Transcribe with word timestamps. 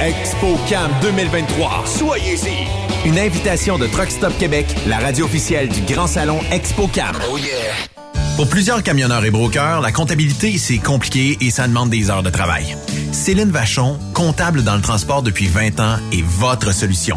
ExpoCam 0.00 0.90
2023. 1.00 1.84
Soyez-y. 1.86 3.08
Une 3.08 3.18
invitation 3.18 3.78
de 3.78 3.86
Truck 3.86 4.10
Stop 4.10 4.36
Québec, 4.38 4.66
la 4.86 4.98
radio 4.98 5.24
officielle 5.24 5.68
du 5.68 5.80
Grand 5.82 6.06
Salon 6.06 6.40
ExpoCam. 6.52 7.16
Oh 7.32 7.38
yeah! 7.38 7.46
Pour 8.36 8.46
plusieurs 8.46 8.82
camionneurs 8.82 9.24
et 9.24 9.30
brokers, 9.30 9.80
la 9.80 9.92
comptabilité, 9.92 10.58
c'est 10.58 10.78
compliqué 10.78 11.38
et 11.40 11.50
ça 11.50 11.66
demande 11.66 11.88
des 11.88 12.10
heures 12.10 12.22
de 12.22 12.28
travail. 12.28 12.76
Céline 13.10 13.50
Vachon, 13.50 13.98
comptable 14.12 14.62
dans 14.62 14.76
le 14.76 14.82
transport 14.82 15.22
depuis 15.22 15.46
20 15.46 15.80
ans, 15.80 15.96
est 16.12 16.22
votre 16.22 16.74
solution. 16.74 17.16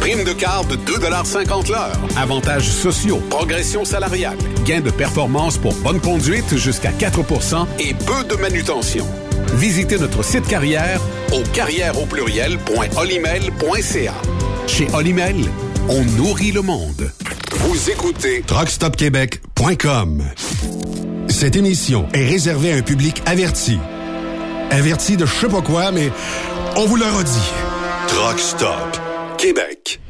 Prime 0.00 0.24
de 0.24 0.32
quart 0.32 0.64
de 0.64 0.76
2,50 0.76 1.70
l'heure. 1.70 1.98
Avantages 2.16 2.68
sociaux, 2.68 3.20
progression 3.30 3.84
salariale, 3.84 4.38
gains 4.64 4.80
de 4.80 4.90
performance 4.90 5.58
pour 5.58 5.74
bonne 5.74 6.00
conduite 6.00 6.56
jusqu'à 6.56 6.90
4% 6.90 7.66
et 7.78 7.94
peu 7.94 8.24
de 8.24 8.40
manutention. 8.40 9.06
Visitez 9.54 9.98
notre 9.98 10.22
site 10.22 10.46
carrière 10.46 11.00
au 11.32 11.42
carrière 11.52 11.94
au. 12.00 12.06
Chez 14.66 14.88
Olimel, 14.94 15.36
on 15.88 16.04
nourrit 16.04 16.52
le 16.52 16.62
monde. 16.62 17.10
Vous 17.52 17.90
écoutez 17.90 18.42
truckstopquebec.com. 18.46 20.22
Cette 21.28 21.56
émission 21.56 22.08
est 22.12 22.26
réservée 22.26 22.72
à 22.72 22.76
un 22.76 22.82
public 22.82 23.22
averti. 23.26 23.78
Averti 24.70 25.16
de 25.16 25.26
je 25.26 25.34
sais 25.34 25.48
pas 25.48 25.62
quoi, 25.62 25.92
mais 25.92 26.10
on 26.76 26.86
vous 26.86 26.96
le 26.96 27.04
redit. 27.04 27.52
Truck 28.08 28.38
Stop 28.38 29.07
Québec. 29.38 30.00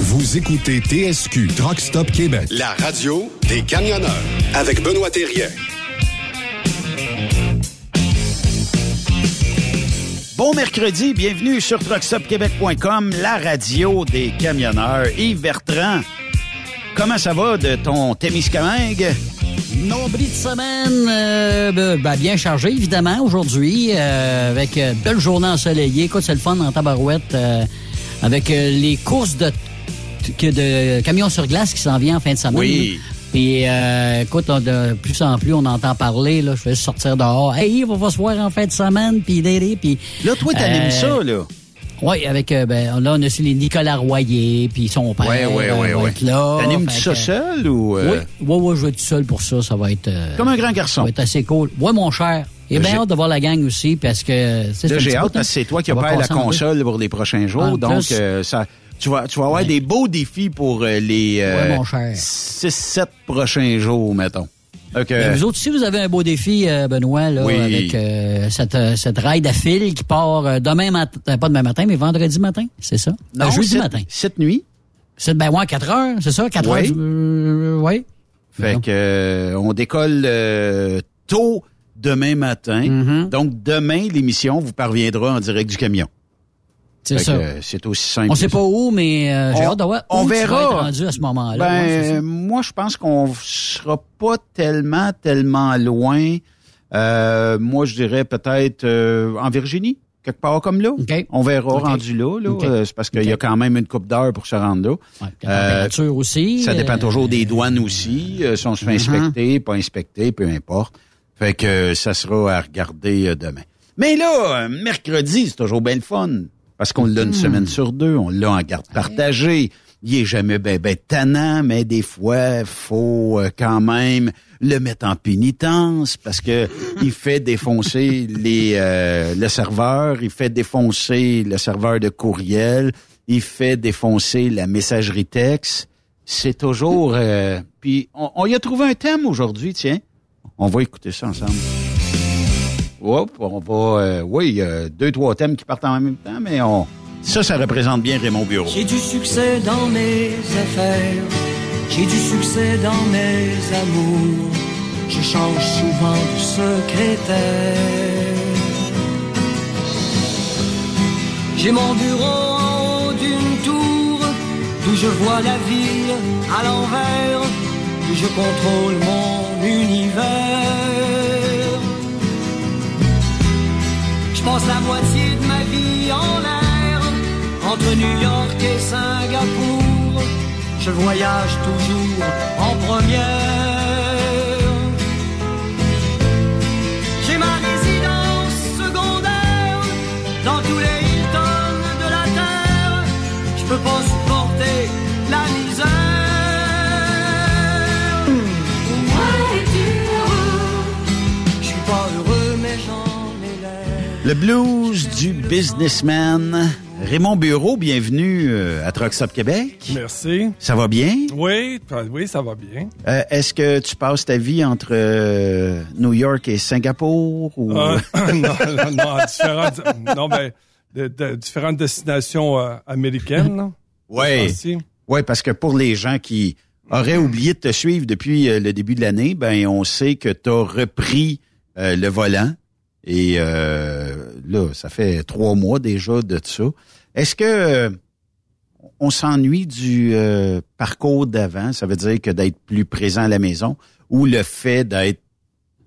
Vous 0.00 0.36
écoutez 0.36 0.80
TSQ 0.80 1.46
Truck 1.54 1.78
Stop 1.78 2.10
Québec, 2.10 2.48
la 2.50 2.74
radio 2.74 3.30
des 3.48 3.62
camionneurs 3.62 4.10
avec 4.54 4.82
Benoît 4.82 5.08
Thérien. 5.08 5.46
Bon 10.36 10.52
mercredi, 10.54 11.14
bienvenue 11.14 11.60
sur 11.60 11.78
truckstopquebec.com, 11.78 13.12
la 13.22 13.38
radio 13.38 14.04
des 14.04 14.32
camionneurs. 14.36 15.06
Yves 15.16 15.40
Bertrand, 15.40 16.00
comment 16.96 17.18
ça 17.18 17.32
va 17.32 17.56
de 17.56 17.76
ton 17.76 18.16
Témiscamingue? 18.16 19.14
Nombril 19.82 20.28
de 20.28 20.34
semaine, 20.34 21.08
euh, 21.08 21.72
ben, 21.72 22.00
ben, 22.00 22.16
bien 22.16 22.36
chargé, 22.36 22.68
évidemment, 22.70 23.20
aujourd'hui, 23.22 23.90
euh, 23.94 24.50
avec 24.52 24.76
euh, 24.78 24.92
belle 25.04 25.18
journée 25.18 25.48
ensoleillée. 25.48 26.04
Écoute, 26.04 26.22
c'est 26.24 26.34
le 26.34 26.38
fun 26.38 26.58
en 26.60 26.70
tabarouette, 26.70 27.34
euh, 27.34 27.64
avec 28.22 28.48
euh, 28.50 28.70
les 28.70 28.96
courses 28.96 29.36
de, 29.36 29.50
de 30.40 31.00
camions 31.00 31.28
sur 31.28 31.46
glace 31.48 31.74
qui 31.74 31.80
s'en 31.80 31.98
viennent 31.98 32.16
en 32.16 32.20
fin 32.20 32.32
de 32.32 32.38
semaine. 32.38 32.58
Oui. 32.58 33.00
Puis, 33.32 33.66
euh, 33.66 34.22
écoute, 34.22 34.46
de 34.46 34.92
plus 34.94 35.20
en 35.22 35.36
plus, 35.38 35.52
on 35.54 35.64
entend 35.64 35.94
parler, 35.94 36.42
là, 36.42 36.54
je 36.54 36.62
vais 36.68 36.74
sortir 36.74 37.16
dehors. 37.16 37.54
Hey, 37.56 37.84
on 37.88 37.96
va 37.96 38.10
se 38.10 38.18
voir 38.18 38.38
en 38.38 38.50
fin 38.50 38.66
de 38.66 38.72
semaine, 38.72 39.20
puis 39.20 39.42
d'aider, 39.42 39.76
puis... 39.80 39.98
Là, 40.24 40.34
toi, 40.38 40.52
t'animes 40.52 40.82
Euh, 40.82 40.90
ça, 40.90 41.24
là. 41.24 41.38
Oui, 42.02 42.26
avec, 42.26 42.50
euh, 42.52 42.66
ben, 42.66 42.98
là, 43.00 43.14
on 43.16 43.22
a 43.22 43.26
aussi 43.26 43.42
les 43.42 43.54
Nicolas 43.54 43.96
Royer, 43.96 44.68
puis 44.72 44.88
son 44.88 45.14
père. 45.14 45.26
Va 45.26 45.48
ouais. 45.48 46.08
être 46.10 46.20
là. 46.22 46.58
T'animes-tu 46.60 47.00
ça 47.00 47.14
seul 47.14 47.68
ou... 47.68 47.96
euh, 47.96 48.20
Oui, 48.40 48.46
oui, 48.48 48.56
oui, 48.60 48.76
je 48.76 48.82
vais 48.82 48.88
être 48.88 48.96
tout 48.96 49.02
seul 49.04 49.24
pour 49.24 49.40
ça. 49.40 49.62
Ça 49.62 49.76
va 49.76 49.92
être. 49.92 50.08
euh, 50.08 50.36
Comme 50.36 50.48
un 50.48 50.56
grand 50.56 50.66
ça 50.68 50.72
garçon. 50.72 51.02
va 51.04 51.08
être 51.10 51.20
assez 51.20 51.44
cool. 51.44 51.70
Oui, 51.78 51.92
mon 51.94 52.10
cher. 52.10 52.44
Et 52.70 52.78
bien 52.80 52.90
j'ai- 52.90 52.96
hâte 52.96 53.08
de 53.08 53.14
voir 53.14 53.28
la 53.28 53.38
gang 53.38 53.62
aussi 53.64 53.96
parce 53.96 54.22
que. 54.22 54.64
j'ai 54.98 55.14
hâte 55.16 55.32
parce 55.32 55.46
que 55.46 55.52
c'est 55.54 55.64
toi 55.64 55.82
qui 55.82 55.90
hein. 55.92 55.94
Ça 55.94 56.00
va 56.00 56.08
pas 56.08 56.16
la 56.20 56.26
deux. 56.26 56.34
console 56.34 56.82
pour 56.82 56.98
les 56.98 57.08
prochains 57.08 57.46
jours. 57.46 57.62
En 57.62 57.76
donc, 57.78 58.06
plus. 58.06 58.08
euh, 58.18 58.42
ça, 58.42 58.66
tu, 58.98 59.08
vas, 59.08 59.28
tu 59.28 59.38
vas 59.38 59.46
avoir 59.46 59.64
des 59.64 59.80
beaux 59.80 60.08
défis 60.08 60.50
pour 60.50 60.82
euh, 60.82 60.98
les 60.98 61.38
Ouais, 61.40 61.76
mon 61.76 61.84
cher. 61.84 62.12
6-7 62.14 63.04
prochains 63.26 63.78
jours, 63.78 64.14
mettons. 64.14 64.48
Mais 64.94 65.06
euh, 65.10 65.32
vous 65.34 65.44
autres, 65.44 65.58
si 65.58 65.70
vous 65.70 65.82
avez 65.82 66.00
un 66.00 66.08
beau 66.08 66.22
défi, 66.22 66.68
euh, 66.68 66.88
Benoît, 66.88 67.30
là, 67.30 67.44
Oui. 67.44 67.54
avec 67.54 67.94
euh, 67.94 68.48
cette, 68.50 68.74
euh, 68.74 68.94
cette 68.96 69.18
ride 69.18 69.46
à 69.46 69.52
fil 69.52 69.94
qui 69.94 70.04
part 70.04 70.46
euh, 70.46 70.58
demain 70.60 70.90
matin, 70.90 71.38
pas 71.38 71.48
demain 71.48 71.62
matin, 71.62 71.84
mais 71.86 71.96
vendredi 71.96 72.38
matin, 72.38 72.66
c'est 72.78 72.98
ça? 72.98 73.12
non, 73.34 73.50
jeudi 73.50 73.68
cette- 73.68 73.78
matin. 73.82 74.00
Cette 74.08 74.38
nuit. 74.38 74.64
C'est 75.16 75.34
ben 75.36 75.50
ouais, 75.50 75.66
4 75.66 75.90
heures, 75.90 76.16
c'est 76.20 76.32
ça? 76.32 76.48
4 76.50 76.68
Oui. 76.70 76.88
heures? 76.88 76.94
euh, 76.96 77.80
oui. 77.82 78.04
Fait 78.50 78.74
que 78.80 78.90
euh, 78.90 79.58
on 79.58 79.72
décolle 79.72 80.22
euh, 80.26 81.00
tôt 81.26 81.62
demain 81.96 82.34
matin. 82.34 82.82
Mm-hmm. 82.82 83.28
Donc 83.30 83.62
demain 83.62 84.08
l'émission 84.12 84.58
vous 84.60 84.72
parviendra 84.72 85.34
en 85.34 85.40
direct 85.40 85.70
du 85.70 85.76
camion. 85.76 86.06
C'est 87.04 87.18
ça. 87.18 87.32
euh, 87.32 87.58
c'est 87.62 87.84
aussi 87.86 88.08
simple. 88.08 88.28
On 88.30 88.34
sait 88.34 88.48
pas 88.48 88.62
où, 88.62 88.90
mais 88.90 89.34
euh, 89.34 89.52
j'ai 89.56 89.66
On- 89.66 89.72
hâte 89.72 89.78
de 89.78 89.84
voir 89.84 90.02
on 90.08 90.20
où 90.20 90.24
tu 90.24 90.30
verra. 90.30 90.56
vas 90.56 90.62
être 90.62 90.80
rendu 90.84 91.06
à 91.06 91.12
ce 91.12 91.20
moment-là. 91.20 91.56
Ben, 91.58 92.12
Ouais, 92.14 92.20
moi, 92.20 92.62
je 92.62 92.72
pense 92.72 92.96
qu'on 92.96 93.32
sera 93.42 94.00
pas 94.18 94.36
tellement, 94.54 95.10
tellement 95.20 95.76
loin. 95.76 96.36
Euh, 96.94 97.58
moi, 97.58 97.86
je 97.86 97.94
dirais 97.94 98.24
peut-être 98.24 98.84
euh, 98.84 99.34
en 99.40 99.48
Virginie, 99.50 99.98
quelque 100.22 100.40
part 100.40 100.60
comme 100.60 100.80
là. 100.80 100.90
OK. 100.90 101.26
On 101.30 101.42
verra 101.42 101.78
rendu 101.78 102.16
là. 102.16 102.38
là. 102.38 102.50
Euh, 102.62 102.84
C'est 102.84 102.94
parce 102.94 103.10
qu'il 103.10 103.24
y 103.24 103.32
a 103.32 103.36
quand 103.36 103.56
même 103.56 103.76
une 103.76 103.86
coupe 103.86 104.06
d'heure 104.06 104.32
pour 104.32 104.46
se 104.46 104.54
rendre 104.56 104.88
là. 104.90 104.94
Ouais, 105.22 105.28
la 105.42 105.50
Euh, 105.50 105.68
température 105.70 106.16
aussi. 106.16 106.62
Ça 106.62 106.74
dépend 106.74 106.94
euh, 106.94 106.98
toujours 106.98 107.28
des 107.28 107.44
douanes 107.46 107.78
aussi. 107.78 108.38
euh, 108.42 108.56
si 108.56 108.66
on 108.66 108.76
se 108.76 108.84
fait 108.84 108.92
inspecter, 108.94 109.58
pas 109.60 109.74
inspecter, 109.74 110.32
peu 110.32 110.46
importe. 110.46 110.94
Fait 111.34 111.54
que 111.54 111.66
euh, 111.66 111.94
ça 111.94 112.14
sera 112.14 112.56
à 112.58 112.60
regarder 112.60 113.28
euh, 113.28 113.34
demain. 113.34 113.62
Mais 113.96 114.16
là, 114.16 114.64
euh, 114.64 114.68
mercredi, 114.68 115.48
c'est 115.48 115.56
toujours 115.56 115.80
bien 115.80 115.94
le 115.96 116.00
fun. 116.02 116.28
Parce 116.82 116.92
qu'on 116.92 117.06
l'a 117.06 117.22
une 117.22 117.32
semaine 117.32 117.68
sur 117.68 117.92
deux, 117.92 118.16
on 118.16 118.28
l'a 118.28 118.50
en 118.50 118.60
garde 118.62 118.88
partagée. 118.92 119.70
Il 120.02 120.16
est 120.16 120.24
jamais 120.24 120.58
ben, 120.58 120.80
ben 120.80 120.96
tannant, 120.96 121.62
mais 121.62 121.84
des 121.84 122.02
fois, 122.02 122.64
faut 122.64 123.38
euh, 123.38 123.50
quand 123.56 123.80
même 123.80 124.32
le 124.60 124.80
mettre 124.80 125.06
en 125.06 125.14
pénitence 125.14 126.16
parce 126.16 126.40
que 126.40 126.68
il 127.00 127.12
fait 127.12 127.38
défoncer 127.38 128.26
les 128.28 128.72
euh, 128.74 129.36
le 129.36 129.46
serveur, 129.46 130.24
il 130.24 130.30
fait 130.30 130.50
défoncer 130.50 131.44
le 131.44 131.56
serveur 131.56 132.00
de 132.00 132.08
courriel, 132.08 132.90
il 133.28 133.42
fait 133.42 133.76
défoncer 133.76 134.50
la 134.50 134.66
messagerie 134.66 135.26
texte. 135.26 135.88
C'est 136.24 136.58
toujours... 136.58 137.14
euh, 137.14 137.60
puis 137.80 138.08
on, 138.12 138.32
on 138.34 138.46
y 138.46 138.56
a 138.56 138.58
trouvé 138.58 138.86
un 138.86 138.94
thème 138.94 139.24
aujourd'hui, 139.24 139.72
tiens. 139.72 140.00
On 140.58 140.66
va 140.66 140.82
écouter 140.82 141.12
ça 141.12 141.28
ensemble. 141.28 141.52
Hop, 143.04 143.30
on 143.40 143.58
va... 143.58 144.00
euh, 144.00 144.22
oui, 144.24 144.52
il 144.54 144.62
a 144.62 144.88
deux, 144.88 145.10
trois 145.10 145.34
thèmes 145.34 145.56
qui 145.56 145.64
partent 145.64 145.84
en 145.84 145.98
même 145.98 146.14
temps, 146.16 146.38
mais 146.40 146.60
on... 146.60 146.86
Ça, 147.22 147.42
ça 147.42 147.56
représente 147.56 148.00
bien 148.02 148.18
Raymond 148.18 148.44
Bureau. 148.44 148.68
J'ai 148.72 148.84
du 148.84 148.98
succès 148.98 149.58
dans 149.60 149.86
mes 149.88 150.30
affaires, 150.62 151.22
j'ai 151.90 152.06
du 152.06 152.18
succès 152.18 152.78
dans 152.78 153.02
mes 153.10 153.54
amours. 153.82 154.50
Je 155.08 155.20
change 155.20 155.64
souvent 155.80 156.20
de 156.34 156.40
secrétaire. 156.40 157.76
J'ai 161.56 161.72
mon 161.72 161.94
bureau 161.94 162.24
en 162.24 163.08
haut 163.08 163.12
d'une 163.12 163.56
tour, 163.64 164.20
d'où 164.84 164.94
je 164.94 165.06
vois 165.06 165.40
la 165.42 165.58
ville 165.68 166.14
à 166.56 166.64
l'envers, 166.64 167.42
où 168.10 168.14
je 168.14 168.26
contrôle 168.26 168.94
mon 169.04 169.66
univers. 169.66 171.11
Je 174.42 174.48
passe 174.48 174.66
la 174.66 174.80
moitié 174.80 175.36
de 175.40 175.46
ma 175.46 175.62
vie 175.70 176.10
en 176.10 176.40
l'air, 176.40 177.00
entre 177.64 177.94
New 177.94 178.20
York 178.20 178.58
et 178.60 178.78
Singapour. 178.80 180.20
Je 180.80 180.90
voyage 180.90 181.54
toujours 181.68 182.26
en 182.58 182.74
première. 182.86 184.58
J'ai 187.24 187.38
ma 187.38 187.54
résidence 187.68 188.56
secondaire 188.82 189.80
dans 190.44 190.60
tous 190.68 190.80
les 190.86 190.98
Hilton 191.08 191.74
de 192.02 192.08
la 192.10 192.24
terre. 192.38 193.04
Le 204.24 204.34
blues 204.34 205.08
du 205.16 205.32
businessman. 205.32 206.70
Raymond 207.02 207.34
Bureau, 207.36 207.76
bienvenue 207.76 208.46
euh, 208.50 208.86
à 208.86 208.92
Truck 208.92 209.12
Stop 209.12 209.32
Québec. 209.32 209.90
Merci. 209.94 210.50
Ça 210.60 210.76
va 210.76 210.86
bien? 210.86 211.12
Oui, 211.34 211.80
oui, 212.10 212.28
ça 212.28 212.40
va 212.40 212.54
bien. 212.54 212.88
Euh, 213.08 213.22
Est-ce 213.30 213.52
que 213.52 213.80
tu 213.80 213.96
passes 213.96 214.24
ta 214.24 214.38
vie 214.38 214.64
entre 214.64 214.90
euh, 214.92 215.82
New 215.98 216.12
York 216.12 216.46
et 216.46 216.58
Singapour? 216.58 217.52
Ou... 217.58 217.72
Euh, 217.76 217.98
non, 218.32 218.32
non, 218.32 218.90
non, 218.92 219.16
différentes, 219.26 219.80
non, 220.16 220.28
ben, 220.28 220.52
de, 220.94 221.08
de- 221.08 221.34
différentes 221.34 221.76
destinations 221.76 222.58
américaines. 222.86 223.72
Oui. 224.14 224.76
Oui, 225.08 225.22
parce 225.22 225.40
que 225.40 225.52
pour 225.52 225.78
les 225.78 225.94
gens 225.94 226.18
qui 226.18 226.56
auraient 226.90 227.16
oublié 227.16 227.54
de 227.54 227.58
te 227.60 227.72
suivre 227.72 228.04
depuis 228.04 228.44
le 228.60 228.72
début 228.74 228.94
de 228.94 229.00
l'année, 229.00 229.34
ben 229.34 229.66
on 229.66 229.84
sait 229.84 230.16
que 230.16 230.28
tu 230.28 230.50
as 230.50 230.62
repris 230.64 231.40
le 231.76 232.08
volant. 232.08 232.52
Et 233.04 233.34
euh, 233.38 234.14
là, 234.46 234.68
ça 234.74 234.88
fait 234.88 235.22
trois 235.24 235.54
mois 235.54 235.78
déjà 235.78 236.22
de 236.22 236.38
ça. 236.42 236.64
Est-ce 237.14 237.34
que 237.34 237.44
euh, 237.44 237.90
on 239.00 239.10
s'ennuie 239.10 239.66
du 239.66 240.14
euh, 240.14 240.60
parcours 240.76 241.26
d'avant? 241.26 241.72
Ça 241.72 241.86
veut 241.86 241.96
dire 241.96 242.20
que 242.20 242.30
d'être 242.30 242.58
plus 242.60 242.84
présent 242.84 243.22
à 243.22 243.28
la 243.28 243.38
maison 243.38 243.76
ou 244.08 244.26
le 244.26 244.42
fait 244.42 244.84
d'être 244.84 245.20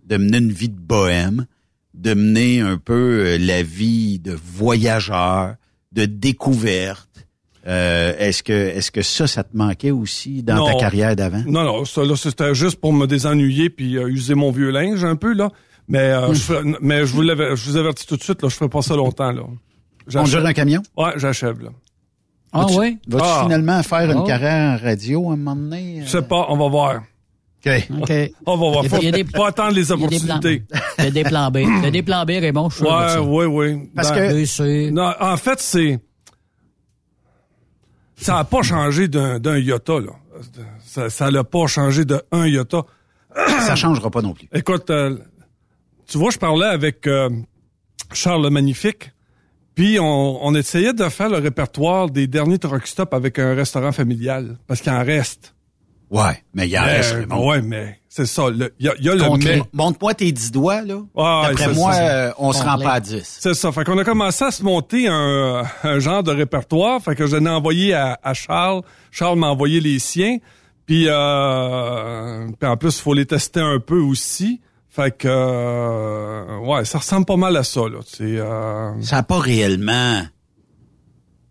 de 0.05 0.17
mener 0.17 0.37
une 0.37 0.51
vie 0.51 0.69
de 0.69 0.79
bohème, 0.79 1.45
de 1.93 2.13
mener 2.13 2.59
un 2.59 2.77
peu 2.77 3.25
euh, 3.25 3.37
la 3.37 3.63
vie 3.63 4.19
de 4.19 4.33
voyageur, 4.33 5.55
de 5.91 6.05
découverte? 6.05 7.09
Euh, 7.67 8.13
est-ce 8.19 8.43
que 8.43 8.53
est-ce 8.53 8.91
que 8.91 9.01
ça, 9.01 9.25
ça 9.25 9.43
te 9.43 9.57
manquait 9.57 9.89
aussi 9.89 10.43
dans 10.43 10.63
ta 10.67 10.75
carrière 10.75 11.15
d'avant? 11.15 11.41
Non, 11.47 11.63
non, 11.63 11.85
ça, 11.85 12.03
là, 12.03 12.15
c'était 12.15 12.53
juste 12.53 12.79
pour 12.79 12.93
me 12.93 13.07
désennuyer 13.07 13.71
puis 13.71 13.97
euh, 13.97 14.07
user 14.07 14.35
mon 14.35 14.51
vieux 14.51 14.69
linge 14.69 15.03
un 15.03 15.15
peu, 15.15 15.33
là. 15.33 15.49
Mais, 15.87 15.99
euh, 15.99 16.33
je, 16.33 16.39
fais- 16.39 16.61
mais 16.81 17.05
je 17.05 17.13
vous 17.13 17.21
l'avais- 17.21 17.55
je 17.55 17.69
vous 17.69 17.77
avertis 17.77 18.05
tout 18.07 18.17
de 18.17 18.23
suite, 18.23 18.41
là, 18.41 18.49
je 18.49 18.55
ferai 18.55 18.69
pas 18.69 18.81
ça 18.81 18.95
longtemps, 18.95 19.31
là. 19.31 19.43
Conduire 20.11 20.45
un 20.45 20.53
camion? 20.53 20.81
Ouais, 20.97 21.11
j'achève, 21.17 21.61
là. 21.61 21.69
Ah 22.51 22.61
Vas-tu- 22.61 22.79
oui? 22.79 22.97
Vas-tu 23.07 23.25
Ah. 23.27 23.41
finalement 23.43 23.83
faire 23.83 24.09
une 24.11 24.17
Oh. 24.19 24.23
carrière 24.23 24.79
en 24.79 24.83
radio 24.83 25.29
à 25.29 25.33
un 25.33 25.35
moment 25.37 25.55
donné? 25.55 26.01
Je 26.03 26.09
sais 26.09 26.21
pas, 26.21 26.45
on 26.49 26.57
va 26.57 26.67
voir. 26.69 26.95
OK. 27.65 27.87
OK. 28.01 28.11
On 28.45 28.57
va 28.57 28.69
voir. 28.69 28.83
Il 28.83 28.83
y 28.83 28.85
a- 28.85 28.89
Faut, 28.89 29.01
il 29.01 29.05
y 29.05 29.07
a 29.07 29.11
des- 29.11 29.23
faut 29.25 29.43
attendre 29.43 29.71
les 29.73 29.91
Il 29.91 29.99
y 29.99 30.05
a 30.05 30.07
des 30.07 30.19
plans. 30.19 30.35
opportunités. 30.35 30.63
Il 30.99 31.03
y 31.03 31.07
a 31.07 31.11
des 31.11 31.23
plans 31.23 31.49
B. 31.51 31.57
Il 31.57 31.83
y 31.83 31.87
a 31.87 31.91
des 31.91 32.03
plans 32.03 32.23
B, 32.25 32.29
Raymond, 32.39 32.69
je 32.69 32.75
suis 32.75 32.85
Ouais, 32.85 33.09
ça. 33.09 33.21
oui, 33.23 33.45
oui. 33.45 33.89
Parce 33.95 34.09
Dans- 34.09 34.15
que-. 34.15 34.89
Non, 34.91 35.11
en 35.19 35.37
fait, 35.37 35.59
c'est. 35.59 35.99
Ça 38.17 38.35
n'a 38.35 38.43
pas 38.45 38.61
changé 38.61 39.07
d'un 39.07 39.39
d'un 39.39 39.57
iota, 39.57 39.99
là. 39.99 40.11
Ça 40.85 41.09
ça 41.09 41.31
n'a 41.31 41.43
pas 41.43 41.67
changé 41.67 42.05
de 42.05 42.21
un 42.31 42.45
iota. 42.47 42.83
Ça 43.65 43.75
changera 43.75 44.09
pas 44.09 44.21
non 44.21 44.33
plus. 44.33 44.47
Écoute, 44.53 44.89
euh, 44.89 45.17
tu 46.07 46.17
vois, 46.17 46.31
je 46.31 46.37
parlais 46.37 46.67
avec 46.67 47.07
euh, 47.07 47.29
Charles 48.13 48.43
le 48.43 48.49
Magnifique, 48.49 49.11
puis 49.75 49.99
on, 49.99 50.45
on 50.45 50.55
essayait 50.55 50.93
de 50.93 51.07
faire 51.09 51.29
le 51.29 51.37
répertoire 51.37 52.09
des 52.09 52.27
derniers 52.27 52.59
truck 52.59 52.87
stops 52.87 53.13
avec 53.13 53.39
un 53.39 53.53
restaurant 53.55 53.91
familial, 53.91 54.57
parce 54.67 54.81
qu'il 54.81 54.91
en 54.91 55.03
reste. 55.03 55.53
Ouais, 56.11 56.43
mais 56.53 56.67
il 56.67 56.77
en 56.77 56.83
Mais, 56.85 56.97
reste. 56.97 57.15
ouais, 57.33 57.61
mais 57.63 57.99
c'est 58.07 58.27
ça. 58.27 58.43
Il 58.51 58.69
y 58.79 58.87
a, 58.87 58.93
y 58.99 59.03
le 59.05 59.37
mais. 59.43 59.61
Montre-moi 59.73 60.13
tes 60.13 60.31
dix 60.31 60.51
doigts, 60.51 60.81
là. 60.83 60.97
Ouais, 61.15 61.47
D'après 61.49 61.65
c'est 61.65 61.73
moi, 61.73 61.93
ça. 61.93 62.07
euh, 62.27 62.31
on 62.37 62.53
se 62.53 62.63
rend 62.63 62.77
pas 62.77 62.93
à 62.93 62.99
10. 62.99 63.37
C'est 63.41 63.55
ça. 63.55 63.71
Fait 63.71 63.83
qu'on 63.83 63.97
a 63.97 64.03
commencé 64.03 64.45
à 64.45 64.51
se 64.51 64.61
monter 64.63 65.07
un, 65.09 65.63
un 65.83 65.99
genre 65.99 66.21
de 66.21 66.31
répertoire. 66.31 67.01
Fait 67.01 67.15
que 67.15 67.25
je 67.25 67.35
l'ai 67.35 67.49
envoyé 67.49 67.95
à, 67.95 68.19
à 68.23 68.33
Charles. 68.35 68.83
Charles 69.09 69.39
m'a 69.39 69.47
envoyé 69.47 69.81
les 69.81 69.97
siens. 69.97 70.37
Puis, 70.85 71.07
euh, 71.09 72.47
puis 72.59 72.69
en 72.69 72.77
plus, 72.77 72.97
il 72.97 73.01
faut 73.01 73.13
les 73.15 73.25
tester 73.25 73.59
un 73.59 73.79
peu 73.79 73.99
aussi. 73.99 74.61
Fait 74.95 75.15
que, 75.17 75.27
euh, 75.29 76.57
ouais, 76.59 76.85
ça 76.85 76.99
ressemble 76.99 77.25
pas 77.25 77.35
mal 77.35 77.55
à 77.57 77.63
ça, 77.63 77.81
là. 77.81 77.99
Euh, 78.21 78.91
Ça 79.01 79.17
n'a 79.17 79.23
pas 79.23 79.39
réellement... 79.39 80.21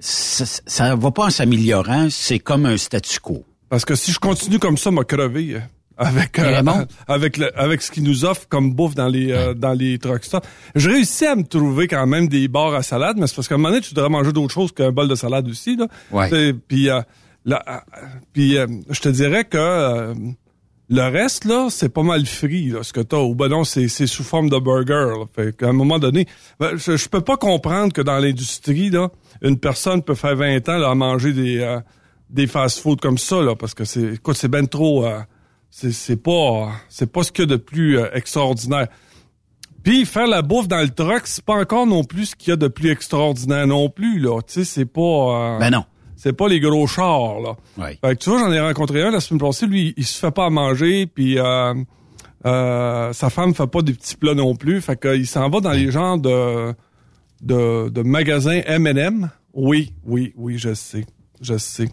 Ça, 0.00 0.44
ça 0.66 0.96
va 0.96 1.10
pas 1.10 1.26
en 1.26 1.30
s'améliorant, 1.30 2.08
c'est 2.10 2.38
comme 2.38 2.66
un 2.66 2.76
statu 2.76 3.20
quo. 3.20 3.44
parce 3.70 3.84
que 3.84 3.94
si 3.94 4.12
je 4.12 4.18
continue 4.18 4.58
comme 4.58 4.76
ça, 4.76 4.90
m'a 4.90 5.04
crevé. 5.04 5.54
euh, 5.54 5.60
Avec, 5.96 6.38
euh, 6.38 6.44
avec, 7.08 7.36
le- 7.38 7.58
avec 7.58 7.80
ce 7.80 7.90
qu'ils 7.90 8.02
nous 8.02 8.24
offrent 8.24 8.46
comme 8.48 8.74
bouffe 8.74 8.94
dans 8.94 9.08
les, 9.08 9.30
euh, 9.32 9.54
dans 9.54 9.72
les 9.72 9.98
truck 9.98 10.24
stops. 10.24 10.46
Je 10.74 10.90
réussis 10.90 11.24
à 11.26 11.36
me 11.36 11.44
trouver 11.44 11.86
quand 11.88 12.06
même 12.06 12.28
des 12.28 12.48
bars 12.48 12.74
à 12.74 12.82
salade, 12.82 13.16
mais 13.18 13.26
c'est 13.26 13.36
parce 13.36 13.48
qu'à 13.48 13.54
un 13.54 13.58
moment 13.58 13.70
donné, 13.70 13.80
tu 13.82 13.94
devrais 13.94 14.10
manger 14.10 14.32
d'autres 14.32 14.52
choses 14.52 14.72
qu'un 14.72 14.90
bol 14.90 15.08
de 15.08 15.14
salade 15.14 15.48
aussi, 15.48 15.76
là. 15.76 15.86
Puis, 16.68 16.90
euh, 16.90 17.00
là, 17.44 17.62
euh, 17.68 17.78
puis 18.32 18.58
euh, 18.58 18.66
je 18.90 19.00
te 19.00 19.08
dirais 19.08 19.44
que 19.44 19.56
euh, 19.58 20.14
le 20.90 21.02
reste, 21.02 21.44
là, 21.44 21.68
c'est 21.70 21.88
pas 21.88 22.02
mal 22.02 22.26
frit, 22.26 22.68
là, 22.68 22.82
ce 22.82 22.92
que 22.92 23.00
t'as. 23.00 23.18
Ou 23.18 23.34
ben 23.34 23.48
non, 23.48 23.64
c'est 23.64 23.88
sous 23.88 24.24
forme 24.24 24.50
de 24.50 24.58
burger. 24.58 25.18
Là. 25.18 25.24
Fait 25.34 25.56
qu'à 25.56 25.68
un 25.68 25.72
moment 25.72 25.98
donné, 25.98 26.26
ben, 26.60 26.76
je, 26.76 26.96
je 26.96 27.08
peux 27.08 27.22
pas 27.22 27.36
comprendre 27.36 27.92
que 27.92 28.02
dans 28.02 28.18
l'industrie, 28.18 28.90
une 29.42 29.58
personne 29.58 30.02
peut 30.02 30.14
faire 30.14 30.36
20 30.36 30.68
ans 30.68 30.82
à 30.82 30.94
manger 30.94 31.32
des, 31.32 31.58
euh, 31.60 31.80
des 32.28 32.46
fast-food 32.46 33.00
comme 33.00 33.18
ça, 33.18 33.40
là, 33.42 33.56
parce 33.56 33.74
que 33.74 33.84
c'est, 33.84 34.14
écoute, 34.14 34.36
c'est 34.36 34.48
ben 34.48 34.66
trop... 34.66 35.06
euh, 35.06 35.20
c'est 35.76 35.90
c'est 35.90 36.22
pas 36.22 36.70
c'est 36.88 37.10
pas 37.10 37.24
ce 37.24 37.32
qu'il 37.32 37.44
y 37.44 37.48
a 37.48 37.50
de 37.50 37.56
plus 37.56 37.98
euh, 37.98 38.08
extraordinaire. 38.12 38.86
Puis 39.82 40.06
faire 40.06 40.28
la 40.28 40.40
bouffe 40.40 40.68
dans 40.68 40.80
le 40.80 40.88
truck, 40.88 41.22
c'est 41.24 41.44
pas 41.44 41.54
encore 41.56 41.86
non 41.86 42.04
plus 42.04 42.26
ce 42.26 42.36
qu'il 42.36 42.50
y 42.50 42.52
a 42.52 42.56
de 42.56 42.68
plus 42.68 42.90
extraordinaire 42.90 43.66
non 43.66 43.90
plus 43.90 44.20
là. 44.20 44.40
Tu 44.42 44.54
sais, 44.54 44.64
c'est 44.64 44.84
pas 44.84 45.00
euh, 45.00 45.58
Ben 45.58 45.70
non. 45.70 45.84
C'est 46.25 46.33
pas 46.33 46.49
les 46.49 46.59
gros 46.59 46.87
chars 46.87 47.38
là. 47.40 47.54
Ouais. 47.76 47.99
Fait 48.02 48.16
que 48.16 48.23
tu 48.23 48.31
vois, 48.31 48.38
j'en 48.38 48.50
ai 48.50 48.59
rencontré 48.59 49.02
un 49.02 49.11
la 49.11 49.21
semaine 49.21 49.40
passée, 49.40 49.66
lui, 49.66 49.93
il 49.99 50.07
se 50.07 50.19
fait 50.19 50.31
pas 50.31 50.47
à 50.47 50.50
manger, 50.50 51.07
puis 51.07 51.38
euh, 51.38 51.75
euh, 52.47 53.12
sa 53.12 53.28
femme 53.28 53.54
fait 53.54 53.66
pas 53.66 53.83
des 53.83 53.93
petits 53.93 54.16
plats 54.16 54.33
non 54.33 54.57
plus. 54.57 54.81
Fait 54.81 54.99
qu'il 54.99 55.26
s'en 55.26 55.50
va 55.50 55.61
dans 55.61 55.73
les 55.73 55.90
genres 55.90 56.16
de 56.16 56.73
de, 57.43 57.90
de 57.90 58.02
magasins 58.02 58.62
M&M. 58.64 59.28
Oui, 59.52 59.93
oui, 60.07 60.33
oui, 60.37 60.57
je 60.57 60.73
sais, 60.73 61.04
je 61.43 61.59
sais. 61.59 61.90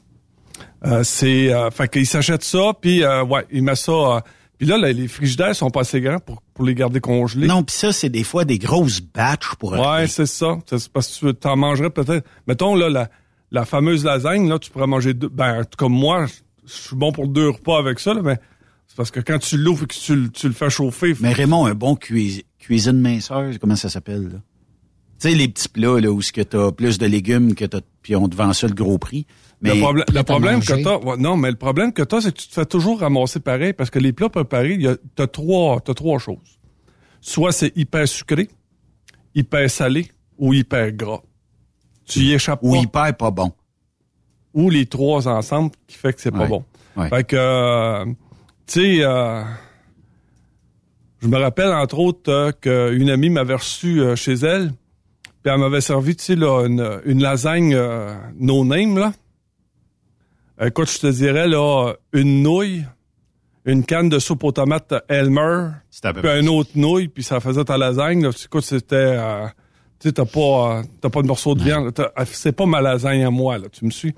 Euh, 0.86 1.04
c'est, 1.04 1.52
fait 1.72 1.90
qu'il 1.90 2.08
s'achète 2.08 2.44
ça, 2.44 2.72
puis 2.80 3.04
ouais, 3.06 3.46
il 3.52 3.64
met 3.64 3.76
ça. 3.76 4.24
puis 4.58 4.66
là, 4.66 4.78
les 4.78 5.10
frigidaires 5.10 5.54
sont 5.54 5.72
pas 5.72 5.82
assez 5.82 6.00
grands 6.00 6.20
pour, 6.20 6.42
pour 6.54 6.64
les 6.64 6.74
garder 6.74 7.02
congelés. 7.02 7.48
Non, 7.48 7.64
puis 7.64 7.76
ça, 7.76 7.92
c'est 7.92 8.10
des 8.10 8.24
fois 8.24 8.46
des 8.46 8.60
grosses 8.60 9.02
batches 9.02 9.56
pour 9.60 9.74
Ouais, 9.74 10.08
c'est 10.08 10.26
ça. 10.26 10.58
C'est 10.68 10.88
parce 10.88 11.20
que 11.20 11.32
tu 11.32 11.36
t'en 11.36 11.58
mangerais 11.58 11.90
peut-être. 11.90 12.26
Mettons, 12.48 12.76
là, 12.76 12.88
la, 12.88 13.10
la 13.52 13.66
fameuse 13.66 14.04
lasagne, 14.06 14.48
là, 14.50 14.60
tu 14.60 14.72
pourrais 14.72 14.88
manger 14.88 15.14
deux. 15.14 15.30
Ben, 15.30 15.64
comme 15.78 15.94
moi, 15.94 16.26
je 16.66 16.72
suis 16.74 16.96
bon 16.96 17.12
pour 17.12 17.28
deux 17.28 17.50
repas 17.50 17.78
avec 17.80 18.00
ça, 18.00 18.14
là, 18.14 18.22
mais 18.22 18.40
c'est 18.88 18.96
parce 18.98 19.12
que 19.12 19.20
quand 19.20 19.40
tu 19.40 19.58
l'ouvres 19.58 19.84
et 19.84 19.88
que 19.88 19.94
tu, 19.94 20.16
le- 20.16 20.30
tu 20.30 20.48
le 20.48 20.54
fais 20.54 20.70
chauffer. 20.70 21.14
Mais 21.20 21.34
Raymond, 21.34 21.66
un 21.66 21.74
bon 21.76 21.96
cuis- 21.96 22.46
cuisine 22.60 23.00
minceur, 23.00 23.52
comment 23.60 23.76
ça 23.76 23.90
s'appelle, 23.90 24.24
là? 24.24 24.40
Tu 25.20 25.30
sais, 25.30 25.36
les 25.36 25.48
petits 25.48 25.70
plats, 25.70 26.00
là, 26.00 26.12
où 26.12 26.22
ce 26.22 26.32
que 26.32 26.42
t'as 26.42 26.72
plus 26.72 26.98
de 26.98 27.06
légumes 27.06 27.54
que 27.54 27.66
t'as, 27.66 27.82
puis 28.02 28.16
on 28.16 28.28
te 28.28 28.36
vend 28.36 28.54
ça 28.54 28.68
le 28.68 28.74
gros 28.74 28.98
prix. 28.98 29.28
Mais 29.62 29.76
le, 29.76 29.80
problème- 29.82 30.06
le 30.12 30.24
problème 30.24 30.56
manger. 30.56 30.74
que 30.78 30.84
t'as, 30.84 30.98
ouais, 30.98 31.18
non, 31.18 31.38
mais 31.38 31.52
le 31.52 31.58
problème 31.58 31.94
que 31.94 32.02
t'as, 32.02 32.22
c'est 32.22 32.32
que 32.34 32.42
tu 32.42 32.48
te 32.48 32.54
fais 32.56 32.66
toujours 32.66 33.02
ramasser 33.02 33.40
pareil 33.40 33.74
parce 33.74 33.92
que 33.92 34.00
les 34.00 34.14
plats 34.14 34.30
préparés, 34.30 34.74
il 34.74 34.82
y 34.82 34.88
a, 34.88 34.96
t'as 35.16 35.28
trois, 35.28 35.80
t'as 35.80 35.94
trois 35.94 36.18
choses. 36.18 36.58
Soit 37.22 37.52
c'est 37.52 37.72
hyper 37.78 38.08
sucré, 38.08 38.50
hyper 39.36 39.70
salé 39.70 40.08
ou 40.40 40.54
hyper 40.54 40.92
gras. 40.94 41.22
Tu 42.12 42.20
y 42.20 42.34
échappes 42.34 42.60
ou 42.64 42.74
pas. 42.74 42.78
hyper 42.80 43.18
pas 43.18 43.32
bon. 43.32 43.52
ou 44.54 44.70
les 44.70 44.86
trois 44.86 45.28
ensemble 45.28 45.72
qui 45.88 45.98
fait 45.98 46.12
que 46.14 46.20
c'est 46.22 46.32
pas 46.32 46.40
Ouais. 46.40 46.48
bon. 46.50 46.66
Ouais. 46.98 47.08
Fait 47.10 47.24
que, 47.24 47.36
euh, 47.38 48.06
tu 48.68 48.82
sais, 48.82 48.98
euh, 49.04 49.44
je 51.22 51.28
me 51.28 51.38
rappelle 51.38 51.72
entre 51.72 52.00
autres 52.00 52.30
euh, 52.32 52.52
qu'une 52.52 53.10
amie 53.10 53.30
m'avait 53.30 53.54
reçu 53.56 54.02
chez 54.18 54.34
elle, 54.34 54.74
puis 55.42 55.54
elle 55.54 55.58
m'avait 55.60 55.80
servi, 55.82 56.16
tu 56.16 56.24
sais, 56.26 56.36
là, 56.36 56.66
une, 56.66 57.02
une 57.06 57.22
lasagne 57.22 57.78
no 58.40 58.66
name, 58.66 58.98
là. 58.98 59.14
Écoute, 60.64 60.92
je 60.92 61.00
te 61.00 61.08
dirais, 61.08 61.48
là, 61.48 61.94
une 62.14 62.44
nouille, 62.44 62.84
une 63.66 63.84
canne 63.86 64.10
de 64.10 64.20
soupe 64.20 64.44
aux 64.44 64.52
tomates 64.52 64.94
Elmer, 65.08 65.70
puis 66.22 66.40
une 66.40 66.50
autre 66.50 66.72
nouille, 66.76 67.08
puis 67.08 67.24
ça 67.24 67.40
faisait 67.40 67.64
ta 67.64 67.78
lasagne. 67.78 68.22
Là. 68.24 68.30
Écoute, 68.46 68.64
c'était... 68.64 69.18
tu 70.02 70.08
sais, 70.10 70.14
t'as 70.14 70.26
pas, 70.26 70.80
euh, 70.80 70.84
t'as 71.00 71.10
pas 71.10 71.22
de 71.22 71.28
morceau 71.28 71.56
de 71.56 71.64
viande. 71.64 71.94
T'as- 71.94 72.12
euh, 72.20 72.26
C'est 72.32 72.52
pas 72.52 72.66
ma 72.66 72.82
lasagne 72.82 73.24
à 73.24 73.30
moi, 73.30 73.58
là. 73.58 73.68
Tu 73.72 73.86
me 73.86 73.92
suis? 73.92 74.14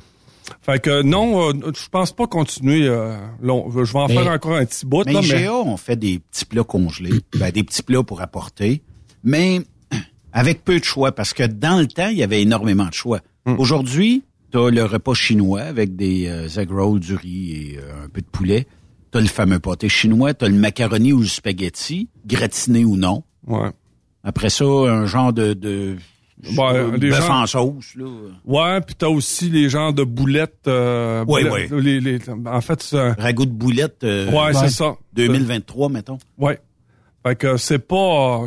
Fait 0.62 0.80
que 0.82 1.02
non, 1.04 1.50
euh, 1.50 1.54
je 1.74 1.88
pense 1.90 2.12
pas 2.12 2.28
continuer. 2.28 2.88
euh, 2.88 3.16
long. 3.42 3.70
Je 3.72 3.80
vais 3.94 4.00
en 4.00 4.08
Mais- 4.08 4.14
faire 4.16 4.28
encore 4.32 4.56
un 4.56 4.66
petit 4.66 4.86
bout, 4.86 5.04
Mais 5.06 5.14
là, 5.14 5.20
mais... 5.22 5.28
IGA, 5.42 5.54
on 5.54 5.78
fait 5.78 5.96
des 5.96 6.20
petits 6.20 6.46
plats 6.46 6.64
congelés, 6.64 7.22
ben, 7.40 7.52
des 7.52 7.64
petits 7.64 7.84
plats 7.84 8.04
pour 8.04 8.22
apporter, 8.22 8.82
mais 9.24 9.62
avec 10.34 10.64
peu 10.64 10.80
de 10.80 10.84
choix, 10.84 11.12
parce 11.14 11.34
que 11.34 11.44
dans 11.44 11.80
le 11.80 11.88
temps, 11.88 12.08
il 12.10 12.18
y 12.18 12.24
avait 12.24 12.42
énormément 12.42 12.86
de 12.88 12.94
choix. 12.94 13.20
Hmm. 13.46 13.56
Aujourd'hui, 13.58 14.24
tu 14.52 14.58
as 14.58 14.70
le 14.70 14.84
repas 14.84 15.14
chinois 15.14 15.62
avec 15.62 15.96
des 15.96 16.28
euh, 16.28 16.48
egg 16.60 16.72
rolls, 16.72 17.00
du 17.00 17.16
riz 17.16 17.52
et 17.52 17.80
un 18.06 18.10
peu 18.10 18.22
de 18.22 18.28
poulet. 18.28 18.68
Tu 19.12 19.18
as 19.18 19.22
le 19.22 19.28
fameux 19.28 19.60
pâté 19.60 19.90
chinois, 19.90 20.34
tu 20.34 20.46
as 20.46 20.50
le 20.50 20.56
macaroni 20.56 21.14
ou 21.14 21.20
le 21.22 21.28
spaghetti, 21.28 22.10
gratiné 22.26 22.84
ou 22.84 22.98
non. 22.98 23.24
Ouais. 23.48 23.70
Après 24.24 24.50
ça, 24.50 24.64
un 24.66 25.06
genre 25.06 25.34
de, 25.34 25.54
de 25.54 25.96
Ouais, 26.58 26.98
les 26.98 27.10
bœuf 27.12 27.26
gens- 27.28 27.42
en 27.44 27.46
sauce. 27.48 27.96
Là. 27.96 28.06
Ouais, 28.46 28.82
puis 28.82 28.96
t'as 28.96 29.08
aussi 29.08 29.50
les 29.50 29.70
genres 29.70 29.94
de 29.94 30.04
boulettes. 30.04 30.68
Euh, 30.68 31.24
Ouais, 31.26 31.44
boulettes- 31.44 31.72
ouais. 31.72 31.82
les- 31.82 32.00
les- 32.02 32.20
en 32.46 32.62
fait, 32.62 32.82
c'est 32.82 33.00
un- 33.00 33.14
Ragoût 33.14 33.46
de 33.46 33.52
boulette. 33.52 34.04
euh, 34.04 34.30
ouais, 34.32 34.54
c'est 34.54 34.70
ça. 34.70 34.96
2023, 35.14 35.90
mettons. 35.90 36.18
Ouais. 36.38 36.60
Fait 37.26 37.36
que 37.36 37.56
c'est 37.58 37.80
pas. 37.80 38.44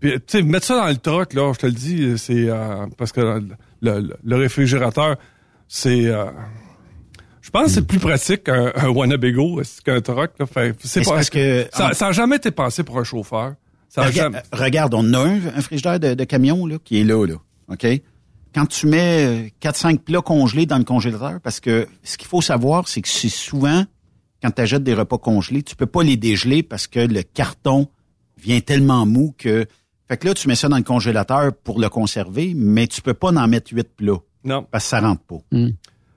tu 0.00 0.10
sais, 0.26 0.42
mettre 0.42 0.66
ça 0.66 0.76
dans 0.76 0.88
le 0.88 0.96
truck, 0.96 1.34
là, 1.34 1.52
je 1.54 1.58
te 1.60 1.66
le 1.66 1.72
dis, 1.72 2.18
c'est 2.18 2.48
euh, 2.48 2.86
parce 2.98 3.12
que 3.12 3.20
le, 3.20 4.00
le- 4.00 4.16
le 4.24 4.36
réfrigérateur, 4.36 5.16
c'est... 5.68 6.06
euh, 6.06 6.26
je 7.40 7.50
pense 7.50 7.64
que 7.66 7.70
c'est 7.70 7.86
plus 7.86 7.98
pratique 7.98 8.44
qu'un 8.44 8.72
un 8.74 8.88
Winnebago 8.88 9.60
qu'un 9.84 10.00
truck. 10.00 10.32
Là? 10.38 10.46
Fait, 10.46 10.74
c'est 10.82 11.04
pas, 11.04 11.14
parce 11.14 11.30
que- 11.30 11.66
ça, 11.72 11.92
ça 11.92 12.08
a 12.08 12.12
jamais 12.12 12.36
été 12.36 12.50
pensé 12.50 12.82
pour 12.82 12.98
un 12.98 13.04
chauffeur. 13.04 13.54
Ça 13.96 14.04
euh, 14.04 14.30
regarde, 14.52 14.92
on 14.92 15.14
a 15.14 15.18
un, 15.18 15.40
un 15.56 15.60
frigidaire 15.62 15.98
de, 15.98 16.12
de 16.12 16.24
camion 16.24 16.66
là, 16.66 16.76
qui 16.84 17.00
est 17.00 17.04
là, 17.04 17.24
là. 17.24 17.36
OK? 17.68 17.86
Quand 18.54 18.66
tu 18.66 18.86
mets 18.86 19.54
4-5 19.62 20.00
plats 20.00 20.20
congelés 20.20 20.66
dans 20.66 20.76
le 20.76 20.84
congélateur, 20.84 21.40
parce 21.42 21.60
que 21.60 21.88
ce 22.02 22.18
qu'il 22.18 22.28
faut 22.28 22.42
savoir, 22.42 22.88
c'est 22.88 23.00
que 23.00 23.08
c'est 23.08 23.30
souvent, 23.30 23.84
quand 24.42 24.50
tu 24.50 24.60
achètes 24.60 24.82
des 24.82 24.92
repas 24.92 25.16
congelés, 25.16 25.62
tu 25.62 25.76
peux 25.76 25.86
pas 25.86 26.02
les 26.02 26.18
dégeler 26.18 26.62
parce 26.62 26.86
que 26.86 27.00
le 27.00 27.22
carton 27.22 27.88
vient 28.38 28.60
tellement 28.60 29.06
mou 29.06 29.34
que. 29.38 29.66
Fait 30.08 30.18
que 30.18 30.26
là, 30.28 30.34
tu 30.34 30.46
mets 30.46 30.56
ça 30.56 30.68
dans 30.68 30.76
le 30.76 30.82
congélateur 30.82 31.52
pour 31.64 31.80
le 31.80 31.88
conserver, 31.88 32.52
mais 32.54 32.86
tu 32.86 33.00
peux 33.00 33.14
pas 33.14 33.28
en 33.28 33.48
mettre 33.48 33.72
8 33.72 33.88
plats. 33.96 34.20
Non. 34.44 34.66
Parce 34.70 34.84
que 34.84 34.90
ça 34.90 35.00
rentre 35.00 35.22
pas. 35.22 35.40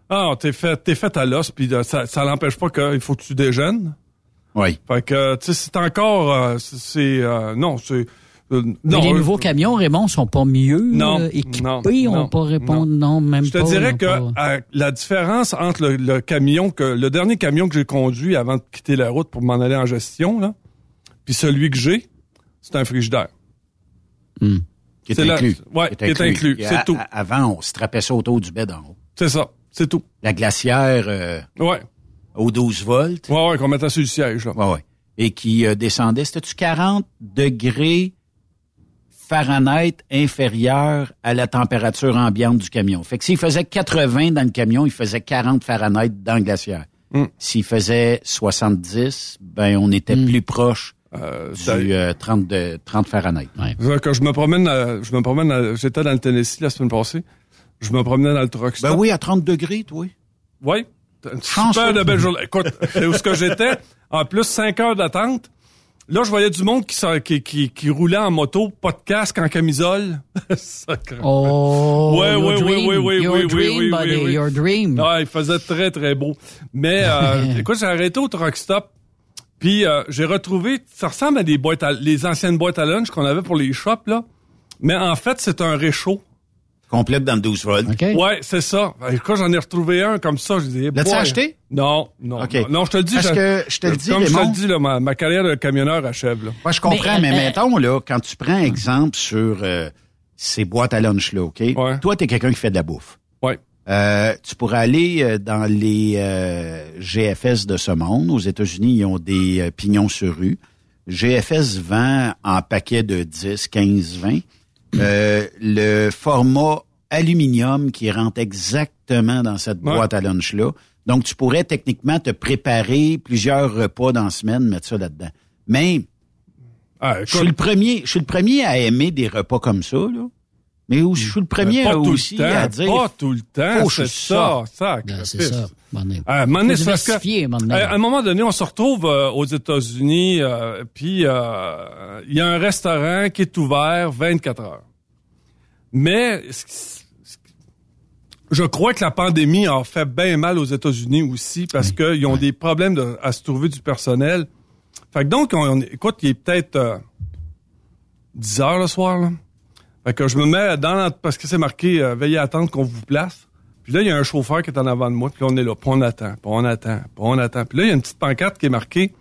Ah, 0.09 0.33
t'es 0.37 0.51
fait, 0.51 0.83
t'es 0.83 0.95
fait 0.95 1.15
à 1.15 1.25
l'os, 1.25 1.49
puis 1.51 1.73
euh, 1.73 1.83
ça, 1.83 2.05
ça 2.07 2.25
n'empêche 2.25 2.57
pas 2.57 2.69
qu'il 2.69 2.99
faut 2.99 3.15
que 3.15 3.23
tu 3.23 3.35
déjeunes? 3.35 3.95
Oui. 4.55 4.79
Fait 4.87 5.01
que, 5.03 5.35
tu 5.35 5.45
sais, 5.47 5.53
c'est 5.53 5.77
encore, 5.77 6.33
euh, 6.33 6.57
c'est, 6.59 7.21
euh, 7.21 7.55
non, 7.55 7.77
c'est, 7.77 8.05
euh, 8.51 8.63
Mais 8.63 8.73
non. 8.83 9.01
les 9.01 9.09
euh, 9.11 9.17
nouveaux 9.17 9.37
camions, 9.37 9.75
Raymond, 9.75 10.07
sont 10.07 10.25
pas 10.25 10.43
mieux 10.43 10.81
Non, 10.81 11.27
équipés. 11.31 11.61
non, 11.61 11.81
on 11.85 12.11
non, 12.15 12.27
pas 12.29 12.43
répondre, 12.43 12.87
non, 12.87 13.21
même 13.21 13.45
Je 13.45 13.51
te 13.51 13.59
pas. 13.59 13.63
dirais 13.65 13.95
que 13.95 14.31
pas- 14.33 14.59
la 14.73 14.91
différence 14.91 15.53
entre 15.53 15.83
le, 15.83 15.97
le 15.97 16.19
camion 16.21 16.71
que 16.71 16.83
le 16.83 17.09
dernier 17.11 17.37
camion 17.37 17.69
que 17.69 17.75
j'ai 17.75 17.85
conduit 17.85 18.35
avant 18.35 18.57
de 18.57 18.63
quitter 18.71 18.95
la 18.95 19.09
route 19.11 19.29
pour 19.29 19.43
m'en 19.43 19.61
aller 19.61 19.75
en 19.75 19.85
gestion 19.85 20.39
là, 20.39 20.55
puis 21.25 21.35
celui 21.35 21.69
que 21.69 21.77
j'ai, 21.77 22.07
c'est 22.61 22.75
un 22.75 22.85
frigidaire. 22.85 23.27
Qui 24.39 25.11
est 25.11 25.15
C'est 25.15 25.25
la- 25.25 25.35
inclus. 25.35 25.57
ouais, 25.73 25.95
qui 25.95 26.05
est 26.05 26.21
inclus, 26.21 26.57
c'est 26.61 26.85
tout. 26.85 26.97
à- 26.99 27.19
Avant, 27.19 27.57
on 27.57 27.61
se 27.61 27.73
trapait 27.73 28.01
ça 28.01 28.13
autour 28.15 28.39
du 28.41 28.51
bed 28.51 28.71
en 28.71 28.79
haut. 28.79 28.95
C'est 29.15 29.29
ça, 29.29 29.49
c'est 29.71 29.87
tout. 29.87 30.03
La 30.23 30.33
glacière 30.33 31.05
euh, 31.07 31.41
Ouais. 31.59 31.81
Aux 32.35 32.51
12 32.51 32.83
volts. 32.83 33.29
Ouais, 33.29 33.49
ouais, 33.49 33.57
qu'on 33.57 33.67
mettait 33.67 33.89
sur 33.89 34.01
le 34.01 34.07
siège 34.07 34.45
là. 34.45 34.51
Ouais, 34.55 34.73
ouais. 34.73 34.85
Et 35.17 35.31
qui 35.31 35.65
euh, 35.65 35.75
descendait, 35.75 36.23
c'était-tu 36.25 36.55
40 36.55 37.05
degrés 37.19 38.13
Fahrenheit 39.09 39.97
inférieur 40.11 41.11
à 41.23 41.33
la 41.33 41.47
température 41.47 42.15
ambiante 42.15 42.57
du 42.59 42.69
camion? 42.69 43.03
Fait 43.03 43.17
que 43.17 43.25
s'il 43.25 43.37
faisait 43.37 43.63
80 43.65 44.31
dans 44.31 44.43
le 44.43 44.49
camion, 44.51 44.85
il 44.85 44.91
faisait 44.91 45.21
40 45.21 45.63
Fahrenheit 45.63 46.09
dans 46.09 46.35
le 46.35 46.41
glaciaire. 46.43 46.85
Mm. 47.11 47.25
S'il 47.37 47.63
faisait 47.63 48.21
70, 48.23 49.37
ben 49.41 49.77
on 49.77 49.91
était 49.91 50.15
plus 50.15 50.41
proche 50.41 50.95
du 51.13 51.19
euh, 51.21 52.13
30, 52.13 52.47
de, 52.47 52.79
30 52.85 53.07
Fahrenheit. 53.07 53.49
C'est-à-dire 53.57 54.01
que 54.01 54.13
je 54.13 54.21
me 54.21 54.31
promène, 54.31 54.67
à- 54.67 55.01
je 55.01 55.13
me 55.15 55.21
promène, 55.21 55.51
à- 55.51 55.75
j'étais 55.75 56.03
dans 56.03 56.11
le 56.11 56.19
Tennessee 56.19 56.61
la 56.61 56.69
semaine 56.69 56.89
passée. 56.89 57.23
Je 57.81 57.91
me 57.93 58.03
promenais 58.03 58.33
dans 58.33 58.41
le 58.41 58.49
truck 58.49 58.77
stop. 58.77 58.91
Ben 58.91 58.97
oui, 58.97 59.09
à 59.11 59.17
30 59.17 59.43
degrés, 59.43 59.83
toi. 59.83 60.05
Oui. 60.61 60.85
Une. 61.33 61.41
Super 61.41 61.93
de 61.93 62.03
belle 62.03 62.19
journée. 62.19 62.39
Écoute, 62.43 62.67
c'est 62.93 63.05
où 63.05 63.13
ce 63.13 63.23
que 63.23 63.33
j'étais. 63.33 63.77
En 64.09 64.25
plus, 64.25 64.43
cinq 64.43 64.79
heures 64.79 64.95
d'attente. 64.95 65.49
Là, 66.11 66.23
je 66.23 66.29
voyais 66.31 66.49
du 66.49 66.63
monde 66.63 66.87
qui, 66.87 66.95
s'en- 66.95 67.19
qui, 67.19 67.43
qui, 67.43 67.69
qui 67.69 67.89
roulait 67.91 68.17
en 68.17 68.31
moto, 68.31 68.69
pas 68.69 68.91
de 68.91 68.97
casque, 69.05 69.37
en 69.37 69.47
camisole. 69.47 70.19
Sacré. 70.57 71.17
Oh, 71.21 72.17
ouais, 72.19 72.31
your 72.33 72.45
ouais, 72.45 72.55
dream, 72.59 72.87
ouais, 72.87 72.97
ouais, 72.97 73.21
your 73.21 73.33
ouais, 73.35 73.45
dream, 73.45 73.91
buddy, 73.91 74.15
ouais, 74.15 74.23
ouais. 74.23 74.33
your 74.33 74.49
dream. 74.49 74.99
Ah, 74.99 75.17
il 75.19 75.27
faisait 75.27 75.59
très, 75.59 75.91
très 75.91 76.15
beau. 76.15 76.35
Mais, 76.73 77.03
euh, 77.05 77.53
écoute, 77.59 77.77
j'ai 77.79 77.85
arrêté 77.85 78.19
au 78.19 78.27
truck 78.27 78.55
stop. 78.57 78.89
Puis, 79.59 79.85
euh, 79.85 80.01
j'ai 80.09 80.25
retrouvé, 80.25 80.79
ça 80.91 81.09
ressemble 81.09 81.37
à 81.39 81.43
des 81.43 81.59
boîtes 81.59 81.83
à, 81.83 81.91
les 81.91 82.25
anciennes 82.25 82.57
boîtes 82.57 82.79
à 82.79 82.85
lunch 82.85 83.11
qu'on 83.11 83.25
avait 83.25 83.43
pour 83.43 83.55
les 83.57 83.71
shops, 83.73 84.07
là. 84.07 84.23
Mais 84.79 84.95
en 84.95 85.15
fait, 85.15 85.39
c'est 85.39 85.61
un 85.61 85.75
réchaud. 85.77 86.23
Complète 86.89 87.23
dans 87.23 87.35
le 87.35 87.41
12 87.41 87.65
volts. 87.65 88.01
Ouais, 88.01 88.39
c'est 88.41 88.61
ça. 88.61 88.93
Écoute, 89.11 89.35
j'en 89.37 89.51
ai 89.53 89.57
retrouvé 89.59 90.01
un 90.01 90.17
comme 90.17 90.37
ça. 90.39 90.57
Je 90.59 90.65
disais, 90.65 90.89
L'as-tu 90.93 91.11
acheté? 91.13 91.55
Non, 91.69 92.09
non, 92.19 92.41
OK. 92.43 92.53
non. 92.55 92.67
Non, 92.69 92.85
je 92.85 92.89
te 92.91 92.97
le 92.97 93.03
dis. 93.03 93.13
Parce 93.15 93.27
je- 93.27 93.33
que 93.33 93.63
je 93.67 93.79
te 93.79 93.87
le 93.87 93.95
dis, 93.95 94.09
Comme 94.09 94.25
je 94.25 94.33
te 94.33 94.39
le 94.39 94.51
dis, 94.53 94.67
là, 94.67 94.79
ma, 94.79 94.99
ma 94.99 95.13
carrière 95.13 95.43
de 95.43 95.53
camionneur 95.53 96.03
achève, 96.05 96.43
là. 96.43 96.51
Moi, 96.65 96.71
je 96.71 96.81
comprends, 96.81 97.19
Mais, 97.21 97.29
mais, 97.29 97.31
euh, 97.31 97.45
mettons, 97.45 97.77
là, 97.77 97.99
quand 98.05 98.19
tu 98.19 98.35
prends 98.35 98.57
exemple 98.57 99.15
sur 99.15 99.59
euh, 99.61 99.89
ces 100.35 100.65
boîtes 100.65 100.93
à 100.95 100.99
lunch-là, 100.99 101.43
OK? 101.43 101.61
Toi, 102.01 102.15
tu 102.15 102.23
es 102.23 102.27
quelqu'un 102.27 102.49
qui 102.49 102.55
fait 102.57 102.71
de 102.71 102.75
la 102.75 102.83
bouffe. 102.83 103.19
Ouais. 103.43 103.59
Euh, 103.87 104.33
tu 104.41 104.55
pourrais 104.55 104.79
aller 104.79 105.21
euh, 105.21 105.37
dans 105.37 105.65
les 105.71 106.13
euh, 106.17 106.83
GFS 106.99 107.67
de 107.67 107.77
ce 107.77 107.91
monde. 107.91 108.31
Aux 108.31 108.39
États-Unis, 108.39 108.95
ils 108.97 109.05
ont 109.05 109.19
des 109.19 109.59
euh, 109.61 109.69
pignons 109.71 110.09
sur 110.09 110.35
rue. 110.37 110.57
GFS 111.07 111.77
vend 111.77 112.33
en 112.43 112.61
paquet 112.61 113.03
de 113.03 113.23
10, 113.23 113.67
15, 113.67 114.17
20. 114.17 114.39
Euh, 114.95 115.47
le 115.61 116.09
format 116.11 116.79
aluminium 117.09 117.91
qui 117.91 118.11
rentre 118.11 118.39
exactement 118.39 119.41
dans 119.43 119.57
cette 119.57 119.81
Ouais. 119.83 119.93
boîte 119.95 120.13
à 120.13 120.21
lunch-là. 120.21 120.71
Donc, 121.05 121.23
tu 121.23 121.35
pourrais 121.35 121.63
techniquement 121.63 122.19
te 122.19 122.29
préparer 122.31 123.17
plusieurs 123.17 123.73
repas 123.73 124.11
dans 124.11 124.25
la 124.25 124.29
semaine, 124.29 124.63
mettre 124.67 124.87
ça 124.87 124.97
là-dedans. 124.97 125.29
Mais 125.67 126.05
Ah, 127.01 127.23
je 127.25 127.37
suis 127.37 127.47
le 127.47 127.53
premier, 127.53 128.01
je 128.03 128.09
suis 128.11 128.19
le 128.19 128.25
premier 128.25 128.63
à 128.65 128.77
aimer 128.77 129.09
des 129.11 129.27
repas 129.29 129.59
comme 129.59 129.81
ça, 129.83 129.97
là. 129.97 130.27
Mais 130.89 131.01
aussi, 131.03 131.23
je 131.23 131.31
suis 131.31 131.39
le 131.39 131.45
premier 131.45 131.83
pas 131.83 131.91
à 131.91 131.93
tout 131.93 131.99
aussi 132.09 132.35
le 132.35 132.43
temps, 132.43 132.57
à 132.57 132.67
dire. 132.67 132.91
Pas 132.93 133.09
tout 133.09 133.31
le 133.31 133.39
temps, 133.41 133.89
c'est 133.89 134.07
ça, 134.07 134.63
ça. 134.73 134.99
Ben, 135.05 135.23
c'est 135.23 135.41
ça. 135.43 135.67
À 136.25 136.41
un 136.41 136.45
moment 136.47 136.59
donné, 136.61 136.75
Faut 136.75 136.83
c'est 136.83 136.85
parce 136.89 137.03
que, 137.03 137.11
diversifier, 137.21 137.43
à 137.43 137.45
un 137.45 137.47
moment 137.49 137.59
donné. 137.61 137.73
à 137.81 137.93
un 137.93 137.97
moment 137.99 138.23
donné, 138.23 138.43
on 138.43 138.51
se 138.51 138.63
retrouve 138.63 139.05
euh, 139.05 139.29
aux 139.29 139.45
États-Unis, 139.45 140.41
euh, 140.41 140.83
puis 140.93 141.25
euh, 141.25 142.21
il 142.27 142.33
y 142.33 142.41
a 142.41 142.47
un 142.47 142.57
restaurant 142.57 143.29
qui 143.29 143.43
est 143.43 143.57
ouvert 143.57 144.11
24 144.11 144.61
heures. 144.61 144.83
Mais 145.93 146.43
ce 146.51 146.65
qui- 146.65 147.05
ce 147.23 147.37
qui- 147.37 147.53
je 148.51 148.63
crois 148.63 148.93
que 148.93 149.03
la 149.03 149.11
pandémie 149.11 149.67
a 149.67 149.83
fait 149.83 150.05
bien 150.05 150.37
mal 150.37 150.57
aux 150.57 150.65
États-Unis 150.65 151.23
aussi 151.23 151.67
parce 151.71 151.91
qu'ils 151.91 152.25
ont 152.25 152.37
des 152.37 152.51
problèmes 152.51 152.95
de- 152.95 153.17
à 153.21 153.31
se 153.31 153.43
trouver 153.43 153.69
du 153.69 153.81
personnel. 153.81 154.47
Fait 155.13 155.23
que 155.23 155.29
donc, 155.29 155.51
on, 155.53 155.77
on- 155.77 155.81
écoute, 155.81 156.17
il 156.23 156.29
est 156.29 156.33
peut-être 156.33 156.75
euh, 156.75 156.97
10 158.35 158.61
heures 158.61 158.79
le 158.79 158.87
soir, 158.87 159.17
là. 159.19 159.31
Fait 160.05 160.13
que 160.13 160.27
je 160.27 160.37
me 160.37 160.45
mets 160.45 160.77
dans 160.77 160.93
la- 160.95 161.11
parce 161.11 161.37
que 161.37 161.47
c'est 161.47 161.57
marqué 161.57 162.01
euh, 162.01 162.15
veillez 162.15 162.37
à 162.37 162.43
attendre 162.43 162.69
qu'on 162.71 162.83
vous 162.83 163.01
place. 163.01 163.47
Puis 163.83 163.93
là, 163.93 164.01
il 164.01 164.07
y 164.07 164.11
a 164.11 164.17
un 164.17 164.23
chauffeur 164.23 164.61
qui 164.61 164.69
est 164.69 164.77
en 164.77 164.85
avant 164.85 165.09
de 165.09 165.15
moi, 165.15 165.29
puis 165.29 165.43
là, 165.43 165.51
on 165.51 165.57
est 165.57 165.63
là, 165.63 165.73
puis 165.75 165.89
on 165.91 166.01
attend, 166.01 166.31
puis 166.33 166.41
on 166.45 166.63
attend, 166.63 166.97
puis 166.99 167.09
on 167.17 167.37
attend. 167.39 167.65
Puis 167.65 167.77
là, 167.79 167.83
il 167.85 167.87
y 167.87 167.91
a 167.91 167.95
une 167.95 168.01
petite 168.01 168.19
pancarte 168.19 168.57
qui 168.57 168.67
est 168.67 168.69
marquée 168.69 169.13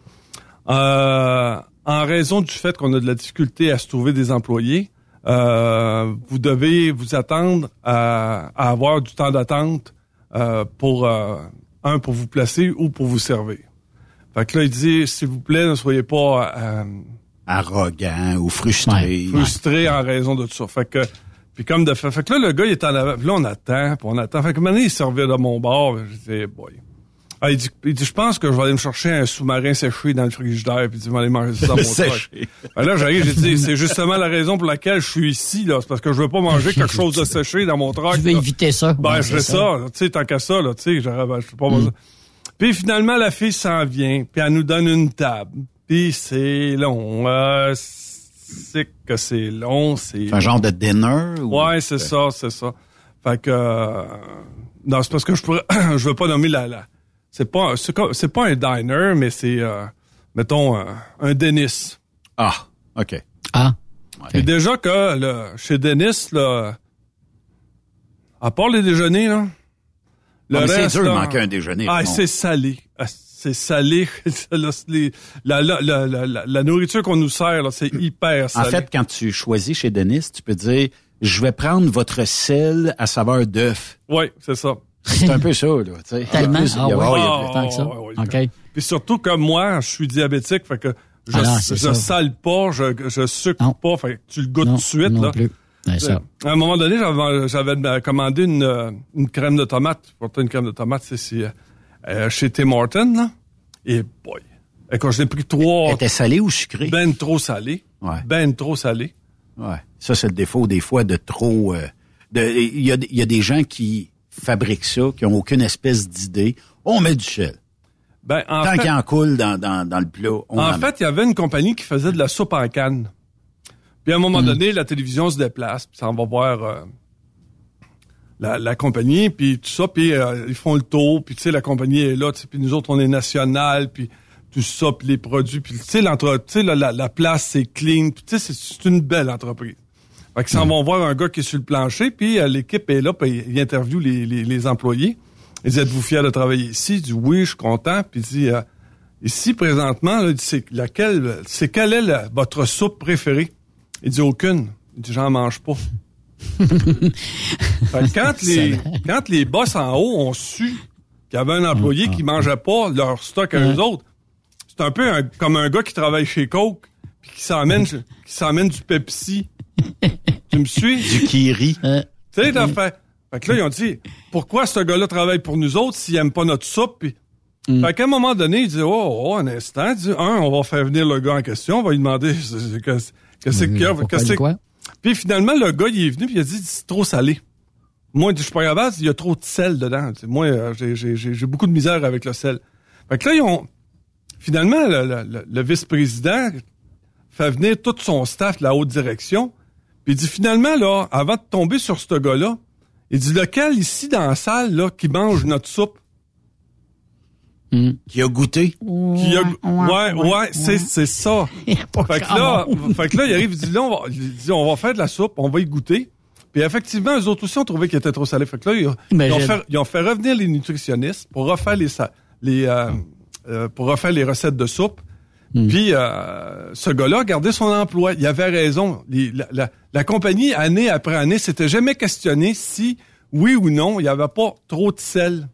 euh, 0.69 1.57
en 1.87 2.05
raison 2.05 2.43
du 2.43 2.53
fait 2.53 2.77
qu'on 2.77 2.93
a 2.93 3.01
de 3.01 3.07
la 3.07 3.14
difficulté 3.14 3.73
à 3.73 3.79
se 3.79 3.88
trouver 3.88 4.12
des 4.12 4.31
employés, 4.31 4.91
euh, 5.29 6.14
vous 6.29 6.38
devez 6.38 6.91
vous 6.91 7.14
attendre 7.14 7.69
à, 7.83 8.51
à 8.55 8.71
avoir 8.71 9.03
du 9.03 9.14
temps 9.14 9.31
d'attente 9.31 9.95
euh, 10.35 10.64
pour 10.79 11.07
euh, 11.07 11.37
un 11.85 11.99
pour 11.99 12.14
vous 12.14 12.27
placer 12.27 12.71
ou 12.71 12.91
pour 12.91 13.07
vous 13.07 13.19
servir. 13.19 13.59
Fait 14.35 14.47
que 14.47 14.59
là, 14.59 14.64
il 14.64 14.71
dit 14.71 15.07
s'il 15.07 15.29
vous 15.29 15.41
plaît, 15.41 15.67
ne 15.67 15.75
soyez 15.75 16.03
pas 16.03 16.53
euh, 16.57 16.85
Arrogant 17.47 18.37
ou 18.38 18.51
frustré. 18.51 19.27
frustré 19.31 19.88
en 19.88 20.03
raison 20.03 20.35
de 20.35 20.47
tout 20.47 20.55
ça. 20.55 20.67
Fait 20.67 20.88
que 20.88 21.03
puis 21.55 21.64
comme 21.64 21.85
de 21.85 21.95
fait, 21.95 22.11
fait 22.11 22.23
que 22.23 22.35
là 22.35 22.38
le 22.38 22.53
gars 22.53 22.64
il 22.67 22.73
est 22.73 22.85
en 22.85 22.95
avant, 22.95 23.17
puis 23.17 23.27
là 23.27 23.33
on 23.37 23.45
attend, 23.45 23.97
puis 23.97 24.09
on 24.09 24.19
attend. 24.19 24.43
Fait 24.43 24.53
que 24.53 24.61
maintenant 24.61 24.79
il 24.81 24.91
servait 24.91 25.27
de 25.27 25.35
mon 25.37 25.59
bord, 25.59 25.99
je 25.99 26.33
dis 26.33 26.47
boy. 26.47 26.75
Ah, 27.40 27.53
il 27.53 27.57
dit, 27.57 27.68
il 27.85 27.94
dit, 27.94 28.05
je 28.05 28.12
pense 28.12 28.38
que 28.38 28.51
je 28.51 28.57
vais 28.57 28.62
aller 28.62 28.72
me 28.72 28.79
chercher 28.79 29.12
un 29.12 29.24
sous-marin 29.24 29.72
séché 29.72 30.12
dans 30.12 30.24
le 30.24 30.31
frigidaire, 30.31 30.88
puis 30.88 30.98
il 30.98 31.01
dit, 31.01 31.07
je 31.07 31.12
vais 31.12 31.18
aller 31.18 31.29
manger 31.29 31.55
ça 31.55 31.68
dans 31.68 31.77
mon 31.77 31.83
truck. 31.83 32.31
Ben 32.74 32.83
là, 32.85 32.96
j'arrive, 32.96 33.24
j'ai 33.24 33.33
dit, 33.33 33.59
c'est 33.59 33.77
justement 33.77 34.16
la 34.16 34.27
raison 34.27 34.59
pour 34.59 34.66
laquelle 34.66 35.01
je 35.01 35.09
suis 35.09 35.31
ici, 35.31 35.64
là. 35.64 35.79
C'est 35.81 35.87
parce 35.88 36.01
que 36.01 36.12
je 36.12 36.20
veux 36.20 36.29
pas 36.29 36.40
manger 36.40 36.72
quelque 36.72 36.92
chose 36.92 37.14
de 37.14 37.24
séché 37.24 37.64
dans 37.64 37.77
mon 37.77 37.92
truck. 37.92 38.14
Tu 38.14 38.20
veux 38.20 38.33
là. 38.33 38.38
éviter 38.38 38.72
ça. 38.72 38.94
Ben, 38.94 39.20
je 39.20 39.35
fais 39.35 39.40
c'est 39.40 39.53
ça, 39.53 39.79
tu 39.92 39.98
sais, 39.98 40.11
tant 40.11 40.24
qu'à 40.24 40.40
ça, 40.40 40.61
là, 40.61 40.74
tu 40.74 40.83
sais, 40.83 41.01
j'aurais, 41.01 41.27
ben, 41.27 41.38
je 41.40 41.46
peux 41.46 41.57
pas 41.57 41.68
manger 41.68 41.87
ça. 41.87 41.92
Puis 42.59 42.74
finalement, 42.74 43.16
la 43.16 43.31
fille 43.31 43.53
s'en 43.53 43.85
vient, 43.85 44.24
puis 44.24 44.42
elle 44.44 44.53
nous 44.53 44.64
donne 44.64 44.88
une 44.88 45.12
table. 45.12 45.62
Puis 45.87 46.12
c'est 46.12 46.74
long, 46.77 47.29
euh, 47.29 47.72
c'est 47.74 48.88
que 49.07 49.16
c'est 49.16 49.51
long, 49.51 49.94
c'est... 49.94 50.27
C'est 50.29 50.35
un 50.35 50.40
genre 50.40 50.61
de 50.61 50.70
dinner? 50.70 51.40
Ou... 51.40 51.57
Ouais, 51.57 51.81
c'est 51.81 51.98
ça, 51.98 52.29
c'est 52.33 52.51
ça. 52.51 52.74
Fait 53.22 53.40
que 53.40 53.51
euh, 53.51 54.05
non, 54.87 55.03
c'est 55.03 55.12
parce 55.12 55.24
que 55.24 55.35
je 55.35 55.42
pourrais, 55.42 55.62
je 55.96 56.09
veux 56.09 56.14
pas 56.14 56.27
nommer 56.27 56.48
la, 56.48 56.66
la 56.66 56.87
c'est 57.38 57.51
pas, 57.51 57.74
c'est 58.12 58.29
pas 58.29 58.46
un 58.48 58.55
diner, 58.57 59.14
mais 59.16 59.31
c'est, 59.31 59.61
euh, 59.61 59.85
mettons 60.35 60.77
euh, 60.77 60.85
un 61.20 61.35
Dennis. 61.35 61.98
Ah, 62.37 62.55
ok. 62.96 63.22
Ah. 63.53 63.74
Et 64.35 64.42
déjà 64.42 64.77
que 64.77 65.16
là, 65.18 65.53
chez 65.57 65.79
Dennis 65.79 66.29
là, 66.33 66.77
à 68.40 68.51
part 68.51 68.68
les 68.68 68.83
déjeuners 68.83 69.29
là, 69.29 69.46
Ah, 69.48 70.61
mais 70.61 70.66
c'est 70.66 70.77
reste, 70.83 70.94
dur 70.96 71.05
de 71.05 71.09
là, 71.09 71.14
manquer 71.14 71.40
un 71.40 71.46
déjeuner, 71.46 71.87
Ah, 71.88 72.05
c'est 72.05 72.27
salé. 72.27 72.79
Ah, 72.98 73.07
c'est 73.07 73.55
salé. 73.55 74.09
La, 75.44 75.61
la, 75.62 75.81
la, 75.81 76.07
la, 76.07 76.27
la- 76.27 76.44
la 76.46 76.62
nourriture 76.64 77.03
qu'on 77.03 77.16
nous 77.16 77.29
sert, 77.29 77.62
là, 77.62 77.70
c'est 77.70 77.92
hyper 77.94 78.46
En 78.46 78.48
salé. 78.48 78.70
fait, 78.70 78.88
quand 78.90 79.05
tu 79.05 79.31
choisis 79.31 79.79
chez 79.79 79.90
Denis, 79.90 80.31
tu 80.35 80.42
peux 80.42 80.55
dire 80.55 80.88
je 81.20 81.42
vais 81.42 81.53
prendre 81.53 81.90
votre 81.90 82.24
sel 82.27 82.94
à 82.98 83.07
saveur 83.07 83.46
d'œuf. 83.46 83.98
Oui, 84.09 84.31
c'est 84.40 84.55
ça. 84.55 84.74
C'est 85.09 85.31
un 85.31 85.38
peu 85.38 85.53
ça, 85.53 85.66
là. 85.66 85.83
tu 85.85 85.90
sais. 86.05 86.25
Tellement? 86.31 86.59
Plus- 86.61 86.73
il 86.75 86.77
y 86.77 86.81
a- 86.81 86.83
Ah 87.01 87.12
ouais, 87.12 87.21
il 87.21 87.25
y 87.25 87.27
a 87.27 87.38
ouais. 87.38 87.44
plus- 87.44 87.53
tant 87.55 87.68
que 87.68 87.75
ça. 87.75 87.87
ouais, 87.87 88.14
ouais. 88.18 88.44
OK. 88.44 88.51
Puis 88.73 88.83
surtout 88.83 89.18
comme 89.18 89.40
moi, 89.40 89.81
je 89.81 89.88
suis 89.88 90.07
diabétique, 90.09 90.66
fait 90.66 90.79
que 90.79 90.94
Je, 91.29 91.37
Ah 91.37 91.59
je 91.61 91.92
sale 91.92 92.35
pas, 92.35 92.71
je, 92.71 92.94
je 93.09 93.27
sucre 93.27 93.75
pas. 93.75 93.97
Fait 93.99 94.14
que 94.16 94.21
tu 94.29 94.40
le 94.42 94.47
goûtes 94.49 94.64
Non, 94.66 94.73
tout 94.77 94.79
de 94.79 94.83
suite. 94.83 95.11
non 95.11 95.23
là. 95.23 95.31
plus. 95.33 95.51
Ça. 95.99 96.21
À 96.44 96.51
un 96.51 96.57
moment 96.57 96.77
donné, 96.77 96.97
j'avais, 97.49 98.01
commandé 98.03 98.44
une, 98.44 98.62
euh, 98.62 98.90
une 99.14 99.29
crème 99.31 99.57
de 99.57 99.64
tomate. 99.64 100.14
Pourtant, 100.18 100.40
une 100.42 100.49
crème 100.49 100.64
de 100.66 100.71
tomate, 100.71 101.03
c'est, 101.05 101.37
euh, 101.44 101.49
euh, 102.09 102.31
chez 102.31 102.51
Tim 102.51 102.73
Hortons, 102.73 103.12
là. 103.14 103.31
Et 103.87 104.03
boy. 104.25 104.40
Et 104.92 104.99
quand 104.99 105.11
je 105.11 105.21
l'ai 105.23 105.27
pris 105.29 105.44
trois. 105.44 105.92
était 105.92 106.09
salée 106.09 106.40
ou 106.40 106.51
sucrée? 106.51 106.88
Ben 106.88 107.14
trop 107.14 107.38
salé. 107.38 107.85
Ouais. 108.01 108.23
Ben 108.27 108.55
trop 108.55 108.77
salé. 108.77 109.14
Ouais. 109.59 109.77
Ça, 109.99 110.14
c'est 110.14 110.29
le 110.29 110.33
défaut 110.35 110.66
des 110.66 110.81
fois 110.81 111.05
de 111.05 111.16
trop. 111.16 111.75
euh, 111.75 111.87
y, 112.35 112.92
a, 112.92 112.94
il 112.94 113.16
y 113.16 113.23
a 113.23 113.27
des 113.27 113.42
gens 113.42 113.62
qui 113.64 114.11
fabriquent 114.40 114.85
ça, 114.85 115.11
qui 115.16 115.24
ont 115.27 115.35
aucune 115.35 115.62
espèce 115.62 116.09
d'idée. 116.09 116.57
On 116.85 117.01
met 117.01 117.14
du 117.14 117.24
sel. 117.24 117.59
Ben, 118.22 118.44
en 118.48 118.62
Tant 118.62 118.77
qu'il 118.77 118.90
en 118.90 119.03
coule 119.03 119.37
dans, 119.37 119.59
dans, 119.59 119.88
dans 119.88 120.01
le 120.01 120.09
plat, 120.09 120.31
on 120.48 120.59
en 120.59 120.70
en 120.70 120.79
fait, 120.79 121.01
il 121.01 121.05
y 121.05 121.07
avait 121.07 121.24
une 121.24 121.35
compagnie 121.35 121.74
qui 121.74 121.85
faisait 121.85 122.12
de 122.12 122.18
la 122.18 122.29
soupe 122.29 122.53
en 122.53 122.68
canne. 122.68 123.11
Puis 124.05 124.12
à 124.12 124.16
un 124.16 124.20
moment 124.20 124.42
donné, 124.42 124.72
la 124.72 124.85
télévision 124.85 125.31
se 125.31 125.38
déplace, 125.38 125.87
puis 125.87 125.98
ça 125.98 126.09
en 126.09 126.14
va 126.14 126.24
voir 126.24 126.62
euh, 126.62 126.81
la, 128.40 128.59
la 128.59 128.74
compagnie, 128.74 129.31
puis 129.31 129.59
tout 129.59 129.68
ça, 129.68 129.88
puis 129.88 130.12
euh, 130.12 130.46
ils 130.48 130.55
font 130.55 130.74
le 130.74 130.83
tour, 130.83 131.24
puis 131.24 131.35
tu 131.35 131.42
sais, 131.42 131.51
la 131.51 131.61
compagnie 131.61 132.01
est 132.01 132.16
là, 132.16 132.33
puis 132.33 132.59
nous 132.59 132.74
autres, 132.74 132.90
on 132.90 133.01
est 133.01 133.09
national, 133.09 133.90
puis 133.92 134.09
tout 134.51 134.62
ça, 134.62 134.92
puis 134.92 135.09
les 135.09 135.18
produits, 135.18 135.61
puis 135.61 135.74
tu 135.74 135.85
sais, 135.85 136.03
la, 136.03 136.16
la, 136.74 136.92
la 136.92 137.09
place, 137.09 137.44
c'est 137.44 137.66
clean, 137.66 138.11
puis 138.11 138.24
tu 138.24 138.38
sais, 138.38 138.53
c'est 138.55 138.85
une 138.87 139.01
belle 139.01 139.31
entreprise. 139.31 139.77
Fait 140.38 140.44
qu'ils 140.44 140.59
s'en 140.59 140.66
Hmm. 140.66 140.68
vont 140.70 140.85
voir 140.85 141.03
un 141.03 141.14
gars 141.14 141.29
qui 141.29 141.40
est 141.40 141.42
sur 141.42 141.59
le 141.59 141.64
plancher, 141.64 142.11
puis 142.12 142.38
euh, 142.38 142.46
l'équipe 142.48 142.88
est 142.90 143.01
là, 143.01 143.12
puis 143.12 143.42
il 143.48 143.59
interviewe 143.61 143.98
les, 144.01 144.24
les, 144.27 144.44
les 144.44 144.66
employés. 144.66 145.18
Ils 145.64 145.70
disent, 145.70 145.79
êtes-vous 145.81 146.03
fiers 146.03 146.22
de 146.22 146.31
travailler 146.31 146.66
ici? 146.66 146.96
Il 146.96 147.03
dit, 147.03 147.12
oui, 147.12 147.40
je 147.40 147.46
suis 147.46 147.57
content. 147.57 148.03
Puis 148.09 148.20
il 148.20 148.27
dit, 148.27 148.48
euh, 148.48 148.61
ici, 149.22 149.53
présentement, 149.55 150.20
là, 150.22 150.29
il 150.29 150.35
dit, 150.35 150.44
c'est 150.44 150.64
laquelle, 150.70 151.38
c'est 151.46 151.68
quelle 151.68 151.92
est 151.92 152.03
la- 152.03 152.29
votre 152.33 152.64
soupe 152.66 152.98
préférée? 153.01 153.51
Il 154.03 154.11
dit, 154.11 154.20
aucune. 154.20 154.68
Il 154.96 155.03
dit, 155.03 155.12
j'en 155.12 155.29
mange 155.31 155.59
pas. 155.59 155.72
Fait 156.61 158.09
que 158.09 158.14
quand 158.14 158.42
les, 158.42 158.79
quand 159.07 159.29
les 159.29 159.44
boss 159.44 159.74
en 159.74 159.94
haut 159.96 160.20
ont 160.20 160.33
su 160.33 160.68
qu'il 161.29 161.37
y 161.37 161.37
avait 161.37 161.55
un 161.55 161.64
employé 161.64 162.09
qui 162.09 162.22
mangeait 162.22 162.57
pas 162.57 162.90
leur 162.90 163.22
stock 163.22 163.53
à 163.55 163.59
eux 163.61 163.81
autres, 163.81 164.05
c'est 164.68 164.85
un 164.85 164.90
peu 164.92 165.11
un- 165.12 165.22
comme 165.24 165.57
un 165.57 165.68
gars 165.68 165.83
qui 165.83 165.94
travaille 165.94 166.24
chez 166.27 166.46
Coke, 166.46 166.87
puis 167.20 167.33
qui 167.35 167.42
s'emmène, 167.42 167.85
qui 167.85 168.03
s'emmène 168.27 168.68
du 168.68 168.81
Pepsi. 168.83 169.48
tu 170.51 170.59
me 170.59 170.64
suis? 170.64 170.97
Du 171.03 171.25
kiri. 171.25 171.75
Tu 171.83 172.43
sais, 172.43 172.53
t'as 172.53 172.69
fait. 172.69 172.95
Fait 173.33 173.41
que 173.41 173.53
là, 173.53 173.59
ils 173.59 173.62
ont 173.62 173.69
dit, 173.69 173.99
pourquoi 174.33 174.64
ce 174.67 174.81
gars-là 174.81 175.07
travaille 175.07 175.41
pour 175.41 175.57
nous 175.59 175.77
autres 175.77 175.97
s'il 175.97 176.17
aime 176.17 176.31
pas 176.33 176.45
notre 176.45 176.64
soupe? 176.67 176.97
Puis, 177.01 177.14
Fait 177.83 177.93
qu'à 177.95 178.05
un 178.05 178.07
moment 178.09 178.35
donné, 178.35 178.61
il 178.62 178.69
dit, 178.69 178.81
oh, 178.81 178.91
oh, 179.27 179.35
un 179.37 179.47
instant. 179.47 179.95
Dit, 179.95 180.11
un, 180.17 180.38
on 180.38 180.51
va 180.51 180.62
faire 180.62 180.85
venir 180.87 181.05
le 181.07 181.21
gars 181.21 181.35
en 181.35 181.43
question, 181.43 181.81
on 181.81 181.83
va 181.83 181.91
lui 181.91 181.99
demander 181.99 182.33
qu'est-ce 182.35 182.79
que 182.79 182.81
qu'est-ce 183.45 183.64
qu'il 183.64 183.79
y 183.81 183.85
a. 183.85 183.95
Qu'est-ce 184.09 184.33
que- 184.33 184.37
quoi? 184.38 184.59
Puis 185.03 185.14
finalement, 185.14 185.53
le 185.55 185.71
gars, 185.73 185.87
il 185.93 186.07
est 186.07 186.11
venu, 186.11 186.25
puis 186.27 186.37
il 186.37 186.41
a 186.41 186.45
dit, 186.45 186.59
c'est 186.64 186.87
trop 186.87 187.05
salé. 187.05 187.41
Moi, 188.14 188.33
je 188.35 188.43
suis 188.43 188.51
pas 188.53 188.64
capable, 188.64 188.97
il 188.99 189.05
y 189.05 189.09
a 189.11 189.14
trop 189.14 189.35
de 189.35 189.45
sel 189.45 189.79
dedans. 189.79 190.11
Moi, 190.27 190.47
euh, 190.47 190.73
j'ai- 190.75 191.47
beaucoup 191.47 191.67
de 191.67 191.73
misère 191.73 192.03
avec 192.05 192.25
le 192.25 192.33
sel. 192.33 192.59
Fait 193.11 193.19
que 193.19 193.29
là, 193.29 193.35
ils 193.35 193.43
ont... 193.43 193.67
Finalement, 194.38 194.87
le, 194.88 195.05
le- 195.05 195.25
le- 195.31 195.45
le 195.51 195.62
vice-président 195.62 196.49
fait 197.29 197.51
venir 197.51 197.77
tout 197.83 197.95
son 197.99 198.25
staff 198.25 198.59
de 198.59 198.64
la 198.64 198.75
haute 198.75 198.88
direction, 198.88 199.53
puis 200.09 200.14
il 200.14 200.16
dit, 200.21 200.27
finalement, 200.27 200.75
là, 200.75 201.07
avant 201.11 201.35
de 201.35 201.42
tomber 201.51 201.79
sur 201.79 202.01
ce 202.01 202.14
gars-là, 202.18 202.57
il 203.11 203.18
dit, 203.21 203.35
lequel 203.35 203.75
ici 203.75 204.09
dans 204.09 204.27
la 204.27 204.35
salle, 204.37 204.75
là, 204.75 204.88
qui 204.88 205.07
mange 205.07 205.44
notre 205.44 205.68
soupe? 205.68 205.99
Qui 208.09 208.23
a 208.23 208.27
goûté? 208.29 208.71
Qui 208.71 209.37
a- 209.37 209.68
ouais, 209.68 210.12
ouais, 210.14 210.49
c'est, 210.53 210.79
c'est 210.79 211.05
ça. 211.05 211.47
fait 211.66 212.21
que 212.21 212.38
là, 212.38 212.64
fait 212.97 213.09
que 213.11 213.16
là, 213.18 213.27
il 213.27 213.35
arrive, 213.35 213.53
il 213.53 213.59
dit, 213.59 213.71
là, 213.71 213.83
on 213.83 213.90
va, 213.90 213.97
il 214.09 214.35
dit, 214.35 214.51
on 214.51 214.66
va 214.66 214.77
faire 214.77 214.94
de 214.94 214.99
la 214.99 215.09
soupe, 215.09 215.35
on 215.37 215.51
va 215.51 215.61
y 215.61 215.66
goûter. 215.66 216.09
Puis 216.53 216.62
effectivement, 216.62 217.18
eux 217.21 217.29
autres 217.29 217.44
aussi 217.44 217.59
ont 217.59 217.66
trouvé 217.66 217.87
qu'il 217.90 217.99
était 217.99 218.11
trop 218.12 218.25
salé. 218.25 218.47
Fait 218.47 218.59
que 218.59 218.71
là, 218.71 218.75
ils, 218.75 218.88
ils 219.27 219.33
ont, 219.35 219.38
fait, 219.47 219.62
ils 219.68 219.77
ont 219.77 219.85
fait 219.85 220.01
revenir 220.01 220.35
les 220.35 220.49
nutritionnistes 220.49 221.29
pour 221.31 221.44
refaire 221.44 221.77
les, 221.77 222.64
euh, 222.64 222.90
euh, 223.47 223.68
pour 223.68 223.85
refaire 223.85 224.12
les 224.12 224.25
recettes 224.25 224.57
de 224.57 224.64
soupe. 224.64 225.03
Puis 225.55 225.95
euh, 225.95 226.75
ce 226.75 226.91
gars-là 226.91 227.25
gardé 227.25 227.53
son 227.53 227.67
emploi. 227.67 228.13
Il 228.13 228.27
avait 228.27 228.45
raison. 228.45 229.05
La, 229.93 230.05
compagnie, 230.05 230.53
année 230.55 230.91
après 230.91 231.17
année, 231.17 231.39
s'était 231.39 231.69
jamais 231.69 231.95
questionné 231.95 232.53
si, 232.55 232.99
oui 233.33 233.55
ou 233.55 233.71
non, 233.71 233.99
il 233.99 234.05
n'y 234.05 234.09
avait 234.09 234.29
pas 234.29 234.55
trop 234.69 234.93
de 234.93 235.01
sel. 235.01 235.49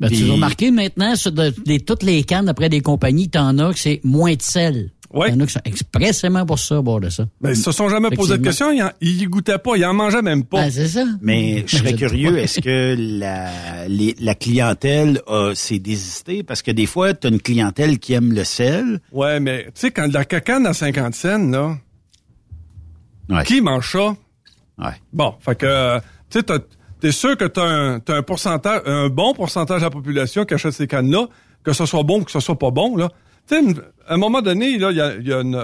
Ben, 0.00 0.08
Tu 0.10 0.28
as 0.28 0.32
remarqué 0.32 0.70
maintenant, 0.70 1.14
sur 1.14 1.30
de- 1.32 1.54
les- 1.66 1.80
toutes 1.80 2.02
les 2.02 2.24
cannes 2.24 2.48
après 2.48 2.68
des 2.68 2.80
compagnies, 2.80 3.28
t'en 3.28 3.56
as 3.58 3.72
que 3.72 3.78
c'est 3.78 4.00
moins 4.02 4.34
de 4.34 4.42
sel. 4.42 4.90
Ouais. 5.12 5.30
T'en 5.30 5.38
as 5.38 5.46
qui 5.46 5.52
sont 5.52 5.60
expressément 5.64 6.44
pour 6.44 6.58
ça, 6.58 6.82
bord 6.82 7.00
de 7.00 7.08
ça. 7.08 7.24
Ben, 7.40 7.50
ils 7.50 7.56
se 7.56 7.70
sont 7.70 7.88
jamais 7.88 8.10
posé 8.10 8.36
de 8.36 8.42
questions. 8.42 8.72
Ils, 8.72 8.82
en- 8.82 8.90
ils 9.00 9.22
y 9.22 9.26
goûtaient 9.26 9.58
pas. 9.58 9.76
Ils 9.76 9.84
en 9.84 9.94
mangeaient 9.94 10.22
même 10.22 10.42
pas. 10.42 10.62
Ben, 10.64 10.70
c'est 10.72 10.88
ça. 10.88 11.04
Mais 11.22 11.62
je 11.68 11.76
serais 11.76 11.94
curieux, 11.94 12.36
est-ce 12.38 12.60
que 12.60 12.96
la, 12.98 13.86
les- 13.86 14.16
la 14.18 14.34
clientèle 14.34 15.20
a- 15.28 15.52
s'est 15.54 15.78
désistée? 15.78 16.42
Parce 16.42 16.62
que 16.62 16.72
des 16.72 16.86
fois, 16.86 17.14
tu 17.14 17.28
as 17.28 17.30
une 17.30 17.40
clientèle 17.40 18.00
qui 18.00 18.14
aime 18.14 18.32
le 18.32 18.42
sel. 18.42 18.98
Ouais, 19.12 19.38
mais 19.38 19.66
tu 19.66 19.70
sais, 19.76 19.90
quand 19.92 20.12
la 20.12 20.24
cacane 20.24 20.66
à 20.66 20.72
50 20.74 21.14
cents, 21.14 21.38
là, 21.48 21.76
qui 23.44 23.60
mange 23.60 23.92
ça? 23.92 24.16
Ouais. 24.78 24.94
Bon, 25.12 25.34
fait 25.38 25.54
que, 25.56 25.66
euh, 25.66 26.00
tu 26.30 26.38
sais, 26.38 26.42
t'as- 26.42 26.58
t'es 27.04 27.12
sûr 27.12 27.36
que 27.36 27.44
t'as 27.44 27.66
un, 27.66 28.00
t'as 28.00 28.16
un 28.16 28.22
pourcentage, 28.22 28.80
un 28.86 29.10
bon 29.10 29.34
pourcentage 29.34 29.80
de 29.80 29.84
la 29.84 29.90
population 29.90 30.46
qui 30.46 30.54
achète 30.54 30.72
ces 30.72 30.86
cannes-là, 30.86 31.26
que 31.62 31.74
ce 31.74 31.84
soit 31.84 32.02
bon 32.02 32.20
ou 32.20 32.24
que 32.24 32.30
ce 32.30 32.40
soit 32.40 32.58
pas 32.58 32.70
bon, 32.70 32.96
là? 32.96 33.10
Tu 33.46 33.54
sais, 33.56 33.80
à 34.08 34.14
un 34.14 34.16
moment 34.16 34.40
donné, 34.40 34.70
il 34.70 34.80
y 34.80 34.84
a, 34.86 34.90
y 34.90 35.32
a 35.32 35.40
une... 35.42 35.62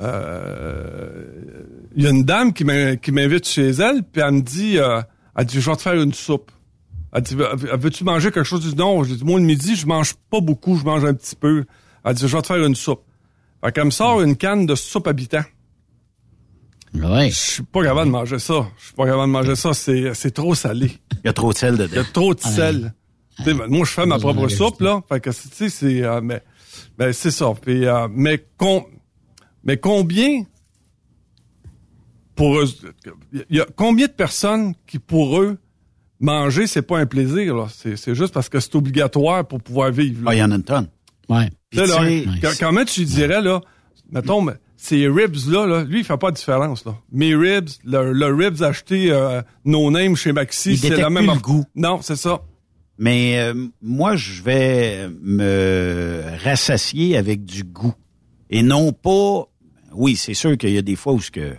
euh, 0.00 1.24
y 1.96 2.06
a 2.06 2.10
une 2.10 2.22
dame 2.24 2.52
qui 2.52 2.64
m'in- 2.64 2.94
qui 2.96 3.10
m'invite 3.10 3.46
chez 3.48 3.70
elle, 3.70 4.02
puis 4.04 4.22
elle 4.24 4.32
me 4.34 4.40
dit, 4.40 4.78
euh, 4.78 5.00
elle 5.36 5.46
dit, 5.46 5.60
je 5.60 5.68
vais 5.68 5.76
te 5.76 5.82
faire 5.82 5.94
une 6.00 6.12
soupe. 6.14 6.50
Elle 7.12 7.22
dit, 7.22 7.34
Veux- 7.34 7.48
veux-tu 7.56 8.04
manger 8.04 8.30
quelque 8.30 8.44
chose? 8.44 8.62
Je 8.64 8.70
dis, 8.70 8.76
non, 8.76 9.02
je 9.02 9.14
dis, 9.16 9.24
moi, 9.24 9.38
le 9.40 9.44
midi, 9.46 9.74
je 9.74 9.84
mange 9.86 10.14
pas 10.30 10.40
beaucoup, 10.40 10.76
je 10.76 10.84
mange 10.84 11.04
un 11.04 11.14
petit 11.14 11.34
peu. 11.34 11.64
Elle 12.04 12.14
dit, 12.14 12.28
je 12.28 12.36
vais 12.36 12.42
te 12.42 12.46
faire 12.46 12.64
une 12.64 12.76
soupe. 12.76 13.02
Fait 13.64 13.72
qu'elle 13.72 13.86
me 13.86 13.90
sort 13.90 14.22
une 14.22 14.36
canne 14.36 14.64
de 14.64 14.74
soupe 14.76 15.08
habitant. 15.08 15.42
Ouais. 16.94 17.30
Je 17.30 17.34
suis 17.36 17.62
pas 17.62 17.82
capable 17.84 18.06
de 18.06 18.12
manger 18.12 18.38
ça. 18.38 18.66
Je 18.78 18.84
suis 18.86 18.94
pas 18.94 19.04
capable 19.04 19.22
de 19.26 19.30
manger 19.32 19.54
ça. 19.56 19.72
C'est, 19.74 20.12
c'est 20.14 20.32
trop 20.32 20.54
salé. 20.54 20.90
Il 21.22 21.26
y 21.26 21.28
a 21.28 21.32
trop 21.32 21.52
de 21.52 21.58
sel 21.58 21.74
Il 21.78 21.84
y 21.84 21.88
dedans. 21.88 22.00
a 22.00 22.04
trop 22.12 22.34
de 22.34 22.40
sel. 22.40 22.94
Tu 23.36 23.44
sais, 23.44 23.54
moi, 23.54 23.84
je 23.86 23.90
fais 23.92 24.06
ma 24.06 24.18
propre 24.18 24.48
soupe, 24.48 24.80
là. 24.80 25.00
Fait 25.08 25.20
que, 25.20 25.30
tu 25.30 25.36
sais, 25.52 25.68
c'est, 25.68 26.02
euh, 26.02 26.20
mais, 26.20 26.42
mais 26.98 27.12
c'est 27.12 27.30
ça. 27.30 27.52
Puis, 27.60 27.86
euh, 27.86 28.08
mais, 28.10 28.44
mais 29.64 29.76
combien, 29.76 30.42
pour 32.34 32.58
eux, 32.58 32.64
il 33.32 33.56
y 33.56 33.60
a 33.60 33.66
combien 33.76 34.06
de 34.06 34.12
personnes 34.12 34.74
qui, 34.86 34.98
pour 34.98 35.40
eux, 35.40 35.58
manger, 36.18 36.66
c'est 36.66 36.82
pas 36.82 36.98
un 36.98 37.06
plaisir, 37.06 37.54
là? 37.54 37.66
C'est, 37.72 37.96
c'est 37.96 38.14
juste 38.14 38.34
parce 38.34 38.48
que 38.48 38.60
c'est 38.60 38.74
obligatoire 38.74 39.46
pour 39.46 39.62
pouvoir 39.62 39.90
vivre. 39.90 40.24
là. 40.24 40.30
Ah, 40.32 40.34
il 40.34 40.38
y 40.38 40.42
en 40.42 40.50
a 40.50 40.56
une 40.56 40.64
tonne. 40.64 40.88
Ouais. 41.28 41.50
Là, 41.72 41.86
quand, 42.42 42.52
quand 42.58 42.72
même, 42.72 42.84
tu 42.86 43.04
dirais, 43.04 43.40
là, 43.40 43.60
mettons, 44.10 44.42
mais 44.42 44.54
ces 44.82 45.06
ribs-là, 45.08 45.66
là, 45.66 45.84
lui, 45.84 45.98
il 45.98 46.04
fait 46.04 46.16
pas 46.16 46.30
de 46.30 46.36
différence, 46.36 46.86
là. 46.86 46.96
Mes 47.12 47.34
ribs, 47.34 47.68
le, 47.84 48.14
le 48.14 48.34
ribs 48.34 48.62
acheté 48.62 49.12
euh, 49.12 49.42
no 49.66 49.90
name 49.90 50.16
chez 50.16 50.32
Maxi, 50.32 50.78
c'est 50.78 50.96
la 50.96 51.10
même 51.10 51.26
plus 51.26 51.34
le 51.34 51.40
goût. 51.40 51.64
Non, 51.74 52.00
c'est 52.00 52.16
ça. 52.16 52.40
Mais 52.96 53.38
euh, 53.38 53.68
moi, 53.82 54.16
je 54.16 54.42
vais 54.42 55.10
me 55.20 56.22
rassasier 56.42 57.18
avec 57.18 57.44
du 57.44 57.62
goût. 57.62 57.92
Et 58.48 58.62
non 58.62 58.92
pas... 58.92 59.48
Oui, 59.92 60.16
c'est 60.16 60.32
sûr 60.32 60.56
qu'il 60.56 60.70
y 60.70 60.78
a 60.78 60.82
des 60.82 60.96
fois 60.96 61.12
où 61.12 61.20
ce 61.20 61.30
que... 61.30 61.54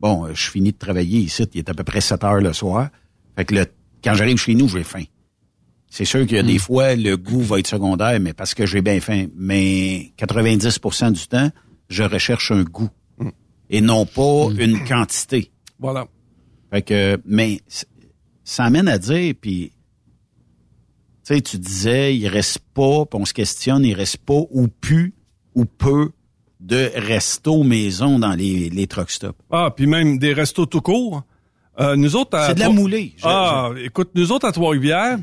Bon, 0.00 0.24
euh, 0.24 0.30
je 0.32 0.50
finis 0.50 0.72
de 0.72 0.78
travailler 0.78 1.18
ici, 1.18 1.44
il 1.52 1.58
est 1.58 1.68
à 1.68 1.74
peu 1.74 1.84
près 1.84 2.00
7 2.00 2.24
heures 2.24 2.40
le 2.40 2.54
soir. 2.54 2.88
Fait 3.36 3.44
que 3.44 3.54
le, 3.54 3.66
quand 4.02 4.14
j'arrive 4.14 4.38
chez 4.38 4.54
nous, 4.54 4.68
j'ai 4.68 4.82
faim. 4.82 5.04
C'est 5.90 6.06
sûr 6.06 6.26
qu'il 6.26 6.36
y 6.36 6.40
a 6.40 6.42
des 6.42 6.58
fois, 6.58 6.94
le 6.96 7.16
goût 7.16 7.42
va 7.42 7.58
être 7.58 7.66
secondaire, 7.66 8.18
mais 8.18 8.32
parce 8.32 8.54
que 8.54 8.64
j'ai 8.64 8.80
bien 8.80 8.98
faim. 9.00 9.26
Mais 9.36 10.10
90% 10.18 11.12
du 11.12 11.26
temps, 11.28 11.50
je 11.92 12.02
recherche 12.02 12.50
un 12.50 12.62
goût. 12.64 12.90
Et 13.70 13.80
non 13.80 14.04
pas 14.04 14.48
une 14.58 14.84
quantité. 14.84 15.50
Voilà. 15.78 16.06
Fait 16.70 16.82
que, 16.82 17.18
mais 17.24 17.60
ça 18.44 18.64
amène 18.64 18.86
à 18.88 18.98
dire, 18.98 19.34
puis, 19.40 19.72
tu 21.24 21.34
sais, 21.34 21.40
tu 21.40 21.58
disais, 21.58 22.16
il 22.16 22.26
reste 22.28 22.58
pas, 22.74 23.06
puis 23.06 23.18
on 23.20 23.24
se 23.24 23.32
questionne, 23.32 23.84
il 23.84 23.94
reste 23.94 24.18
pas 24.18 24.40
ou 24.50 24.68
plus 24.68 25.14
ou 25.54 25.64
peu 25.64 26.10
de 26.60 26.90
resto 26.94 27.62
maison 27.62 28.18
dans 28.18 28.32
les, 28.34 28.68
les 28.70 28.86
truck 28.86 29.10
stops. 29.10 29.38
Ah, 29.50 29.72
puis 29.74 29.86
même 29.86 30.18
des 30.18 30.32
restos 30.32 30.66
tout 30.66 30.80
court. 30.80 31.22
Euh, 31.80 31.96
nous 31.96 32.14
autres, 32.16 32.36
à 32.36 32.48
C'est 32.48 32.54
de 32.54 32.60
la 32.60 32.68
moulée. 32.68 33.14
Je- 33.16 33.22
Ah, 33.24 33.70
écoute, 33.82 34.10
nous 34.14 34.30
autres 34.32 34.46
à 34.46 34.52
Trois-Rivières, 34.52 35.18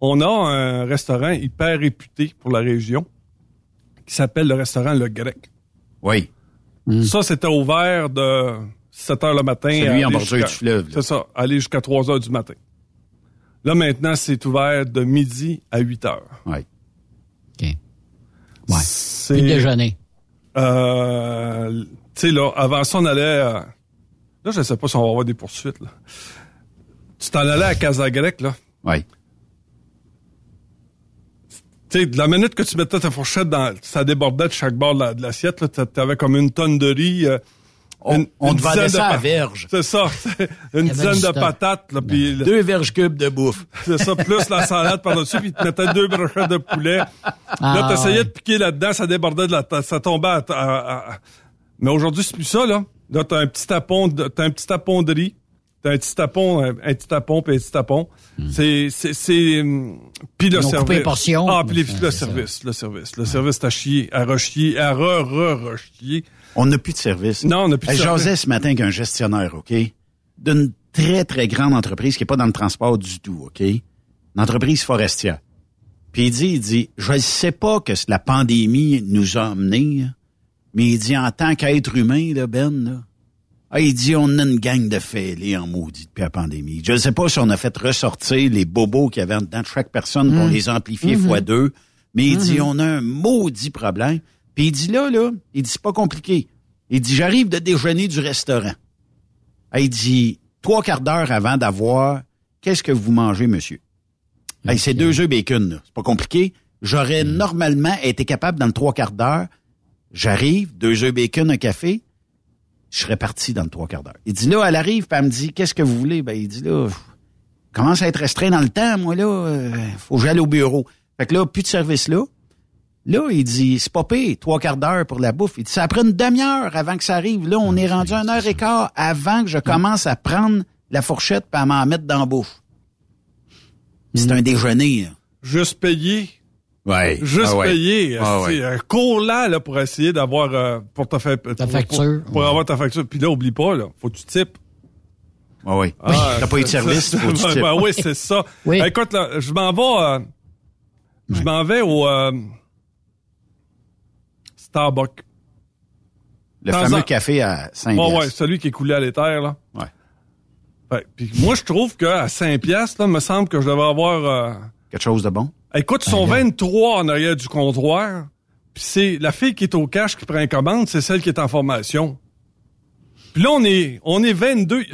on 0.00 0.20
a 0.20 0.26
un 0.28 0.84
restaurant 0.84 1.30
hyper 1.30 1.78
réputé 1.80 2.34
pour 2.38 2.50
la 2.50 2.60
région 2.60 3.06
qui 4.04 4.14
s'appelle 4.14 4.46
le 4.48 4.54
restaurant 4.54 4.92
Le 4.94 5.08
Grec. 5.08 5.50
Oui. 6.02 6.30
Ça, 7.02 7.22
c'était 7.22 7.48
ouvert 7.48 8.08
de 8.10 8.54
7 8.90 9.24
heures 9.24 9.34
le 9.34 9.42
matin. 9.42 9.70
Celui 9.70 10.02
à 10.04 10.08
en 10.08 10.10
bordure 10.10 10.46
du 10.46 10.52
fleuve. 10.52 10.88
C'est 10.92 11.02
ça, 11.02 11.26
aller 11.34 11.56
jusqu'à 11.56 11.80
3 11.80 12.10
heures 12.10 12.20
du 12.20 12.30
matin. 12.30 12.54
Là, 13.64 13.74
maintenant, 13.74 14.14
c'est 14.14 14.44
ouvert 14.46 14.86
de 14.86 15.02
midi 15.02 15.60
à 15.72 15.80
8 15.80 16.04
heures. 16.04 16.30
Oui. 16.46 16.58
OK. 16.58 17.66
Ouais. 18.68 18.76
C'est... 18.82 19.40
Déjeuner. 19.40 19.96
Euh, 20.56 21.84
tu 22.14 22.20
sais, 22.20 22.30
là, 22.30 22.50
avant 22.54 22.84
ça, 22.84 22.98
on 22.98 23.04
allait... 23.04 23.20
euh, 23.20 23.60
là, 24.44 24.50
je 24.52 24.62
sais 24.62 24.76
pas 24.76 24.86
si 24.86 24.96
on 24.96 25.02
va 25.02 25.08
avoir 25.08 25.24
des 25.24 25.34
poursuites, 25.34 25.80
là. 25.80 25.88
Tu 27.18 27.30
t'en 27.30 27.40
allais 27.40 27.64
à 27.64 27.74
Casagrec, 27.74 28.40
là. 28.40 28.54
Oui. 28.84 29.04
Tu 31.96 32.00
sais, 32.02 32.06
de 32.06 32.18
la 32.18 32.28
minute 32.28 32.54
que 32.54 32.62
tu 32.62 32.76
mettais 32.76 33.00
ta 33.00 33.10
fourchette 33.10 33.48
dans... 33.48 33.74
Ça 33.82 34.04
débordait 34.04 34.48
de 34.48 34.52
chaque 34.52 34.74
bord 34.74 34.94
de 34.94 35.00
la- 35.00 35.14
l'assiette, 35.14 35.60
là. 35.60 35.68
T'a- 35.68 35.86
T'avais 35.86 36.16
comme 36.16 36.36
une 36.36 36.50
tonne 36.50 36.78
de 36.78 36.92
riz... 36.92 37.26
euh, 37.26 37.38
On- 38.00 38.26
on 38.38 38.54
te 38.54 38.60
vendait 38.62 38.84
dizaine 38.86 39.00
ça 39.02 39.08
de 39.10 39.14
à 39.14 39.16
verge. 39.16 39.66
C'est 39.70 39.82
ça. 39.82 40.04
c'est 40.10 40.48
Une 40.74 40.88
dizaine 40.88 41.20
de 41.20 41.30
patates, 41.32 41.92
là, 41.92 42.00
puis... 42.02 42.34
le- 42.34 42.44
Deux 42.44 42.62
verges 42.62 42.92
cubes 42.92 43.16
de 43.16 43.28
bouffe. 43.28 43.64
C'est 43.84 43.98
ça, 43.98 44.14
plus 44.14 44.48
la 44.48 44.66
salade 44.66 45.02
par-dessus, 45.02 45.38
puis 45.38 45.48
ils 45.48 45.52
te 45.52 45.64
mettaient 45.64 45.92
deux 45.94 46.06
brochettes 46.06 46.50
de 46.50 46.58
poulet. 46.58 46.98
là, 46.98 47.08
Ah, 47.60 47.86
t'essayais 47.90 48.18
ouais. 48.18 48.24
de 48.24 48.28
piquer 48.30 48.58
là-dedans, 48.58 48.92
ça 48.92 49.06
débordait 49.06 49.46
de 49.46 49.52
la... 49.52 49.82
Ça 49.82 49.98
tombait 49.98 50.28
à... 50.28 50.44
à- 50.50 51.12
à- 51.12 51.18
Mais 51.80 51.90
aujourd'hui, 51.90 52.22
c'est 52.22 52.34
plus 52.34 52.44
ça, 52.44 52.64
là. 52.66 52.84
Là, 53.10 53.24
t'as 53.24 53.38
un 53.38 53.46
petit 53.46 53.66
tapon, 53.66 54.08
de- 54.08 54.28
t'as 54.28 54.44
un 54.44 54.50
petit 54.50 54.66
tapon 54.66 55.02
de 55.02 55.14
riz, 55.14 55.34
un 55.86 55.96
petit 55.98 56.14
tapon, 56.14 56.60
un, 56.62 56.70
un 56.70 56.94
petit 56.94 57.06
tapon, 57.08 57.42
puis 57.42 57.54
un 57.54 57.58
petit 57.58 57.70
tapon. 57.70 58.08
C'est... 58.50 58.88
c'est, 58.90 59.14
c'est 59.14 59.60
hum, 59.60 59.98
Puis 60.38 60.50
le 60.50 60.60
service. 60.62 61.02
portions. 61.02 61.48
Ah, 61.48 61.64
puis 61.66 61.84
le 62.00 62.10
service, 62.10 62.64
le 62.64 62.72
service. 62.72 63.16
Le 63.16 63.24
service, 63.24 63.58
t'as 63.58 63.70
chié, 63.70 64.08
à 64.12 64.24
rechier, 64.24 64.78
à 64.78 64.92
re-re-rechier. 64.92 66.24
On 66.54 66.66
n'a 66.66 66.78
plus 66.78 66.92
de 66.92 66.98
service. 66.98 67.44
Non, 67.44 67.64
on 67.64 67.68
n'a 67.68 67.78
plus 67.78 67.86
de 67.88 67.92
Hey, 67.92 67.98
service. 67.98 68.22
J'osais 68.24 68.36
ce 68.36 68.48
matin 68.48 68.74
qu'un 68.74 68.90
gestionnaire, 68.90 69.54
OK, 69.54 69.72
d'une 70.38 70.72
très, 70.92 71.24
très 71.24 71.48
grande 71.48 71.74
entreprise 71.74 72.16
qui 72.16 72.22
n'est 72.22 72.26
pas 72.26 72.36
dans 72.36 72.46
le 72.46 72.52
transport 72.52 72.96
du 72.98 73.20
tout, 73.20 73.44
OK? 73.46 73.60
Une 73.60 73.82
entreprise 74.36 74.82
forestière. 74.82 75.38
Puis 76.12 76.26
il 76.26 76.30
dit, 76.30 76.48
il 76.54 76.60
dit, 76.60 76.90
je 76.96 77.12
ne 77.12 77.18
sais 77.18 77.52
pas 77.52 77.80
que 77.80 77.92
la 78.08 78.18
pandémie 78.18 79.02
nous 79.06 79.36
a 79.36 79.50
emmenés, 79.50 80.00
là, 80.00 80.06
mais 80.74 80.86
il 80.86 80.98
dit, 80.98 81.16
en 81.16 81.30
tant 81.30 81.54
qu'être 81.54 81.94
humain, 81.96 82.32
là, 82.34 82.46
Ben, 82.46 82.84
là, 82.84 83.02
ah, 83.70 83.80
il 83.80 83.94
dit, 83.94 84.14
on 84.16 84.38
a 84.38 84.42
une 84.44 84.58
gang 84.60 84.88
de 84.88 84.98
fêlés 84.98 85.56
en 85.56 85.66
maudit 85.66 86.06
depuis 86.06 86.22
la 86.22 86.30
pandémie. 86.30 86.82
Je 86.84 86.92
ne 86.92 86.98
sais 86.98 87.12
pas 87.12 87.28
si 87.28 87.38
on 87.38 87.50
a 87.50 87.56
fait 87.56 87.76
ressortir 87.76 88.50
les 88.50 88.64
bobos 88.64 89.08
qu'il 89.08 89.20
y 89.20 89.22
avait 89.22 89.38
de 89.38 89.46
chaque 89.66 89.90
personne 89.90 90.32
pour 90.34 90.46
Mm. 90.46 90.50
les 90.52 90.68
amplifier 90.68 91.16
Mhm. 91.16 91.26
fois 91.26 91.40
deux. 91.40 91.72
Mais 92.14 92.26
il 92.26 92.38
dit, 92.38 92.54
Mhm. 92.54 92.62
on 92.62 92.78
a 92.78 92.84
un 92.84 93.00
maudit 93.00 93.70
problème. 93.70 94.20
Puis 94.54 94.66
il 94.68 94.72
dit, 94.72 94.88
là, 94.88 95.10
là, 95.10 95.30
il 95.52 95.62
dit, 95.62 95.70
c'est 95.70 95.82
pas 95.82 95.92
compliqué. 95.92 96.46
Il 96.90 97.00
dit, 97.00 97.14
j'arrive 97.14 97.48
de 97.48 97.58
déjeuner 97.58 98.08
du 98.08 98.20
restaurant. 98.20 98.72
Ah, 99.72 99.80
Il 99.80 99.90
dit, 99.90 100.38
trois 100.62 100.82
quarts 100.82 101.00
d'heure 101.02 101.30
avant 101.32 101.56
d'avoir, 101.56 102.22
qu'est-ce 102.62 102.82
que 102.82 102.92
vous 102.92 103.12
mangez, 103.12 103.46
monsieur? 103.48 103.80
Hey, 104.66 104.78
c'est 104.78 104.94
deux 104.94 105.20
œufs 105.20 105.28
bacon, 105.28 105.68
là. 105.68 105.82
C'est 105.84 105.92
pas 105.94 106.02
compliqué. 106.02 106.54
J'aurais 106.82 107.24
normalement 107.24 107.94
été 108.02 108.24
capable 108.24 108.58
dans 108.58 108.66
le 108.66 108.72
trois 108.72 108.92
quarts 108.92 109.12
d'heure. 109.12 109.46
J'arrive, 110.12 110.76
deux 110.76 111.04
œufs 111.04 111.12
bacon, 111.12 111.50
un 111.50 111.56
café. 111.56 112.02
Je 112.96 113.02
serais 113.02 113.16
parti 113.18 113.52
dans 113.52 113.62
le 113.64 113.68
trois 113.68 113.86
quarts 113.86 114.02
d'heure. 114.02 114.16
Il 114.24 114.32
dit 114.32 114.48
là, 114.48 114.64
elle 114.66 114.74
arrive, 114.74 115.06
puis 115.06 115.18
elle 115.18 115.26
me 115.26 115.30
dit, 115.30 115.52
qu'est-ce 115.52 115.74
que 115.74 115.82
vous 115.82 115.98
voulez? 115.98 116.22
Ben, 116.22 116.32
il 116.34 116.48
dit 116.48 116.62
là, 116.62 116.86
pff, 116.86 116.98
commence 117.74 118.00
à 118.00 118.08
être 118.08 118.16
restreint 118.20 118.48
dans 118.48 118.60
le 118.62 118.70
temps, 118.70 118.96
moi, 118.96 119.14
là. 119.14 119.24
euh, 119.26 119.70
faut 119.98 120.16
que 120.16 120.22
j'aille 120.22 120.38
au 120.40 120.46
bureau. 120.46 120.86
Fait 121.18 121.26
que 121.26 121.34
là, 121.34 121.44
plus 121.44 121.62
de 121.62 121.66
service 121.68 122.08
là. 122.08 122.24
Là, 123.04 123.28
il 123.30 123.44
dit, 123.44 123.78
c'est 123.80 123.92
pas 123.92 124.04
pire, 124.04 124.36
trois 124.40 124.58
quarts 124.58 124.78
d'heure 124.78 125.04
pour 125.04 125.20
la 125.20 125.32
bouffe. 125.32 125.56
Il 125.58 125.64
dit, 125.64 125.70
ça 125.72 125.86
prend 125.88 126.04
une 126.04 126.12
demi-heure 126.14 126.74
avant 126.74 126.96
que 126.96 127.04
ça 127.04 127.16
arrive. 127.16 127.46
Là, 127.46 127.58
on 127.58 127.76
est 127.76 127.86
rendu 127.86 128.14
à 128.14 128.22
une 128.22 128.30
heure 128.30 128.46
et 128.46 128.54
quart 128.54 128.90
avant 128.96 129.42
que 129.44 129.50
je 129.50 129.58
commence 129.58 130.06
à 130.06 130.16
prendre 130.16 130.62
la 130.90 131.02
fourchette 131.02 131.44
puis 131.52 131.60
à 131.60 131.66
m'en 131.66 131.84
mettre 131.84 132.04
dans 132.04 132.20
la 132.20 132.26
bouffe. 132.26 132.62
C'est 134.14 134.32
un 134.32 134.40
déjeuner. 134.40 135.02
là. 135.02 135.10
Juste 135.42 135.78
payer. 135.80 136.30
Ouais. 136.86 137.18
Juste 137.20 137.48
Ah 137.52 137.56
ouais. 137.56 137.66
payer. 137.68 138.16
Ah 138.20 138.42
c'est 138.46 138.60
ouais. 138.60 138.64
Un 138.64 138.78
cours 138.78 139.20
là, 139.20 139.48
là, 139.48 139.58
pour 139.60 139.78
essayer 139.80 140.12
d'avoir, 140.12 140.54
euh, 140.54 140.78
pour 140.94 141.08
ta, 141.08 141.18
fa- 141.18 141.36
pour- 141.36 141.52
facture. 141.68 142.22
Pour, 142.24 142.32
pour 142.34 142.46
avoir 142.46 142.64
ta 142.64 142.76
facture. 142.76 143.06
Puis 143.06 143.18
là, 143.18 143.28
oublie 143.28 143.50
pas, 143.52 143.74
là, 143.74 143.86
faut 143.98 144.08
que 144.08 144.16
tu 144.16 144.24
types. 144.24 144.56
Ah 145.66 145.76
oui. 145.76 145.92
Ah, 146.00 146.36
T'as 146.38 146.46
pas 146.46 146.58
eu 146.58 146.62
de 146.62 146.68
service, 146.68 147.16
faut 147.16 147.28
que 147.32 147.36
tu 147.36 147.42
ben, 147.42 147.52
types. 147.52 147.62
ben 147.62 147.74
oui, 147.82 147.90
c'est 147.92 148.14
ça. 148.14 148.44
Oui. 148.64 148.78
Ben, 148.78 148.86
écoute, 148.86 149.12
là, 149.12 149.30
je 149.40 149.52
m'en 149.52 149.72
vais, 149.72 149.82
euh, 149.82 150.24
je 151.28 151.42
m'en 151.42 151.64
vais 151.64 151.80
au 151.80 152.06
euh, 152.06 152.30
Starbucks. 154.56 155.22
Le 156.62 156.72
Dans 156.72 156.80
fameux 156.82 156.96
un- 156.96 157.02
café 157.02 157.42
à 157.42 157.70
5 157.72 157.90
Ouais, 157.90 157.96
piastres. 157.96 158.18
ouais, 158.20 158.30
celui 158.30 158.58
qui 158.58 158.68
est 158.68 158.72
coulé 158.72 158.94
à 158.94 159.00
l'éther, 159.00 159.40
là. 159.40 159.56
Ouais. 159.74 159.84
Ouais, 160.92 161.06
puis 161.16 161.30
moi, 161.40 161.54
je 161.54 161.62
trouve 161.64 161.96
qu'à 161.96 162.28
5 162.28 162.60
piastres, 162.60 163.00
là, 163.00 163.06
me 163.08 163.20
semble 163.20 163.48
que 163.48 163.60
je 163.60 163.66
devrais 163.66 163.88
avoir... 163.88 164.24
euh, 164.24 164.54
Quelque 164.90 165.02
chose 165.02 165.22
de 165.22 165.30
bon? 165.30 165.50
Écoute, 165.76 166.04
ils 166.06 166.10
sont 166.10 166.26
23 166.26 166.98
en 166.98 167.08
arrière 167.08 167.36
du 167.36 167.48
comptoir. 167.48 168.26
Puis 168.74 168.84
c'est 168.84 169.18
la 169.20 169.32
fille 169.32 169.54
qui 169.54 169.64
est 169.64 169.74
au 169.74 169.86
cash 169.86 170.16
qui 170.16 170.24
prend 170.26 170.38
une 170.38 170.48
commande, 170.48 170.88
c'est 170.88 171.00
celle 171.00 171.20
qui 171.20 171.28
est 171.28 171.38
en 171.38 171.48
formation. 171.48 172.18
Puis 173.32 173.42
là, 173.42 173.50
on 173.52 173.64
est, 173.64 174.00
on 174.02 174.22
est 174.22 174.32
22. 174.32 174.84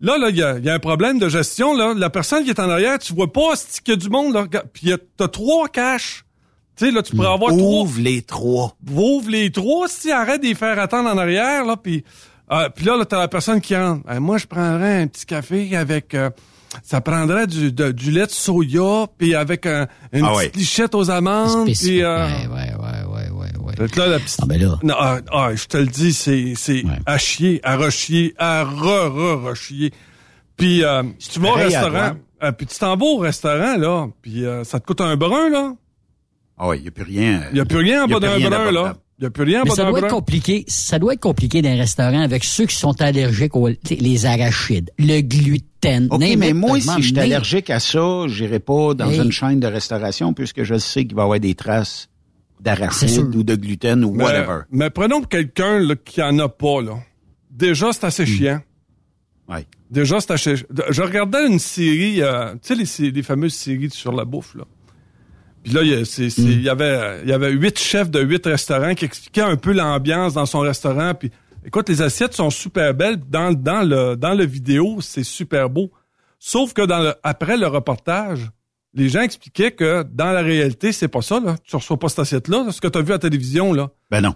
Là, 0.00 0.18
là, 0.18 0.30
il 0.30 0.36
y 0.36 0.42
a, 0.42 0.58
il 0.58 0.64
y 0.64 0.70
a 0.70 0.74
un 0.74 0.78
problème 0.78 1.18
de 1.18 1.28
gestion. 1.28 1.76
Là. 1.76 1.94
La 1.94 2.10
personne 2.10 2.44
qui 2.44 2.50
est 2.50 2.60
en 2.60 2.68
arrière, 2.68 2.98
tu 2.98 3.14
vois 3.14 3.32
pas 3.32 3.54
qu'il 3.84 3.92
y 3.94 3.96
a 3.96 3.96
du 3.96 4.08
monde. 4.08 4.34
Là. 4.34 4.46
Puis 4.46 4.82
il 4.84 4.88
y 4.88 4.92
a- 4.92 4.98
t'as 5.16 5.28
trois 5.28 5.68
caches. 5.68 6.24
Tu 6.76 6.86
sais, 6.86 6.90
là, 6.90 7.02
tu 7.02 7.14
pourrais 7.14 7.32
avoir 7.32 7.50
trois. 7.50 7.82
Ouvre 7.82 8.00
les 8.00 8.22
trois. 8.22 8.76
Ouvre 8.90 9.30
les 9.30 9.52
trois. 9.52 9.88
Si 9.88 10.10
arrête 10.10 10.42
de 10.42 10.46
les 10.46 10.54
faire 10.54 10.78
attendre 10.78 11.08
en 11.10 11.18
arrière, 11.18 11.64
là, 11.64 11.76
puis 11.76 12.04
euh, 12.50 12.68
puis 12.74 12.84
là, 12.84 12.96
là 12.96 13.04
t'as 13.04 13.18
la 13.18 13.28
personne 13.28 13.60
qui 13.60 13.76
rentre. 13.76 14.02
Euh, 14.10 14.18
moi, 14.20 14.38
je 14.38 14.46
prendrais 14.46 15.02
un 15.02 15.06
petit 15.06 15.24
café 15.26 15.76
avec... 15.76 16.14
euh, 16.14 16.30
ça 16.82 17.00
prendrait 17.00 17.46
du, 17.46 17.70
de- 17.72 17.92
du 17.92 18.10
lait 18.10 18.26
de 18.26 18.30
soya, 18.30 19.06
puis 19.18 19.34
avec 19.34 19.66
un- 19.66 19.86
une 20.12 20.24
Ah 20.24 20.32
petite 20.34 20.54
ouais. 20.54 20.60
lichette 20.60 20.94
aux 20.94 21.10
amandes, 21.10 21.66
puis... 21.66 22.02
euh, 22.02 22.26
Ouais, 22.26 22.46
ouais, 22.46 22.48
ouais, 22.48 23.04
ouais, 23.06 23.30
ouais, 23.30 23.58
ouais. 23.60 23.74
fait 23.76 23.90
que 23.90 23.98
là, 24.00 24.06
la 24.08 24.18
petite... 24.18 24.38
Ah, 24.42 24.46
ben 24.46 24.60
là. 24.60 24.78
Non, 24.82 24.94
ah, 24.98 25.18
ah, 25.30 25.54
je 25.54 25.66
te 25.66 25.76
le 25.76 25.86
dis, 25.86 26.12
c'est 26.12 26.54
c'est 26.56 26.82
à 27.06 27.18
chier, 27.18 27.60
à 27.62 27.76
rechier, 27.76 28.34
à 28.38 28.64
re-re-rechier. 28.64 29.92
Puis 30.56 30.84
euh, 30.84 31.02
si 31.18 31.30
tu 31.30 31.40
vas 31.40 31.50
au 31.50 31.54
restaurant, 31.54 32.12
euh, 32.42 32.52
puis 32.52 32.66
tu 32.66 32.78
t'en 32.78 32.96
vas 32.96 33.04
au 33.06 33.18
restaurant, 33.18 33.76
là, 33.76 34.06
puis 34.22 34.44
euh, 34.44 34.64
ça 34.64 34.80
te 34.80 34.86
coûte 34.86 35.00
un 35.00 35.16
brun, 35.16 35.48
là. 35.50 35.72
Ah 36.58 36.68
oui, 36.68 36.76
il 36.78 36.82
n'y 36.82 36.88
a 36.88 36.90
plus 36.92 37.04
rien. 37.04 37.42
Il 37.50 37.54
n'y 37.54 37.60
a 37.60 37.64
plus 37.64 37.78
rien 37.78 38.04
en 38.04 38.06
bas 38.06 38.20
plus 38.20 38.28
d'un 38.42 38.48
brun, 38.50 38.70
là. 38.70 38.94
Il 39.22 39.26
n'y 39.26 39.28
a 39.28 39.30
plus 39.30 39.44
rien 39.44 39.60
en 39.60 39.64
Mais 39.66 39.70
ça 39.70 39.84
d'un 39.84 39.90
doit 39.90 40.00
être 40.00 40.08
compliqué. 40.08 40.64
Ça 40.66 40.98
doit 40.98 41.12
être 41.14 41.20
compliqué 41.20 41.62
dans 41.62 41.68
un 41.70 41.76
restaurant 41.76 42.20
avec 42.22 42.42
ceux 42.42 42.66
qui 42.66 42.74
sont 42.74 43.00
allergiques 43.00 43.54
aux 43.54 43.68
les 43.88 44.26
arachides, 44.26 44.90
le 44.98 45.20
gluten. 45.20 46.08
OK, 46.10 46.24
mais 46.36 46.52
moi, 46.52 46.80
si 46.80 46.88
je 47.02 47.08
suis 47.08 47.18
allergique 47.20 47.70
à 47.70 47.78
ça, 47.78 48.24
j'irai 48.26 48.58
pas 48.58 48.94
dans 48.94 49.08
Hey. 49.08 49.20
une 49.20 49.30
chaîne 49.30 49.60
de 49.60 49.68
restauration 49.68 50.32
puisque 50.34 50.64
je 50.64 50.76
sais 50.76 51.04
qu'il 51.04 51.14
va 51.14 51.22
y 51.22 51.24
avoir 51.26 51.38
des 51.38 51.54
traces 51.54 52.08
C'est 52.56 52.64
d'arachide 52.64 53.08
sûr. 53.10 53.28
ou 53.36 53.44
de 53.44 53.54
gluten 53.54 54.04
ou 54.04 54.10
Mais, 54.12 54.24
whatever. 54.24 54.58
mais 54.72 54.90
prenons 54.90 55.22
quelqu'un 55.22 55.86
qui 56.04 56.20
en 56.20 56.36
a 56.40 56.48
pas, 56.48 56.82
là. 56.82 56.98
Déjà, 57.48 57.92
c'est 57.92 58.02
Hmm. 58.02 58.06
assez 58.08 58.26
chiant. 58.26 58.60
Ouais. 59.48 59.66
Déjà, 59.88 60.18
c'est 60.20 60.32
assez... 60.32 60.54
Je 60.90 61.02
regardais 61.02 61.46
une 61.46 61.60
série, 61.60 62.22
euh, 62.22 62.54
tu 62.60 62.74
sais, 62.86 63.02
les, 63.02 63.10
les 63.12 63.22
fameuses 63.22 63.54
séries 63.54 63.90
sur 63.90 64.10
la 64.12 64.24
bouffe, 64.24 64.56
là. 64.56 64.64
Puis 65.62 65.72
là, 65.72 65.82
il 65.82 65.90
y, 65.92 65.94
Hmm. 65.94 66.30
il 66.38 66.62
y 66.62 66.68
avait 66.68 67.20
il 67.22 67.28
y 67.28 67.32
avait 67.32 67.50
huit 67.50 67.78
chefs 67.78 68.10
de 68.10 68.20
huit 68.20 68.44
restaurants 68.46 68.94
qui 68.94 69.04
expliquaient 69.04 69.42
un 69.42 69.56
peu 69.56 69.72
l'ambiance 69.72 70.34
dans 70.34 70.46
son 70.46 70.60
restaurant. 70.60 71.14
Puis, 71.14 71.30
écoute, 71.64 71.88
les 71.88 72.02
assiettes 72.02 72.34
sont 72.34 72.50
super 72.50 72.94
belles. 72.94 73.18
Dans, 73.28 73.52
dans, 73.52 73.82
le, 73.82 74.16
dans 74.16 74.34
le 74.34 74.44
vidéo, 74.44 75.00
c'est 75.00 75.24
super 75.24 75.70
beau. 75.70 75.90
Sauf 76.38 76.72
que 76.72 76.82
dans 76.82 76.98
le, 76.98 77.14
après 77.22 77.56
le 77.56 77.68
reportage, 77.68 78.50
les 78.94 79.08
gens 79.08 79.22
expliquaient 79.22 79.70
que 79.72 80.02
dans 80.02 80.32
la 80.32 80.42
réalité, 80.42 80.92
c'est 80.92 81.08
pas 81.08 81.22
ça, 81.22 81.40
là. 81.40 81.56
Tu 81.64 81.76
reçois 81.76 81.98
pas 81.98 82.08
cette 82.08 82.18
assiette-là, 82.20 82.70
ce 82.72 82.80
que 82.80 82.88
tu 82.88 82.98
as 82.98 83.02
vu 83.02 83.10
à 83.10 83.14
la 83.14 83.18
télévision, 83.20 83.72
là. 83.72 83.90
Ben 84.10 84.20
non. 84.20 84.34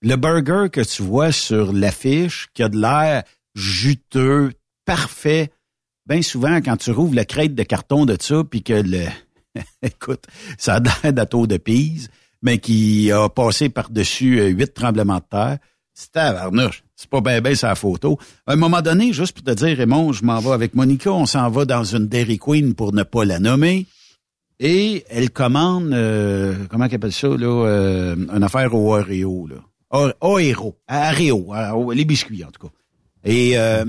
Le 0.00 0.16
burger 0.16 0.68
que 0.70 0.80
tu 0.82 1.02
vois 1.02 1.32
sur 1.32 1.72
l'affiche, 1.72 2.48
qui 2.54 2.62
a 2.62 2.68
de 2.68 2.78
l'air 2.78 3.24
juteux, 3.54 4.52
parfait, 4.84 5.50
bien 6.06 6.22
souvent, 6.22 6.56
quand 6.62 6.76
tu 6.76 6.90
rouvres 6.90 7.14
la 7.14 7.24
crête 7.24 7.54
de 7.54 7.62
carton 7.62 8.04
de 8.04 8.16
ça, 8.20 8.42
puis 8.48 8.62
que 8.62 8.74
le... 8.74 9.06
Écoute, 9.82 10.24
ça 10.58 10.76
a 10.76 10.80
l'air 10.80 11.12
d'atto 11.12 11.46
de 11.46 11.56
Pise, 11.56 12.08
mais 12.42 12.58
qui 12.58 13.10
a 13.12 13.28
passé 13.28 13.68
par-dessus 13.68 14.40
euh, 14.40 14.48
huit 14.48 14.74
tremblements 14.74 15.18
de 15.18 15.24
terre. 15.30 15.58
C'est 15.92 16.12
tabarnouche. 16.12 16.82
C'est 16.96 17.08
pas 17.08 17.20
bien 17.20 17.40
bien 17.40 17.54
sa 17.54 17.74
photo. 17.74 18.18
À 18.46 18.52
un 18.52 18.56
moment 18.56 18.82
donné, 18.82 19.12
juste 19.12 19.32
pour 19.32 19.44
te 19.44 19.52
dire, 19.52 19.76
Raymond, 19.76 20.12
je 20.12 20.24
m'en 20.24 20.40
vais 20.40 20.50
avec 20.50 20.74
Monica, 20.74 21.12
on 21.12 21.26
s'en 21.26 21.48
va 21.50 21.64
dans 21.64 21.84
une 21.84 22.08
Dairy 22.08 22.38
Queen 22.38 22.74
pour 22.74 22.92
ne 22.92 23.02
pas 23.02 23.24
la 23.24 23.38
nommer. 23.38 23.86
Et 24.60 25.04
elle 25.08 25.30
commande, 25.30 25.92
euh, 25.92 26.54
comment 26.70 26.86
qu'elle 26.86 26.96
appelle 26.96 27.12
ça, 27.12 27.28
là, 27.28 27.66
euh, 27.66 28.16
une 28.16 28.42
affaire 28.42 28.74
au 28.74 28.94
Oreo, 28.94 29.48
là. 29.48 29.56
Oreo, 29.90 30.76
Oreo, 30.88 31.46
Oreo, 31.48 31.92
les 31.92 32.04
biscuits, 32.04 32.44
en 32.44 32.50
tout 32.50 32.66
cas. 32.66 32.72
Et 33.24 33.58
euh, 33.58 33.84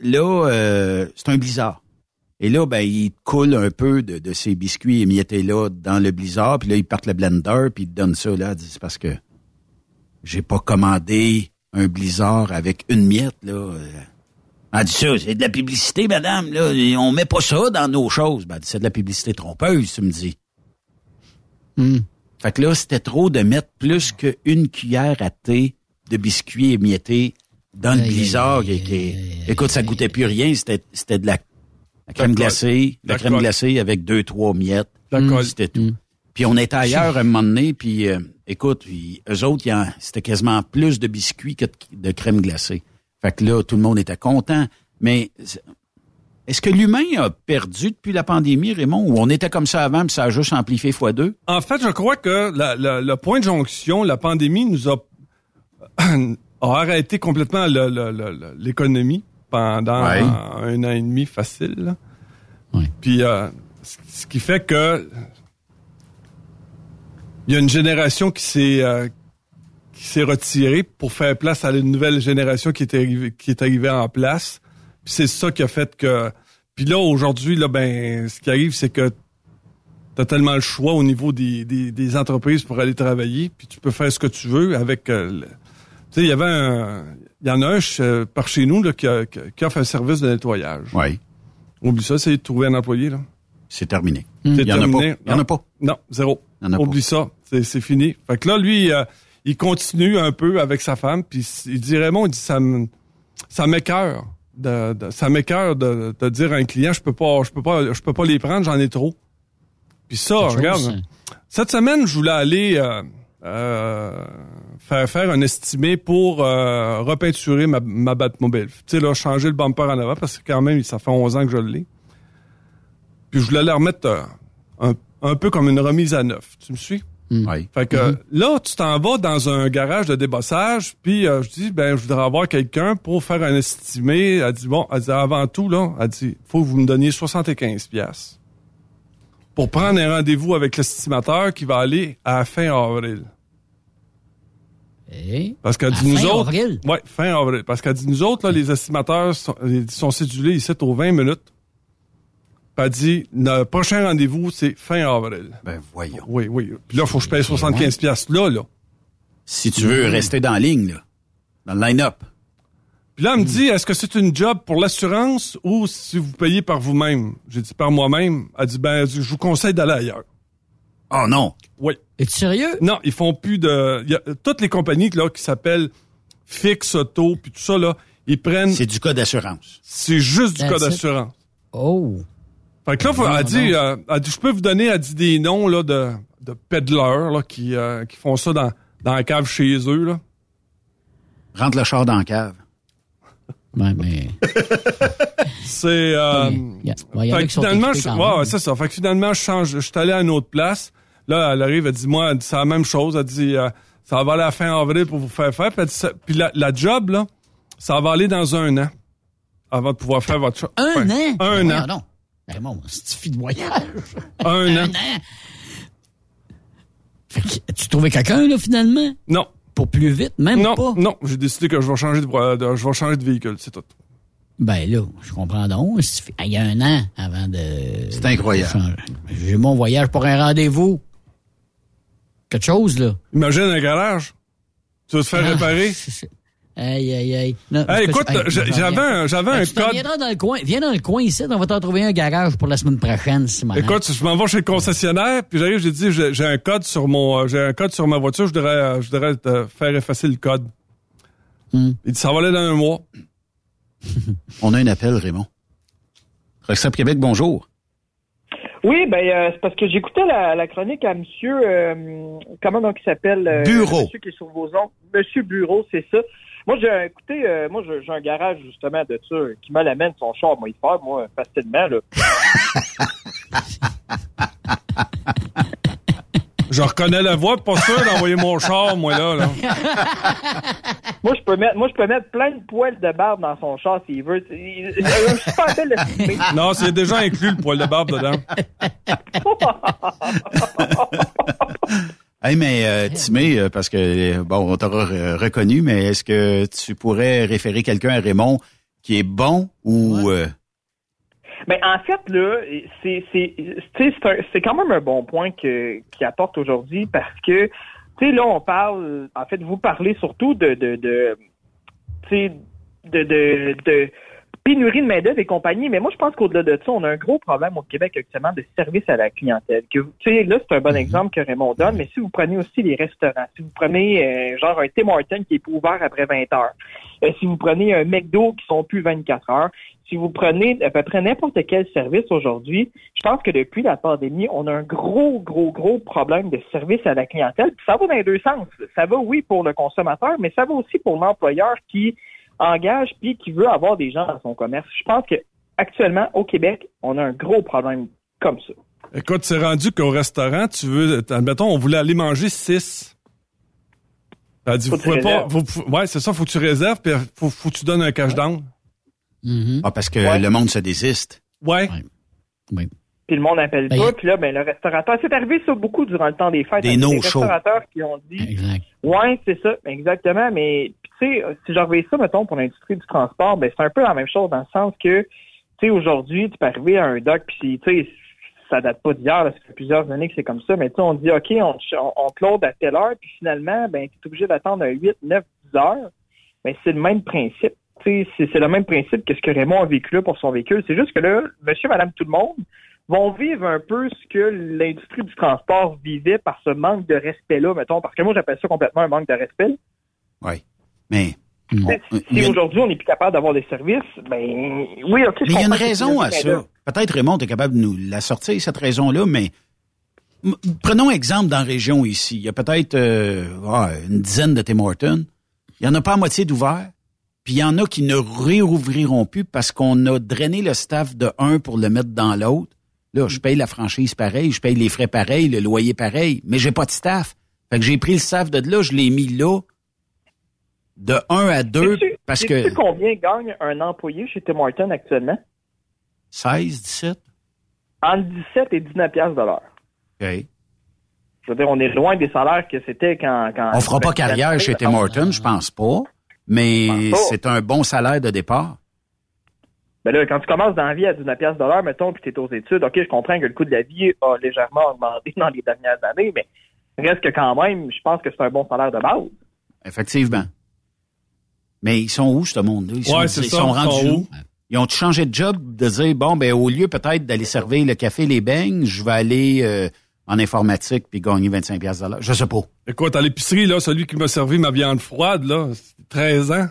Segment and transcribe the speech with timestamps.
[0.00, 1.82] là, c'est un blizzard.
[2.40, 6.10] Et là, ben, il coule un peu de, de ces biscuits émiettés là dans le
[6.10, 8.66] blizzard, puis là, il part le blender, puis il te donne ça, là, il dit,
[8.68, 9.14] c'est parce que
[10.24, 13.72] j'ai pas commandé un blizzard avec une miette, là.
[14.72, 16.72] Elle dit ça, c'est de la publicité, madame, là.
[16.98, 18.46] On met pas ça dans nos choses.
[18.46, 20.36] Ben, c'est de la publicité trompeuse, tu me dis.
[21.76, 21.98] Hmm.
[22.40, 25.76] Fait que là, c'était trop de mettre plus qu'une cuillère à thé
[26.10, 27.34] de biscuits émiettés
[27.74, 28.62] dans le blizzard.
[29.46, 30.54] écoute, ça goûtait plus rien.
[30.54, 31.38] C'était, c'était de la,
[32.10, 34.90] la crème glacée, la crème glacée avec deux, trois miettes.
[35.12, 35.42] D'accord.
[35.44, 35.92] C'était tout.
[36.34, 39.70] Puis on était ailleurs à un moment donné, puis euh, écoute, puis eux autres, il
[39.70, 42.82] y en- c'était quasiment plus de biscuits que de, crème glacée.
[43.20, 44.66] Fait que là, tout le monde était content.
[45.00, 45.30] Mais
[46.46, 50.02] est-ce que l'humain a perdu depuis la pandémie, Raymond, ou on était comme ça avant,
[50.06, 51.34] puis ça a juste amplifié fois deux?
[51.46, 54.96] En fait, je crois que la- la- le point de jonction, la pandémie nous a,
[55.98, 56.16] a
[56.62, 57.66] arrêté complètement
[58.58, 60.20] l'économie pendant Ouais.
[60.20, 61.94] un an et demi facile.
[63.00, 63.48] Puis, euh,
[63.82, 65.08] ce qui fait que
[67.48, 69.08] il y a une génération qui s'est euh,
[69.92, 73.60] qui s'est retirée pour faire place à une nouvelle génération qui est arrivée qui est
[73.62, 74.60] arrivée en place.
[75.04, 76.30] Puis c'est ça qui a fait que
[76.76, 79.10] puis là aujourd'hui là ben ce qui arrive c'est que
[80.16, 83.66] tu as tellement le choix au niveau des, des, des entreprises pour aller travailler, puis
[83.66, 85.08] tu peux faire ce que tu veux avec.
[85.08, 85.40] euh,
[86.12, 87.04] tu sais, il y avait un,
[87.42, 89.84] il y en a un euh, par chez nous là, qui, a, qui offre un
[89.84, 90.88] service de nettoyage.
[90.94, 91.18] Oui.
[91.82, 93.20] Oublie ça, c'est de trouver un employé là.
[93.68, 94.26] C'est terminé.
[94.44, 95.14] C'est Il y en a terminé.
[95.14, 95.20] pas.
[95.26, 95.44] Il y en a Non.
[95.44, 95.64] pas.
[95.80, 96.42] Non, zéro.
[96.60, 98.16] Il y en a Oublie ça, c'est c'est fini.
[98.26, 99.04] Fait que là, lui, euh,
[99.44, 102.86] il continue un peu avec sa femme, puis il dit Raymond, il dit ça me-
[103.48, 104.26] ça m'écœure.
[104.56, 107.62] De, de- ça m'écœure de, de dire à un client je peux pas je peux
[107.62, 109.14] pas je peux pas les prendre j'en ai trop
[110.06, 110.92] puis ça chose, regarde ça.
[111.48, 113.02] cette semaine je voulais aller euh,
[113.44, 114.24] euh,
[114.78, 119.54] faire faire un estimé pour euh, repeinturer ma, ma Batmobile tu sais là changer le
[119.54, 121.86] bumper en avant parce que quand même ça fait 11 ans que je l'ai.
[123.30, 124.22] Puis je voulais la remettre euh,
[124.80, 126.56] un, un peu comme une remise à neuf.
[126.58, 127.02] Tu me suis?
[127.30, 127.68] Oui.
[127.72, 131.70] fait que là, tu t'en vas dans un garage de débossage, puis euh, je dis,
[131.70, 134.38] ben, je voudrais avoir quelqu'un pour faire un estimé.
[134.38, 137.12] Elle dit, bon, elle dit, avant tout, là, elle dit, faut que vous me donniez
[137.12, 138.39] 75 pièces
[139.60, 143.24] pour prendre un rendez-vous avec l'estimateur qui va aller à fin avril.
[145.12, 146.48] Et Parce qu'elle dit, nous fin autres.
[146.48, 146.80] avril?
[146.86, 147.62] Ouais, fin avril.
[147.64, 149.54] Parce qu'elle dit, nous autres, là, les estimateurs sont,
[149.90, 151.52] sont cédulés ici aux 20 minutes.
[152.74, 155.50] Puis elle dit, le prochain rendez-vous, c'est fin avril.
[155.62, 156.24] Ben, voyons.
[156.26, 156.72] Oui, oui.
[156.88, 158.62] Puis là, il faut que je paye 75 pièces là, là.
[159.44, 161.04] Si tu veux rester dans la ligne, là,
[161.66, 162.24] dans le line-up.
[163.20, 166.32] Puis là, elle me dit, est-ce que c'est une job pour l'assurance ou si vous
[166.32, 167.34] payez par vous-même?
[167.50, 168.48] J'ai dit par moi-même.
[168.58, 170.22] Elle dit, ben, je vous conseille d'aller ailleurs.
[171.10, 171.52] Oh non!
[171.76, 171.98] Oui.
[172.18, 172.78] Es-tu sérieux?
[172.80, 174.02] Non, ils font plus de...
[174.04, 175.90] il y a, toutes les compagnies là, qui s'appellent
[176.46, 177.94] Fix Auto, puis tout ça, là,
[178.26, 178.72] ils prennent...
[178.72, 179.80] C'est du cas d'assurance.
[179.82, 181.34] C'est juste du That's cas d'assurance.
[181.72, 182.16] Oh.
[182.86, 184.98] Fait que là, faut- Non, elle, dit, euh, elle dit, je peux vous donner, elle
[184.98, 186.08] dit des noms là, de,
[186.40, 190.04] de peddlers là, qui, euh, qui font ça dans, dans la cave chez eux.
[190.04, 190.20] Là.
[191.54, 192.54] Rentre le char dans la cave.
[193.76, 194.28] Ouais, mais.
[195.64, 195.86] C'est...
[196.14, 196.50] euh,
[197.14, 198.74] ouais, Fait que finalement, je, ouais, c'est ça.
[198.74, 200.92] Fait que finalement, je change, je suis allé à une autre place.
[201.28, 203.14] Là, elle arrive, elle dit, moi, elle dit, c'est la même chose.
[203.16, 203.70] Elle dit, euh,
[204.02, 205.70] ça va aller à la fin avril pour vous faire faire.
[205.70, 207.26] Puis, dit, puis la, la job, là,
[207.78, 208.88] ça va aller dans un an.
[209.70, 210.70] Avant de pouvoir faire votre job.
[210.76, 211.36] Un an?
[211.38, 211.86] Un an.
[211.86, 212.02] donc.
[212.48, 213.82] Ben bon, c'est de voyage.
[214.44, 214.88] Un an.
[217.28, 219.14] Fait que, tu trouvais quelqu'un, là, finalement?
[219.28, 219.46] Non.
[219.80, 220.92] Pour plus vite, même Non, pas?
[220.98, 223.82] non, j'ai décidé que je vais changer de, je vais changer de véhicule, c'est tout.
[224.58, 226.00] Ben là, je comprends donc.
[226.44, 227.58] Il y a un an avant de...
[228.10, 228.94] C'est incroyable.
[229.30, 231.00] J'ai mon voyage pour un rendez-vous.
[232.50, 233.14] Quelque chose, là.
[233.32, 234.34] Imagine un garage.
[235.08, 235.92] Tu vas te faire Ah, réparer?
[236.76, 237.56] Aïe, aïe, aïe.
[237.70, 239.02] Non, Hey, écoute, j'avais viens.
[239.02, 239.92] un- j'avais un code.
[239.92, 240.58] viendras dans le coin.
[240.64, 243.46] Viens dans le coin ici, on va t'en trouver un garage pour la semaine prochaine,
[243.48, 243.74] Simon.
[243.74, 247.06] Écoute, je m'en vais chez le concessionnaire, puis j'arrive, j'ai dit, j'ai un code sur
[247.08, 249.94] mon, euh, j'ai un code sur ma voiture, je devrais, euh, je devrais te faire
[249.94, 250.64] effacer le code.
[251.72, 251.90] Hmm.
[252.04, 253.00] Il dit, ça va aller dans un mois.
[254.62, 255.46] On a un appel, Raymond.
[256.68, 257.68] Recep Québec, bonjour.
[258.82, 262.96] Oui, ben euh, c'est parce que j'écoutais la, la chronique à Monsieur euh, comment donc
[263.00, 264.04] il s'appelle euh, Bureau.
[264.04, 264.88] Monsieur qui est sur vos ondes.
[265.12, 266.18] Monsieur Bureau, c'est ça.
[266.66, 270.32] Moi j'ai écoutez, euh, moi j'ai un garage justement de ça qui me l'amène son
[270.34, 271.98] char, moi il faire moi facilement là.
[276.70, 279.46] Je reconnais la voix, pas sûr d'envoyer mon char, moi, là, là.
[281.24, 283.76] moi je peux mettre moi je peux mettre plein de poils de barbe dans son
[283.76, 284.44] char s'il veut.
[284.50, 284.94] Il-.
[286.54, 288.38] Non, c'est déjà inclus le poil de barbe dedans.
[292.42, 293.98] Hey, mais euh, Timé, euh, parce que,
[294.38, 295.04] euh, bon, on t'aura
[295.36, 298.58] reconnu, mais est-ce que tu pourrais référer quelqu'un à Raymond
[299.02, 300.30] qui est bon ou...
[300.30, 300.46] euh,
[301.68, 302.60] Mais en fait, là,
[303.02, 306.56] c'est c'est tu sais, c'est un- c'est quand même un bon point que qu'il apporte
[306.56, 307.72] aujourd'hui parce que tu
[308.26, 311.36] sais là on parle en fait vous parlez surtout de de, de
[312.22, 312.52] tu sais
[313.04, 314.10] de de, de
[314.64, 315.88] pénurie de main-d'œuvre et compagnie.
[315.88, 318.52] Mais moi, je pense qu'au-delà de ça, on a un gros problème au Québec actuellement
[318.56, 319.84] de service à la clientèle.
[319.92, 322.28] Que, vous- tu sais, là, c'est un bon exemple que Raymond donne, mais si vous
[322.28, 325.72] prenez aussi les restaurants, si vous prenez euh, genre un Tim Hortons qui est plus
[325.74, 326.72] ouvert après 20 heures,
[327.24, 329.70] euh, si vous prenez un McDo qui sont plus 24 heures,
[330.08, 333.96] si vous prenez à peu près n'importe quel service aujourd'hui, je pense que depuis la
[333.96, 337.70] pandémie, on a un gros, gros, gros problème de service à la clientèle.
[337.76, 338.66] Puis ça va dans les deux sens.
[338.96, 342.16] Ça va, oui, pour le consommateur, mais ça va aussi pour l'employeur qui
[342.60, 344.86] engage puis qui veut avoir des gens dans son commerce.
[344.96, 345.34] Je pense que
[345.76, 348.06] actuellement, au Québec, on a un gros problème
[348.40, 348.74] comme ça.
[349.14, 353.16] Écoute, c'est rendu qu'au restaurant, tu veux, admettons, on voulait aller manger six.
[354.66, 357.12] Elle dit, Faut vous pouvez pas, vous- ouais, c'est ça, faut que tu réserves, puis
[357.34, 358.62] faut, faut que tu donnes un cash down.
[359.82, 361.42] Ah, parce que le monde se désiste.
[361.62, 361.88] Ouais.
[363.30, 364.12] Puis le monde n'appelle Ben, pas.
[364.12, 366.82] Puis là, ben, le restaurateur, c'est arrivé ça beaucoup durant le temps des fêtes.
[366.82, 367.38] Des no-shows.
[367.38, 368.58] restaurateurs qui ont dit,
[369.04, 370.50] ouais, c'est ça, exactement.
[370.50, 374.02] Mais tu sais, si reviens ça, mettons, pour l'industrie du transport, ben c'est un peu
[374.02, 375.28] la même chose dans le sens que, tu
[375.78, 378.08] sais, aujourd'hui, tu peux arriver à un dock, puis tu sais,
[378.68, 381.02] ça date pas d'hier, ça fait plusieurs années que c'est comme ça, mais tu sais,
[381.02, 381.76] on dit, OK, on,
[382.16, 385.78] on, à telle heure, puis finalement, ben, tu es obligé d'attendre un 8, 9, 10
[385.78, 386.10] heures.
[386.64, 387.74] Ben, c'est le même principe.
[388.02, 390.36] Tu sais, c'est c'est le même principe que ce que Raymond a vécu là pour
[390.38, 390.82] son véhicule.
[390.88, 392.56] C'est juste que là, monsieur, madame, tout le monde
[393.10, 397.74] vont vivre un peu ce que l'industrie du transport vivait par ce manque de respect-là,
[397.74, 399.76] mettons, parce que moi, j'appelle ça complètement un manque de respect.
[400.42, 400.64] Oui.
[401.10, 401.34] Mais.
[401.72, 405.36] Si a aujourd'hui, on n'est plus capable d'avoir des services, ben oui, OK.
[405.40, 406.64] Mais il y a une raison à ça.
[406.84, 409.50] Peut-être Raymond est capable de nous la sortir, cette raison-là, mais
[410.82, 412.36] prenons exemple dans la région ici.
[412.36, 415.26] Il y a peut-être euh, ouais, une dizaine de Tim Hortons.
[415.80, 416.90] Il n'y en a pas à moitié d'ouverts.
[417.44, 421.16] Puis il y en a qui ne réouvriront plus parce qu'on a drainé le staff
[421.16, 422.76] de un pour le mettre dans l'autre.
[423.14, 426.58] Là, je paye la franchise pareil, je paye les frais pareil, le loyer pareil, mais
[426.58, 427.34] j'ai pas de staff.
[427.72, 429.60] Fait que j'ai pris le staff de là, je l'ai mis là,
[430.96, 435.38] de 1 à 2, Sais-tu- parce que combien gagne un employé chez Tim Hortons actuellement?
[436.30, 437.18] 16, 17,
[438.02, 438.22] Entre
[438.54, 439.62] 17 et 19 piastres de l'heure.
[440.20, 440.46] OK.
[441.42, 443.50] Je veux dire, on est loin des salaires que c'était quand...
[443.56, 446.00] quand On fera pas carrière chez Tim Hortons, je pense pas,
[446.46, 448.76] mais c'est un bon salaire de départ.
[450.04, 452.22] Ben là, quand tu commences dans la vie à 19 piastres de l'heure, mettons, puis
[452.22, 454.90] tu es aux études, OK, je comprends que le coût de la vie a légèrement
[454.92, 456.46] augmenté dans les dernières années, mais
[456.98, 459.28] reste que quand même, je pense que c'est un bon salaire de base.
[459.84, 460.44] Effectivement.
[461.82, 462.94] Mais ils sont où, ce monde-là?
[462.96, 464.28] Ils sont, Ouais, c'est ils ça, sont ils rendus sont où?
[464.70, 467.94] Ils ont changé de job, de dire, bon, ben au lieu peut-être d'aller servir le
[467.94, 469.88] café, les beignes, je vais aller euh,
[470.28, 472.22] en informatique puis gagner 25 pièces l'heure.
[472.22, 472.60] Je sais pas.
[472.86, 476.66] Écoute, à l'épicerie, là, celui qui m'a servi ma viande froide, là, c'est 13 ans.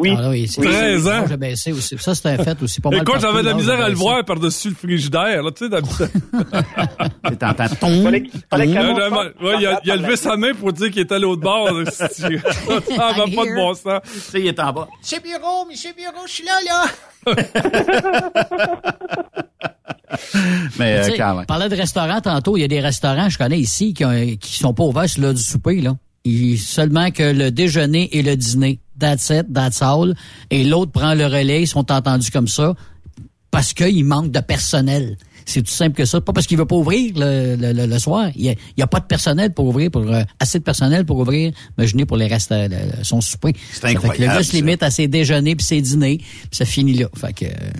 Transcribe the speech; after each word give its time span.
Oui. 0.00 0.14
Ah, 0.16 0.30
oui, 0.30 0.46
c'est- 0.46 0.62
13 0.62 1.08
ans. 1.08 1.24
J'ai 1.28 1.36
baissé 1.36 1.72
aussi. 1.72 1.96
Ça, 1.98 2.14
c'est 2.14 2.28
un 2.28 2.38
fait 2.38 2.62
aussi. 2.62 2.80
Pas 2.80 2.90
mal 2.90 3.00
Écoute, 3.02 3.16
j'avais 3.20 3.40
de 3.42 3.46
la 3.48 3.54
misère 3.54 3.80
à 3.80 3.88
le 3.88 3.96
voir 3.96 4.24
par-dessus 4.24 4.68
le 4.70 4.74
frigidaire, 4.76 5.42
là, 5.42 5.50
tu 5.50 5.64
sais, 5.64 5.68
d'habitude. 5.68 6.08
T'entends 7.38 7.66
ton, 7.80 8.02
Fallait 8.04 8.22
que- 8.22 8.28
fallait 8.48 8.66
que 8.66 8.70
Ouais, 8.72 8.78
Raymond 8.78 8.94
ouais, 8.96 9.08
sorte 9.10 9.42
ouais, 9.42 9.54
il, 9.60 9.66
a, 9.66 9.80
il 9.84 9.90
a 9.90 9.94
par 9.96 10.02
levé 10.04 10.16
sa 10.16 10.36
main 10.36 10.54
pour 10.54 10.72
dire 10.72 10.90
qu'il 10.92 11.02
était 11.02 11.16
à 11.16 11.18
l'autre 11.18 11.42
bord. 11.42 11.68
Ça 11.90 12.06
va 12.06 13.24
pas 13.24 13.26
de 13.26 13.54
bon 13.56 13.74
sens. 13.74 14.00
Tu 14.04 14.20
sais, 14.20 14.40
il 14.40 14.46
est 14.46 14.60
en 14.60 14.72
bas. 14.72 14.86
Monsieur 15.02 15.18
Bureau, 15.20 15.66
Monsieur 15.68 15.90
Bureau, 15.96 16.26
je 16.26 16.32
suis 16.32 16.44
là, 16.44 16.60
là. 16.64 16.84
Mais 20.78 20.98
euh, 20.98 21.16
quand 21.16 21.34
même. 21.36 21.46
parlais 21.46 21.68
de 21.68 21.74
restaurants 21.76 22.20
tantôt. 22.20 22.56
Il 22.56 22.60
y 22.60 22.64
a 22.64 22.68
des 22.68 22.80
restaurants, 22.80 23.28
je 23.28 23.36
connais 23.38 23.58
ici, 23.58 23.92
qui, 23.94 24.04
ont, 24.04 24.36
qui 24.40 24.56
sont 24.58 24.74
pas 24.74 24.84
ouverts 24.84 25.08
sur 25.08 25.22
l'heure 25.22 25.34
du 25.34 25.42
souper. 25.42 25.80
Là. 25.80 25.96
Il, 26.24 26.58
seulement 26.58 27.10
que 27.10 27.22
le 27.22 27.50
déjeuner 27.50 28.08
et 28.16 28.22
le 28.22 28.36
dîner. 28.36 28.80
That's 28.98 29.30
it, 29.30 29.52
that's 29.52 29.80
all. 29.82 30.14
Et 30.50 30.64
l'autre 30.64 30.92
prend 30.92 31.14
le 31.14 31.26
relais. 31.26 31.62
Ils 31.62 31.66
sont 31.66 31.90
entendus 31.92 32.30
comme 32.30 32.48
ça 32.48 32.74
parce 33.50 33.72
qu'il 33.72 34.04
manque 34.04 34.30
de 34.30 34.40
personnel. 34.40 35.16
C'est 35.46 35.62
tout 35.62 35.70
simple 35.72 35.96
que 35.96 36.04
ça. 36.04 36.20
Pas 36.20 36.34
parce 36.34 36.46
qu'il 36.46 36.58
veut 36.58 36.66
pas 36.66 36.76
ouvrir 36.76 37.12
le, 37.16 37.56
le, 37.56 37.72
le- 37.72 37.86
le 37.86 37.98
soir. 37.98 38.28
Il 38.36 38.54
y, 38.76 38.82
a, 38.82 38.86
pas 38.86 39.00
de 39.00 39.06
personnel 39.06 39.54
pour 39.54 39.64
ouvrir, 39.66 39.90
pour 39.90 40.02
euh, 40.02 40.22
assez 40.38 40.58
de 40.58 40.64
personnel 40.64 41.06
pour 41.06 41.16
ouvrir, 41.18 41.52
imaginez 41.78 42.04
pour 42.04 42.18
les 42.18 42.26
restes, 42.26 42.50
le- 42.50 42.68
le- 42.68 43.02
son 43.04 43.22
souper. 43.22 43.54
C'est 43.72 43.80
Ça 43.80 43.88
fait 43.88 43.94
que 43.94 44.00
le 44.02 44.06
incroyable, 44.10 44.38
gars 44.38 44.44
se 44.44 44.52
limite 44.52 44.82
à 44.82 44.90
ses 44.90 45.08
déjeuners 45.08 45.54
puis 45.56 45.64
ses 45.64 45.80
dîners, 45.80 46.18
puis 46.18 46.48
ça 46.52 46.66
finit 46.66 46.92
là. 46.92 47.06
Fait 47.16 47.32
que, 47.32 47.46
euh, 47.46 47.70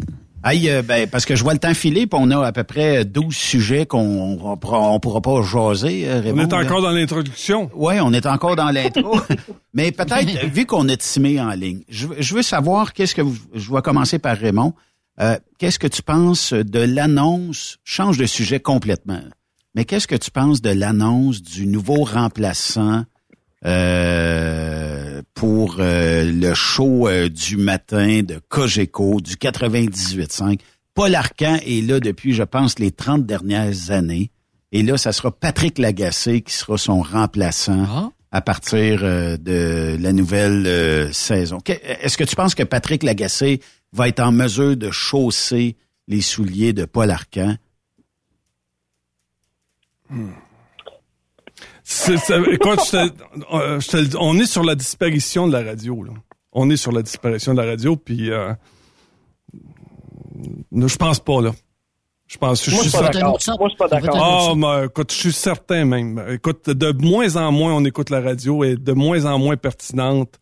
Aïe, 0.44 0.70
euh, 0.70 0.82
ben, 0.82 1.06
parce 1.10 1.26
que 1.26 1.34
je 1.36 1.42
vois 1.42 1.52
le 1.52 1.58
temps 1.58 1.74
filer, 1.74 2.06
puis 2.06 2.18
on 2.22 2.30
a 2.30 2.46
à 2.46 2.52
peu 2.52 2.62
près 2.64 3.04
12 3.04 3.34
sujets 3.36 3.84
qu'on 3.84 4.38
on 4.40 4.56
pourra, 4.56 4.80
on 4.92 4.98
pourra 5.00 5.20
pas 5.20 5.42
jaser, 5.42 6.04
euh, 6.08 6.20
On 6.20 6.22
Raymond, 6.22 6.46
est 6.48 6.52
là. 6.52 6.58
encore 6.62 6.80
dans 6.80 6.90
l'introduction. 6.92 7.68
Oui, 7.74 7.94
on 8.00 8.12
est 8.14 8.24
encore 8.24 8.56
dans 8.56 8.70
l'intro. 8.70 9.20
Mais 9.78 9.92
peut-être, 9.92 10.46
vu 10.52 10.66
qu'on 10.66 10.88
a 10.88 10.96
Timé 10.96 11.40
en 11.40 11.50
ligne, 11.50 11.82
je, 11.88 12.08
veux- 12.08 12.16
je 12.20 12.34
veux 12.34 12.42
savoir, 12.42 12.92
qu'est-ce 12.92 13.14
que 13.14 13.22
vous- 13.22 13.38
je 13.54 13.72
vais 13.72 13.80
commencer 13.82 14.18
par 14.18 14.36
Raymond. 14.36 14.74
Euh, 15.20 15.36
qu'est-ce 15.58 15.78
que 15.78 15.86
tu 15.86 16.02
penses 16.02 16.52
de 16.52 16.78
l'annonce, 16.80 17.78
change 17.84 18.18
de 18.18 18.26
sujet 18.26 18.60
complètement, 18.60 19.22
mais 19.74 19.84
qu'est-ce 19.84 20.06
que 20.08 20.14
tu 20.16 20.30
penses 20.30 20.60
de 20.62 20.70
l'annonce 20.70 21.42
du 21.42 21.66
nouveau 21.66 22.04
remplaçant 22.04 23.04
euh, 23.98 25.22
pour 25.34 25.76
euh, 25.78 26.24
le 26.30 26.54
show 26.54 27.08
du 27.28 27.56
matin 27.56 28.22
de 28.22 28.40
Cogeco 28.48 29.20
du 29.20 29.34
98.5? 29.34 30.60
Paul 30.94 31.14
Arcan 31.14 31.56
est 31.64 31.86
là 31.86 32.00
depuis, 32.00 32.32
je 32.34 32.42
pense, 32.42 32.78
les 32.78 32.90
30 32.90 33.24
dernières 33.26 33.90
années. 33.90 34.30
Et 34.72 34.82
là, 34.82 34.98
ça 34.98 35.12
sera 35.12 35.30
Patrick 35.30 35.78
Lagacé 35.78 36.40
qui 36.42 36.52
sera 36.52 36.76
son 36.76 37.00
remplaçant 37.00 38.12
à 38.30 38.40
partir 38.40 39.00
euh, 39.04 39.36
de 39.36 39.96
la 40.00 40.12
nouvelle 40.12 40.66
euh, 40.66 41.12
saison. 41.12 41.58
Est-ce 41.66 42.18
que 42.18 42.24
tu 42.24 42.36
penses 42.36 42.54
que 42.54 42.62
Patrick 42.62 43.02
Lagacé 43.02 43.60
va 43.92 44.08
être 44.08 44.20
en 44.20 44.32
mesure 44.32 44.76
de 44.76 44.90
chausser 44.90 45.76
les 46.08 46.20
souliers 46.20 46.72
de 46.72 46.84
Paul 46.84 47.10
Arcan? 47.10 47.56
Écoute, 52.52 52.80
je 52.84 52.90
te- 53.90 53.96
euh, 53.98 54.18
on 54.20 54.38
est 54.38 54.46
sur 54.46 54.62
la 54.64 54.74
disparition 54.74 55.46
de 55.46 55.52
la 55.52 55.62
radio. 55.62 56.02
Là. 56.02 56.12
On 56.52 56.68
est 56.70 56.76
sur 56.76 56.92
la 56.92 57.02
disparition 57.02 57.54
de 57.54 57.60
la 57.62 57.66
radio, 57.68 57.96
puis 57.96 58.30
euh, 58.30 58.52
je 60.72 60.96
pense 60.96 61.20
pas 61.20 61.40
là. 61.40 61.52
Je 62.28 62.36
pense. 62.36 62.68
Moi, 62.68 62.76
je 62.84 62.88
suis 62.88 62.90
pas 62.92 62.98
certain- 63.04 63.18
d'accord. 63.20 63.38
Moi, 63.48 63.56
je 63.62 63.68
suis 63.68 63.76
pas 63.78 63.88
d'accord. 63.88 64.16
Ah, 64.22 64.54
mais 64.54 64.86
écoute, 64.86 65.10
je 65.12 65.16
suis 65.16 65.32
certain 65.32 65.84
même. 65.86 66.22
Écoute, 66.30 66.68
de 66.68 66.92
moins 67.02 67.36
en 67.36 67.50
moins 67.50 67.72
on 67.74 67.84
écoute 67.86 68.10
la 68.10 68.20
radio 68.20 68.62
et 68.64 68.76
de 68.76 68.92
moins 68.92 69.24
en 69.24 69.38
moins 69.38 69.56
pertinente. 69.56 70.38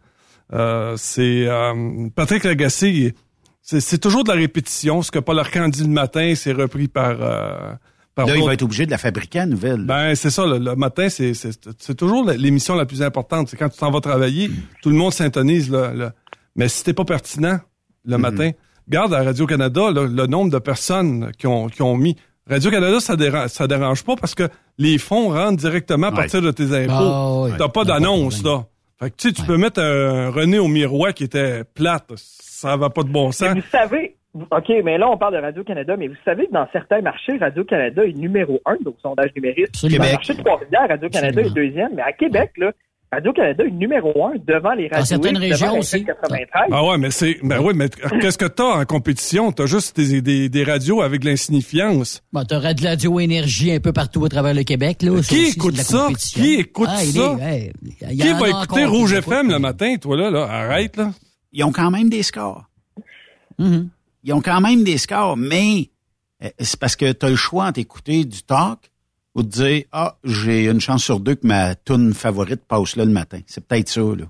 Euh, 0.53 0.95
c'est 0.97 1.47
euh, 1.49 2.09
Patrick 2.15 2.45
Lagacé. 2.45 3.15
C'est 3.63 3.81
c'est 3.81 3.99
toujours 3.99 4.25
de 4.25 4.31
la 4.31 4.37
répétition. 4.37 5.03
Ce 5.03 5.11
que 5.11 5.19
Paul 5.21 5.39
Arcand 5.39 5.69
dit 5.69 5.83
le 5.83 5.89
matin, 5.89 6.35
c'est 6.37 6.53
repris 6.53 6.89
par. 6.89 7.17
euh, 7.21 7.73
par 8.17 8.27
Là, 8.27 8.37
il 8.37 8.45
va 8.45 8.55
être 8.55 8.63
obligé 8.63 8.87
de 8.87 8.91
la 8.91 8.99
fabriquer 8.99 9.41
à 9.41 9.47
nouvelle. 9.47 9.83
Ben, 9.85 10.15
c'est 10.15 10.31
ça, 10.31 10.47
le, 10.47 10.59
le 10.59 10.75
matin, 10.75 11.09
c'est, 11.09 11.35
c'est, 11.35 11.51
c'est 11.79 11.95
toujours 11.95 12.25
l'émission 12.31 12.75
la 12.75 12.87
plus 12.87 13.03
importante. 13.03 13.49
C'est 13.49 13.57
quand 13.59 13.69
tu 13.69 13.79
t'en 13.79 13.91
vas 13.91 14.01
travailler, 14.01 14.51
tout 14.83 14.89
le 14.91 14.97
monde 14.97 15.13
s'intonise, 15.13 15.71
là, 15.71 15.93
là. 15.93 16.13
Mais 16.57 16.69
si 16.69 16.83
t'es 16.83 16.95
pas 16.95 17.05
pertinent, 17.05 17.59
le 18.05 18.17
matin. 18.19 18.51
Garde 18.89 19.13
à 19.15 19.23
Radio-Canada 19.23 19.91
le, 19.95 20.07
le 20.07 20.27
nombre 20.27 20.51
de 20.53 20.59
personnes 20.59 21.33
qui 21.39 21.47
ont, 21.47 21.67
qui 21.69 21.83
ont 21.83 21.97
mis. 21.97 22.17
Radio-Canada, 22.49 23.01
ça 23.01 23.17
dérange, 23.17 23.49
ça 23.49 23.67
dérange 23.67 24.05
pas 24.05 24.15
parce 24.15 24.35
que 24.35 24.45
les 24.79 24.99
fonds 24.99 25.31
rentrent 25.31 25.57
directement 25.57 26.07
à 26.09 26.11
Ouais. 26.11 26.17
partir 26.17 26.41
de 26.43 26.51
tes 26.53 26.73
impôts. 26.73 26.93
Ah, 26.93 27.43
oui. 27.45 27.51
T'as 27.59 27.69
pas 27.69 27.85
d'annonce, 27.85 28.45
là. 28.45 28.65
Fait 29.01 29.11
que 29.11 29.17
tu 29.17 29.29
sais, 29.29 29.35
tu 29.35 29.43
peux 29.43 29.57
mettre 29.59 29.81
un 29.81 30.31
René 30.31 30.59
au 30.59 30.69
miroir 30.69 31.13
qui 31.13 31.25
était 31.25 31.65
plate. 31.65 32.05
Ça 32.17 32.77
va 32.77 32.89
pas 32.89 33.03
de 33.03 33.09
bon 33.11 33.27
Mais 33.27 33.33
sens. 33.33 33.55
vous 33.55 33.61
savez, 33.71 34.17
OK, 34.35 34.73
mais 34.85 34.97
là, 34.97 35.09
on 35.11 35.19
parle 35.19 35.35
de 35.35 35.41
Radio-Canada, 35.41 35.97
mais 35.99 36.07
vous 36.09 36.15
savez 36.25 36.47
que 36.47 36.53
dans 36.53 36.67
certains 36.73 37.01
marchés, 37.03 37.37
Radio-Canada 37.39 38.05
est 38.05 38.13
numéro 38.13 38.61
un 38.65 38.77
au 38.87 38.95
sondage 39.03 39.31
numérique. 39.35 39.67
Dans 39.83 39.89
le 39.89 39.93
Québec. 39.95 40.13
marché 40.13 40.35
de 40.35 40.39
Trois-Rivières, 40.43 40.89
Radio-Canada 40.89 41.43
est 41.43 41.51
deuxième, 41.55 41.91
mais 41.95 42.03
à 42.03 42.13
Québec, 42.13 42.53
là, 42.59 42.71
Radio-Canada 43.13 43.65
est 43.65 43.71
numéro 43.71 44.27
un 44.27 44.33
devant 44.47 44.73
les 44.75 44.89
radios. 44.89 45.05
certaines 45.07 45.35
devant 45.35 45.47
régions 45.49 45.79
aussi. 45.79 46.05
93. 46.05 46.65
Ah 46.73 46.85
ouais, 46.85 46.99
mais 46.99 47.11
c'est, 47.13 47.39
ben 47.43 47.61
oui, 47.61 47.73
mais 47.75 47.89
qu'est-ce 48.21 48.37
que 48.37 48.47
t'as 48.47 48.81
en 48.81 48.85
compétition? 48.85 49.53
T'as 49.53 49.67
juste 49.67 49.97
des, 49.97 50.21
des, 50.21 50.49
des 50.49 50.65
radios 50.65 51.01
avec 51.03 51.21
de 51.23 51.27
l'insignifiance. 51.31 52.23
Bon, 52.33 52.45
t'aurais 52.45 52.75
de 52.75 52.85
radio 52.85 53.21
énergie 53.21 53.71
un 53.73 53.79
peu 53.81 53.93
partout 53.93 54.25
à 54.25 54.29
travers 54.29 54.55
le 54.55 54.65
Québec. 54.65 55.03
Là. 55.03 55.11
Qui 55.13 55.17
aussi, 55.19 55.45
écoute 55.57 55.77
la 55.77 55.85
ça? 55.85 56.09
Qui 56.19 56.55
écoute 56.55 56.89
Ah, 56.91 56.99
ça? 56.99 57.37
est- 57.53 57.73
Qui 58.11 58.33
va 58.33 58.49
écouter 58.49 58.85
Rouge 58.85 59.13
qui 59.13 59.19
FM 59.19 59.51
le 59.51 59.59
matin, 59.61 59.95
toi, 60.01 60.17
là, 60.17 60.31
là? 60.31 60.43
Arrête, 60.51 60.97
là. 60.97 61.13
Ils 61.53 61.63
ont 61.65 61.73
quand 61.73 61.91
même 61.93 62.09
des 62.11 62.23
scores. 62.25 62.65
Mhm. 63.59 63.89
Ils 64.25 64.33
ont 64.35 64.41
quand 64.43 64.61
même 64.61 64.83
des 64.83 64.99
scores, 64.99 65.37
mais 65.37 65.91
euh, 66.43 66.49
c'est 66.59 66.79
parce 66.79 66.97
que 66.97 67.13
tu 67.13 67.25
as 67.25 67.31
le 67.31 67.37
choix 67.37 67.67
entre 67.67 67.79
écouter 67.79 68.25
du 68.25 68.43
talk 68.43 68.79
ou 69.37 69.43
de 69.43 69.49
dire 69.49 69.85
Ah, 69.93 70.17
j'ai 70.25 70.67
une 70.67 70.81
chance 70.81 71.05
sur 71.05 71.21
deux 71.21 71.37
que 71.37 71.47
ma 71.47 71.75
tune 71.77 72.15
favorite 72.15 72.65
passe 72.67 72.97
là 72.97 73.05
le 73.05 73.13
matin. 73.13 73.39
C'est 73.47 73.65
peut-être 73.65 73.89
ça, 73.89 74.01
là. 74.01 74.25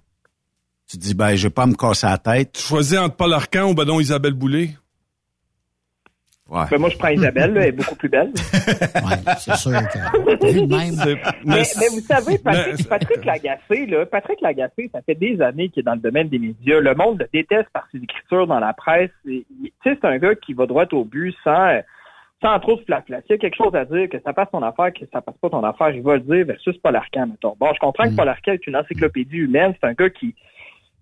Tu 0.89 0.99
te 0.99 1.03
dis, 1.03 1.15
ben, 1.15 1.35
je 1.35 1.49
vais 1.49 1.53
pas 1.53 1.67
me 1.67 1.75
casser 1.75 2.07
la 2.07 2.19
tête. 2.19 2.53
Tu 2.53 2.63
choisis 2.63 2.97
entre 2.99 3.17
Paul 3.17 3.33
Arcan 3.33 3.71
ou 3.71 3.75
ben 3.75 3.85
non 3.85 3.99
Isabelle 3.99 4.35
Boulay. 4.35 4.71
Ouais. 6.49 6.63
Ben, 6.71 6.79
moi, 6.79 6.91
je 6.91 6.97
prends 6.97 7.09
Isabelle, 7.09 7.55
là, 7.55 7.63
elle 7.63 7.69
est 7.69 7.73
beaucoup 7.73 7.97
plus 7.97 8.09
belle. 8.09 8.33
Ouais, 9.07 9.35
c'est 9.39 9.57
sûr 9.57 9.73
que. 9.73 10.67
Même. 10.67 11.19
Mais, 11.45 11.63
mais 11.79 11.89
vous 11.89 12.01
savez, 12.01 12.39
Patrick, 12.39 12.89
Patrick 12.89 13.25
Lagacé, 13.25 13.87
là, 13.87 14.07
Patrick 14.07 14.41
Lagacé, 14.41 14.91
ça 14.93 15.03
fait 15.03 15.15
des 15.15 15.41
années 15.41 15.69
qu'il 15.69 15.81
est 15.81 15.85
dans 15.85 15.95
le 15.95 16.01
domaine 16.01 16.29
des 16.29 16.39
médias. 16.39 16.81
Le 16.81 16.95
monde 16.95 17.19
le 17.19 17.29
déteste 17.33 17.69
par 17.73 17.87
ses 17.91 17.99
écritures 17.99 18.47
dans 18.47 18.61
la 18.61 18.73
presse. 18.73 19.11
Tu 19.25 19.45
sais, 19.83 19.99
c'est 20.01 20.05
un 20.05 20.19
gars 20.19 20.35
qui 20.35 20.55
va 20.55 20.67
droit 20.67 20.87
au 20.93 21.05
but 21.05 21.35
sans, 21.43 21.81
sans 22.43 22.59
trop 22.61 22.77
se 22.79 22.85
flafla. 22.85 23.21
S'il 23.23 23.31
y 23.31 23.35
a 23.35 23.39
quelque 23.39 23.57
chose 23.57 23.75
à 23.75 23.85
dire, 23.85 24.09
que 24.09 24.21
ça 24.21 24.33
passe 24.33 24.51
ton 24.51 24.63
affaire, 24.63 24.93
que 24.93 25.07
ça 25.13 25.21
passe 25.21 25.37
pas 25.39 25.51
ton 25.51 25.65
affaire, 25.65 25.91
il 25.91 26.03
va 26.03 26.15
le 26.15 26.21
dire 26.21 26.47
versus 26.47 26.77
Paul 26.79 26.97
Arcand, 26.97 27.27
mettons. 27.27 27.57
Bon, 27.59 27.73
je 27.75 27.81
comprends 27.81 28.05
que 28.05 28.17
Paul 28.17 28.29
Arcand 28.29 28.53
est 28.53 28.67
une 28.67 28.77
encyclopédie 28.77 29.39
humaine. 29.39 29.75
C'est 29.81 29.89
un 29.89 29.95
gars 29.95 30.11
qui, 30.11 30.35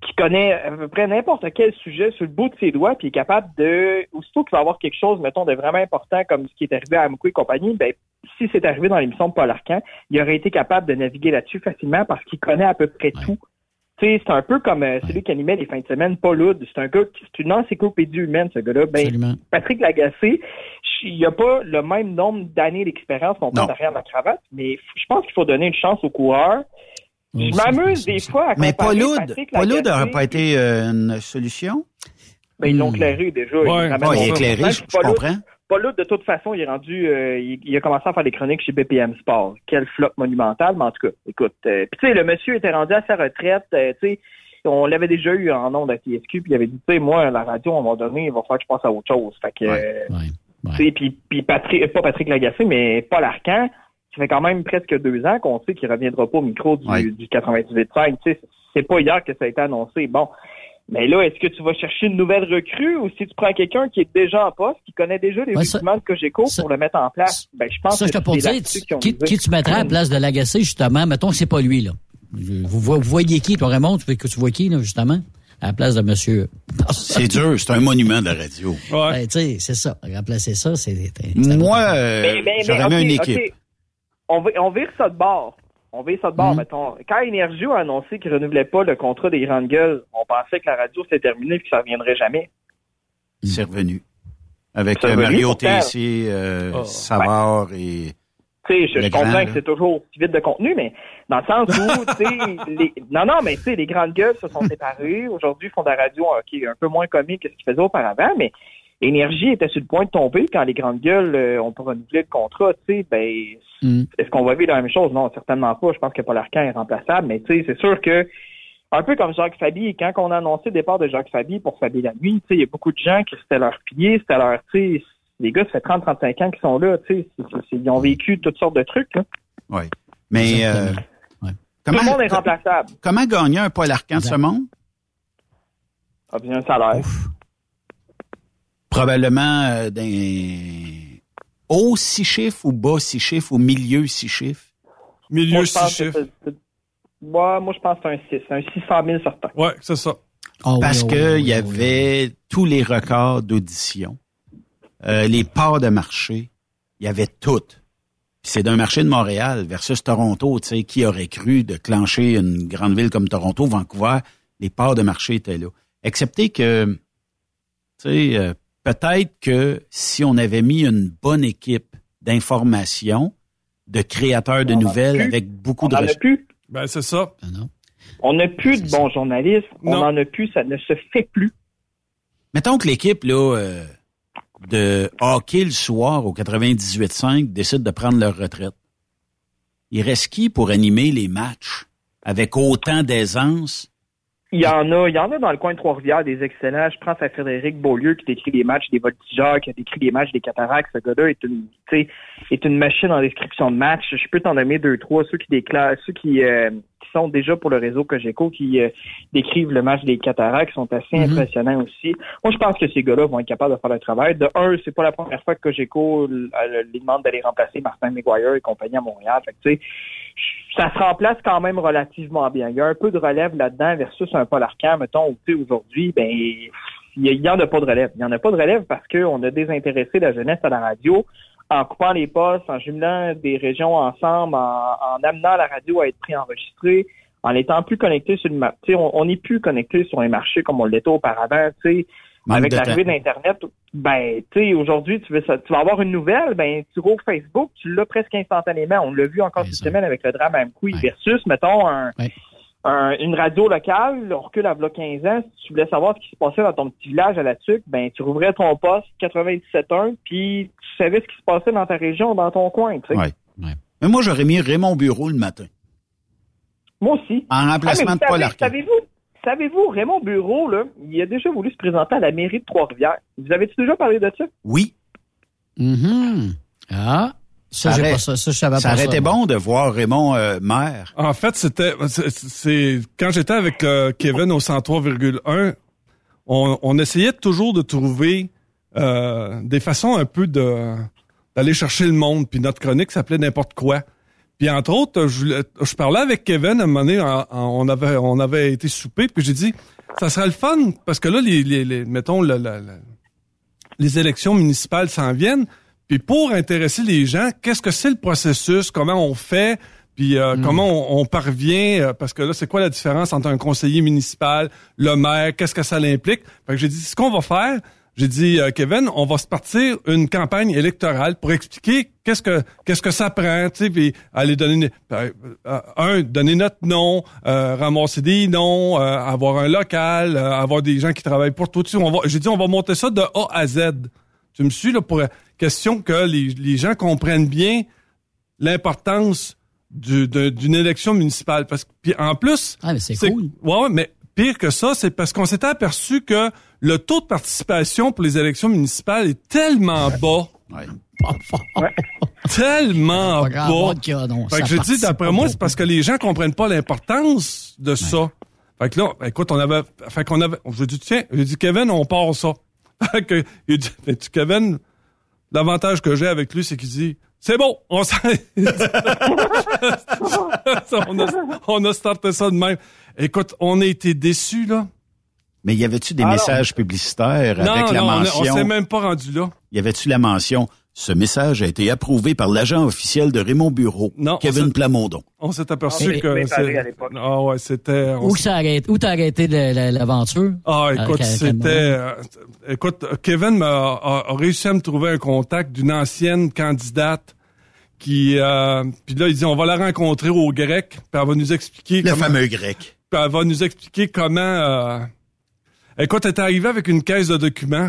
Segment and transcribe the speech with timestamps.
[0.01, 3.09] qui connaît à peu près n'importe quel sujet sur le bout de ses doigts, puis
[3.09, 6.55] est capable de, aussitôt qu'il va avoir quelque chose, mettons, de vraiment important, comme ce
[6.55, 7.93] qui est arrivé à Amoukou et compagnie, ben,
[8.39, 9.81] si c'est arrivé dans l'émission de Paul Arcan,
[10.11, 13.39] il aurait été capable de naviguer là-dessus facilement parce qu'il connaît à peu près tout.
[13.99, 16.43] Tu sais, c'est un peu comme euh, celui qui animait les fins de semaine, Paul
[16.43, 16.65] Hood.
[16.75, 18.87] C'est un gars qui, c'est une encyclopédie humaine, ce gars-là.
[18.87, 19.35] Ben, Absolument.
[19.53, 20.41] Patrick Lagacé,
[21.05, 24.77] il n'y a pas le même nombre d'années d'expérience qu'on peut derrière la cravate, mais
[24.97, 26.65] je pense qu'il faut donner une chance aux coureurs.
[27.35, 30.91] Je m'amuse des fois à Mais comparer Paul Hood, Paul Hood n'aurait pas été euh,
[30.91, 31.85] une solution?
[32.61, 32.95] Ben, ils l'ont Hmm.
[32.95, 33.57] éclairé déjà.
[33.59, 33.65] Ouais.
[33.67, 35.37] Ils ramènent Ah, il est éclairé, je, comprends.
[35.75, 38.23] Paul Hood, de toute façon, il est rendu, euh, il, il a commencé à faire
[38.23, 39.57] des chroniques chez BPM Sport.
[39.67, 41.55] Quel flop monumental, mais en tout cas, écoute.
[41.67, 44.21] euh, puis tu sais, le monsieur était rendu à sa retraite, euh, tu sais,
[44.65, 47.29] on l'avait déjà eu en nom de TSQ, puis il avait dit, tu sais, moi,
[47.33, 49.37] la radio, à un moment donné, il va falloir que je passe à autre chose.
[49.43, 50.07] Fait que, Ouais.
[50.65, 50.93] Ouais.
[50.93, 53.69] puis, puis Patrick, pas Patrick Lagacé, mais Paul Arcan,
[54.15, 57.13] ça fait quand même presque deux ans qu'on sait qu'il reviendra pas au micro du,
[57.13, 58.15] du 98.5.
[58.25, 58.41] Tu sais,
[58.75, 60.07] c'est pas hier que ça a été annoncé.
[60.07, 60.29] Bon.
[60.91, 63.89] Mais là, est-ce que tu vas chercher une nouvelle recrue ou si tu prends quelqu'un
[63.89, 66.63] qui est déjà en poste, qui connaît déjà les Ouais, ça- documents de Cogeco ça-
[66.63, 67.47] pour le mettre en place?
[67.55, 69.73] Ben, je pense Ça, je que te pour c'est dire, ont qui, qui tu mettrais
[69.75, 71.07] à la place de l'agacé, justement?
[71.07, 71.93] Mettons que c'est pas lui, là.
[72.33, 73.97] Vous, vo- vous voyez qui, toi, Raymond?
[73.99, 75.21] Tu, que tu vois qui, là, justement?
[75.63, 76.49] À la place de monsieur.
[76.93, 78.71] C'est dur, c'est un monument de la radio.
[78.93, 79.11] Ouais.
[79.13, 79.97] Ben, tu sais, c'est ça.
[80.03, 80.95] Remplacer ça, c'est.
[81.37, 83.55] Moi, euh, j'aurais mis une équipe.
[84.29, 85.57] On, on vire ça de bord.
[85.97, 86.57] On vire ça de bord, Mhm.
[86.59, 86.97] mettons.
[87.09, 90.67] Quand Énergie a annoncé qu'il renouvelait pas le contrat des grandes gueules, on pensait que
[90.67, 92.51] la radio s'était terminée et que ça reviendrait jamais.
[93.43, 94.03] C'est revenu.
[94.75, 95.55] Avec euh, Mario.
[95.55, 96.85] Tessier, euh, Oh.
[96.85, 98.13] Savard et...
[98.67, 100.95] Tu sais, je, je comprends grand, que c'est toujours vide de contenu, mais
[101.29, 102.37] dans le sens où, tu sais,
[102.69, 102.93] les...
[103.11, 105.29] non, non, mais tu sais, les grandes gueules se sont séparées.
[105.29, 107.55] Aujourd'hui, ils font de la radio euh, qui est un peu moins comique que ce
[107.55, 108.51] qu'ils faisaient auparavant, mais
[109.01, 112.21] Énergie était sur le point de tomber quand les grandes gueules euh, ont pas renouvelé
[112.23, 113.31] le contrat, tu sais, ben,
[113.83, 114.05] Mm.
[114.17, 115.13] est-ce qu'on va vivre la même chose?
[115.13, 115.93] Non, certainement pas.
[115.93, 118.27] Je pense que Paul Arcand est remplaçable, mais tu sais, c'est sûr que
[118.93, 121.79] un peu comme Jacques Fabi, quand on a annoncé le départ de Jacques Fabi pour
[121.79, 124.19] Fabi la nuit, tu sais, il y a beaucoup de gens qui c'était leur pilier,
[124.21, 125.05] c'était leur, tu sais,
[125.41, 127.29] les gars, ça fait 30-35 ans qu'ils sont là, tu sais,
[127.73, 129.25] ils ont vécu toutes sortes de trucs, là.
[129.69, 129.83] Oui.
[130.31, 130.93] Mais euh.
[131.43, 131.51] Ouais.
[131.85, 132.89] Tout le monde est remplaçable.
[133.03, 134.63] comment gagner un Paul Arcand de ce monde?
[136.33, 136.97] A bien un salaire.
[137.01, 137.27] Ouf.
[138.95, 141.19] Probablement euh, d'un
[141.69, 144.67] haut six chiffres ou bas six chiffres ou milieu six chiffres.
[145.31, 146.29] Milieu Moi, six chiffres.
[147.21, 149.49] moi, moi, je pense que c'est un 6, un 600 000 certain.
[149.57, 150.15] Ouais, c'est ça.
[150.63, 154.17] Ah oui, Parce oui, que oui, il y oui, avait tous les records d'audition,
[155.05, 156.51] euh, les parts de marché,
[157.01, 157.67] il y avait tout.
[158.43, 162.37] Puis c'est d'un marché de Montréal versus Toronto, tu sais, qui aurait cru de clencher
[162.37, 164.19] une grande ville comme Toronto, Vancouver,
[164.61, 165.69] les parts de marché étaient là.
[166.05, 166.85] Excepté que,
[168.01, 173.35] tu sais, euh, peut-être que si on avait mis une bonne équipe d'information,
[173.87, 176.47] de créateurs de On nouvelles avec beaucoup On de n'en a res- plus.
[176.69, 177.35] Ben, c'est ça.
[177.43, 177.69] Ah non.
[178.21, 179.67] On n'a plus de bons journalistes.
[179.83, 180.01] On Non.
[180.13, 180.49] n'en a plus.
[180.53, 181.51] Ça ne se fait plus.
[182.55, 183.85] Mettons que l'équipe là euh,
[184.71, 188.75] de hockey le soir au 98.5 décide de prendre leur retraite.
[189.91, 191.85] Il reste qui pour animer les matchs
[192.23, 193.91] avec autant d'aisance
[194.57, 196.89] Il y en a, il y en a dans le coin de Trois-Rivières des excellents.
[196.89, 200.13] Je pense à Frédéric Beaulieu qui décrit les matchs des voltigeurs, qui a décrit les
[200.13, 200.91] matchs des cataractes.
[200.95, 202.09] Ce gars-là est une, tu sais,
[202.53, 204.05] est une machine en description de match.
[204.13, 205.25] Je peux t'en nommer deux, trois.
[205.29, 208.91] Ceux qui déclarent, ceux qui, euh, qui sont déjà pour le réseau Cogeco, qui euh,
[209.33, 211.33] décrivent le match des cataractes, sont assez Mhm.
[211.33, 212.15] impressionnants aussi.
[212.45, 214.37] Moi, je pense que ces gars-là vont être capables de faire le travail.
[214.37, 216.49] De un, c'est pas la première fois que Cogeco euh,
[216.93, 219.43] les demande d'aller remplacer Martin McGuire et compagnie à Montréal.
[219.45, 219.81] Fait que, tu sais,
[220.77, 222.69] ça se remplace quand même relativement bien.
[222.69, 226.27] Il y a un peu de relève là-dedans versus un Paul Arcand, mettons, aujourd'hui, ben,
[226.29, 226.71] il
[227.17, 228.11] y en a pas de relève.
[228.17, 230.81] Il y en a pas de relève parce qu'on a désintéressé la jeunesse à la
[230.81, 231.25] radio
[231.71, 236.09] en coupant les postes, en jumelant des régions ensemble, en, en amenant la radio à
[236.09, 237.07] être préenregistrée,
[237.43, 240.29] en étant plus connecté sur le ma- tu sais, on n'est plus connecté sur les
[240.29, 241.71] marchés comme on l'était auparavant.
[242.47, 243.57] Manque Avec l'arrivée d'Internet,
[243.95, 247.23] ben, tu sais, aujourd'hui, tu veux ça, tu vas avoir une nouvelle, ben, tu rouvres
[247.25, 249.01] Facebook, tu l'as presque instantanément.
[249.03, 252.11] On l'a vu encore cette semaine avec le drame à MQI versus, mettons, un,
[252.85, 256.21] un- une radio locale, on recule à v'là 15 ans, si tu voulais savoir ce
[256.21, 259.07] qui se passait dans ton petit village à la TUC, ben, tu rouvrais ton poste
[259.23, 263.15] 97.1, puis tu savais ce qui se passait dans ta région, dans ton coin, tu
[263.15, 263.19] sais.
[263.19, 263.33] Ouais.
[264.03, 265.65] Mais moi, j'aurais mis Raymond Bureau le matin.
[267.01, 267.47] Moi aussi.
[267.51, 268.67] En remplacement Ah, mais de Paul Arcand.
[268.67, 269.07] Savez-vous,
[269.45, 273.19] savez-vous, Raymond Bureau, là, il a déjà voulu se présenter à la mairie de Trois-Rivières.
[273.39, 274.45] Vous avez-tu déjà parlé de ça?
[274.65, 274.95] Oui.
[275.79, 276.55] Mhm.
[276.91, 277.33] Ah,
[277.71, 278.37] ça, j'ai aurait- pas ça.
[278.37, 279.11] Ça, je savais ça pas aurait ça.
[279.11, 281.13] été bon de voir Raymond euh, maire.
[281.17, 285.75] En fait, c'était c'est- c'est quand j'étais avec euh, Kevin au 103,1,
[286.47, 288.51] on, on essayait toujours de trouver
[288.97, 290.95] euh, des façons un peu de
[291.57, 292.49] d'aller chercher le monde.
[292.49, 294.03] Puis notre chronique s'appelait n'importe quoi.
[294.59, 298.17] Puis entre autres, je, parlais avec Kevin à un moment donné, en- en- on avait
[298.17, 299.75] on avait été souper, puis j'ai dit
[300.21, 303.01] ça serait le fun parce que là les, les, les- mettons le- le- le-
[303.99, 305.67] les élections municipales s'en viennent.
[306.09, 309.79] Puis pour intéresser les gens, qu'est-ce que c'est le processus, comment on fait,
[310.15, 313.49] puis euh, comment on, on parvient, euh, parce que là, c'est quoi la différence entre
[313.49, 316.43] un conseiller municipal, le maire, qu'est-ce que ça l'implique?
[316.67, 317.81] Fait que j'ai dit, ce qu'on va faire,
[318.17, 322.63] j'ai dit, euh, Kevin, on va se partir une campagne électorale pour expliquer qu'est-ce que
[322.85, 327.25] qu'est-ce que ça prend, tu sais, puis aller donner une- euh, un donner notre nom,
[327.47, 331.71] euh, ramasser des noms, euh, avoir un local, euh, avoir des gens qui travaillent pour
[331.71, 331.83] toi.
[331.83, 333.81] Tu sais, on va, j'ai dit, on va monter ça de A à Z.
[334.53, 335.27] Tu me suis là pour euh,
[335.59, 337.83] question que les, les gens comprennent bien
[338.59, 339.57] l'importance
[339.91, 341.67] du- de- d'une élection municipale.
[341.67, 343.51] Parce que puis en plus, Ah, mais c'est cool.
[343.63, 346.51] Ouais, ouais, mais pire que ça, c'est parce qu'on s'était aperçu que
[346.85, 350.49] le taux de participation pour les élections municipales est tellement bas.
[352.55, 353.69] Tellement Pas bas.
[353.69, 356.03] monde qui a, non, fait ça que je dis, d'après moi, c'est parce que les
[356.03, 358.31] gens comprennent pas l'importance de ça.
[358.79, 359.81] Fait que là, écoute, on avait,
[360.11, 362.53] fait qu'on avait, je dis, tiens, j'ai dit, Kevin, on part ça.
[363.13, 364.79] Fait que, il dit, Mais tu, Kevin,
[365.53, 368.17] l'avantage que j'ai avec lui, c'est qu'il dit, c'est bon, on s'en...
[371.09, 371.27] on, a,
[371.67, 372.77] on a starté ça de même.
[373.17, 374.87] Écoute, on a été déçus, là.
[375.65, 378.55] Mais y avait-tu des Alors- messages publicitaires Non, avec la non, on est- on mention?
[378.55, 379.49] s'est même pas rendu là.
[379.73, 380.69] Y avait-tu la mention?
[380.97, 385.25] Ce message a été approuvé par l'agent officiel de Raymond Bureau, Non, on Kevin Plamondon?
[385.41, 386.45] On s'est aperçu Mais- que...
[387.17, 388.15] Ah ouais, c'était...
[388.21, 390.53] Où ça arrête, où t'as arrêté l'aventure?
[390.65, 391.67] Ah, écoute, c'était.
[391.69, 392.13] euh,
[392.69, 397.35] écoute, Kevin m'a, a, a réussi à me trouver un contact d'une ancienne candidate
[397.99, 398.39] qui.
[398.39, 401.53] Euh, puis là, il dit on va la rencontrer au grec, puis elle va nous
[401.53, 402.03] expliquer.
[402.03, 402.97] Le comment- fameux grec.
[403.11, 404.41] Puis elle va nous expliquer comment.
[404.41, 404.99] euh,
[405.99, 407.89] Écoute, elle est arrivée avec une caisse de documents.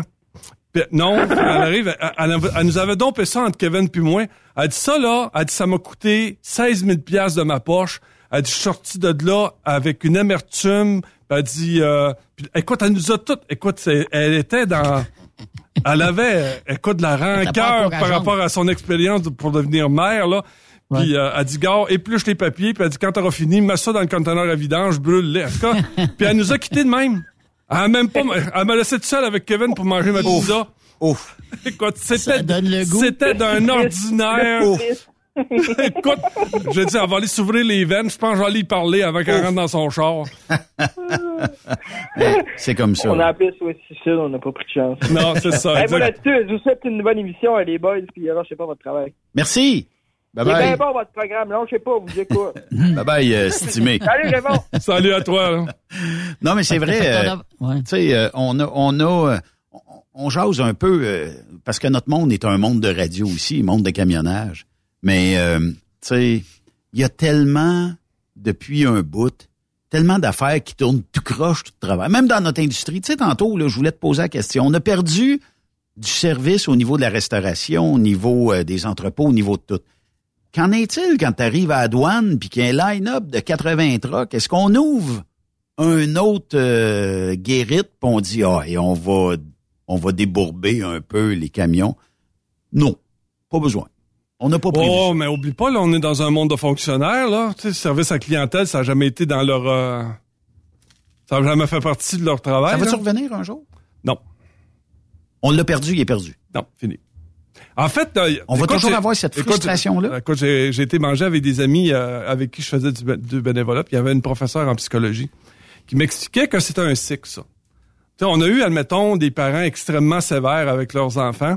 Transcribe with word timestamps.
Puis 0.72 0.82
non, 0.92 1.16
elle 1.16 1.38
arrive, 1.38 1.96
elle, 2.00 2.12
elle 2.18 2.50
elle 2.56 2.66
nous 2.66 2.78
avait 2.78 2.96
dompé 2.96 3.24
ça 3.24 3.42
entre 3.42 3.56
Kevin 3.56 3.88
puis 3.88 4.02
moi. 4.02 4.24
Elle 4.56 4.68
dit 4.68 4.76
ça 4.76 4.98
là, 4.98 5.30
elle 5.34 5.44
dit 5.46 5.54
ça 5.54 5.66
m'a 5.66 5.78
coûté 5.78 6.38
16 6.42 6.84
000 6.84 6.98
piastres 6.98 7.38
de 7.38 7.44
ma 7.44 7.60
poche. 7.60 8.00
Elle 8.30 8.42
dit 8.42 8.50
je 8.50 8.54
suis 8.54 8.64
sorti 8.64 8.98
de 8.98 9.14
là 9.24 9.50
avec 9.64 10.04
une 10.04 10.16
amertume. 10.16 11.00
Puis 11.00 11.38
elle 11.38 11.42
dit, 11.42 11.80
euh, 11.80 12.12
puis, 12.36 12.46
écoute, 12.54 12.82
elle 12.82 12.92
nous 12.92 13.10
a 13.10 13.18
toutes. 13.18 13.42
Écoute, 13.48 13.82
elle 14.12 14.34
était 14.34 14.66
dans, 14.66 15.04
elle 15.84 16.02
avait, 16.02 16.62
écoute, 16.68 16.98
de 16.98 17.02
la 17.02 17.16
rancœur 17.16 17.90
par 17.90 18.08
rapport 18.08 18.40
à 18.40 18.48
son 18.48 18.68
expérience 18.68 19.22
pour 19.36 19.52
devenir 19.52 19.90
mère 19.90 20.26
là. 20.26 20.42
Puis 20.94 21.16
euh, 21.16 21.30
elle 21.36 21.44
dit, 21.44 21.58
gars, 21.58 21.84
épluche 21.88 22.26
les 22.26 22.36
papiers. 22.36 22.72
Puis 22.72 22.84
elle 22.84 22.90
dit, 22.90 22.98
quand 22.98 23.10
t'auras 23.10 23.32
fini, 23.32 23.60
mets 23.60 23.76
ça 23.76 23.92
dans 23.92 24.00
le 24.00 24.06
conteneur 24.06 24.48
à 24.48 24.54
vidange, 24.54 25.00
brûle-les. 25.00 25.46
Puis 26.16 26.26
elle 26.26 26.36
nous 26.36 26.52
a 26.52 26.58
quittés 26.58 26.84
de 26.84 26.88
même. 26.88 27.24
Elle 27.70 27.76
a 27.78 27.88
même 27.88 28.08
pas, 28.08 28.20
elle 28.54 28.64
m'a 28.64 28.76
laissé 28.76 28.96
toute 28.96 29.04
seule 29.04 29.24
avec 29.24 29.44
Kevin 29.44 29.74
pour 29.74 29.84
manger 29.84 30.12
ma 30.12 30.20
pizza. 30.22 30.66
Ouf. 31.00 31.36
Écoute, 31.66 31.96
Ça 31.96 32.16
c'était, 32.16 32.42
donne 32.42 32.66
le 32.70 32.84
goût. 32.88 33.00
c'était 33.00 33.34
d'un 33.34 33.68
ordinaire. 33.68 34.62
Ouf. 34.66 34.80
Écoute, 35.38 36.18
je 36.72 36.80
dis, 36.84 36.96
elle 36.96 37.10
va 37.10 37.16
aller 37.18 37.26
s'ouvrir 37.26 37.62
les 37.64 37.84
veines. 37.84 38.08
Je 38.08 38.16
pense 38.16 38.30
que 38.30 38.36
je 38.36 38.40
vais 38.42 38.46
aller 38.48 38.60
y 38.60 38.64
parler 38.64 39.02
avant 39.02 39.22
qu'elle 39.22 39.42
rentre 39.42 39.56
dans 39.56 39.68
son 39.68 39.90
char. 39.90 40.24
C'est 42.56 42.74
comme 42.74 42.94
ça. 42.94 43.10
On 43.12 43.18
a 43.20 43.26
appelé 43.26 43.50
suicide, 43.52 44.12
on 44.18 44.30
n'a 44.30 44.38
pas 44.38 44.52
pris 44.52 44.64
de 44.64 44.70
chance. 44.70 44.98
Non, 45.10 45.34
c'est 45.34 45.50
ça, 45.52 45.78
Hey, 45.80 45.86
voilà, 45.88 46.06
là-dessus, 46.06 46.46
je 46.48 46.54
vous 46.54 46.58
souhaite 46.60 46.80
une 46.84 47.02
bonne 47.02 47.18
émission, 47.18 47.56
les 47.58 47.78
boys, 47.78 47.96
puis 48.14 48.30
alors, 48.30 48.44
je 48.44 48.50
sais 48.50 48.56
pas 48.56 48.64
votre 48.66 48.80
travail. 48.80 49.12
Merci. 49.34 49.88
Bye 50.36 50.44
C'est 50.46 50.52
bien 50.62 50.68
bye. 50.70 50.76
bon, 50.76 50.92
votre 50.92 51.10
programme. 51.12 51.48
Non, 51.48 51.64
je 51.64 51.70
sais 51.70 51.78
pas, 51.78 51.98
vous 51.98 52.20
écoute. 52.20 52.54
Bye 52.70 53.04
bye, 53.04 53.34
euh, 53.34 53.46
estimé. 53.48 53.98
Salut, 54.04 54.28
Raymond. 54.28 54.62
Salut 54.78 55.12
à 55.14 55.20
toi. 55.22 55.50
là. 55.50 55.64
Non, 56.42 56.54
mais 56.54 56.62
c'est 56.62 56.78
vrai. 56.78 57.00
euh, 57.28 57.36
Ouais. 57.60 57.78
Tu 57.80 57.86
sais, 57.86 58.14
euh, 58.14 58.28
on 58.34 58.60
a, 58.60 58.70
on 58.74 59.00
a, 59.00 59.32
euh, 59.34 59.38
on, 60.14 60.28
jase 60.30 60.60
un 60.60 60.74
peu 60.74 61.00
euh, 61.04 61.32
parce 61.64 61.78
que 61.78 61.88
notre 61.88 62.10
monde 62.10 62.32
est 62.32 62.44
un 62.44 62.58
monde 62.58 62.80
de 62.80 62.94
radio 62.94 63.26
aussi, 63.26 63.60
un 63.60 63.64
monde 63.64 63.82
de 63.82 63.90
camionnage. 63.90 64.66
Mais 65.02 65.38
euh, 65.38 65.58
tu 65.60 65.76
sais, 66.02 66.42
il 66.92 67.00
y 67.00 67.04
a 67.04 67.08
tellement 67.08 67.92
depuis 68.36 68.84
un 68.86 69.00
bout, 69.00 69.48
tellement 69.88 70.18
d'affaires 70.18 70.62
qui 70.62 70.74
tournent 70.74 71.02
tout 71.12 71.22
croche 71.22 71.64
tout 71.64 71.72
de 71.80 71.86
travail. 71.86 72.10
Même 72.10 72.26
dans 72.28 72.42
notre 72.42 72.60
industrie. 72.60 73.00
Tu 73.00 73.12
sais, 73.12 73.16
tantôt, 73.16 73.56
là, 73.56 73.68
je 73.68 73.74
voulais 73.74 73.92
te 73.92 73.98
poser 73.98 74.22
la 74.22 74.28
question. 74.28 74.64
On 74.66 74.74
a 74.74 74.80
perdu 74.80 75.40
du 75.96 76.08
service 76.10 76.68
au 76.68 76.76
niveau 76.76 76.96
de 76.98 77.02
la 77.02 77.08
restauration, 77.08 77.94
au 77.94 77.98
niveau 77.98 78.52
euh, 78.52 78.64
des 78.64 78.84
entrepôts, 78.84 79.24
au 79.28 79.32
niveau 79.32 79.56
de 79.56 79.62
tout. 79.76 79.82
Qu'en 80.56 80.72
est-il 80.72 81.18
quand 81.20 81.32
tu 81.32 81.42
arrives 81.42 81.70
à 81.70 81.82
la 81.82 81.88
douane 81.88 82.38
puis 82.38 82.48
qu'il 82.48 82.64
y 82.64 82.66
a 82.66 82.70
un 82.86 82.94
line-up 82.94 83.26
de 83.26 83.40
80 83.40 83.98
trucks? 83.98 84.32
Est-ce 84.32 84.48
qu'on 84.48 84.74
ouvre 84.74 85.22
un 85.76 86.16
autre 86.16 86.56
euh, 86.56 87.34
guérite, 87.34 87.90
puis 88.00 88.10
on 88.10 88.20
dit, 88.20 88.42
ah, 88.42 88.62
et 88.66 88.78
on 88.78 88.94
va, 88.94 89.36
on 89.86 89.96
va 89.96 90.12
débourber 90.12 90.82
un 90.82 91.02
peu 91.02 91.32
les 91.32 91.50
camions? 91.50 91.94
Non, 92.72 92.96
pas 93.50 93.60
besoin. 93.60 93.86
On 94.40 94.48
n'a 94.48 94.58
pas 94.58 94.72
prévu. 94.72 94.88
Oh, 94.90 95.12
mais 95.14 95.26
oublie 95.26 95.52
pas, 95.52 95.70
là, 95.70 95.78
on 95.82 95.92
est 95.92 95.98
dans 96.00 96.22
un 96.22 96.30
monde 96.30 96.48
de 96.50 96.56
fonctionnaires, 96.56 97.28
là. 97.28 97.52
Tu 97.58 97.68
sais, 97.68 97.72
service 97.74 98.10
à 98.10 98.18
clientèle, 98.18 98.66
ça 98.66 98.78
n'a 98.78 98.84
jamais 98.84 99.06
été 99.08 99.26
dans 99.26 99.42
leur... 99.42 99.66
euh, 99.66 100.02
Ça 101.28 101.38
n'a 101.40 101.46
jamais 101.48 101.66
fait 101.66 101.80
partie 101.80 102.16
de 102.16 102.24
leur 102.24 102.40
travail. 102.40 102.72
Ça 102.78 102.84
va-tu 102.84 102.94
revenir 102.96 103.32
un 103.34 103.42
jour? 103.42 103.62
Non. 104.04 104.16
On 105.42 105.50
l'a 105.50 105.64
perdu, 105.64 105.92
il 105.92 106.00
est 106.00 106.04
perdu. 106.06 106.38
Non, 106.54 106.64
fini. 106.78 106.98
En 107.76 107.88
fait, 107.88 108.16
euh, 108.16 108.36
On 108.48 108.54
va 108.54 108.66
toujours 108.66 108.94
avoir 108.94 109.14
cette 109.14 109.38
frustration-là. 109.38 110.18
Écoute, 110.18 110.38
j'ai 110.38 110.72
j'ai 110.72 110.82
été 110.82 110.98
manger 110.98 111.26
avec 111.26 111.42
des 111.42 111.60
amis 111.60 111.92
euh, 111.92 112.26
avec 112.26 112.50
qui 112.50 112.62
je 112.62 112.68
faisais 112.68 112.90
du, 112.90 113.04
du 113.18 113.42
bénévolat, 113.42 113.84
puis 113.84 113.92
il 113.92 113.96
y 113.96 113.98
avait 113.98 114.12
une 114.12 114.22
professeure 114.22 114.66
en 114.66 114.74
psychologie 114.74 115.30
qui 115.86 115.94
m'expliquait 115.94 116.48
que 116.48 116.58
c'était 116.58 116.80
un 116.80 116.94
cycle, 116.94 117.28
ça. 117.28 117.42
Tu 118.18 118.24
sais, 118.24 118.30
on 118.30 118.40
a 118.40 118.46
eu, 118.46 118.62
admettons, 118.62 119.16
des 119.16 119.30
parents 119.30 119.60
extrêmement 119.60 120.22
sévères 120.22 120.68
avec 120.68 120.94
leurs 120.94 121.18
enfants. 121.18 121.56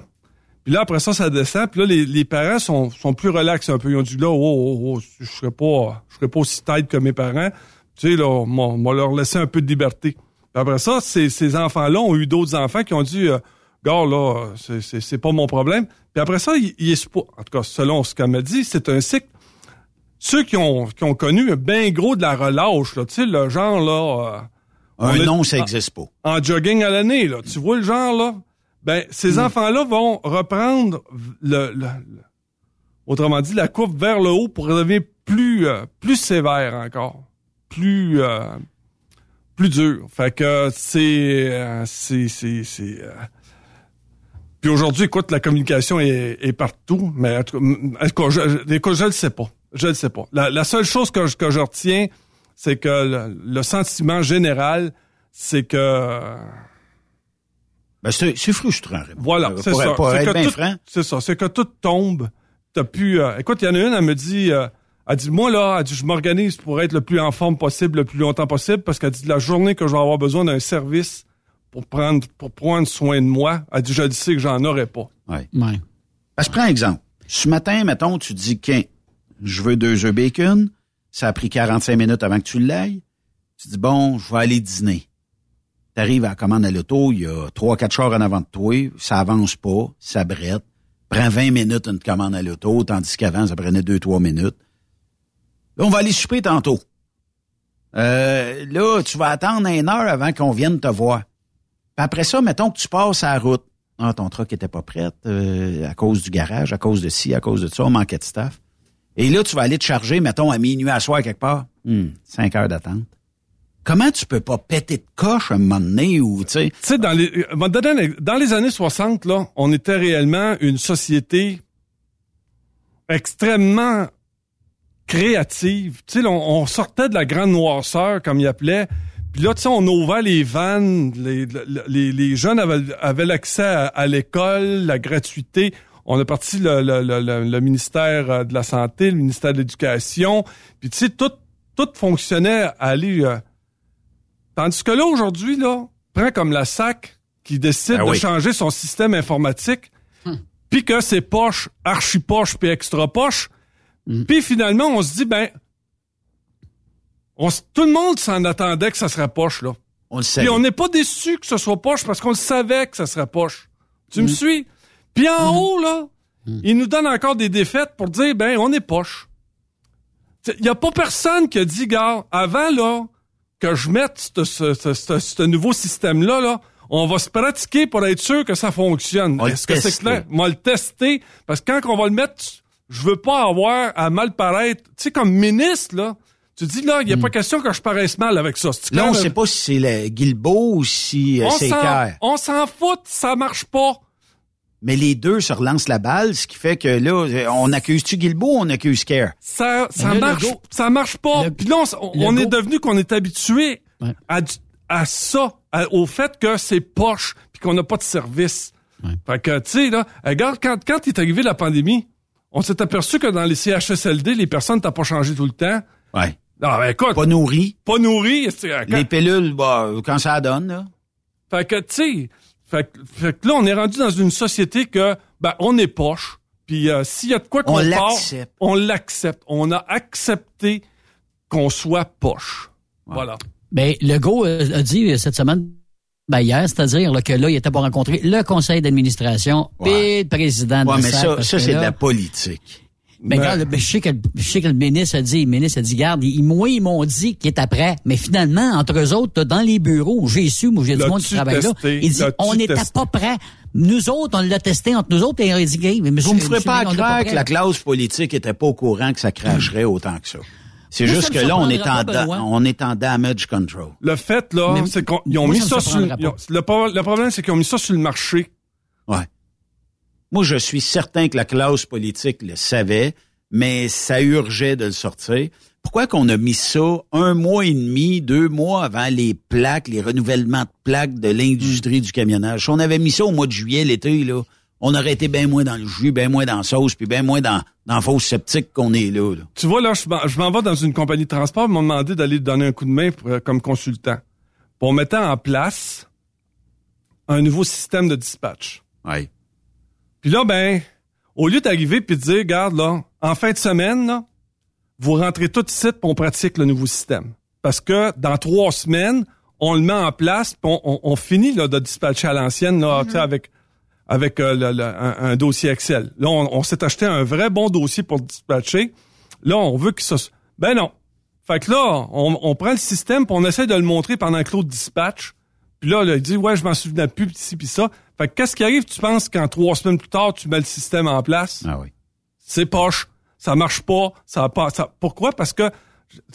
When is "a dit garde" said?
245.80-246.24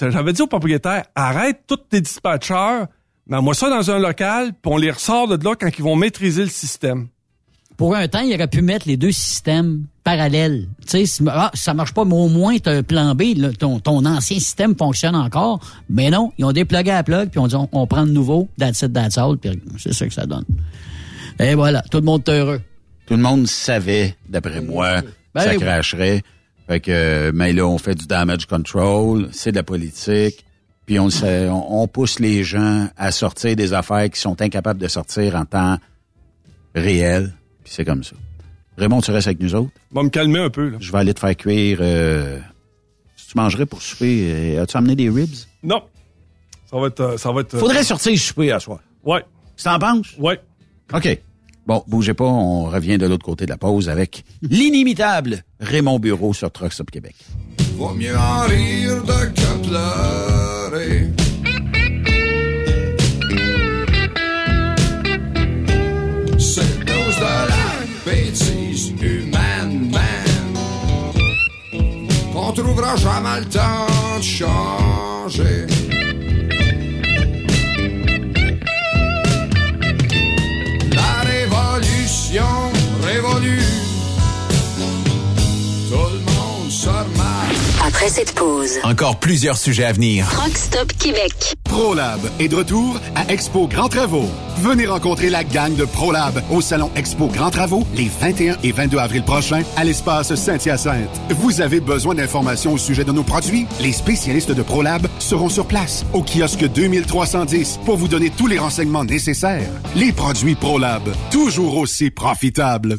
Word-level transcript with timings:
j'avais 0.00 0.32
dit 0.32 0.42
au 0.42 0.46
propriétaire, 0.46 1.04
arrête 1.14 1.64
tous 1.66 1.76
tes 1.76 2.00
dispatcheurs, 2.00 2.86
mets-moi 3.26 3.54
ça 3.54 3.68
dans 3.68 3.90
un 3.90 3.98
local, 3.98 4.52
puis 4.52 4.72
on 4.72 4.76
les 4.76 4.90
ressort 4.90 5.28
de 5.28 5.44
là 5.44 5.54
quand 5.56 5.68
ils 5.76 5.84
vont 5.84 5.96
maîtriser 5.96 6.42
le 6.42 6.48
système. 6.48 7.08
Pour 7.76 7.94
un 7.96 8.06
temps, 8.08 8.20
il 8.20 8.32
aurait 8.34 8.48
pu 8.48 8.62
mettre 8.62 8.86
les 8.88 8.96
deux 8.96 9.12
systèmes 9.12 9.86
parallèles. 10.04 10.68
Tu 10.82 10.88
sais, 10.88 11.06
si- 11.06 11.24
ah, 11.28 11.50
ça 11.54 11.72
marche 11.74 11.92
pas, 11.94 12.04
mais 12.04 12.14
au 12.14 12.28
moins, 12.28 12.56
tu 12.58 12.68
as 12.68 12.72
un 12.72 12.82
plan 12.82 13.14
B. 13.14 13.22
là, 13.36 13.50
ton, 13.52 13.80
ton 13.80 14.04
ancien 14.04 14.38
système 14.38 14.76
fonctionne 14.76 15.16
encore. 15.16 15.60
Mais 15.88 16.10
non, 16.10 16.32
ils 16.38 16.44
ont 16.44 16.52
déplugué 16.52 16.90
à 16.90 16.96
la 16.96 17.02
plug, 17.02 17.30
puis 17.30 17.40
on 17.40 17.46
dit, 17.46 17.56
on, 17.56 17.68
on 17.72 17.86
prend 17.86 18.02
le 18.04 18.12
nouveau, 18.12 18.48
that's 18.58 18.82
it, 18.82 18.92
that's 18.92 19.16
all, 19.18 19.36
puis 19.38 19.50
c'est 19.78 19.94
ça 19.94 20.06
que 20.06 20.12
ça 20.14 20.26
donne. 20.26 20.44
Et 21.40 21.54
voilà, 21.54 21.82
tout 21.90 21.98
le 21.98 22.04
monde 22.04 22.22
est 22.28 22.32
heureux. 22.32 22.60
Tout 23.06 23.14
le 23.14 23.22
monde 23.22 23.46
savait, 23.48 24.14
d'après 24.28 24.60
moi, 24.60 25.00
Ben 25.34 25.40
ça 25.42 25.54
cracherait. 25.56 26.22
Fait 26.68 26.80
que, 26.80 27.30
mais 27.34 27.52
là, 27.52 27.66
on 27.66 27.76
fait 27.78 27.94
du 27.94 28.06
damage 28.06 28.46
control, 28.46 29.28
c'est 29.32 29.50
de 29.50 29.56
la 29.56 29.62
politique, 29.62 30.44
puis 30.86 30.98
on, 30.98 31.06
le 31.06 31.10
sait, 31.10 31.48
on, 31.48 31.82
on 31.82 31.88
pousse 31.88 32.18
les 32.20 32.44
gens 32.44 32.88
à 32.96 33.10
sortir 33.10 33.56
des 33.56 33.72
affaires 33.74 34.08
qui 34.10 34.20
sont 34.20 34.40
incapables 34.40 34.80
de 34.80 34.88
sortir 34.88 35.34
en 35.36 35.44
temps 35.44 35.76
réel, 36.74 37.34
puis 37.62 37.72
c'est 37.74 37.84
comme 37.84 38.02
ça. 38.04 38.16
Raymond, 38.76 39.00
tu 39.00 39.10
restes 39.10 39.28
avec 39.28 39.40
nous 39.40 39.54
autres? 39.54 39.70
Va 39.92 40.02
me 40.02 40.08
calmer 40.08 40.40
un 40.40 40.50
peu, 40.50 40.68
là. 40.70 40.78
Je 40.80 40.90
vais 40.92 40.98
aller 40.98 41.14
te 41.14 41.20
faire 41.20 41.36
cuire... 41.36 41.78
Euh, 41.80 42.38
si 43.16 43.28
tu 43.28 43.38
mangerais 43.38 43.66
pour 43.66 43.80
souper, 43.82 44.56
euh, 44.56 44.62
as-tu 44.62 44.76
amené 44.76 44.96
des 44.96 45.08
ribs? 45.08 45.34
Non. 45.62 45.82
Ça 46.70 46.76
va 46.78 46.86
être, 46.88 47.00
euh, 47.00 47.16
ça 47.16 47.30
va 47.32 47.40
être. 47.42 47.54
euh, 47.54 47.58
Faudrait 47.58 47.84
sortir 47.84 48.18
souper 48.18 48.50
à 48.52 48.60
soir. 48.60 48.80
Ouais. 49.04 49.24
Tu 49.56 49.64
t'en 49.64 49.78
penses? 49.78 50.08
Ouais. 50.18 50.40
OK. 50.92 51.20
Bon, 51.66 51.82
bougez 51.86 52.12
pas, 52.14 52.24
on 52.24 52.64
revient 52.64 52.98
de 52.98 53.06
l'autre 53.06 53.24
côté 53.24 53.46
de 53.46 53.50
la 53.50 53.56
pause 53.56 53.88
avec 53.88 54.24
l'inimitable 54.42 55.42
Raymond 55.60 55.98
Bureau 55.98 56.34
sur 56.34 56.50
Truck 56.50 56.72
Stop 56.72 56.90
Québec. 56.90 57.14
Vaut 57.76 57.94
mieux 57.94 58.16
en 58.16 58.40
rire 58.42 59.02
de 59.04 59.24
que 59.32 59.68
pleurer. 59.68 61.08
C'est 66.38 66.84
trouvera 72.54 72.94
jamais 72.96 73.40
le 73.40 73.46
temps 73.46 74.18
de 74.18 74.22
changer. 74.22 75.66
La 80.92 81.28
révolution 81.28 82.63
Après 88.04 88.16
cette 88.16 88.34
pause, 88.34 88.80
encore 88.82 89.18
plusieurs 89.18 89.56
sujets 89.56 89.84
à 89.84 89.92
venir. 89.92 90.28
Truck 90.28 90.54
Stop 90.58 90.92
Québec. 90.98 91.54
ProLab 91.64 92.20
est 92.38 92.48
de 92.48 92.56
retour 92.56 93.00
à 93.14 93.32
Expo 93.32 93.66
Grand 93.66 93.88
Travaux. 93.88 94.28
Venez 94.58 94.84
rencontrer 94.84 95.30
la 95.30 95.42
gang 95.42 95.74
de 95.74 95.86
ProLab 95.86 96.42
au 96.50 96.60
salon 96.60 96.90
Expo 96.96 97.28
Grand 97.28 97.48
Travaux 97.48 97.86
les 97.96 98.10
21 98.20 98.58
et 98.62 98.72
22 98.72 98.98
avril 98.98 99.22
prochains 99.22 99.62
à 99.78 99.84
l'espace 99.84 100.34
Saint-Hyacinthe. 100.34 101.08
Vous 101.30 101.62
avez 101.62 101.80
besoin 101.80 102.14
d'informations 102.14 102.74
au 102.74 102.78
sujet 102.78 103.04
de 103.04 103.12
nos 103.12 103.22
produits? 103.22 103.66
Les 103.80 103.92
spécialistes 103.92 104.52
de 104.52 104.62
ProLab 104.62 105.06
seront 105.18 105.48
sur 105.48 105.64
place 105.64 106.04
au 106.12 106.22
kiosque 106.22 106.66
2310 106.66 107.80
pour 107.86 107.96
vous 107.96 108.08
donner 108.08 108.28
tous 108.28 108.48
les 108.48 108.58
renseignements 108.58 109.04
nécessaires. 109.04 109.70
Les 109.96 110.12
produits 110.12 110.56
ProLab, 110.56 111.04
toujours 111.30 111.78
aussi 111.78 112.10
profitables. 112.10 112.98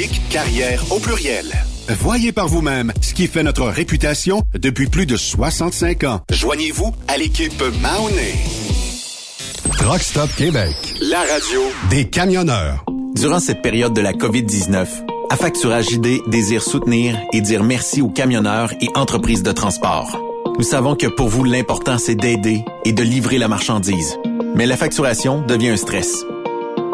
carrière 0.29 0.83
au 0.91 0.99
pluriel. 0.99 1.45
Voyez 1.99 2.31
par 2.31 2.47
vous-même 2.47 2.93
ce 3.01 3.13
qui 3.13 3.27
fait 3.27 3.43
notre 3.43 3.65
réputation 3.65 4.41
depuis 4.53 4.87
plus 4.87 5.05
de 5.05 5.17
65 5.17 6.03
ans. 6.05 6.21
Joignez-vous 6.31 6.93
à 7.07 7.17
l'équipe 7.17 7.63
Mahoney. 7.81 8.35
Truck 9.77 10.01
Stop 10.01 10.29
Québec. 10.35 10.75
La 11.01 11.19
radio 11.19 11.61
des 11.89 12.07
camionneurs. 12.07 12.85
Durant 13.15 13.39
cette 13.39 13.61
période 13.61 13.93
de 13.93 14.01
la 14.01 14.13
COVID-19, 14.13 14.87
Affacturage 15.31 15.85
JD 15.91 16.27
désire 16.27 16.61
soutenir 16.61 17.17
et 17.31 17.39
dire 17.39 17.63
merci 17.63 18.01
aux 18.01 18.09
camionneurs 18.09 18.73
et 18.81 18.89
entreprises 18.95 19.43
de 19.43 19.53
transport. 19.53 20.19
Nous 20.57 20.63
savons 20.63 20.95
que 20.97 21.07
pour 21.07 21.29
vous, 21.29 21.45
l'important, 21.45 21.97
c'est 21.97 22.15
d'aider 22.15 22.65
et 22.83 22.91
de 22.91 23.01
livrer 23.01 23.37
la 23.37 23.47
marchandise. 23.47 24.17
Mais 24.55 24.65
la 24.65 24.75
facturation 24.75 25.41
devient 25.41 25.69
un 25.69 25.77
stress. 25.77 26.25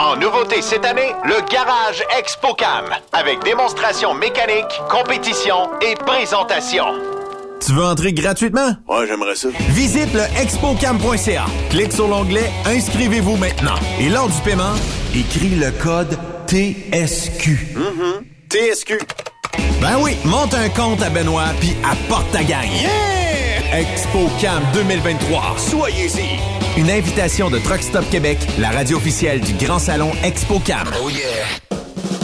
En 0.00 0.16
nouveauté 0.16 0.60
cette 0.60 0.84
année, 0.84 1.12
le 1.24 1.40
Garage 1.50 2.02
ExpoCam, 2.18 2.86
avec 3.12 3.42
démonstration 3.44 4.14
mécanique, 4.14 4.80
compétition 4.90 5.70
et 5.80 5.94
présentation. 5.94 6.84
Tu 7.64 7.72
veux 7.72 7.84
entrer 7.84 8.12
gratuitement? 8.12 8.72
Ouais, 8.88 9.06
j'aimerais 9.06 9.36
ça. 9.36 9.48
Visite 9.70 10.12
le 10.12 10.22
expocam.ca. 10.40 11.46
Clique 11.70 11.92
sur 11.92 12.08
l'onglet 12.08 12.50
Inscrivez-vous 12.66 13.36
maintenant. 13.36 13.76
Et 14.00 14.08
lors 14.08 14.28
du 14.28 14.40
paiement, 14.42 14.74
écris 15.14 15.50
le 15.50 15.70
code 15.82 16.18
TSQ. 16.48 17.76
TSQ. 18.50 18.98
Ben 19.80 19.98
oui, 20.00 20.16
monte 20.24 20.54
un 20.54 20.68
compte 20.68 21.02
à 21.02 21.10
Benoît 21.10 21.52
puis 21.60 21.74
apporte 21.84 22.30
ta 22.32 22.42
gagne. 22.42 22.70
Yeah! 22.72 23.80
ExpoCam 23.80 24.62
2023. 24.74 25.54
Soyez-y. 25.58 26.63
Une 26.76 26.90
invitation 26.90 27.50
de 27.50 27.60
Truck 27.60 27.82
Stop 27.82 28.08
Québec, 28.10 28.38
la 28.58 28.70
radio 28.70 28.96
officielle 28.96 29.40
du 29.40 29.54
Grand 29.54 29.78
Salon 29.78 30.10
ExpoCam. 30.24 30.88
Oh 31.00 31.08
yeah! 31.08 31.83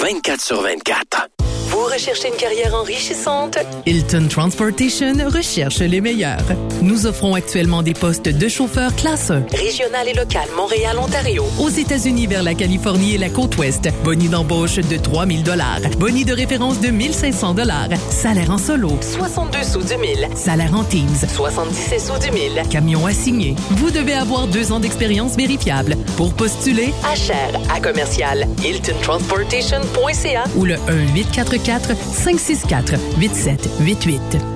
24 0.00 0.40
sur 0.40 0.60
24. 0.60 1.28
Vous 1.86 1.92
recherchez 1.92 2.28
une 2.28 2.34
carrière 2.34 2.74
enrichissante? 2.74 3.58
Hilton 3.86 4.26
Transportation 4.28 5.14
recherche 5.28 5.78
les 5.78 6.00
meilleurs. 6.00 6.42
Nous 6.82 7.06
offrons 7.06 7.34
actuellement 7.34 7.84
des 7.84 7.94
postes 7.94 8.28
de 8.28 8.48
chauffeur 8.48 8.92
classe 8.96 9.30
1. 9.30 9.44
Régional 9.52 10.08
et 10.08 10.12
local, 10.12 10.48
Montréal, 10.56 10.98
Ontario. 10.98 11.44
Aux 11.60 11.68
États-Unis 11.68 12.26
vers 12.26 12.42
la 12.42 12.54
Californie 12.54 13.14
et 13.14 13.18
la 13.18 13.28
côte 13.28 13.56
ouest. 13.58 13.88
Boni 14.02 14.28
d'embauche 14.28 14.76
de 14.76 14.96
3000 14.96 15.44
dollars. 15.44 15.78
Boni 15.96 16.24
de 16.24 16.32
référence 16.32 16.80
de 16.80 16.88
1500 16.88 17.54
dollars. 17.54 17.88
Salaire 18.10 18.50
en 18.50 18.58
solo. 18.58 18.90
62 19.00 19.62
sous 19.62 19.82
du 19.84 19.96
mille. 19.98 20.28
Salaire 20.34 20.74
en 20.74 20.82
Teams. 20.82 21.06
77 21.36 22.00
sous 22.00 22.18
du 22.18 22.32
mille. 22.32 22.62
Camion 22.68 23.06
assigné. 23.06 23.54
Vous 23.70 23.92
devez 23.92 24.14
avoir 24.14 24.48
deux 24.48 24.72
ans 24.72 24.80
d'expérience 24.80 25.36
vérifiable. 25.36 25.94
Pour 26.16 26.34
postuler, 26.34 26.92
Achère 27.12 27.52
à 27.72 27.78
commercial 27.78 28.48
hiltontransportation.ca 28.64 30.44
ou 30.56 30.64
le 30.64 30.74
1-844-564-8788. 31.78 34.55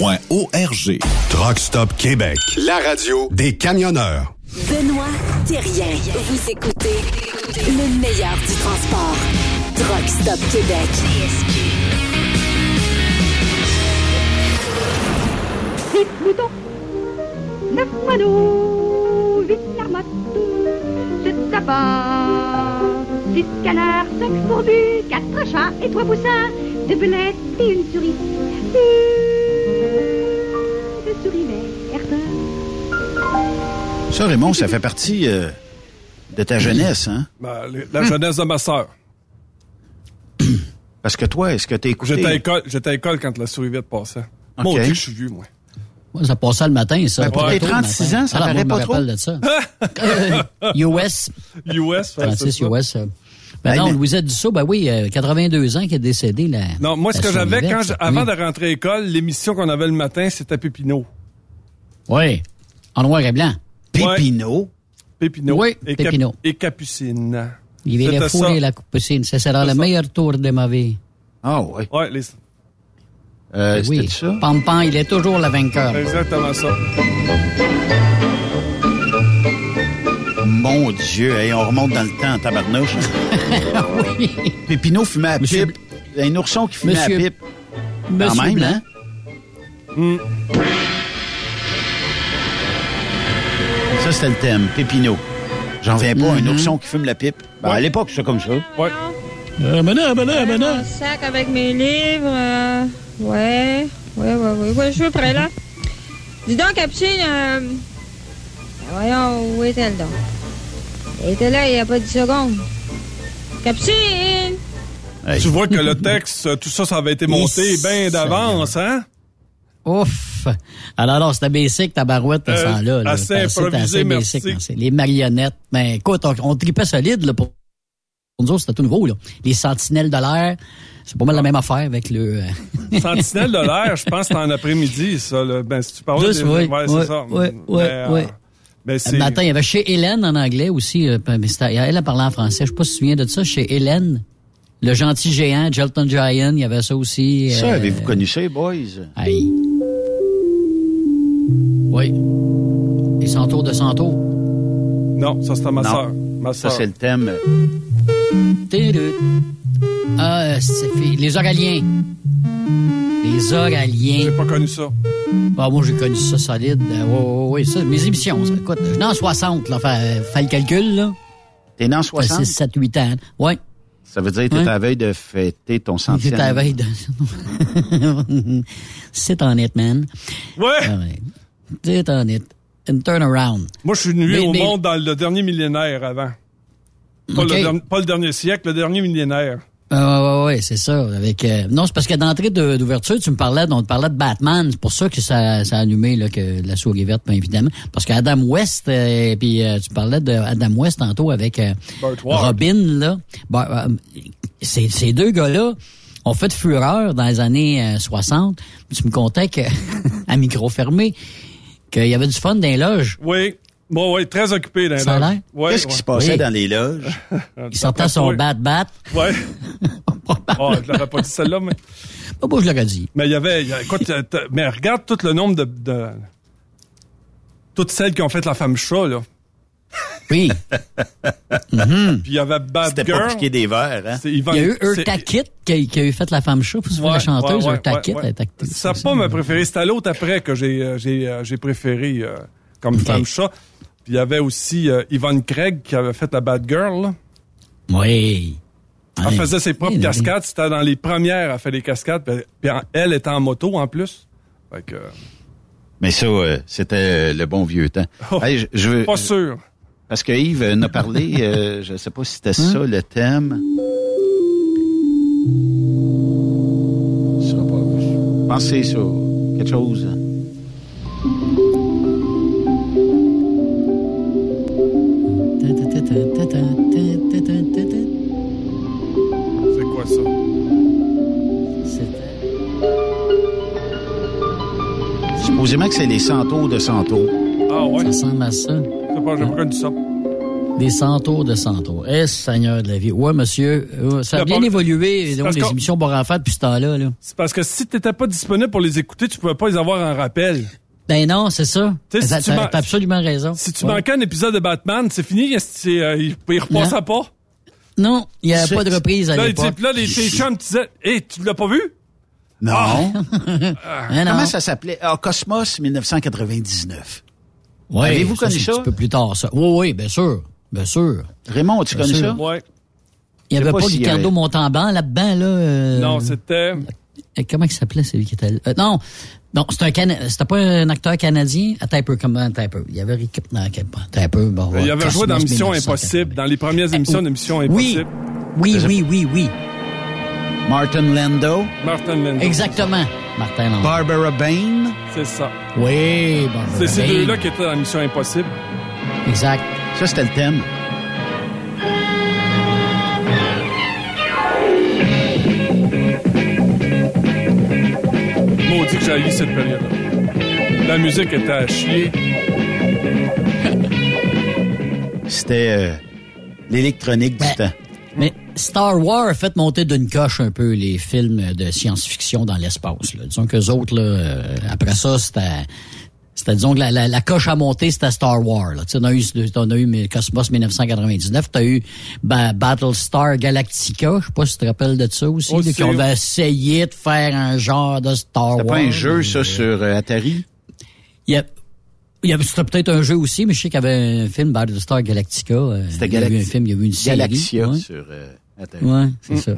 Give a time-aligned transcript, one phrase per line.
[0.00, 0.98] arpq.org.
[1.30, 2.38] Truck Stop Québec.
[2.56, 4.34] La radio des camionneurs.
[4.68, 5.04] Benoît
[5.46, 5.96] Thérien.
[6.28, 6.98] Vous écoutez
[7.66, 9.16] le meilleur du transport.
[9.74, 10.88] Truck Stop Québec.
[15.94, 16.50] Huit moutons,
[17.74, 20.04] neuf moineaux, huit marmottes,
[21.24, 26.50] sept sapins, six canards, cinq fourbus, quatre chats et trois poussins,
[26.88, 28.14] deux belettes et une souris.
[34.12, 35.48] Ça, Raymond, ça fait partie euh,
[36.36, 37.26] de ta jeunesse, hein?
[37.40, 38.88] Ben, les- la jeunesse de ma sœur.
[41.02, 42.14] Parce que toi, est-ce que t'as écouté...
[42.16, 44.24] J'étais à l'école, j'étais à l'école quand la souris vite passait.
[44.56, 44.64] Ok.
[44.64, 45.44] Mon Dieu, je suis vieux, moi.
[46.14, 47.24] Ouais, ça passait le matin, ça.
[47.24, 48.22] Ben, pour tes tôt le 36 matin.
[48.22, 49.40] ans, ça Ah, paraît pas je me rappelle de ça.
[50.74, 51.30] US.
[51.66, 52.66] US, Francis ça.
[52.66, 52.96] US.
[52.96, 53.06] euh.
[53.64, 56.46] Ben Hey, non, Louisette Dussault, ben oui, euh, 82 ans qui est décédé.
[56.46, 58.26] La, Non, moi, ce la que j'avais quand je- avant Oui.
[58.36, 61.04] de rentrer à l'école, l'émission qu'on avait le matin, c'était Pépino.
[62.08, 62.42] Oui,
[62.94, 63.52] en noir et blanc.
[63.92, 64.68] Pépino?
[65.18, 65.56] Pépino.
[65.60, 66.34] Oui, et Cap- Pépino.
[66.44, 67.50] et Capucine.
[67.84, 68.60] Il fourré ça.
[68.60, 69.24] la capucine.
[69.24, 69.74] Ça sera le ça.
[69.74, 70.96] meilleur tour de ma vie.
[71.42, 71.88] Ah, ouais.
[71.92, 72.20] Ouais, les-
[73.54, 73.96] Euh, oui.
[74.02, 74.34] C'était ça?
[74.40, 75.96] Pampan, il est toujours le vainqueur.
[75.96, 76.68] exactement ça.
[80.58, 82.96] Mon Dieu, hey, on remonte dans le temps en tabarnouche.
[83.74, 83.84] hein.
[84.18, 84.30] oui.
[84.66, 85.78] Pépino fumait à Monsieur- pipe.
[86.18, 87.34] Un ourson qui fumait Monsieur- à pipe.
[88.10, 88.66] Monsieur Quand même, Blanc.
[88.66, 88.82] hein?
[89.96, 90.16] Hmm.
[94.04, 95.16] Ça, c'était le thème, Pépino.
[95.82, 97.36] J'en reviens pas, un ourson qui fume la pipe.
[97.62, 98.50] Ben, À l'époque, c'était comme ça.
[98.76, 98.90] Ouais.
[99.62, 102.24] Euh, ben non, ben ben sac avec mes livres.
[102.26, 102.84] euh,
[103.20, 103.86] ouais,
[104.16, 105.48] ouais, ouais, ouais, ouais, je suis prêt là.
[106.46, 107.60] Dis donc, Capucine, euh,
[108.92, 110.08] voyons, où est-elle donc?
[111.24, 112.56] Elle était là il n'y a pas 10 secondes.
[113.64, 114.54] Capucine!
[115.26, 115.40] Hey.
[115.40, 119.04] Tu vois que le texte, tout ça, ça avait été monté bien d'avance, hein?
[119.84, 120.46] Ouf!
[120.96, 123.02] Alors, alors c'était basic, ta barouette, Euh, temps-là.
[123.02, 123.10] là.
[123.10, 124.74] assez improvisé, basic, merci.
[124.74, 125.56] Les marionnettes.
[125.72, 127.52] Mais écoute, on, on tripait solide, là, pour
[128.40, 129.14] nous autres, c'était tout nouveau, là.
[129.44, 130.56] Les sentinelles de l'air,
[131.04, 132.42] c'est pas mal la même affaire avec le...
[132.42, 135.44] euh, Sentinelle de l'air, je pense que c'est en après-midi, ça.
[135.44, 135.62] Là.
[135.62, 136.48] Ben, si tu parles Juste, des...
[136.48, 137.24] oui, ouais, oui, c'est ça.
[137.28, 138.22] oui, oui, Mais, euh, oui.
[138.88, 141.06] Ben, Le matin, il y avait chez Hélène en anglais aussi.
[141.08, 142.64] euh, mais c'était- elle a parlé en français.
[142.64, 143.44] Je sais pas si tu te souviens de ça.
[143.44, 144.22] Chez Hélène,
[144.82, 147.50] le gentil géant, Jelton Giant, il y avait ça aussi.
[147.50, 148.74] Ça, euh, avez-vous connu ça, boys?
[149.14, 149.52] Aïe.
[151.90, 152.12] Oui.
[153.20, 154.14] Les centaures de centaures.
[154.14, 156.12] Non, ça, c'était ma soeur.
[156.40, 156.72] Ma Ça, soeur.
[156.72, 157.30] c'est le thème.
[160.18, 161.82] Ah, euh, c'est fait- les Oraliens.
[163.24, 164.32] Les J'ai Oraliens.
[164.36, 164.88] pas connu ça.
[165.58, 166.80] Ah, moi, j'ai connu ça solide.
[166.90, 168.44] Euh, Oui, oui, oui, ça, mes émissions.
[168.44, 168.52] ça.
[168.54, 169.78] Écoute, je suis en 60, là.
[169.78, 171.12] Fait le calcul, là.
[171.76, 172.44] T'es né en Ça fait 60?
[172.46, 173.14] 6, 7, 8 ans.
[173.38, 173.58] Oui.
[174.04, 174.62] Ça veut dire que t'es Ouais.
[174.62, 176.34] à la veille de fêter ton J'étais centième.
[176.34, 176.84] à la veille de...
[179.12, 180.06] C'est honnête, man.
[180.56, 180.64] Ouais!
[180.82, 181.18] Ah ouais.
[181.84, 182.44] C'est honnête.
[182.88, 183.66] Une turnaround.
[183.84, 186.30] Moi, je suis venu Mais- au mais- monde dans le dernier millénaire avant.
[187.28, 189.58] Le, pas le dernier siècle, le dernier millénaire.
[189.90, 191.00] Ah, ouais, ouais, ouais, c'est ça.
[191.00, 194.10] Avec, euh, non, c'est parce que d'entrée de- d'ouverture, tu me parlais, on te parlait
[194.10, 194.68] de Batman.
[194.70, 197.70] C'est pour ça que ça, ça a allumé là, que la souris verte, bien évidemment.
[197.90, 201.72] Parce qu'Adam West, euh, puis euh, tu parlais de Adam West tantôt avec euh.
[202.42, 203.16] Robin, là.
[203.48, 203.88] Ben, euh,
[204.60, 205.72] ces, ces deux gars-là
[206.26, 208.58] ont fait fureur dans les années euh, 60.
[208.94, 209.62] Tu me contais que,
[210.28, 211.14] à micro fermé,
[211.90, 213.16] qu'il y avait du fun dans les loges.
[213.22, 213.54] Oui.
[213.90, 215.40] Bon, oui, très occupé dans Ça a la- l'air?
[215.54, 215.98] Ouais, Qu'est-ce qui ouais.
[215.98, 216.36] se passait Oui.
[216.36, 217.04] dans les loges?
[217.72, 218.36] Il sortait son Oui.
[218.36, 218.86] bat-bat.
[219.14, 219.32] Ouais.
[220.58, 221.72] oh, je l'aurais pas dit celle-là, mais.
[222.40, 223.08] Pas beau, je l'aurais dit.
[223.14, 223.62] Mais il y avait.
[223.62, 226.06] il y a- écoute, t'as- mais regarde tout le nombre de, de.
[227.74, 229.20] Toutes celles qui ont fait la femme chat, là.
[230.30, 230.50] Oui.
[231.72, 232.20] Mhm.
[232.22, 234.18] Puis il y avait Bad C'était pas piqué des verres, hein?
[234.24, 236.62] Il y a eu c'est- Urta Kitt qui, a- qui a eu fait la femme
[236.62, 238.14] chat, pour Ouais, la chanteuse ouais, ouais, Urta ouais, Kitt.
[238.16, 238.20] ouais.
[238.24, 238.70] elle est actrice.
[238.72, 239.64] Ça n'a pas ma préférée.
[239.64, 242.36] C'était l'autre après que j'ai euh, j'ai euh, j'ai préféré euh,
[242.80, 243.50] comme femme chat.
[244.08, 247.02] Puis il y avait aussi euh, Yvonne Craig qui avait fait la Bad Girl.
[247.02, 247.14] là.
[247.90, 248.56] Oui.
[249.22, 250.02] Elle faisait ses propres Oui, oui.
[250.02, 250.44] cascades.
[250.44, 252.24] C'était dans les premières à faire les cascades.
[252.24, 254.26] Puis, elle était en moto en plus.
[254.72, 255.00] Fait que, euh,
[256.00, 258.06] Mais ça, euh, c'était euh, le bon vieux temps.
[258.32, 259.58] Oh, Hey, je, je veux- pas sûr.
[260.08, 262.72] Parce que Yves euh, en a parlé, euh, je sais pas si c'était Hein?
[262.72, 263.60] ça le thème.
[268.48, 269.12] Pensez sur
[269.58, 270.08] quelque chose.
[276.08, 276.16] C'est
[279.82, 280.22] quoi ça?
[285.44, 287.28] Supposément que c'est les centaures de centaures.
[287.70, 288.00] Ah ouais?
[288.00, 288.82] Ça ressemble à ça.
[288.82, 288.84] Je
[289.14, 289.92] sais pas, j'ai pas connu ça.
[290.78, 292.06] Des centaures de centaures.
[292.08, 293.12] Eh, Seigneur de la vie.
[293.12, 293.86] Ouais, monsieur.
[294.22, 296.96] Ça a bien évolué, donc, les émissions Borafat depuis ce temps-là.
[296.96, 297.10] Là.
[297.20, 300.00] C'est parce que si t'étais pas disponible pour les écouter, tu pouvais pas les avoir
[300.10, 300.64] en rappel.
[301.08, 301.94] Ben non, c'est ça.
[302.10, 303.54] Tu sais, si T'as tu t'as absolument raison.
[303.54, 303.94] Si tu Ouais.
[303.94, 305.54] manquais un épisode de Batman, c'est fini.
[305.58, 307.22] c'est, euh, il, il repassait pas.
[307.96, 309.80] Non, il n'y avait pas de reprise à Là, il l'époque.
[309.80, 311.80] là, les tes chums disaient Hé, tu l'as pas vu?
[312.60, 313.12] Non.
[313.46, 314.24] Non.
[314.24, 314.98] Comment ça s'appelait?
[315.00, 317.24] Ah, Cosmos 1999.
[317.90, 318.72] Ouais, Avez-vous connu c'est ça?
[318.72, 319.48] Un petit peu plus tard, ça.
[319.52, 320.42] Oui, oui, bien sûr.
[320.70, 321.22] Bien sûr.
[321.48, 322.36] Raymond, Bien connu sûr.
[322.36, 322.42] ça?
[322.42, 322.62] Ouais.
[323.50, 325.46] Il n'y avait pas pas, s'il y Ricardo avait- Montalban là-dedans, là.
[325.46, 326.74] euh, Non, c'était.
[326.74, 328.58] euh, Comment il s'appelait, celui qui était là?
[328.66, 328.98] Euh, non.
[329.58, 331.74] Non, c'était un Cana- c'était pas un acteur canadien?
[331.80, 332.84] Attends un peu, comment, attends un peu.
[332.88, 334.70] Il y avait Rick, non, attends un peu, bon.
[334.80, 335.78] Il avait joué dans Mission 1980.
[335.78, 337.66] Impossible, dans les premières émissions de Mission oui.
[337.66, 338.06] Impossible.
[338.58, 339.48] Oui, oui, oui, oui.
[340.68, 341.64] Martin Lando.
[341.84, 342.40] Martin Lando.
[342.40, 343.04] Exactement.
[343.36, 343.82] Martin Lando.
[343.82, 344.92] Barbara Bain.
[345.16, 345.50] C'est ça.
[345.76, 347.08] Oui, Barbara C'est ces Bain.
[347.14, 348.44] deux-là qui étaient dans Mission Impossible.
[349.26, 349.64] Exact.
[349.98, 350.60] Ça, c'était le thème.
[358.98, 359.88] Que j'ai haï cette période-là.
[360.86, 362.10] La musique était à chier.
[365.26, 365.94] C'était euh,
[366.70, 367.72] l'électronique du temps.
[368.16, 372.56] Mais Star Wars a fait monter d'une coche un peu les films de science-fiction dans
[372.56, 373.14] l'espace.
[373.14, 373.24] là.
[373.26, 375.40] Disons que autres, là, euh, après ça, c'était...
[376.38, 378.72] C'était, disons la, la, la coche à monter, c'était Star Wars.
[378.76, 378.84] Là.
[378.84, 379.24] Tu On a eu,
[379.56, 381.82] on a eu Cosmos 1999, t'as eu
[382.22, 385.82] ben, Battlestar Galactica, je sais pas si tu te rappelles de ça aussi, là, qui
[385.82, 388.78] ont essayé de faire un genre de Star C'était Wars.
[388.78, 390.44] pas un jeu, ça, sur euh, Atari?
[391.26, 391.44] Il y a,
[392.22, 394.28] il y avait, c'était peut-être un jeu aussi, mais je sais qu'il y avait un
[394.28, 395.54] film Battlestar Galactica.
[395.54, 397.16] euh, C'était Il y a eu un film, il y a eu une série.
[397.18, 397.78] Galaxia ouais.
[397.80, 398.32] sur euh,
[398.62, 398.84] Atari.
[398.84, 399.52] Ouais, c'est ça.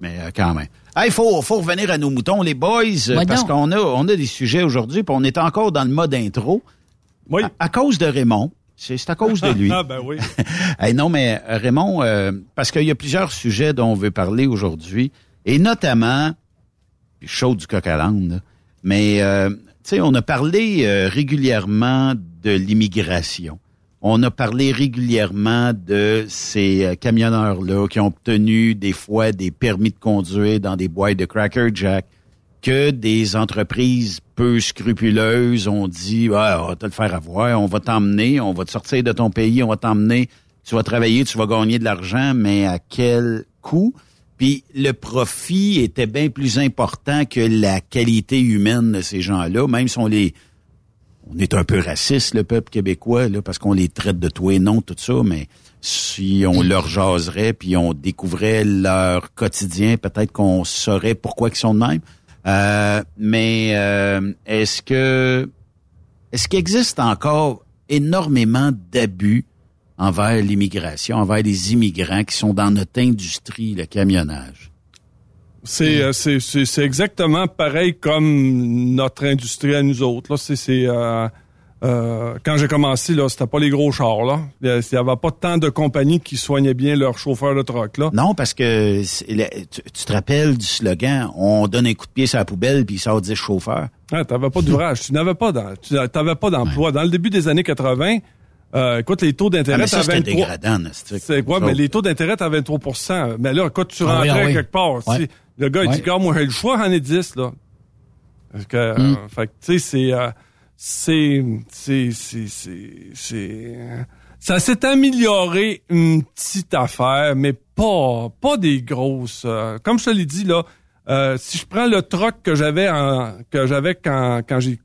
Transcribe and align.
Mais 0.00 0.16
euh, 0.18 0.30
quand 0.34 0.54
même. 0.54 0.66
Il 1.04 1.10
faut, 1.10 1.40
faut 1.42 1.58
revenir 1.58 1.90
à 1.90 1.98
nos 1.98 2.10
moutons, 2.10 2.42
les 2.42 2.54
boys, 2.54 2.82
parce 3.26 3.44
qu'on 3.44 3.72
a, 3.72 3.78
on 3.78 4.08
a 4.08 4.16
des 4.16 4.26
sujets 4.26 4.62
aujourd'hui, 4.62 5.02
puis 5.02 5.14
on 5.16 5.24
est 5.24 5.38
encore 5.38 5.72
dans 5.72 5.84
le 5.84 5.90
mode 5.90 6.14
intro. 6.14 6.62
Oui. 7.30 7.42
À, 7.42 7.50
à 7.58 7.68
cause 7.68 7.98
de 7.98 8.06
Raymond. 8.06 8.50
C'est 8.76 8.96
c'est 8.96 9.10
à 9.10 9.14
cause 9.14 9.40
de 9.40 9.50
lui. 9.50 9.70
ah 9.72 9.82
ben 9.82 10.00
oui. 10.04 10.16
Hey, 10.78 10.92
non, 10.92 11.08
mais 11.08 11.40
euh, 11.48 11.56
Raymond, 11.56 12.02
euh, 12.02 12.32
parce 12.54 12.70
qu'il 12.70 12.82
y 12.82 12.90
a 12.90 12.94
plusieurs 12.94 13.30
sujets 13.30 13.72
dont 13.72 13.86
on 13.88 13.94
veut 13.94 14.10
parler 14.10 14.46
aujourd'hui, 14.46 15.12
et 15.44 15.58
notamment, 15.58 16.32
chaud 17.24 17.54
du 17.54 17.66
coq 17.66 17.86
à 17.86 17.96
l'âne, 17.96 18.28
là, 18.28 18.36
mais 18.82 19.22
euh, 19.22 19.50
tu 19.50 19.56
sais, 19.84 20.00
on 20.00 20.12
a 20.14 20.22
parlé 20.22 20.84
euh, 20.84 21.08
régulièrement 21.08 22.14
de 22.16 22.50
l'immigration. 22.50 23.58
On 24.04 24.20
a 24.24 24.32
parlé 24.32 24.72
régulièrement 24.72 25.72
de 25.72 26.26
ces 26.28 26.84
euh, 26.84 26.94
camionneurs-là 26.96 27.86
qui 27.86 28.00
ont 28.00 28.08
obtenu 28.08 28.74
des 28.74 28.92
fois 28.92 29.30
des 29.30 29.52
permis 29.52 29.90
de 29.90 29.98
conduire 29.98 30.58
dans 30.58 30.74
des 30.74 30.88
boîtes 30.88 31.18
de 31.18 31.24
Cracker 31.24 31.68
Jack, 31.72 32.06
que 32.62 32.90
des 32.90 33.36
entreprises 33.36 34.18
peu 34.34 34.58
scrupuleuses 34.58 35.68
ont 35.68 35.86
dit 35.86 36.28
ouais, 36.28 36.54
on 36.58 36.66
va 36.66 36.74
te 36.74 36.84
le 36.84 36.90
faire 36.90 37.14
avoir, 37.14 37.60
on 37.60 37.66
va 37.66 37.78
t'emmener, 37.78 38.40
on 38.40 38.52
va 38.52 38.64
te 38.64 38.72
sortir 38.72 39.04
de 39.04 39.12
ton 39.12 39.30
pays, 39.30 39.62
on 39.62 39.68
va 39.68 39.76
t'emmener, 39.76 40.28
tu 40.64 40.74
vas 40.74 40.82
travailler, 40.82 41.24
tu 41.24 41.38
vas 41.38 41.46
gagner 41.46 41.78
de 41.78 41.84
l'argent, 41.84 42.34
mais 42.34 42.66
à 42.66 42.80
quel 42.80 43.44
coût? 43.60 43.94
Puis 44.36 44.64
le 44.74 44.90
profit 44.90 45.80
était 45.80 46.06
bien 46.06 46.28
plus 46.28 46.58
important 46.58 47.24
que 47.24 47.38
la 47.38 47.80
qualité 47.80 48.40
humaine 48.40 48.90
de 48.90 49.00
ces 49.00 49.20
gens-là, 49.20 49.68
même 49.68 49.86
si 49.86 49.98
on 50.00 50.08
les 50.08 50.34
on 51.30 51.38
est 51.38 51.54
un 51.54 51.64
peu 51.64 51.80
raciste, 51.80 52.34
le 52.34 52.44
peuple 52.44 52.70
québécois, 52.70 53.28
là, 53.28 53.42
parce 53.42 53.58
qu'on 53.58 53.72
les 53.72 53.88
traite 53.88 54.18
de 54.18 54.28
tout 54.28 54.50
et 54.50 54.58
non, 54.58 54.80
tout 54.80 54.96
ça, 54.98 55.14
mais 55.24 55.48
si 55.80 56.44
on 56.46 56.62
leur 56.62 56.86
jaserait, 56.86 57.52
puis 57.52 57.76
on 57.76 57.92
découvrait 57.92 58.64
leur 58.64 59.34
quotidien, 59.34 59.96
peut-être 59.96 60.32
qu'on 60.32 60.64
saurait 60.64 61.14
pourquoi 61.14 61.48
ils 61.48 61.56
sont 61.56 61.74
de 61.74 61.80
même. 61.80 62.00
Euh, 62.46 63.02
mais 63.16 63.72
euh, 63.76 64.32
est-ce 64.46 64.82
que 64.82 65.48
est-ce 66.32 66.48
qu'il 66.48 66.58
existe 66.58 66.98
encore 66.98 67.64
énormément 67.88 68.70
d'abus 68.90 69.44
envers 69.98 70.42
l'immigration, 70.42 71.18
envers 71.18 71.42
les 71.42 71.72
immigrants 71.72 72.24
qui 72.24 72.36
sont 72.36 72.54
dans 72.54 72.70
notre 72.70 73.00
industrie, 73.00 73.74
le 73.74 73.84
camionnage? 73.84 74.71
C'est, 75.64 76.02
euh, 76.02 76.12
c'est, 76.12 76.40
c'est, 76.40 76.64
c'est 76.64 76.82
exactement 76.84 77.46
pareil 77.46 77.94
comme 77.94 78.94
notre 78.94 79.24
industrie 79.26 79.74
à 79.74 79.82
nous 79.82 80.02
autres. 80.02 80.32
Là, 80.32 80.36
c'est, 80.36 80.56
c'est, 80.56 80.86
euh, 80.86 81.28
euh, 81.84 82.34
quand 82.44 82.56
j'ai 82.56 82.68
commencé, 82.68 83.14
là, 83.14 83.28
c'était 83.28 83.46
pas 83.46 83.58
les 83.60 83.70
gros 83.70 83.90
chars. 83.92 84.24
Là. 84.24 84.40
Il 84.60 84.68
y 84.68 84.96
avait 84.96 85.16
pas 85.16 85.30
tant 85.30 85.58
de 85.58 85.68
compagnies 85.68 86.20
qui 86.20 86.36
soignaient 86.36 86.74
bien 86.74 86.96
leurs 86.96 87.16
chauffeurs 87.18 87.54
de 87.54 87.62
truck. 87.62 87.98
Là. 87.98 88.10
Non, 88.12 88.34
parce 88.34 88.54
que 88.54 89.02
tu, 89.02 89.82
tu 89.92 90.04
te 90.04 90.12
rappelles 90.12 90.58
du 90.58 90.66
slogan 90.66 91.30
on 91.36 91.66
donne 91.68 91.86
un 91.86 91.94
coup 91.94 92.06
de 92.06 92.12
pied 92.12 92.26
sur 92.26 92.38
la 92.38 92.44
poubelle 92.44 92.84
puis 92.84 92.96
il 92.96 92.98
sort 92.98 93.20
10 93.20 93.34
chauffeurs. 93.34 93.88
Ah, 94.12 94.24
t'avais 94.24 94.50
pas 94.50 94.62
d'ouvrage. 94.62 95.00
tu 95.02 95.12
n'avais 95.12 95.34
pas, 95.34 95.52
tu 95.80 95.94
n'avais 95.94 96.34
pas 96.34 96.50
d'emploi. 96.50 96.92
Dans 96.92 97.02
le 97.02 97.08
début 97.08 97.30
des 97.30 97.48
années 97.48 97.62
80, 97.64 98.18
euh, 98.74 98.98
écoute, 99.00 99.22
les 99.22 99.32
taux 99.32 99.48
Ah, 99.48 99.56
d'intérêt 99.56 99.86
ça, 99.86 99.98
à 99.98 100.02
c'était 100.02 100.16
23 100.18 100.34
dégradant, 100.34 100.78
Nastic. 100.78 101.18
C'est 101.20 101.42
quoi? 101.42 101.60
Mais 101.60 101.74
les 101.74 101.88
taux 101.88 102.00
d'intérêt 102.02 102.40
à 102.40 102.48
23% 102.48 103.36
Mais 103.38 103.52
là, 103.52 103.68
quand 103.70 103.86
tu 103.86 104.02
Ah 104.06 104.20
oui, 104.22 104.28
rentrais 104.30 104.42
ah 104.44 104.46
oui. 104.46 104.52
quelque 104.54 104.70
part, 104.72 105.06
Ouais. 105.08 105.28
Le 105.58 105.68
gars, 105.68 105.84
il 105.84 105.88
Ouais. 105.90 105.94
dit, 105.96 106.02
gars, 106.02 106.18
moi, 106.18 106.34
j'ai 106.36 106.44
le 106.44 106.50
choix, 106.50 106.76
j'en 106.78 106.90
ai 106.90 107.00
10, 107.00 107.36
là. 107.36 107.52
Parce 108.52 108.66
que, 108.66 108.76
euh, 108.76 109.28
fait 109.28 109.46
que, 109.46 109.52
tu 109.60 109.78
sais, 109.78 109.78
c'est, 109.78 110.12
euh, 110.12 110.30
c'est, 110.76 111.44
c'est, 111.68 112.10
c'est, 112.12 112.46
c'est, 112.48 112.90
c'est, 113.14 113.74
euh, 113.76 114.02
ça 114.38 114.58
s'est 114.58 114.84
amélioré 114.84 115.82
une 115.88 116.22
petite 116.24 116.74
affaire, 116.74 117.34
mais 117.36 117.52
pas, 117.52 118.28
pas 118.40 118.56
des 118.56 118.82
grosses. 118.82 119.44
euh, 119.46 119.78
comme 119.78 119.98
je 119.98 120.04
te 120.06 120.10
l'ai 120.10 120.26
dit, 120.26 120.44
là, 120.44 120.64
si 121.38 121.58
je 121.58 121.66
prends 121.66 121.86
le 121.86 122.02
troc 122.02 122.36
que 122.42 122.54
j'avais 122.54 122.88
en, 122.88 123.38
que 123.50 123.66
j'avais 123.66 123.94
quand, 123.94 124.42
quand 124.48 124.60
j'ai 124.60 124.78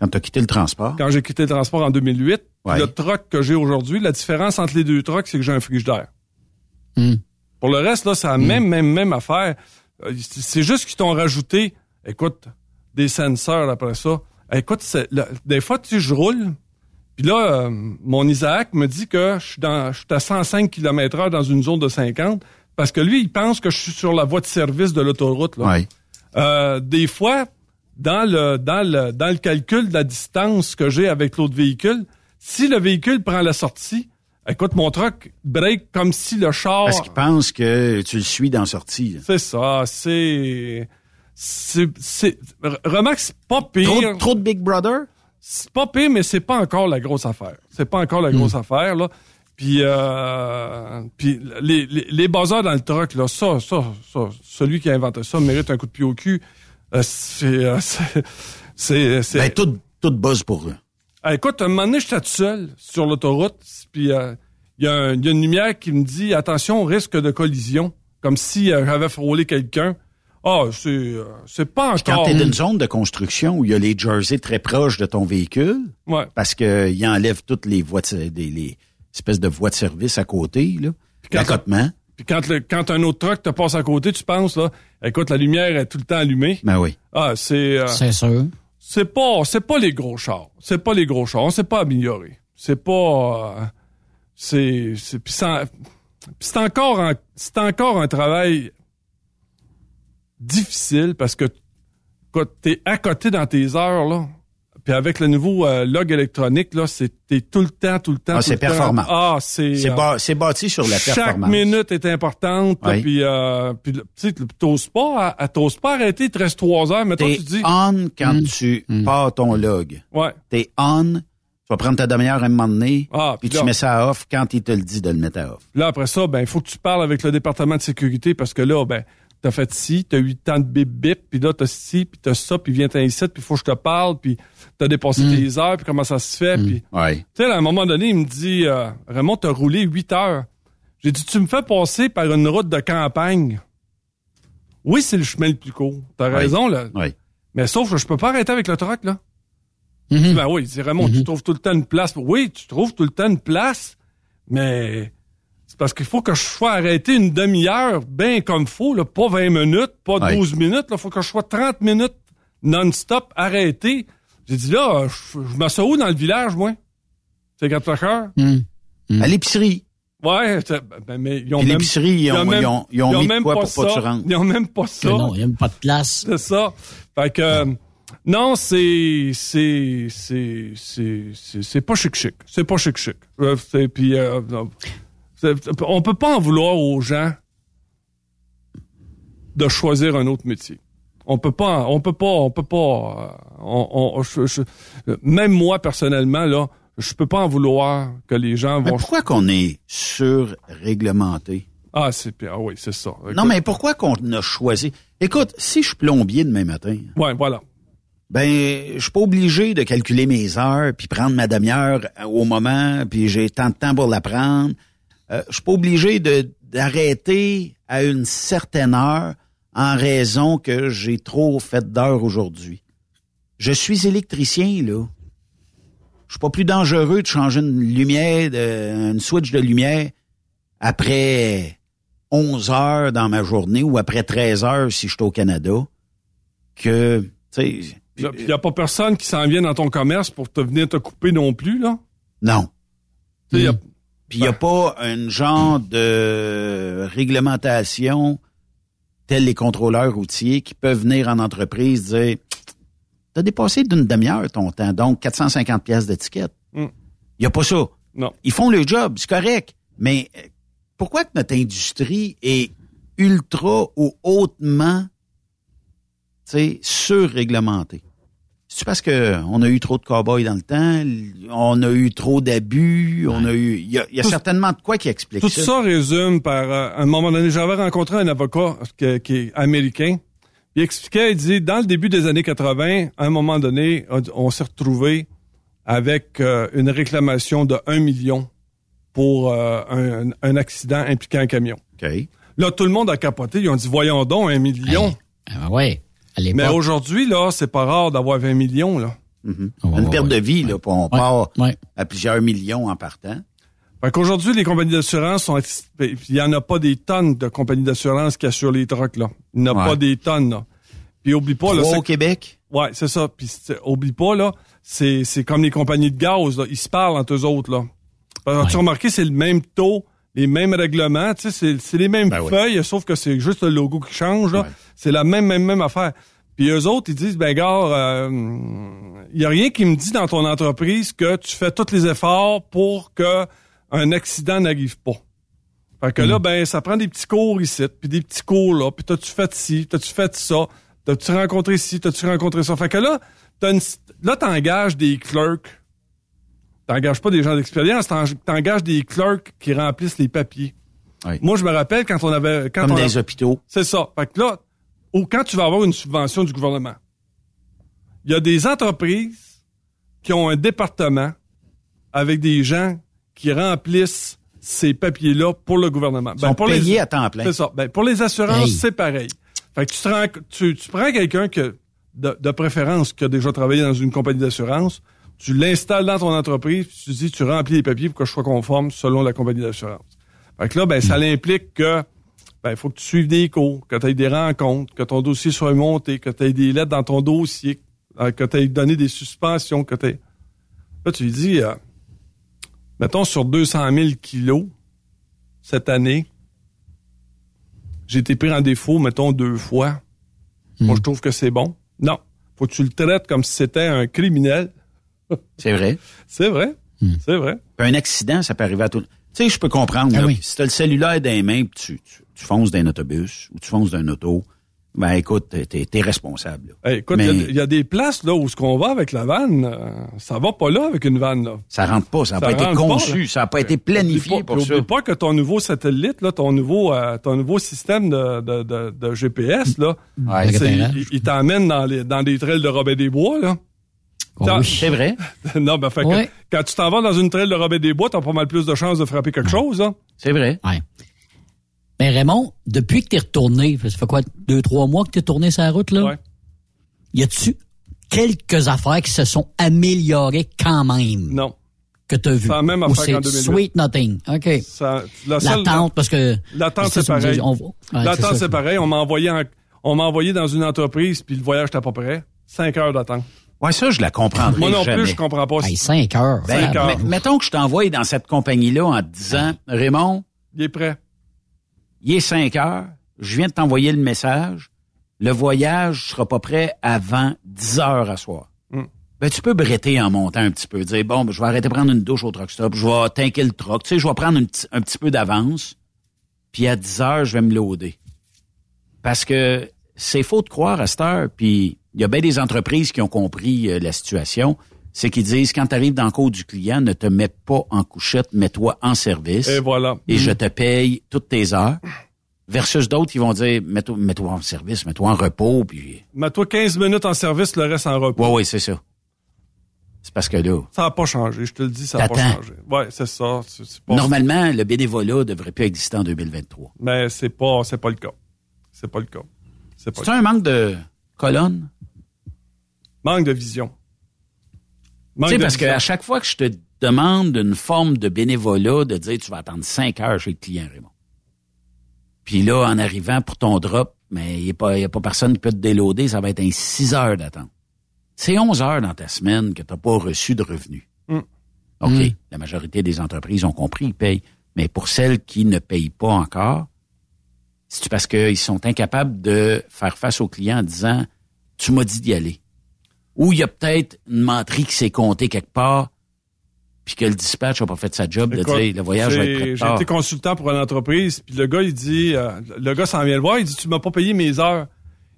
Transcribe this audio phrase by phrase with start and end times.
[0.00, 0.96] Quand tu as quitté le transport.
[0.96, 2.78] quand j'ai quitté le transport en 2008, puis Ouais.
[2.78, 5.60] le truck que j'ai aujourd'hui, la différence entre les deux trucks, c'est que j'ai un
[5.60, 6.08] frigidaire.
[6.96, 7.14] Hmm.
[7.60, 9.56] Pour le reste, là, c'est la même, même, même affaire.
[10.04, 11.74] Euh, c'est- juste qu'ils t'ont rajouté,
[12.06, 12.44] écoute,
[12.94, 14.20] des senseurs après ça.
[14.52, 14.84] Écoute,
[15.44, 16.54] des fois, tu sais, je roule,
[17.16, 20.70] puis là, euh, mon Isaac me dit que je suis dans, je suis à 105
[20.70, 22.42] km heure dans une zone de 50,
[22.76, 25.56] parce que lui, il pense que je suis sur la voie de service de l'autoroute.
[25.56, 25.88] Ouais.
[26.36, 27.46] Euh, des fois,
[27.96, 32.06] dans le, dans, le, dans le calcul de la distance que j'ai avec l'autre véhicule,
[32.38, 34.08] si le véhicule prend la sortie,
[34.48, 36.86] écoute, mon truck break comme si le char...
[36.86, 39.18] Parce qu'ils pensent que tu le suis dans la sortie.
[39.24, 40.88] C'est ça, c'est...
[41.34, 41.88] C'est...
[42.00, 43.88] c'est- re- Remarque, c'est pas pire.
[43.88, 45.02] Trop, trop de Big Brother?
[45.40, 47.56] C'est pas pire, mais c'est pas encore la grosse affaire.
[47.70, 49.08] C'est pas encore la grosse affaire, là.
[49.56, 54.78] Puis, euh, puis les, les, les buzzers dans le truck, là, ça, ça, ça, celui
[54.80, 56.40] qui a inventé ça mérite un coup de pied au cul.
[56.94, 57.78] Euh, c'est, euh,
[58.76, 60.76] c'est, c'est- Ben, tout, tout buzz pour eux.
[61.22, 63.56] Ah, écoute, un moment donné, j'étais tout seul sur l'autoroute,
[63.92, 64.34] puis euh,
[64.78, 68.72] il y, a y une lumière qui me dit attention, risque de collision, comme si
[68.72, 69.96] euh, j'avais frôlé quelqu'un.
[70.44, 72.26] Ah, c'est euh, c'est pas Quand encore.
[72.26, 74.96] tu es dans une zone de construction où il y a les jerseys très proches
[74.98, 76.26] de ton véhicule, Ouais.
[76.34, 78.78] parce qu'ils enlèvent toutes les voies de, les
[79.12, 80.90] espèces de voies de service à côté, là.
[81.32, 81.90] L'accotement.
[82.16, 84.70] Puis quand, le, quand un autre truck te passe à côté, tu penses là,
[85.04, 86.58] écoute, la lumière est tout le temps allumée.
[86.62, 86.96] Ben oui.
[87.12, 88.46] Ah, c'est euh, C'est sûr.
[88.90, 91.80] C'est pas c'est pas les gros chars, c'est pas les gros chars, on s'est pas
[91.80, 92.38] amélioré.
[92.54, 93.66] C'est pas euh,
[94.34, 95.20] c'est c'est
[96.40, 98.72] c'est encore un, c'est encore un travail
[100.40, 101.44] difficile parce que
[102.28, 104.28] Écoute, t'es à côté dans tes heures, là.
[104.88, 108.16] Puis avec le nouveau euh, log électronique, là, c'est t'es tout le temps, tout le
[108.18, 108.32] temps.
[108.36, 108.66] Ah, tout c'est le temps.
[108.68, 109.02] performant.
[109.06, 109.76] Ah, c'est.
[109.76, 111.50] C'est euh, ba- c'est bâti sur la chaque performance.
[111.50, 112.78] minute est importante.
[112.82, 113.02] Oui.
[113.02, 116.58] Puis, euh, puis le- tu sais, t'oses pas, à- t'oses pas arrêter, il te reste
[116.58, 117.04] trois heures.
[117.04, 117.60] Mettons, T'es tu dis.
[117.66, 120.00] on quand tu pars ton log.
[120.10, 120.30] Ouais.
[120.48, 121.20] T'es on, tu
[121.68, 123.92] vas prendre ta demi-heure à un moment donné, Ah, puis puis tu là- mets ça
[123.98, 125.64] à off quand il te le dit de le mettre à off.
[125.74, 128.54] Là, après ça, ben, il faut que tu parles avec le département de sécurité parce
[128.54, 129.02] que là, ben,
[129.40, 132.34] t'as fait ci, t'as eu tant de bip bip, puis là, t'as ci, puis t'as
[132.34, 134.36] ça, puis viens t'en ici, puis faut que je te parle, puis
[134.76, 136.82] t'as dépassé tes heures, puis comment ça se fait, puis...
[136.92, 137.18] Ouais.
[137.34, 140.44] Tu sais, à un moment donné, il me dit, euh, Raymond, t'as roulé 8 heures.
[140.98, 143.60] J'ai dit, tu me fais passer par une route de campagne.
[144.84, 146.00] Oui, c'est le chemin le plus court.
[146.16, 146.88] T'as raison, là.
[146.94, 147.14] Oui.
[147.54, 149.18] Mais sauf que je peux pas arrêter avec le truck, là.
[150.10, 152.14] Dis, Ben oui, c'est Raymond, tu trouves tout le temps une place.
[152.16, 153.98] Oui, tu trouves tout le temps une place,
[154.48, 155.12] mais
[155.78, 159.50] parce qu'il faut que je sois arrêté une demi-heure, bien comme faut, là, pas 20
[159.50, 160.36] minutes, pas Ouais.
[160.36, 162.14] 12 minutes, il faut que je sois 30 minutes
[162.62, 164.06] non-stop arrêté.
[164.48, 166.72] J'ai dit là, je, je me où dans le village, moi?
[167.58, 168.28] C'est quatre heures?
[169.20, 169.84] À l'épicerie.
[170.22, 170.58] Ouais,
[171.06, 171.68] ben, mais ils ont même...
[171.68, 173.94] l'épicerie, ils ont- même- ils ont- ils ont mis de même quoi pas pour pas
[173.94, 174.00] ça.
[174.00, 174.24] rentres.
[174.28, 175.08] Ils ont même pas ça.
[175.08, 176.24] Que non, il a même pas de place.
[176.28, 176.72] C'est ça.
[177.14, 177.64] Fait que, euh,
[178.26, 182.34] non, c'est, c'est, c'est, c'est, c'est, c'est pas chic-chic.
[182.46, 183.14] C'est pas chic-chic.
[183.40, 183.54] Euh,
[183.94, 184.40] Puis, euh,
[185.86, 187.32] on peut pas en vouloir aux gens
[189.56, 190.78] de choisir un autre métier.
[191.26, 193.88] On peut pas, on peut pas, on peut pas, euh, on,
[194.18, 194.62] on- je- je-
[195.22, 198.96] même moi personnellement là, je peux pas en vouloir que les gens Mais vont.
[198.96, 201.66] pourquoi qu'on est surréglementé?
[201.92, 203.12] Ah, c'est ah oui, c'est ça.
[203.34, 204.92] Non, mais pourquoi qu'on a choisi?
[205.20, 207.60] Écoute, si je suis plombier demain matin, Ouais, voilà.
[208.30, 213.02] ben, je suis pas obligé de calculer mes heures, puis prendre ma demi-heure au moment,
[213.10, 214.74] puis j'ai tant de temps pour la prendre.
[215.30, 219.34] Euh, je suis pas obligé de d'arrêter à une certaine heure
[219.74, 222.82] en raison que j'ai trop fait d'heures aujourd'hui.
[223.58, 225.06] Je suis électricien, là.
[226.26, 230.10] Je suis pas plus dangereux de changer une lumière, de, une switch de lumière
[230.80, 231.78] après
[232.30, 235.86] 11 heures dans ma journée ou après 13 heures si je suis au Canada
[236.76, 237.80] que, tu sais,
[238.18, 240.96] Il n'y a pas personne qui s'en vient dans ton commerce pour te venir te
[240.96, 241.98] couper non plus, là?
[242.42, 242.68] non.
[243.52, 243.72] Il a-
[244.28, 248.38] Puis il n'y a pas un genre de réglementation
[249.26, 252.36] tels les contrôleurs routiers qui peuvent venir en entreprise dire
[253.34, 256.52] T'as dépassé d'une demi-heure ton temps, donc 450 pièces d'étiquette.
[256.72, 256.86] Mm.
[257.38, 257.86] Il n'y a pas ça.
[258.14, 258.32] Non.
[258.42, 259.74] Ils font le job, c'est correct.
[259.98, 260.40] Mais euh,
[260.96, 262.72] pourquoi que notre industrie est
[263.16, 265.06] ultra ou hautement
[266.46, 268.02] tu sais, surréglementée?
[268.70, 271.02] C'est parce que on a eu trop de cow-boys dans le temps,
[271.50, 273.78] on a eu trop d'abus, on a eu.
[273.78, 275.62] Il y a, il y a Tout- certainement de quoi qui explique Tout ça.
[275.62, 279.52] ça résume par, euh, à un moment donné, j'avais rencontré un avocat que- qui est
[279.54, 280.18] américain.
[280.76, 284.20] Il expliquait, il dit, dans le début des années 80, à un moment donné, on,
[284.34, 285.26] on s'est retrouvé
[285.86, 288.48] avec euh, une réclamation de 1 million
[289.14, 291.76] pour euh, un, un accident impliquant un camion.
[292.00, 292.08] OK.
[292.58, 293.60] Là, tout le monde a capoté.
[293.60, 295.16] Ils ont dit, voyons donc, un million.
[295.50, 296.02] Ah ouais.
[296.36, 296.56] À l'époque.
[296.56, 299.16] Mais aujourd'hui, là, c'est pas rare d'avoir 20 millions, là.
[299.44, 300.40] Ouais, Une perte ouais.
[300.40, 301.76] de vie, là, puis on part Ouais.
[301.96, 303.36] à plusieurs millions en partant.
[304.02, 305.58] Fait qu'aujourd'hui, les compagnies d'assurance sont.
[305.98, 309.16] ben, Il y en a pas des tonnes de compagnies d'assurance qui assurent les trucks,
[309.16, 309.28] là.
[309.54, 309.88] Il n'y en a Ouais.
[309.90, 310.64] pas des tonnes, là.
[311.22, 311.80] Puis oublie pas, là.
[311.80, 312.58] Trois c'est- au Québec?
[312.70, 313.26] Ouais, c'est ça.
[313.28, 313.50] Puis
[313.84, 314.52] oublie pas, là,
[314.82, 316.64] c'est, c'est comme les compagnies de gaz, là.
[316.70, 317.84] Ils se parlent entre eux autres, là.
[318.44, 321.96] Parce que Tu as remarqué, c'est le même taux, les mêmes règlements, tu sais, c'est,
[321.98, 322.50] les mêmes Ben oui.
[322.50, 324.52] feuilles, sauf que c'est juste le logo qui change.
[324.52, 324.62] Ouais.
[324.94, 326.12] C'est la même, même, même affaire.
[326.56, 328.28] Puis eux autres, ils disent, ben, gars,
[329.32, 332.06] il y a rien qui me dit dans ton entreprise que tu fais tous les
[332.06, 333.46] efforts pour que
[333.90, 335.12] un accident n'arrive pas.
[336.02, 338.90] Fait que là, ben, ça prend des petits cours ici, puis des petits cours là,
[338.90, 340.66] puis t'as-tu fait ci, t'as-tu fait ça,
[341.04, 342.76] t'as-tu rencontré ci, t'as-tu rencontré ça.
[342.76, 343.18] Fait que là,
[343.58, 343.80] t'as une,
[344.22, 345.77] là, t'engages des clerks.
[346.88, 350.74] T'engages pas des gens d'expérience, t'en- t'engages des clerks qui remplissent les papiers.
[351.26, 351.38] Oui.
[351.42, 352.70] Moi, je me rappelle quand on avait...
[352.70, 353.60] Quand Comme on dans a- les hôpitaux.
[353.68, 354.08] c'est ça.
[354.18, 354.58] Fait que là,
[355.12, 356.94] ou quand tu vas avoir une subvention du gouvernement,
[358.24, 359.62] il y a des entreprises
[360.22, 361.32] qui ont un département
[362.12, 362.98] avec des gens
[363.34, 366.32] qui remplissent ces papiers-là pour le gouvernement.
[366.34, 367.44] Ils sont pour payés les, à temps plein.
[367.44, 367.70] C'est ça.
[367.74, 368.68] Ben, pour les assurances, Hey.
[368.70, 369.28] c'est pareil.
[369.74, 371.76] Fait que tu, te rends- tu, tu prends quelqu'un que
[372.14, 375.00] de, de préférence qui a déjà travaillé dans une compagnie d'assurance,
[375.38, 378.32] tu l'installes dans ton entreprise, puis tu dis tu remplis les papiers pour que je
[378.32, 380.18] sois conforme selon la compagnie d'assurance.
[380.60, 382.02] Fait que là, ben, ça l'implique que
[382.62, 385.22] ben, il faut que tu suives des cours, que tu aies des rencontres, que ton
[385.22, 387.80] dossier soit monté, que tu aies des lettres dans ton dossier,
[388.18, 390.18] euh, que tu aies donné des suspensions, que tu
[391.06, 391.74] Là, tu lui dis, euh,
[392.98, 394.66] mettons, sur 200 000 kilos,
[395.62, 396.26] cette année,
[398.06, 400.02] j'ai été pris en défaut, mettons, deux fois.
[400.80, 401.76] Moi, je trouve que c'est bon.
[402.00, 402.18] Non.
[402.56, 404.72] Faut que tu le traites comme si c'était un criminel.
[405.56, 405.98] C'est vrai.
[406.26, 406.74] C'est vrai.
[407.24, 407.58] C'est vrai.
[407.78, 409.00] Un accident, ça peut arriver à tout.
[409.00, 409.06] Tu
[409.44, 410.12] sais, je peux comprendre.
[410.16, 410.38] Ah là, oui.
[410.42, 413.48] Si tu as le cellulaire dans les mains, puis tu, tu, tu fonces d'un autobus
[413.54, 414.42] ou tu fonces d'un auto,
[414.96, 416.74] ben écoute, t'es es responsable.
[416.82, 418.76] Hey, écoute, il Mais y a- il y, a des places là où ce qu'on
[418.78, 421.56] va avec la vanne, euh, ça va pas là avec une vanne là.
[421.68, 424.62] ça rentre pas, ça n'a pas été conçu, ça n'a pas été planifié pas, pour
[424.66, 424.82] ça.
[424.82, 428.90] Pas que ton nouveau satellite, là, ton nouveau, euh, ton nouveau système de, de, de,
[428.90, 429.94] de GPS, là,
[430.26, 430.48] Ouais.
[430.52, 433.56] il, il t'emmène dans, les, dans des trails de Robin des Bois, là.
[434.40, 434.64] Oh oui.
[434.78, 435.16] C'est vrai.
[435.56, 438.08] non, ben, fait que quand tu t'en vas dans une trail de Robin des Bois,
[438.10, 439.94] t'as pas mal plus de chances de frapper quelque chose, hein.
[440.16, 440.60] C'est vrai.
[440.64, 440.80] Ouais.
[442.00, 445.50] Mais Raymond, depuis que t'es retourné, ça fait quoi, deux, trois mois que t'es tourné
[445.50, 446.04] sur la route, là?
[446.04, 446.18] Ouais.
[447.14, 447.56] Y a-tu
[448.08, 451.28] quelques affaires qui se sont améliorées quand même?
[451.32, 451.54] Non.
[452.06, 452.46] Que t'as vu?
[452.46, 453.42] C'est la même Ou affaire c'est qu'en 2008.
[453.44, 454.18] sweet nothing?
[454.28, 454.48] OK.
[454.62, 456.36] Ça, la seule- parce que...
[456.54, 457.40] L'attente, c'est tu pareil.
[457.42, 458.78] on ouais, L'attente, c'est pareil.
[458.78, 459.42] On m'a envoyé en-
[459.82, 462.24] on m'a envoyé dans une entreprise, puis le voyage était pas prêt.
[462.46, 463.24] Cinq heures d'attente.
[463.60, 465.02] Ouais, ça, je la comprendrai Moi non jamais.
[465.02, 465.60] plus, je comprends pas.
[465.66, 466.42] Hey, cinq heures.
[466.46, 466.86] Ben, Cinq heures.
[466.86, 470.24] mais- mettons que je t'envoie dans cette compagnie-là en te disant, Raymond,
[470.54, 470.96] Il est prêt.
[472.02, 472.86] il est 5 heures,
[473.18, 474.70] je viens de t'envoyer le message,
[475.18, 478.50] le voyage sera pas prêt avant 10 heures à soir.
[478.70, 478.82] Mm.
[479.20, 481.68] Ben, tu peux bretter en montant un petit peu, dire, bon, ben, je vais arrêter
[481.68, 484.06] de prendre une douche au truck stop, je vais tanker le truck, tu sais, je
[484.06, 485.74] vais prendre un petit, un petit peu d'avance,
[486.52, 487.98] puis à 10 heures, je vais me loader.
[489.02, 492.38] Parce que c'est faux de croire à cette heure, puis il y a bien des
[492.38, 494.56] entreprises qui ont compris euh, la situation,
[494.92, 497.62] c'est qu'ils disent, quand tu arrives dans le cours du client, ne te mets pas
[497.70, 499.96] en couchette, mets-toi en service Et voilà.
[500.06, 501.78] et je te paye toutes tes heures.
[502.46, 506.04] Versus d'autres qui vont dire, mets-toi en service, mets-toi en repos, puis...
[506.14, 508.24] Mets-toi 15 minutes en service, le reste en repos.
[508.26, 508.80] Ouais, ouais, c'est ça.
[510.00, 512.14] C'est parce que là, Ça n'a pas changé, je te le dis, ça n'a pas
[512.14, 512.52] changé.
[512.70, 513.40] Ouais, c'est ça.
[513.86, 516.74] Pas, normalement, le bénévolat devrait plus exister en 2023.
[516.78, 518.12] Mais c'est pas, pas le cas.
[518.70, 519.22] C'est pas le cas.
[519.76, 520.76] C'est un manque de
[521.18, 521.68] colonne?
[523.04, 523.70] Manque de vision.
[525.16, 526.50] Manque Tu sais, parce qu'à chaque fois que je te
[526.80, 530.68] demande une forme de bénévolat, de dire, tu vas attendre 5 heures chez le client,
[530.72, 530.90] Raymond.
[532.24, 535.00] Puis là, en arrivant pour ton drop, mais il n'y a, pas- y a pas
[535.00, 537.50] personne qui peut te déloader, ça va être un 6 heures d'attente.
[538.16, 540.84] C'est 11 heures dans ta semaine que tu n'as pas reçu de revenus.
[541.08, 541.18] Mm.
[541.80, 542.08] OK, Mm.
[542.32, 544.22] la majorité des entreprises ont compris, ils payent.
[544.56, 546.66] Mais pour celles qui ne payent pas encore,
[547.68, 551.04] c'est parce qu'ils sont incapables de faire face au client en disant
[551.58, 552.40] Tu m'as dit d'y aller?
[553.18, 555.90] Ou il y a peut-être une menterie qui s'est comptée quelque part,
[556.86, 559.24] puis que le dispatch n'a pas fait sa job de Écoute, dire le voyage va
[559.24, 562.40] être j'ai- prêt J'ai été consultant pour une entreprise, puis le gars, il dit, euh,
[562.58, 564.66] le gars s'en vient le voir, il dit, tu m'as pas payé mes heures.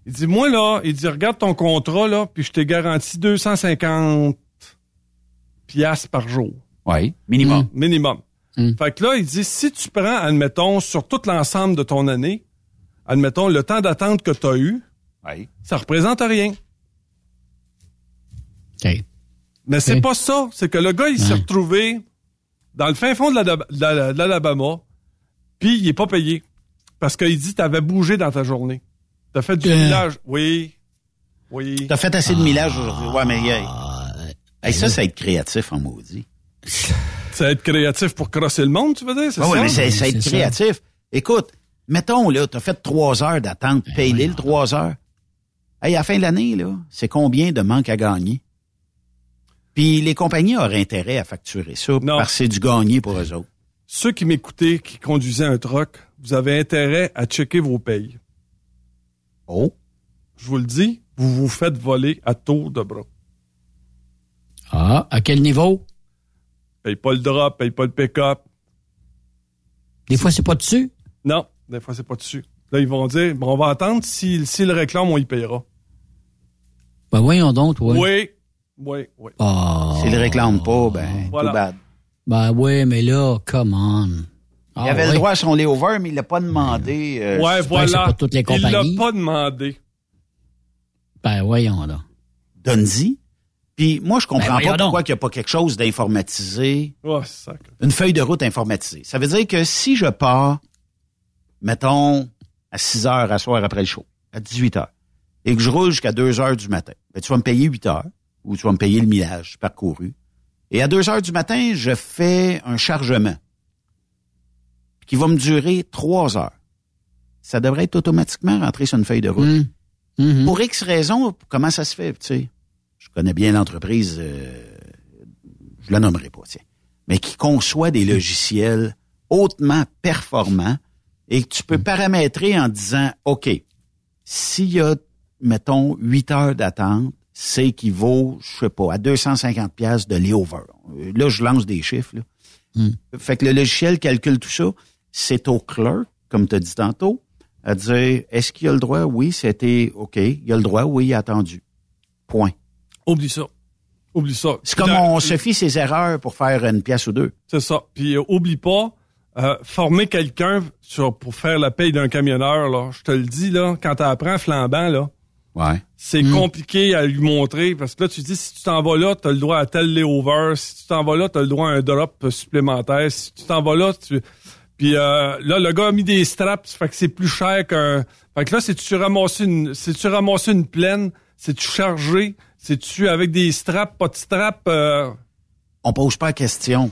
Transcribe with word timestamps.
Il 0.07 0.13
dit, 0.13 0.27
moi, 0.27 0.49
là, 0.49 0.81
il 0.83 0.95
dit, 0.95 1.07
regarde 1.07 1.39
ton 1.39 1.55
contrat, 1.55 2.09
là, 2.09 2.27
puis 2.27 2.43
je 2.43 2.51
t'ai 2.51 2.67
garanti 2.67 3.19
250 3.19 4.37
piastres 5.67 6.09
par 6.09 6.29
jour. 6.29 6.53
Oui, 6.87 7.15
minimum. 7.29 7.69
Minimum. 7.73 8.19
Mm. 8.57 8.73
Fait 8.77 8.93
que 8.95 9.05
là, 9.05 9.15
il 9.17 9.25
dit, 9.25 9.45
si 9.45 9.71
tu 9.71 9.91
prends, 9.91 10.17
admettons, 10.17 10.81
sur 10.81 11.07
tout 11.07 11.21
l'ensemble 11.27 11.77
de 11.77 11.83
ton 11.83 12.09
année, 12.09 12.43
admettons, 13.07 13.49
le 13.49 13.63
temps 13.63 13.81
d'attente 13.81 14.23
que 14.23 14.31
tu 14.33 14.47
as 14.47 14.57
eu, 14.57 14.83
Oui. 15.27 15.49
ça 15.63 15.77
représente 15.77 16.21
rien. 16.21 16.53
Mais 19.67 19.81
c'est 19.81 20.01
pas 20.01 20.15
ça. 20.15 20.49
C'est 20.53 20.69
que 20.69 20.79
le 20.79 20.93
gars, 20.93 21.09
il 21.09 21.19
s'est 21.19 21.35
retrouvé 21.35 22.01
dans 22.75 22.89
le 22.89 22.95
fin 22.95 23.15
fond 23.15 23.31
de 23.31 23.37
l'Alab- 23.37 23.65
de 23.71 23.81
la- 23.81 24.13
de 24.13 24.19
l'Alabama, 24.19 24.81
puis 25.59 25.79
il 25.79 25.87
est 25.89 25.93
pas 25.93 26.07
payé. 26.07 26.43
Parce 26.99 27.17
qu'il 27.17 27.39
dit 27.39 27.55
t'avais 27.55 27.81
bougé 27.81 28.17
dans 28.17 28.31
ta 28.31 28.43
journée. 28.43 28.83
T'as 29.33 29.43
fait 29.43 29.57
du 29.57 29.69
Euh. 29.71 29.75
village. 29.85 30.19
Oui. 30.27 30.75
Oui. 31.51 31.87
T'as 31.89 31.97
fait 31.97 32.15
assez 32.15 32.35
de 32.35 32.43
millage 32.43 32.77
aujourd'hui. 32.77 33.09
Ouais, 33.09 33.25
mais 33.25 33.39
hey, 33.41 33.65
Ah, 33.67 34.07
hey, 34.63 34.73
ça, 34.75 34.89
c'est 34.89 35.05
être 35.05 35.15
créatif 35.15 35.73
en 35.73 35.81
maudit. 35.81 36.27
C'est 37.33 37.53
être 37.53 37.63
créatif 37.63 38.15
pour 38.15 38.31
crosser 38.31 38.63
le 38.63 38.69
monde, 38.69 38.97
tu 38.97 39.05
veux 39.05 39.15
dire? 39.15 39.33
C'est 39.33 39.41
Ah 39.41 39.49
oui, 39.49 39.71
ça? 39.71 39.83
mais 39.83 39.91
c'est 39.91 40.09
être 40.11 40.21
ça. 40.23 40.31
créatif. 40.31 40.83
Écoute, 41.13 41.51
mettons, 41.89 42.29
là, 42.31 42.47
t'as 42.47 42.61
fait 42.61 42.75
trois 42.83 43.23
heures 43.23 43.41
d'attente, 43.41 43.85
Ben 43.87 43.95
paye-les 43.95 44.27
le 44.29 44.35
trois 44.35 44.75
heures. 44.75 44.95
Hey, 45.83 45.95
à 45.95 46.01
la 46.01 46.05
fin 46.05 46.17
de 46.17 46.23
l'année, 46.23 46.55
là, 46.57 46.77
c'est 46.91 47.09
combien 47.09 47.53
de 47.53 47.63
manques 47.63 47.89
à 47.89 47.97
gagner? 47.97 48.43
Puis 49.75 50.01
les 50.01 50.15
compagnies 50.15 50.57
auraient 50.57 50.81
intérêt 50.81 51.19
à 51.19 51.25
facturer 51.25 51.75
ça 51.77 51.93
Non. 51.95 52.19
parce 52.19 52.33
que 52.33 52.37
c'est 52.39 52.49
du 52.49 52.61
gagné 52.61 53.01
pour 53.01 53.19
eux 53.19 53.33
autres. 53.33 53.49
Ceux 53.87 54.13
qui 54.13 54.25
m'écoutaient, 54.25 54.79
qui 54.79 54.99
conduisaient 54.99 55.45
un 55.47 55.59
truck, 55.59 55.99
vous 56.19 56.33
avez 56.35 56.59
intérêt 56.59 57.11
à 57.15 57.27
checker 57.27 57.61
vos 57.61 57.79
payes. 57.79 58.19
Oh. 59.47 59.75
Je 60.37 60.47
vous 60.47 60.59
le 60.59 60.65
dis, 60.65 61.03
vous 61.17 61.35
vous 61.35 61.49
faites 61.49 61.77
voler 61.77 62.21
à 62.25 62.35
tour 62.35 62.71
de 62.71 62.83
bras. 62.83 63.03
Ah, 64.71 65.09
à 65.11 65.21
quel 65.21 65.43
niveau? 65.43 65.85
Paye 66.83 66.97
pas 66.97 67.13
le 67.13 67.19
drop, 67.19 67.59
paye 67.59 67.71
pas 67.71 67.85
le 67.85 67.91
pick-up. 67.91 68.41
Des 70.09 70.17
fois, 70.17 70.31
c'est 70.31 70.43
pas 70.45 70.55
dessus? 70.55 70.91
Non, 71.25 71.47
des 71.69 71.81
fois, 71.81 71.95
c'est 71.95 72.07
pas 72.07 72.17
dessus. 72.17 72.45
Là, 72.73 72.79
ils 72.81 72.89
vont 72.89 73.07
dire, 73.07 73.35
bon, 73.35 73.53
on 73.53 73.57
va 73.57 73.69
attendre. 73.69 74.05
S'ils 74.05 74.47
si, 74.47 74.65
le 74.65 74.73
réclament, 74.73 75.11
on 75.11 75.19
y 75.19 75.25
payera. 75.25 75.65
Ben 77.13 77.21
voyons 77.21 77.53
donc, 77.53 77.77
toi. 77.77 77.95
Oui. 77.97 78.31
Oui, 78.83 79.07
oui. 79.19 79.33
Ah. 79.39 79.95
S'ils 80.01 80.11
le 80.13 80.19
réclament 80.19 80.63
pas, 80.63 80.91
ben, 80.91 81.29
Voilà. 81.31 81.51
too 81.51 81.55
bad. 81.55 81.75
Ben 82.27 82.53
oui, 82.53 82.85
mais 82.87 83.03
là, 83.03 83.39
come 83.45 83.75
on. 83.75 84.09
Ah, 84.75 84.85
Il 84.87 84.91
avait 84.91 85.03
ouais. 85.03 85.09
le 85.09 85.15
droit 85.15 85.31
à 85.31 85.35
son 85.37 85.55
layover, 85.55 85.99
mais 86.01 86.09
il 86.11 86.15
l'a 86.15 86.23
pas 86.23 86.41
demandé. 86.41 87.19
euh, 87.21 87.41
ouais, 87.41 87.61
voilà. 87.63 88.07
pas 88.07 88.13
toutes 88.15 88.33
les 88.35 88.41
Il 88.41 88.47
l'a 88.63 88.71
compagnies. 88.71 88.97
pas 88.97 89.13
demandé. 89.13 89.77
Ben 91.23 91.43
voyons 91.43 91.85
là. 91.87 92.01
Donne-y. 92.57 93.19
Puis 93.77 94.01
moi, 94.03 94.21
je 94.21 94.27
comprends 94.27 94.59
Ben, 94.59 94.69
pas 94.71 94.77
pourquoi 94.79 95.01
il 95.03 95.05
n'y 95.07 95.13
a 95.13 95.17
pas 95.17 95.29
quelque 95.31 95.49
chose 95.49 95.77
d'informatisé 95.77 96.95
que- 97.03 97.21
une 97.85 97.91
feuille 97.91 98.13
de 98.13 98.21
route 98.23 98.43
informatisée. 98.43 99.03
Ça 99.05 99.19
veut 99.19 99.27
dire 99.27 99.47
que 99.47 99.65
si 99.65 99.97
je 99.97 100.07
pars, 100.07 100.61
mettons, 101.63 102.29
à 102.71 102.79
6 102.79 103.07
heures 103.07 103.31
à 103.33 103.39
soir 103.39 103.63
après 103.65 103.81
le 103.81 103.87
show, 103.87 104.07
à 104.33 104.41
18 104.41 104.77
heures, 104.77 104.93
et 105.45 105.57
que 105.57 105.63
je 105.63 105.71
roule 105.71 105.91
jusqu'à 105.91 106.13
2 106.13 106.41
heures 106.41 106.57
du 106.57 106.69
matin, 106.69 106.93
ben, 107.15 107.21
tu 107.21 107.29
vas 107.33 107.39
me 107.39 107.43
payer 107.43 107.67
8 107.67 107.87
heures, 107.87 108.05
ou 108.45 108.57
tu 108.57 108.63
vas 108.63 108.73
me 108.73 108.79
payer 108.79 109.01
le 109.01 109.07
millage 109.07 109.59
parcouru. 109.59 110.15
Et 110.71 110.83
à 110.83 110.89
2 110.89 111.09
heures 111.09 111.23
du 111.23 111.33
matin, 111.33 111.73
je 111.75 111.95
fais 111.95 112.61
un 112.65 112.77
chargement 112.77 113.37
qui 115.07 115.17
va 115.17 115.27
me 115.27 115.37
durer 115.37 115.85
3 115.91 116.37
heures. 116.37 116.59
Ça 117.43 117.61
devrait 117.61 117.85
être 117.85 117.97
automatiquement 117.97 118.61
rentré 118.61 118.87
sur 118.87 118.99
une 118.99 119.05
feuille 119.05 119.21
de 119.21 119.31
route. 119.31 119.45
Hum. 119.45 119.67
Mhm. 120.19 120.45
Pour 120.45 120.61
X 120.61 120.83
raisons, 120.83 121.35
comment 121.49 121.71
ça 121.71 121.85
se 121.85 121.95
fait, 121.95 122.13
tu 122.13 122.27
sais? 122.27 122.49
Je 122.99 123.09
connais 123.09 123.33
bien 123.33 123.53
l'entreprise, 123.53 124.17
euh, 124.19 124.77
je 125.81 125.91
la 125.91 126.01
nommerai 126.01 126.29
pas, 126.29 126.43
tiens, 126.47 126.61
mais 127.09 127.19
qui 127.19 127.37
conçoit 127.37 127.91
des 127.91 128.05
logiciels 128.05 128.97
hautement 129.31 129.85
performants 130.03 130.77
et 131.29 131.43
que 131.43 131.49
tu 131.49 131.63
peux 131.63 131.79
paramétrer 131.79 132.61
en 132.61 132.69
disant, 132.69 133.11
OK, 133.25 133.49
s'il 134.25 134.73
y 134.73 134.81
a 134.81 134.95
mettons, 135.41 135.97
8 136.01 136.31
heures 136.31 136.55
d'attente, 136.55 137.15
c'est 137.43 137.73
qui 137.73 137.89
vaut, 137.89 138.39
je 138.43 138.59
sais 138.59 138.69
pas, 138.69 138.93
à 138.93 138.99
250 138.99 139.73
pièces 139.73 140.07
de 140.07 140.15
layover. 140.15 140.59
Euh, 140.99 141.11
Là, 141.17 141.31
je 141.31 141.43
lance 141.43 141.65
des 141.65 141.81
chiffres. 141.81 142.17
Là. 142.17 142.23
Hmm. 142.75 142.91
Fait 143.19 143.39
que 143.39 143.47
le 143.47 143.53
logiciel 143.53 143.99
calcule 143.99 144.39
tout 144.39 144.51
ça. 144.51 144.71
C'est 145.11 145.49
au 145.49 145.59
clerc, 145.59 146.05
comme 146.29 146.47
tu 146.47 146.57
as 146.57 146.61
dit 146.61 146.75
tantôt, 146.75 147.23
à 147.65 147.75
dire, 147.75 148.25
est-ce 148.29 148.53
qu'il 148.53 148.69
a 148.69 148.75
le 148.75 148.79
droit? 148.79 149.05
Oui, 149.05 149.33
c'était 149.33 149.91
OK. 149.95 150.17
Il 150.17 150.53
a 150.53 150.57
le 150.57 150.63
droit? 150.63 150.83
Oui, 150.83 151.07
il 151.07 151.15
a 151.15 151.19
attendu. 151.19 151.63
Point. 152.27 152.51
Oublie 153.07 153.31
ça. 153.31 153.47
Oublie 154.13 154.35
ça. 154.35 154.59
C'est 154.63 154.77
comme 154.77 154.91
on 154.93 155.19
se 155.19 155.39
fie 155.39 155.55
ses 155.55 155.79
erreurs 155.79 156.21
pour 156.21 156.35
faire 156.35 156.63
une 156.67 156.83
pièce 156.83 157.07
ou 157.07 157.13
deux. 157.13 157.33
C'est 157.47 157.61
ça. 157.61 157.85
Puis 157.95 158.19
euh, 158.19 158.23
oublie 158.29 158.59
pas, 158.59 158.95
euh, 159.39 159.57
former 159.63 160.09
quelqu'un 160.09 160.63
pour 161.19 161.35
faire 161.35 161.59
la 161.59 161.71
paye 161.71 161.91
d'un 161.91 162.09
camionneur, 162.09 162.69
là, 162.69 162.91
je 162.93 163.01
te 163.03 163.13
le 163.13 163.25
dis, 163.25 163.51
là, 163.51 163.79
quand 163.83 163.95
tu 163.95 164.03
apprends 164.03 164.37
flambant, 164.37 164.89
là, 164.89 165.09
Ouais. 165.61 165.83
c'est 165.97 166.23
Hmm. 166.23 166.33
compliqué 166.33 166.95
à 166.95 167.05
lui 167.07 167.21
montrer 167.21 167.75
parce 167.75 167.95
que 167.95 168.05
là, 168.05 168.09
tu 168.09 168.23
dis, 168.23 168.35
si 168.35 168.55
tu 168.55 168.63
t'en 168.63 168.83
vas 168.83 168.97
là, 168.97 169.15
tu 169.15 169.29
as 169.29 169.33
le 169.33 169.39
droit 169.39 169.59
à 169.59 169.67
tel 169.67 169.93
layover. 169.93 170.55
Si 170.57 170.77
tu 170.83 170.87
t'en 170.89 171.05
vas 171.05 171.17
là, 171.17 171.29
tu 171.29 171.39
as 171.39 171.43
le 171.43 171.49
droit 171.49 171.69
à 171.69 171.73
un 171.73 171.81
drop 171.83 172.27
supplémentaire. 172.31 173.11
Si 173.13 173.33
tu 173.35 173.45
t'en 173.45 173.63
vas 173.63 173.77
là, 173.77 173.93
tu... 173.93 174.21
Puis 174.79 174.97
euh, 174.97 175.37
là, 175.43 175.59
le 175.59 175.73
gars 175.73 175.89
a 175.89 175.93
mis 175.93 176.05
des 176.05 176.25
straps, 176.25 176.73
fait 176.73 176.89
que 176.89 176.97
c'est 176.97 177.09
plus 177.09 177.29
cher 177.29 177.67
qu'un... 177.67 178.05
Fait 178.35 178.45
que 178.47 178.55
là, 178.55 178.61
c'est 178.63 178.75
tu 178.75 178.95
ramasser 178.97 179.45
une, 179.45 179.75
c'est 179.75 179.93
tu 179.93 180.07
ramasser 180.07 180.53
une 180.53 180.67
plaine, 180.67 181.11
c'est 181.37 181.53
tu 181.53 181.69
chargé, 181.69 182.37
c'est 182.57 182.79
tu 182.79 183.07
avec 183.09 183.31
des 183.31 183.53
straps, 183.53 183.99
pas 183.99 184.09
de 184.09 184.15
straps. 184.17 184.63
euh, 184.69 185.11
On 185.85 185.93
pose 185.93 186.17
pas 186.17 186.27
la 186.27 186.33
question. 186.33 186.91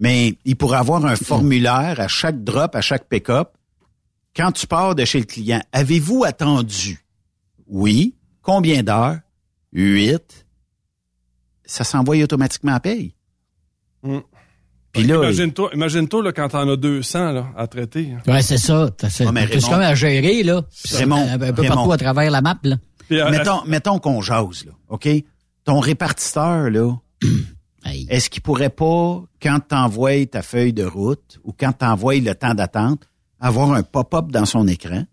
Mais 0.00 0.34
il 0.44 0.56
pourrait 0.56 0.78
avoir 0.78 1.04
un 1.06 1.14
formulaire 1.14 2.00
à 2.00 2.08
chaque 2.08 2.42
drop, 2.42 2.74
à 2.74 2.80
chaque 2.80 3.08
pick-up. 3.08 3.50
Quand 4.34 4.50
tu 4.50 4.66
pars 4.66 4.94
de 4.96 5.04
chez 5.04 5.18
le 5.20 5.26
client, 5.26 5.60
avez-vous 5.72 6.24
attendu? 6.24 7.04
Oui. 7.70 8.16
Combien 8.42 8.82
d'heures? 8.82 9.20
Huit. 9.72 10.46
Ça 11.64 11.84
s'envoie 11.84 12.16
automatiquement 12.22 12.74
à 12.74 12.80
paye. 12.80 13.14
Mm. 14.02 14.18
Puis 14.92 15.04
là, 15.04 15.16
Imagine-toi, 15.18 15.70
imagine-toi 15.72 16.22
là, 16.24 16.32
quand 16.32 16.48
t'en 16.48 16.68
as 16.68 16.76
200 16.76 17.30
là, 17.32 17.46
à 17.56 17.66
traiter. 17.68 18.12
hein. 18.12 18.22
Ouais, 18.32 18.42
c'est 18.42 18.58
ça. 18.58 18.90
T'as- 18.96 19.08
C'est 19.08 19.24
Ah, 19.24 19.26
comme 19.68 19.80
à 19.80 19.94
gérer, 19.94 20.42
là. 20.42 20.62
Raymond, 20.90 21.16
un, 21.16 21.40
un 21.40 21.52
peu 21.52 21.62
Raymond. 21.62 21.74
partout 21.76 21.92
à 21.92 21.96
travers 21.96 22.30
la 22.30 22.40
map, 22.42 22.58
là. 22.64 22.76
Puis, 23.08 23.20
euh, 23.20 23.30
mettons, 23.30 23.64
mettons 23.66 23.98
qu'on 24.00 24.20
jase, 24.20 24.64
là, 24.66 24.72
OK? 24.88 25.08
Ton 25.64 25.78
répartiteur, 25.78 26.70
là, 26.70 26.96
est-ce 28.08 28.30
qu'il 28.30 28.42
pourrait 28.42 28.70
pas, 28.70 29.22
quand 29.40 29.60
t'envoies 29.68 30.26
ta 30.26 30.42
feuille 30.42 30.72
de 30.72 30.84
route 30.84 31.38
ou 31.44 31.52
quand 31.56 31.72
t'envoies 31.72 32.18
le 32.20 32.34
temps 32.34 32.54
d'attente, 32.54 33.08
avoir 33.38 33.70
un 33.72 33.84
pop-up 33.84 34.32
dans 34.32 34.44
son 34.46 34.66
écran? 34.66 35.04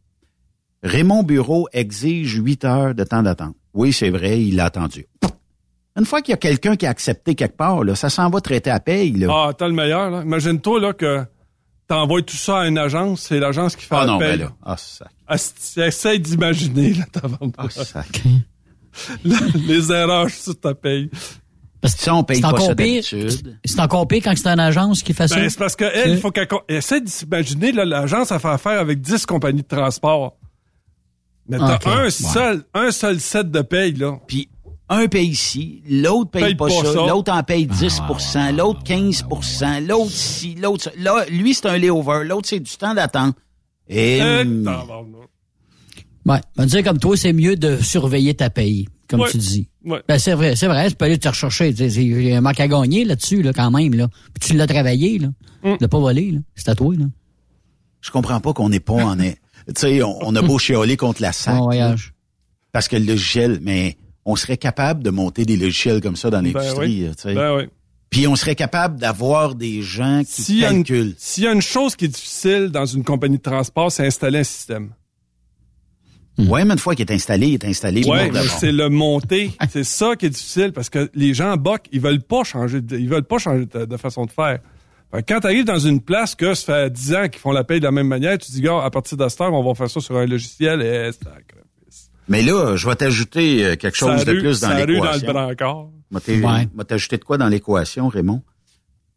Raymond 0.88 1.24
Bureau 1.24 1.68
exige 1.74 2.36
8 2.44 2.66
heures 2.66 2.96
de 2.96 3.04
temps 3.04 3.22
d'attente. 3.24 3.56
Oui, 3.74 3.94
c'est 3.94 4.10
vrai, 4.10 4.42
il 4.42 4.56
l'a 4.56 4.66
attendu. 4.66 5.06
Une 5.98 6.06
fois 6.06 6.22
qu'il 6.22 6.32
y 6.32 6.34
a 6.34 6.38
quelqu'un 6.38 6.76
qui 6.76 6.86
a 6.86 6.90
accepté 6.90 7.36
quelque 7.36 7.58
part, 7.58 7.84
là, 7.84 7.96
ça 7.96 8.10
s'en 8.10 8.30
va 8.30 8.40
traiter 8.42 8.70
à 8.70 8.80
paye, 8.80 9.12
là. 9.14 9.28
Ah, 9.32 9.54
t'as 9.58 9.68
le 9.68 9.74
meilleur, 9.74 10.10
là. 10.12 10.22
Imagine-toi, 10.24 10.80
là, 10.80 10.94
que 10.94 11.24
t'envoies 11.88 12.22
tout 12.22 12.36
ça 12.38 12.60
à 12.62 12.68
une 12.68 12.78
agence, 12.78 13.22
c'est 13.22 13.40
l'agence 13.40 13.76
qui 13.76 13.86
fait 13.86 13.96
Ah 13.96 14.02
la 14.02 14.08
non, 14.14 14.20
paye. 14.20 14.38
ben 14.38 14.46
là. 14.46 14.52
Ah, 14.64 14.78
sac. 14.78 15.08
Essaye 15.78 16.20
d'imaginer, 16.20 16.94
là, 16.94 17.06
ta 17.12 17.28
vente. 17.28 17.56
Ah, 17.58 17.70
sac. 17.70 18.22
Les 19.24 19.92
erreurs 19.92 20.30
sur 20.30 20.60
ta 20.60 20.74
paye. 20.74 21.10
Parce 21.82 21.94
que 21.96 22.02
Ça, 22.04 22.16
on 22.16 22.24
paye 22.24 22.38
c'est 22.38 22.42
pas 22.42 22.48
encore 22.50 22.66
ça 22.68 22.76
pire. 22.76 23.04
d'habitude. 23.12 23.60
C'est 23.64 23.80
encore 23.80 24.08
pire 24.08 24.22
quand 24.24 24.34
c'est 24.36 24.48
une 24.48 24.60
agence 24.60 25.04
qui 25.04 25.14
fait 25.14 25.28
ça. 25.28 25.36
Ben, 25.36 25.50
c'est 25.50 25.60
parce 25.60 25.76
qu'elle, 25.76 26.12
il 26.12 26.18
faut 26.20 26.32
qu'elle 26.32 26.48
s'imaginer, 27.08 27.72
là, 27.72 27.86
l'agence 27.86 28.32
a 28.32 28.40
fait 28.40 28.48
affaire 28.48 28.80
avec 28.80 29.00
10 29.02 29.26
compagnies 29.28 29.62
de 29.62 29.68
transport. 29.68 30.37
Mais 31.50 31.58
t'as 31.58 31.80
un 31.86 32.04
ouais. 32.04 32.10
seul, 32.12 32.64
un 32.74 32.92
seul 32.92 33.20
set 33.20 33.50
de 33.52 33.62
paye, 33.62 33.94
là. 33.94 34.20
Puis 34.28 34.50
un 34.90 35.08
paye 35.08 35.28
ici, 35.30 35.82
l'autre 35.90 36.32
paye, 36.32 36.44
Paye 36.44 36.56
pas, 36.56 36.68
pas 36.68 36.74
ça, 36.84 36.94
ça. 36.94 37.08
l'autre 37.08 37.32
en 37.32 37.44
paye 37.44 37.68
10% 37.68 38.56
l'autre 38.56 38.82
15% 38.86 39.86
l'autre 39.86 40.12
ci, 40.12 40.56
l'autre 40.56 40.84
ça. 40.86 40.92
Là, 40.98 41.26
lui, 41.30 41.54
c'est 41.54 41.66
un 41.68 41.78
layover, 41.78 42.24
l'autre, 42.26 42.48
c'est 42.48 42.60
du 42.60 42.72
temps 42.78 42.94
d'attente. 42.94 43.36
Et... 43.90 44.18
Eh, 44.18 44.42
hum. 44.42 44.68
Ouais. 46.26 46.40
On 46.58 46.62
va 46.64 46.66
dire 46.66 46.84
comme 46.84 47.00
toi, 47.00 47.16
c'est 47.16 47.32
mieux 47.34 47.56
de 47.56 47.78
surveiller 47.82 48.34
ta 48.34 48.50
paye, 48.50 48.88
comme 49.10 49.22
Ouais. 49.22 49.32
tu 49.32 49.38
dis. 49.38 49.70
Ouais. 49.86 50.02
Ben, 50.08 50.20
c'est 50.20 50.34
vrai, 50.34 50.56
c'est 50.58 50.68
vrai. 50.68 50.90
Tu 50.90 50.96
peux 50.96 51.06
aller 51.06 51.18
te 51.18 51.30
rechercher. 51.30 51.70
Il 51.70 52.24
y 52.28 52.34
a 52.34 52.38
un 52.38 52.42
manque 52.42 52.60
à 52.60 52.68
gagner 52.68 53.06
là-dessus, 53.06 53.42
là, 53.42 53.54
quand 53.54 53.72
même, 53.72 53.94
là. 53.94 54.10
Puis 54.34 54.50
tu 54.50 54.58
l'as 54.58 54.68
travaillé, 54.68 55.20
là. 55.20 55.28
Mm. 55.64 55.78
Tu 55.78 55.82
l'as 55.82 55.88
pas 55.88 56.00
volé, 56.00 56.32
là. 56.32 56.40
C'est 56.56 56.68
à 56.68 56.76
toi, 56.76 56.94
là. 56.98 57.06
je 58.02 58.12
comprends 58.12 58.40
pas 58.42 58.52
qu'on 58.54 58.68
n'est 58.70 58.82
pas 58.82 58.94
en... 59.06 59.18
Tu 59.68 59.74
sais, 59.82 60.04
on, 60.04 60.18
on 60.22 60.36
a 60.36 60.42
beau 60.42 60.58
chialer 60.58 60.98
contre 60.98 61.22
la 61.22 61.32
SAC. 61.34 61.56
Bon 61.56 61.64
voyage. 61.66 62.14
Parce 62.72 62.88
que 62.88 62.96
le 62.96 63.06
logiciel, 63.06 63.60
mais 63.62 63.98
on 64.26 64.36
serait 64.36 64.58
capable 64.58 65.04
de 65.04 65.10
monter 65.10 65.46
des 65.46 65.58
logiciels 65.58 66.02
comme 66.02 66.16
ça 66.16 66.30
dans 66.30 66.42
Ben 66.42 66.54
l'industrie. 66.54 67.06
oui. 67.06 67.12
tu 67.16 67.22
sais. 67.24 67.34
Ben 67.34 67.56
oui. 67.56 67.64
Puis 68.10 68.26
on 68.28 68.36
serait 68.38 68.56
capable 68.56 68.98
d'avoir 69.00 69.56
des 69.56 69.82
gens 69.82 70.22
qui 70.26 70.42
S'il 70.44 70.58
y, 70.60 70.66
a 70.66 70.72
une- 70.72 70.84
calculent. 70.84 71.16
s'il 71.18 71.44
y 71.44 71.48
a 71.48 71.52
une 71.52 71.62
chose 71.62 71.96
qui 71.98 72.06
est 72.06 72.10
difficile 72.10 72.70
dans 72.70 72.86
une 72.86 73.04
compagnie 73.04 73.38
de 73.38 73.42
transport, 73.42 73.92
c'est 73.92 74.06
installer 74.08 74.40
un 74.40 74.44
système. 74.46 74.92
Ouais, 76.38 76.64
mais 76.66 76.74
une 76.74 76.80
fois 76.80 76.94
qu'il 76.94 77.10
est 77.10 77.14
installé, 77.14 77.48
il 77.48 77.54
est 77.56 77.66
installé. 77.66 78.02
D'abord. 78.02 78.44
c'est 78.60 78.72
le 78.72 78.90
monter. 78.90 79.52
C'est 79.72 79.84
ça 79.84 80.16
qui 80.16 80.28
est 80.28 80.30
difficile 80.30 80.72
parce 80.72 80.90
que 80.90 81.10
les 81.16 81.34
gens 81.34 81.58
boc, 81.58 81.88
ils 81.92 82.00
veulent 82.00 82.22
pas 82.22 82.44
changer, 82.44 82.80
de, 82.80 82.98
ils 82.98 83.10
veulent 83.10 83.24
pas 83.24 83.40
changer 83.40 83.66
de, 83.66 83.86
de 83.86 83.98
façon 83.98 84.26
de 84.26 84.32
faire. 84.32 84.60
Fait 85.12 85.24
que 85.24 85.34
quand 85.34 85.40
tu 85.40 85.48
arrives 85.48 85.66
dans 85.66 85.80
une 85.80 86.02
place 86.02 86.36
que 86.36 86.54
ça 86.54 86.66
fait 86.66 86.90
10 86.92 87.16
ans 87.16 87.30
qu'ils 87.30 87.40
font 87.40 87.52
la 87.52 87.64
paye 87.64 87.80
de 87.80 87.86
la 87.86 87.92
même 87.92 88.08
manière, 88.08 88.38
tu 88.38 88.52
dis, 88.52 88.62
gars, 88.62 88.84
à 88.84 88.90
partir 88.90 89.18
de 89.18 89.28
cette 89.30 89.40
heure, 89.40 89.54
on 89.54 89.64
va 89.64 89.74
faire 89.74 89.90
ça 89.90 90.02
sur 90.02 90.18
un 90.18 90.26
logiciel 90.26 90.82
et. 90.82 91.12
Mais 92.30 92.42
là, 92.42 92.76
je 92.76 92.88
vais 92.90 92.96
t'ajouter 92.96 93.66
euh, 93.66 93.76
quelque 93.78 93.96
chose 93.96 94.18
Ça 94.20 94.26
de 94.26 94.32
rue- 94.32 94.40
plus 94.40 94.60
dans 94.60 94.74
l'équation. 94.74 95.32
dans 95.34 95.48
le 95.48 95.56
brancard. 95.56 95.88
M'a 96.76 96.84
t'ajouté 96.84 97.18
de 97.18 97.24
quoi 97.24 97.38
dans 97.38 97.48
l'équation, 97.48 98.10
Raymond? 98.10 98.44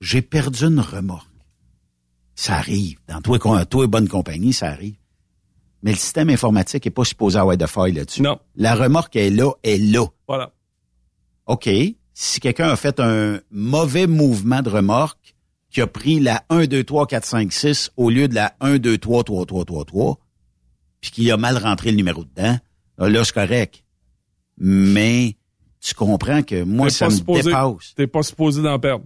J'ai 0.01 0.23
perdu 0.23 0.65
une 0.67 0.79
remorque. 0.81 1.27
Ça 2.37 2.55
arrive. 2.55 2.99
Dans 3.09 3.21
toi, 3.21 3.39
toi 3.67 3.87
bonne 3.89 4.09
compagnie, 4.09 4.53
ça 4.53 4.69
arrive. 4.69 4.95
Mais 5.83 5.91
le 5.91 5.97
système 5.97 6.31
informatique 6.31 6.87
est 6.87 6.91
pas 6.91 7.05
supposé 7.05 7.39
avoir 7.39 7.57
de 7.57 7.67
faille 7.67 7.93
là-dessus. 7.93 8.23
Non. 8.23 8.39
La 8.55 8.75
remorque 8.77 9.17
est 9.17 9.31
là, 9.31 9.51
est 9.65 9.79
là. 9.79 10.07
Voilà. 10.29 10.53
OK. 11.47 11.69
Si 12.15 12.39
quelqu'un 12.41 12.69
a 12.69 12.77
fait 12.77 13.01
un 13.01 13.41
mauvais 13.51 14.07
mouvement 14.07 14.63
de 14.63 14.69
remorque, 14.71 15.30
qui 15.71 15.81
a 15.81 15.87
pris 15.87 16.21
la 16.21 16.45
1, 16.51 16.67
2, 16.67 16.85
3, 16.85 17.07
4, 17.07 17.25
5, 17.25 17.53
6 17.53 17.91
au 17.97 18.11
lieu 18.11 18.29
de 18.29 18.35
la 18.35 18.55
1, 18.61 18.79
2, 18.79 18.99
3, 18.99 19.25
3, 19.25 19.47
3, 19.47 19.65
3, 19.65 19.85
3, 19.85 20.19
puis 21.01 21.11
qui 21.11 21.31
a 21.31 21.37
mal 21.37 21.57
rentré 21.59 21.91
le 21.91 21.97
numéro 21.97 22.25
dedans, 22.25 22.59
là, 22.99 23.09
là, 23.09 23.25
c'est 23.25 23.33
correct. 23.35 23.85
Mais 24.59 25.37
tu 25.81 25.95
comprends 25.95 26.43
que 26.43 26.63
moi, 26.65 26.91
ça 26.91 27.07
pas 27.07 27.13
me 27.13 27.17
supposé- 27.17 27.43
dépasse. 27.45 27.95
T'es 27.95 28.07
pas 28.07 28.23
supposé 28.23 28.63
d'en 28.63 28.79
perdre. 28.79 29.05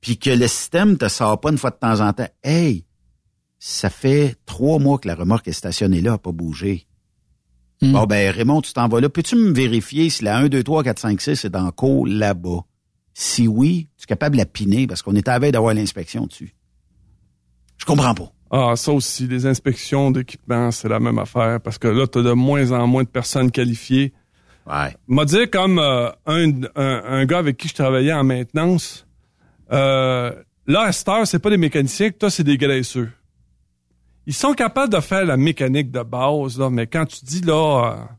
Puis 0.00 0.16
que 0.16 0.30
le 0.30 0.46
système 0.46 0.96
te 0.96 1.08
sort 1.08 1.40
pas 1.40 1.50
une 1.50 1.58
fois 1.58 1.70
de 1.70 1.76
temps 1.76 2.00
en 2.00 2.12
temps. 2.12 2.28
Hey, 2.42 2.84
ça 3.58 3.90
fait 3.90 4.36
trois 4.46 4.78
mois 4.78 4.98
que 4.98 5.08
la 5.08 5.16
remorque 5.16 5.48
est 5.48 5.52
stationnée 5.52 6.00
là, 6.00 6.14
a 6.14 6.18
pas 6.18 6.32
bougé. 6.32 6.86
Hmm. 7.82 7.92
Bon, 7.92 8.04
ben, 8.06 8.30
Raymond, 8.32 8.62
tu 8.62 8.72
t'en 8.72 8.88
vas 8.88 9.00
là. 9.00 9.08
Peux-tu 9.08 9.36
me 9.36 9.52
vérifier 9.52 10.08
si 10.10 10.24
la 10.24 10.38
1, 10.38 10.48
2, 10.48 10.62
3, 10.62 10.84
4, 10.84 10.98
5, 11.00 11.20
6 11.20 11.44
est 11.44 11.56
en 11.56 11.70
cours 11.72 12.06
là-bas? 12.06 12.64
Si 13.20 13.48
oui, 13.48 13.88
tu 13.96 14.04
es 14.04 14.06
capable 14.06 14.36
de 14.36 14.38
la 14.38 14.46
piner 14.46 14.86
parce 14.86 15.02
qu'on 15.02 15.16
est 15.16 15.26
à 15.26 15.32
la 15.32 15.38
veille 15.40 15.50
d'avoir 15.50 15.74
l'inspection 15.74 16.26
dessus. 16.26 16.54
Je 17.76 17.84
comprends 17.84 18.14
pas. 18.14 18.30
Ah, 18.52 18.76
ça 18.76 18.92
aussi, 18.92 19.26
les 19.26 19.44
inspections 19.44 20.12
d'équipement, 20.12 20.70
c'est 20.70 20.88
la 20.88 21.00
même 21.00 21.18
affaire 21.18 21.60
parce 21.60 21.78
que 21.78 21.88
là, 21.88 22.06
t'as 22.06 22.22
de 22.22 22.30
moins 22.30 22.70
en 22.70 22.86
moins 22.86 23.02
de 23.02 23.08
personnes 23.08 23.50
qualifiées. 23.50 24.12
Ouais. 24.68 24.94
M'a 25.08 25.24
dit 25.24 25.50
comme 25.50 25.80
euh, 25.80 26.10
un, 26.26 26.62
un, 26.76 27.02
un 27.06 27.24
gars 27.26 27.38
avec 27.38 27.56
qui 27.56 27.66
je 27.66 27.74
travaillais 27.74 28.12
en 28.12 28.22
maintenance, 28.22 29.04
euh, 29.72 30.32
là, 30.68 30.82
à 30.82 30.92
cette 30.92 31.08
heure, 31.08 31.26
c'est 31.26 31.40
pas 31.40 31.50
des 31.50 31.56
mécaniciens, 31.56 32.10
toi, 32.12 32.30
c'est 32.30 32.44
des 32.44 32.56
graisseux. 32.56 33.10
Ils 34.26 34.34
sont 34.34 34.54
capables 34.54 34.92
de 34.92 35.00
faire 35.00 35.24
la 35.24 35.36
mécanique 35.36 35.90
de 35.90 36.04
base, 36.04 36.56
là, 36.56 36.70
mais 36.70 36.86
quand 36.86 37.06
tu 37.06 37.24
dis 37.24 37.40
là, 37.40 37.94
euh, 37.94 38.14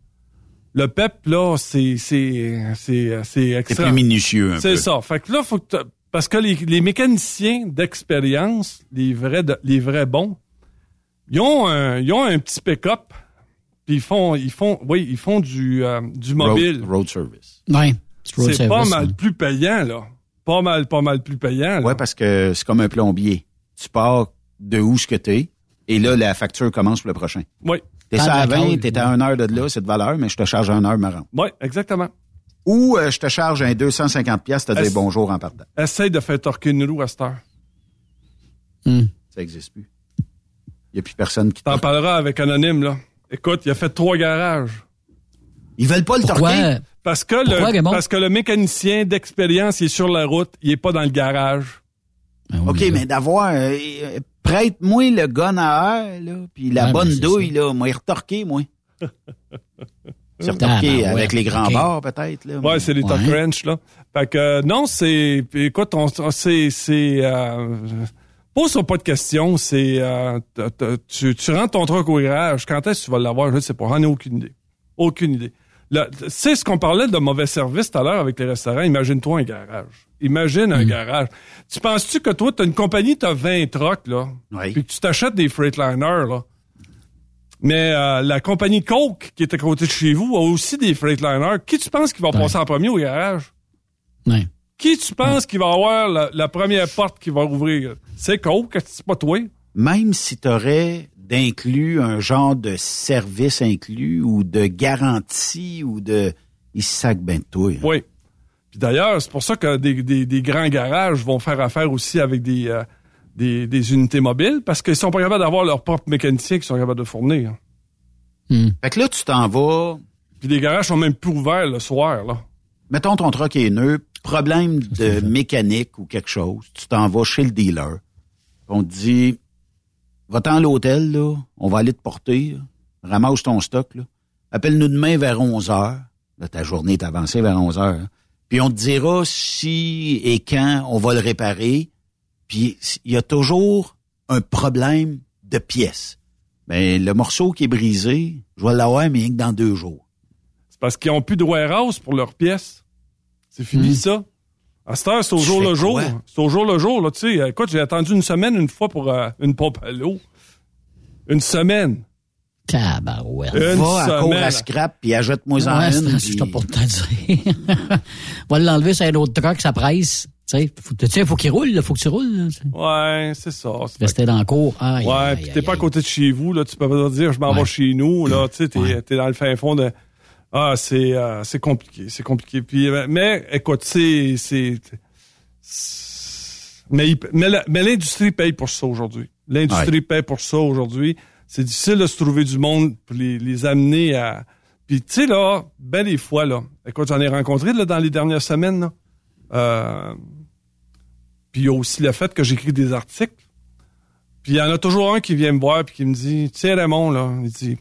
le 0.73 0.87
PEP, 0.87 1.25
là, 1.25 1.55
c'est 1.57 1.97
c'est 1.97 2.63
c'est 2.75 3.09
c'est 3.09 3.23
C'est 3.23 3.49
extra. 3.51 3.83
plus 3.85 3.93
minutieux 3.93 4.53
un 4.53 4.59
C'est 4.59 4.71
peu. 4.71 4.77
ça. 4.77 5.01
Fait 5.01 5.19
que 5.19 5.31
là, 5.31 5.43
faut 5.43 5.59
que 5.59 5.77
parce 6.11 6.27
que 6.27 6.37
les, 6.37 6.55
les 6.55 6.81
mécaniciens 6.81 7.65
d'expérience, 7.67 8.81
les 8.91 9.13
vrais 9.13 9.43
de- 9.43 9.59
les 9.63 9.79
vrais 9.79 10.05
bons, 10.05 10.37
ils 11.29 11.39
ont 11.39 11.67
un, 11.67 11.99
ils 11.99 12.11
ont 12.13 12.23
un 12.23 12.39
petit 12.39 12.61
pick-up, 12.61 13.13
puis 13.85 13.95
ils 13.95 14.01
font 14.01 14.35
ils 14.35 14.51
font 14.51 14.79
oui, 14.87 15.07
ils 15.09 15.17
font 15.17 15.39
du 15.39 15.83
euh, 15.83 16.01
du 16.15 16.35
mobile. 16.35 16.79
Road, 16.81 16.89
road 16.89 17.09
service. 17.09 17.63
Ouais. 17.69 17.93
road 18.37 18.53
C'est 18.53 18.67
pas 18.67 18.85
mal 18.85 19.05
hein. 19.05 19.13
plus 19.15 19.33
payant 19.33 19.83
là. 19.83 20.07
Pas 20.45 20.61
mal 20.61 20.87
pas 20.87 21.01
mal 21.01 21.21
plus 21.21 21.37
payant. 21.37 21.79
Là. 21.79 21.81
Ouais, 21.81 21.95
parce 21.95 22.15
que 22.15 22.53
c'est 22.55 22.65
comme 22.65 22.79
un 22.81 22.89
plombier. 22.89 23.45
Tu 23.79 23.87
pars 23.89 24.31
de 24.59 24.79
où 24.79 24.97
ce 24.97 25.05
que 25.07 25.15
t'es, 25.15 25.49
et 25.87 25.99
là, 25.99 26.15
la 26.17 26.33
facture 26.33 26.69
commence 26.71 27.01
pour 27.01 27.07
le 27.09 27.13
prochain. 27.13 27.43
Oui. 27.63 27.77
T'es 28.09 28.17
ça 28.17 28.33
à 28.33 28.45
la 28.45 28.55
20, 28.57 28.65
cause, 28.65 28.79
t'es 28.79 28.97
à 28.97 29.07
1 29.09 29.21
heure 29.21 29.37
de 29.37 29.45
là, 29.45 29.69
c'est 29.69 29.81
de 29.81 29.87
valeur, 29.87 30.17
mais 30.17 30.29
je 30.29 30.35
te 30.37 30.45
charge 30.45 30.69
1 30.69 30.83
heure 30.85 30.97
marrant. 30.97 31.27
Oui, 31.33 31.49
exactement. 31.61 32.09
Ou 32.65 32.97
euh, 32.97 33.09
je 33.11 33.19
te 33.19 33.27
charge 33.29 33.61
un 33.61 33.73
250 33.73 34.43
pièces, 34.43 34.65
te 34.65 34.71
dire 34.71 34.91
bonjour 34.93 35.29
en 35.31 35.39
partant. 35.39 35.63
Essaye 35.77 36.11
de 36.11 36.19
faire 36.19 36.39
torquer 36.39 36.71
une 36.71 36.89
roue 36.89 37.01
à 37.01 37.07
cette 37.07 37.21
heure. 37.21 37.37
Hmm. 38.85 39.03
Ça 39.33 39.41
existe 39.41 39.73
plus. 39.73 39.89
Il 40.19 40.95
n'y 40.95 40.99
a 40.99 41.03
plus 41.03 41.13
personne 41.13 41.53
qui 41.53 41.63
T'en 41.63 41.77
parleras 41.77 42.15
avec 42.15 42.39
Anonyme, 42.39 42.83
là. 42.83 42.97
Écoute, 43.31 43.61
il 43.65 43.71
a 43.71 43.75
fait 43.75 43.89
trois 43.89 44.17
garages. 44.17 44.83
Ils 45.77 45.87
veulent 45.87 46.03
pas 46.03 46.17
le 46.17 46.23
Pourquoi? 46.23 46.51
torquer? 46.51 46.77
Parce 47.03 47.23
que, 47.23 47.35
Pourquoi, 47.35 47.57
le, 47.59 47.65
Raymond? 47.65 47.91
parce 47.91 48.07
que 48.07 48.17
le 48.17 48.29
mécanicien 48.29 49.05
d'expérience, 49.05 49.79
il 49.81 49.85
est 49.85 49.89
sur 49.89 50.09
la 50.09 50.25
route, 50.25 50.51
il 50.61 50.71
est 50.71 50.77
pas 50.77 50.91
dans 50.91 51.01
le 51.03 51.09
garage. 51.09 51.81
Ben 52.49 52.67
OK, 52.67 52.83
mais 52.91 53.05
d'avoir... 53.05 53.51
euh, 53.53 53.77
Prête-moi 54.43 55.11
le 55.11 55.27
gun 55.27 55.57
à 55.57 56.05
air, 56.07 56.21
là, 56.21 56.33
puis 56.55 56.71
la 56.71 56.87
Ouais, 56.87 56.91
bonne 56.91 57.09
ben, 57.09 57.19
douille, 57.19 57.51
là. 57.51 57.71
Moi, 57.73 57.89
il 57.89 57.93
retorqué, 57.93 58.45
moi. 58.45 58.61
C'est 60.39 60.51
retorqué 60.51 60.73
Ah, 60.73 60.81
ben 60.81 60.97
ouais, 60.97 61.05
avec 61.19 61.33
les 61.33 61.43
grands 61.43 61.65
OK. 61.67 61.73
bars, 61.73 62.01
peut-être, 62.01 62.45
là. 62.45 62.59
Ouais, 62.59 62.79
c'est 62.79 62.93
les 62.93 63.01
top 63.01 63.19
Ouais. 63.19 63.27
wrench, 63.29 63.65
là. 63.65 63.77
Fait 64.17 64.25
que, 64.27 64.37
euh, 64.37 64.61
non, 64.61 64.85
c'est, 64.87 65.45
puis 65.51 65.65
écoute, 65.65 65.93
on, 65.93 66.07
on- 66.19 66.31
c'est, 66.31 66.69
c'est, 66.69 67.19
euh, 67.23 67.75
pose 68.53 68.81
pas 68.87 68.97
de 68.97 69.03
questions, 69.03 69.57
c'est, 69.57 69.97
euh, 69.99 70.39
t- 70.55 70.71
t- 70.71 70.85
tu, 71.09 71.35
tu 71.35 71.51
rentres 71.51 71.71
ton 71.71 71.85
truc 71.85 72.07
au 72.07 72.19
garage, 72.21 72.65
quand 72.65 72.87
est-ce 72.87 73.01
que 73.01 73.05
tu 73.05 73.11
vas 73.11 73.19
l'avoir, 73.19 73.49
je 73.49 73.55
ne 73.55 73.59
sais 73.59 73.73
pas, 73.73 73.87
j'en 73.89 74.01
ai 74.01 74.05
aucune 74.05 74.37
idée. 74.37 74.53
Aucune 74.97 75.33
idée. 75.33 75.53
C'est 76.27 76.55
ce 76.55 76.63
qu'on 76.63 76.77
parlait 76.77 77.07
de 77.07 77.17
mauvais 77.17 77.45
service 77.47 77.89
tout 77.89 77.97
à 77.97 78.03
l'heure 78.03 78.19
avec 78.19 78.39
les 78.39 78.45
restaurants, 78.45 78.81
imagine-toi 78.81 79.39
un 79.39 79.43
garage. 79.43 80.07
Imagine 80.21 80.71
un 80.73 80.83
garage. 80.85 81.27
Tu 81.71 81.79
penses-tu 81.79 82.19
que 82.19 82.29
toi, 82.29 82.51
t'as 82.51 82.65
une 82.65 82.73
compagnie, 82.73 83.17
t'as 83.17 83.33
20 83.33 83.71
trucks, 83.71 84.07
là, 84.07 84.27
Oui. 84.51 84.71
puis 84.73 84.83
que 84.83 84.91
tu 84.91 84.99
t'achètes 84.99 85.33
des 85.35 85.49
Freightliners, 85.49 86.27
là, 86.29 86.41
mais 87.61 87.91
euh, 87.93 88.21
la 88.21 88.39
compagnie 88.39 88.83
Coke, 88.83 89.31
qui 89.35 89.43
est 89.43 89.53
à 89.53 89.57
côté 89.57 89.85
de 89.85 89.91
chez 89.91 90.13
vous, 90.13 90.35
a 90.37 90.39
aussi 90.39 90.77
des 90.77 90.93
Freightliners. 90.93 91.57
Qui 91.65 91.77
tu 91.77 91.89
penses 91.89 92.13
qui 92.13 92.21
va 92.21 92.31
passer 92.31 92.57
en 92.57 92.63
premier 92.65 92.87
au 92.89 92.97
garage? 92.97 93.51
Ouais. 94.27 94.47
Qui 94.77 94.97
tu 94.97 95.13
penses 95.13 95.45
qui 95.45 95.57
va 95.57 95.65
avoir 95.73 96.07
la, 96.07 96.29
la 96.33 96.47
première 96.47 96.87
porte 96.87 97.19
qui 97.19 97.29
va 97.31 97.43
ouvrir? 97.43 97.95
C'est 98.15 98.37
Coke, 98.37 98.77
c'est 98.85 99.05
pas 99.05 99.15
toi? 99.15 99.39
Même 99.75 100.13
si 100.13 100.37
tu 100.37 100.47
aurais 100.47 101.09
d'inclus 101.29 102.01
un 102.01 102.19
genre 102.19 102.55
de 102.55 102.75
service 102.75 103.61
inclus 103.61 104.21
ou 104.21 104.43
de 104.43 104.65
garantie 104.65 105.83
ou 105.83 106.01
de... 106.01 106.33
Ils 106.73 106.83
sacent 106.83 107.17
ben 107.17 107.39
de 107.39 107.43
toi. 107.49 107.71
hein? 107.71 107.79
Oui. 107.83 108.03
Puis 108.71 108.79
d'ailleurs, 108.79 109.21
c'est 109.21 109.31
pour 109.31 109.43
ça 109.43 109.55
que 109.55 109.77
des, 109.77 110.01
des- 110.03 110.25
des 110.25 110.41
grands 110.41 110.67
garages 110.69 111.23
vont 111.23 111.39
faire 111.39 111.59
affaire 111.61 111.91
aussi 111.91 112.19
avec 112.19 112.41
des, 112.41 112.67
euh, 112.67 112.83
des, 113.35 113.67
des 113.67 113.93
unités 113.93 114.19
mobiles 114.21 114.61
parce 114.65 114.81
qu'ils 114.81 114.95
sont 114.95 115.11
pas 115.11 115.21
capables 115.21 115.43
d'avoir 115.43 115.65
leur 115.65 115.83
propre 115.83 116.03
mécanicien 116.07 116.59
qui 116.59 116.65
sont 116.67 116.77
capables 116.77 116.99
de 116.99 117.05
fournir. 117.05 117.55
Fait 118.83 118.89
que 118.89 118.99
là, 118.99 119.07
tu 119.07 119.23
t'en 119.23 119.47
vas... 119.47 119.97
Puis 120.39 120.47
les 120.47 120.59
garages 120.59 120.87
sont 120.87 120.97
même 120.97 121.13
plus 121.13 121.31
ouverts 121.31 121.67
le 121.67 121.79
soir, 121.79 122.23
là. 122.23 122.41
Mettons 122.89 123.15
ton 123.15 123.29
truck 123.29 123.55
est 123.55 123.69
neuf, 123.69 123.99
problème 124.23 124.79
de 124.79 125.19
mécanique 125.21 125.99
ou 125.99 126.05
quelque 126.05 126.29
chose, 126.29 126.65
tu 126.73 126.87
t'en 126.87 127.07
vas 127.07 127.23
chez 127.23 127.43
le 127.43 127.51
dealer. 127.51 127.97
On 128.67 128.83
te 128.83 128.89
dit, 128.91 129.39
va-t'en 130.29 130.55
à 130.55 130.59
l'hôtel, 130.59 131.11
là, 131.11 131.35
on 131.57 131.69
va 131.69 131.79
aller 131.79 131.93
te 131.93 132.01
porter, 132.01 132.51
là. 132.51 132.59
ramasse 133.09 133.43
ton 133.43 133.59
stock, 133.59 133.93
là. 133.95 134.03
Appelle-nous 134.51 134.87
demain 134.87 135.17
vers 135.17 135.39
11 135.41 135.69
heures. 135.69 135.99
Là, 136.39 136.47
ta 136.47 136.63
journée 136.63 136.93
est 136.93 137.03
avancée 137.03 137.41
vers 137.41 137.61
11 137.61 137.77
heures. 137.77 137.99
hein. 138.01 138.09
Puis 138.47 138.61
on 138.61 138.69
te 138.69 138.75
dira 138.75 139.23
si 139.25 140.21
et 140.23 140.39
quand 140.39 140.85
on 140.89 140.97
va 140.97 141.13
le 141.13 141.19
réparer. 141.19 141.91
Puis 142.47 142.77
il 143.05 143.11
y 143.11 143.17
a 143.17 143.21
toujours 143.21 143.95
un 144.27 144.41
problème 144.41 145.19
de 145.43 145.59
pièces. 145.59 146.17
Ben, 146.67 147.03
le 147.03 147.13
morceau 147.13 147.51
qui 147.51 147.65
est 147.65 147.67
brisé, 147.67 148.41
je 148.57 148.65
vais 148.65 148.73
l'avoir, 148.73 149.07
mais 149.09 149.19
rien 149.19 149.27
que 149.29 149.33
dans 149.33 149.53
deux 149.53 149.75
jours. 149.75 150.07
C'est 150.69 150.79
parce 150.79 150.97
qu'ils 150.97 151.11
ont 151.11 151.21
plus 151.21 151.37
de 151.37 151.43
warehouse 151.43 151.99
pour 151.99 152.15
leurs 152.15 152.33
pièces. 152.33 152.83
C'est 153.51 153.63
fini, 153.63 153.95
ça? 153.95 154.23
À 154.89 154.95
cette 154.95 155.07
heure, 155.07 155.23
c'est 155.23 155.33
au 155.35 155.39
Tu 155.39 155.45
jour 155.45 155.61
le 155.61 155.75
jour. 155.75 156.01
C'est 156.25 156.41
au 156.41 156.49
jour 156.49 156.65
le 156.65 156.77
jour, 156.79 157.01
là, 157.01 157.11
tu 157.11 157.37
sais. 157.37 157.49
Écoute, 157.49 157.69
j'ai 157.71 157.79
attendu 157.79 158.11
une 158.13 158.23
semaine 158.23 158.55
une 158.55 158.67
fois 158.67 158.89
pour 158.89 159.09
euh, 159.11 159.29
une 159.39 159.53
pompe 159.55 159.77
à 159.83 159.91
l'eau. 159.91 160.17
Une 161.27 161.39
semaine. 161.41 162.03
Tabarouette. 162.67 163.53
Une 163.53 163.75
Va 163.81 164.03
à 164.17 164.21
court 164.21 164.33
à 164.35 164.51
scrap, 164.51 164.97
puis 165.01 165.13
achète-moi 165.13 165.67
en 165.67 165.79
Ouais, 165.79 165.95
une. 165.97 166.17
puis- 166.17 166.37
ça 166.37 166.45
pour 166.45 166.65
te 166.65 166.79
dire. 166.79 167.53
Va 168.49 168.59
l'enlever 168.59 168.93
sur 168.93 169.05
un 169.05 169.13
autre 169.13 169.33
truck, 169.39 169.59
ça 169.61 169.73
presse. 169.73 170.27
Tu 170.49 170.57
sais, 170.57 170.73
faut, 170.81 170.95
tu 170.95 171.05
sais, 171.07 171.25
faut 171.25 171.35
qu'il 171.35 171.51
roule, 171.51 171.69
là, 171.69 171.81
faut 171.83 171.93
que 171.93 171.99
tu 171.99 172.07
roules. 172.07 172.49
là. 172.73 173.27
Ouais, 173.27 173.33
c'est 173.35 173.51
ça. 173.51 173.69
Rester 173.99 174.25
dans 174.25 174.39
le 174.39 174.45
cours. 174.45 174.73
Aïe, 174.79 175.05
Ouais, 175.05 175.13
aïe, 175.13 175.35
puis 175.43 175.51
t'es 175.51 175.61
pas 175.61 175.73
à 175.73 175.77
côté 175.77 175.99
de 176.01 176.05
chez 176.05 176.31
vous, 176.31 176.53
là, 176.53 176.63
tu 176.65 176.75
peux 176.75 176.89
pas 176.89 177.09
dire 177.09 177.31
je 177.33 177.39
m'en 177.39 177.53
vais 177.53 177.65
chez 177.65 177.93
nous, 177.93 178.25
là, 178.25 178.47
tu 178.47 178.55
sais, 178.57 178.69
t'es 178.69 179.01
t'es 179.03 179.15
dans 179.17 179.27
le 179.27 179.33
fin 179.33 179.55
fond 179.55 179.75
de. 179.75 179.91
Ah, 180.51 180.73
c'est 180.75 181.13
euh, 181.13 181.43
c'est 181.43 181.59
compliqué, 181.59 182.09
c'est 182.09 182.23
compliqué. 182.23 182.61
Puis, 182.61 182.87
euh, 182.87 183.05
mais 183.07 183.47
écoute, 183.51 183.83
c'est 183.83 184.35
c'est 184.37 184.79
mais 186.89 187.15
mais 187.33 187.83
l'industrie 187.83 188.31
paye 188.31 188.53
pour 188.53 188.69
ça 188.69 188.87
aujourd'hui. 188.87 189.29
L'industrie 189.47 190.01
paye 190.01 190.23
pour 190.23 190.39
ça 190.39 190.57
aujourd'hui. 190.57 191.15
C'est 191.47 191.63
difficile 191.63 191.97
de 191.97 192.07
se 192.07 192.17
trouver 192.17 192.43
du 192.43 192.57
monde 192.57 192.95
pour 193.05 193.15
les, 193.15 193.37
les 193.37 193.65
amener 193.65 194.15
à. 194.15 194.45
Puis 194.87 195.01
tu 195.01 195.13
sais 195.13 195.27
là, 195.27 195.63
ben 195.77 196.03
des 196.03 196.17
fois 196.17 196.45
là, 196.45 196.63
écoute, 196.87 197.07
j'en 197.09 197.21
ai 197.21 197.27
rencontré 197.27 197.73
là 197.73 197.85
dans 197.85 197.99
les 197.99 198.09
dernières 198.09 198.41
semaines. 198.41 198.79
Là. 198.81 198.93
Euh, 199.53 200.15
puis 201.51 201.61
il 201.61 201.65
y 201.65 201.67
a 201.67 201.73
aussi 201.73 202.01
le 202.01 202.11
fait 202.11 202.33
que 202.33 202.43
j'écris 202.43 202.73
des 202.73 202.93
articles. 202.93 203.33
Puis 204.41 204.53
il 204.53 204.55
y 204.55 204.61
en 204.61 204.71
a 204.71 204.77
toujours 204.77 205.13
un 205.13 205.19
qui 205.19 205.35
vient 205.35 205.51
me 205.51 205.59
voir 205.59 205.85
puis 205.85 205.95
qui 205.95 206.05
me 206.05 206.13
dit, 206.13 206.49
sais 206.53 206.73
Raymond 206.73 207.11
là, 207.11 207.31
il 207.43 207.51
dit, 207.51 207.77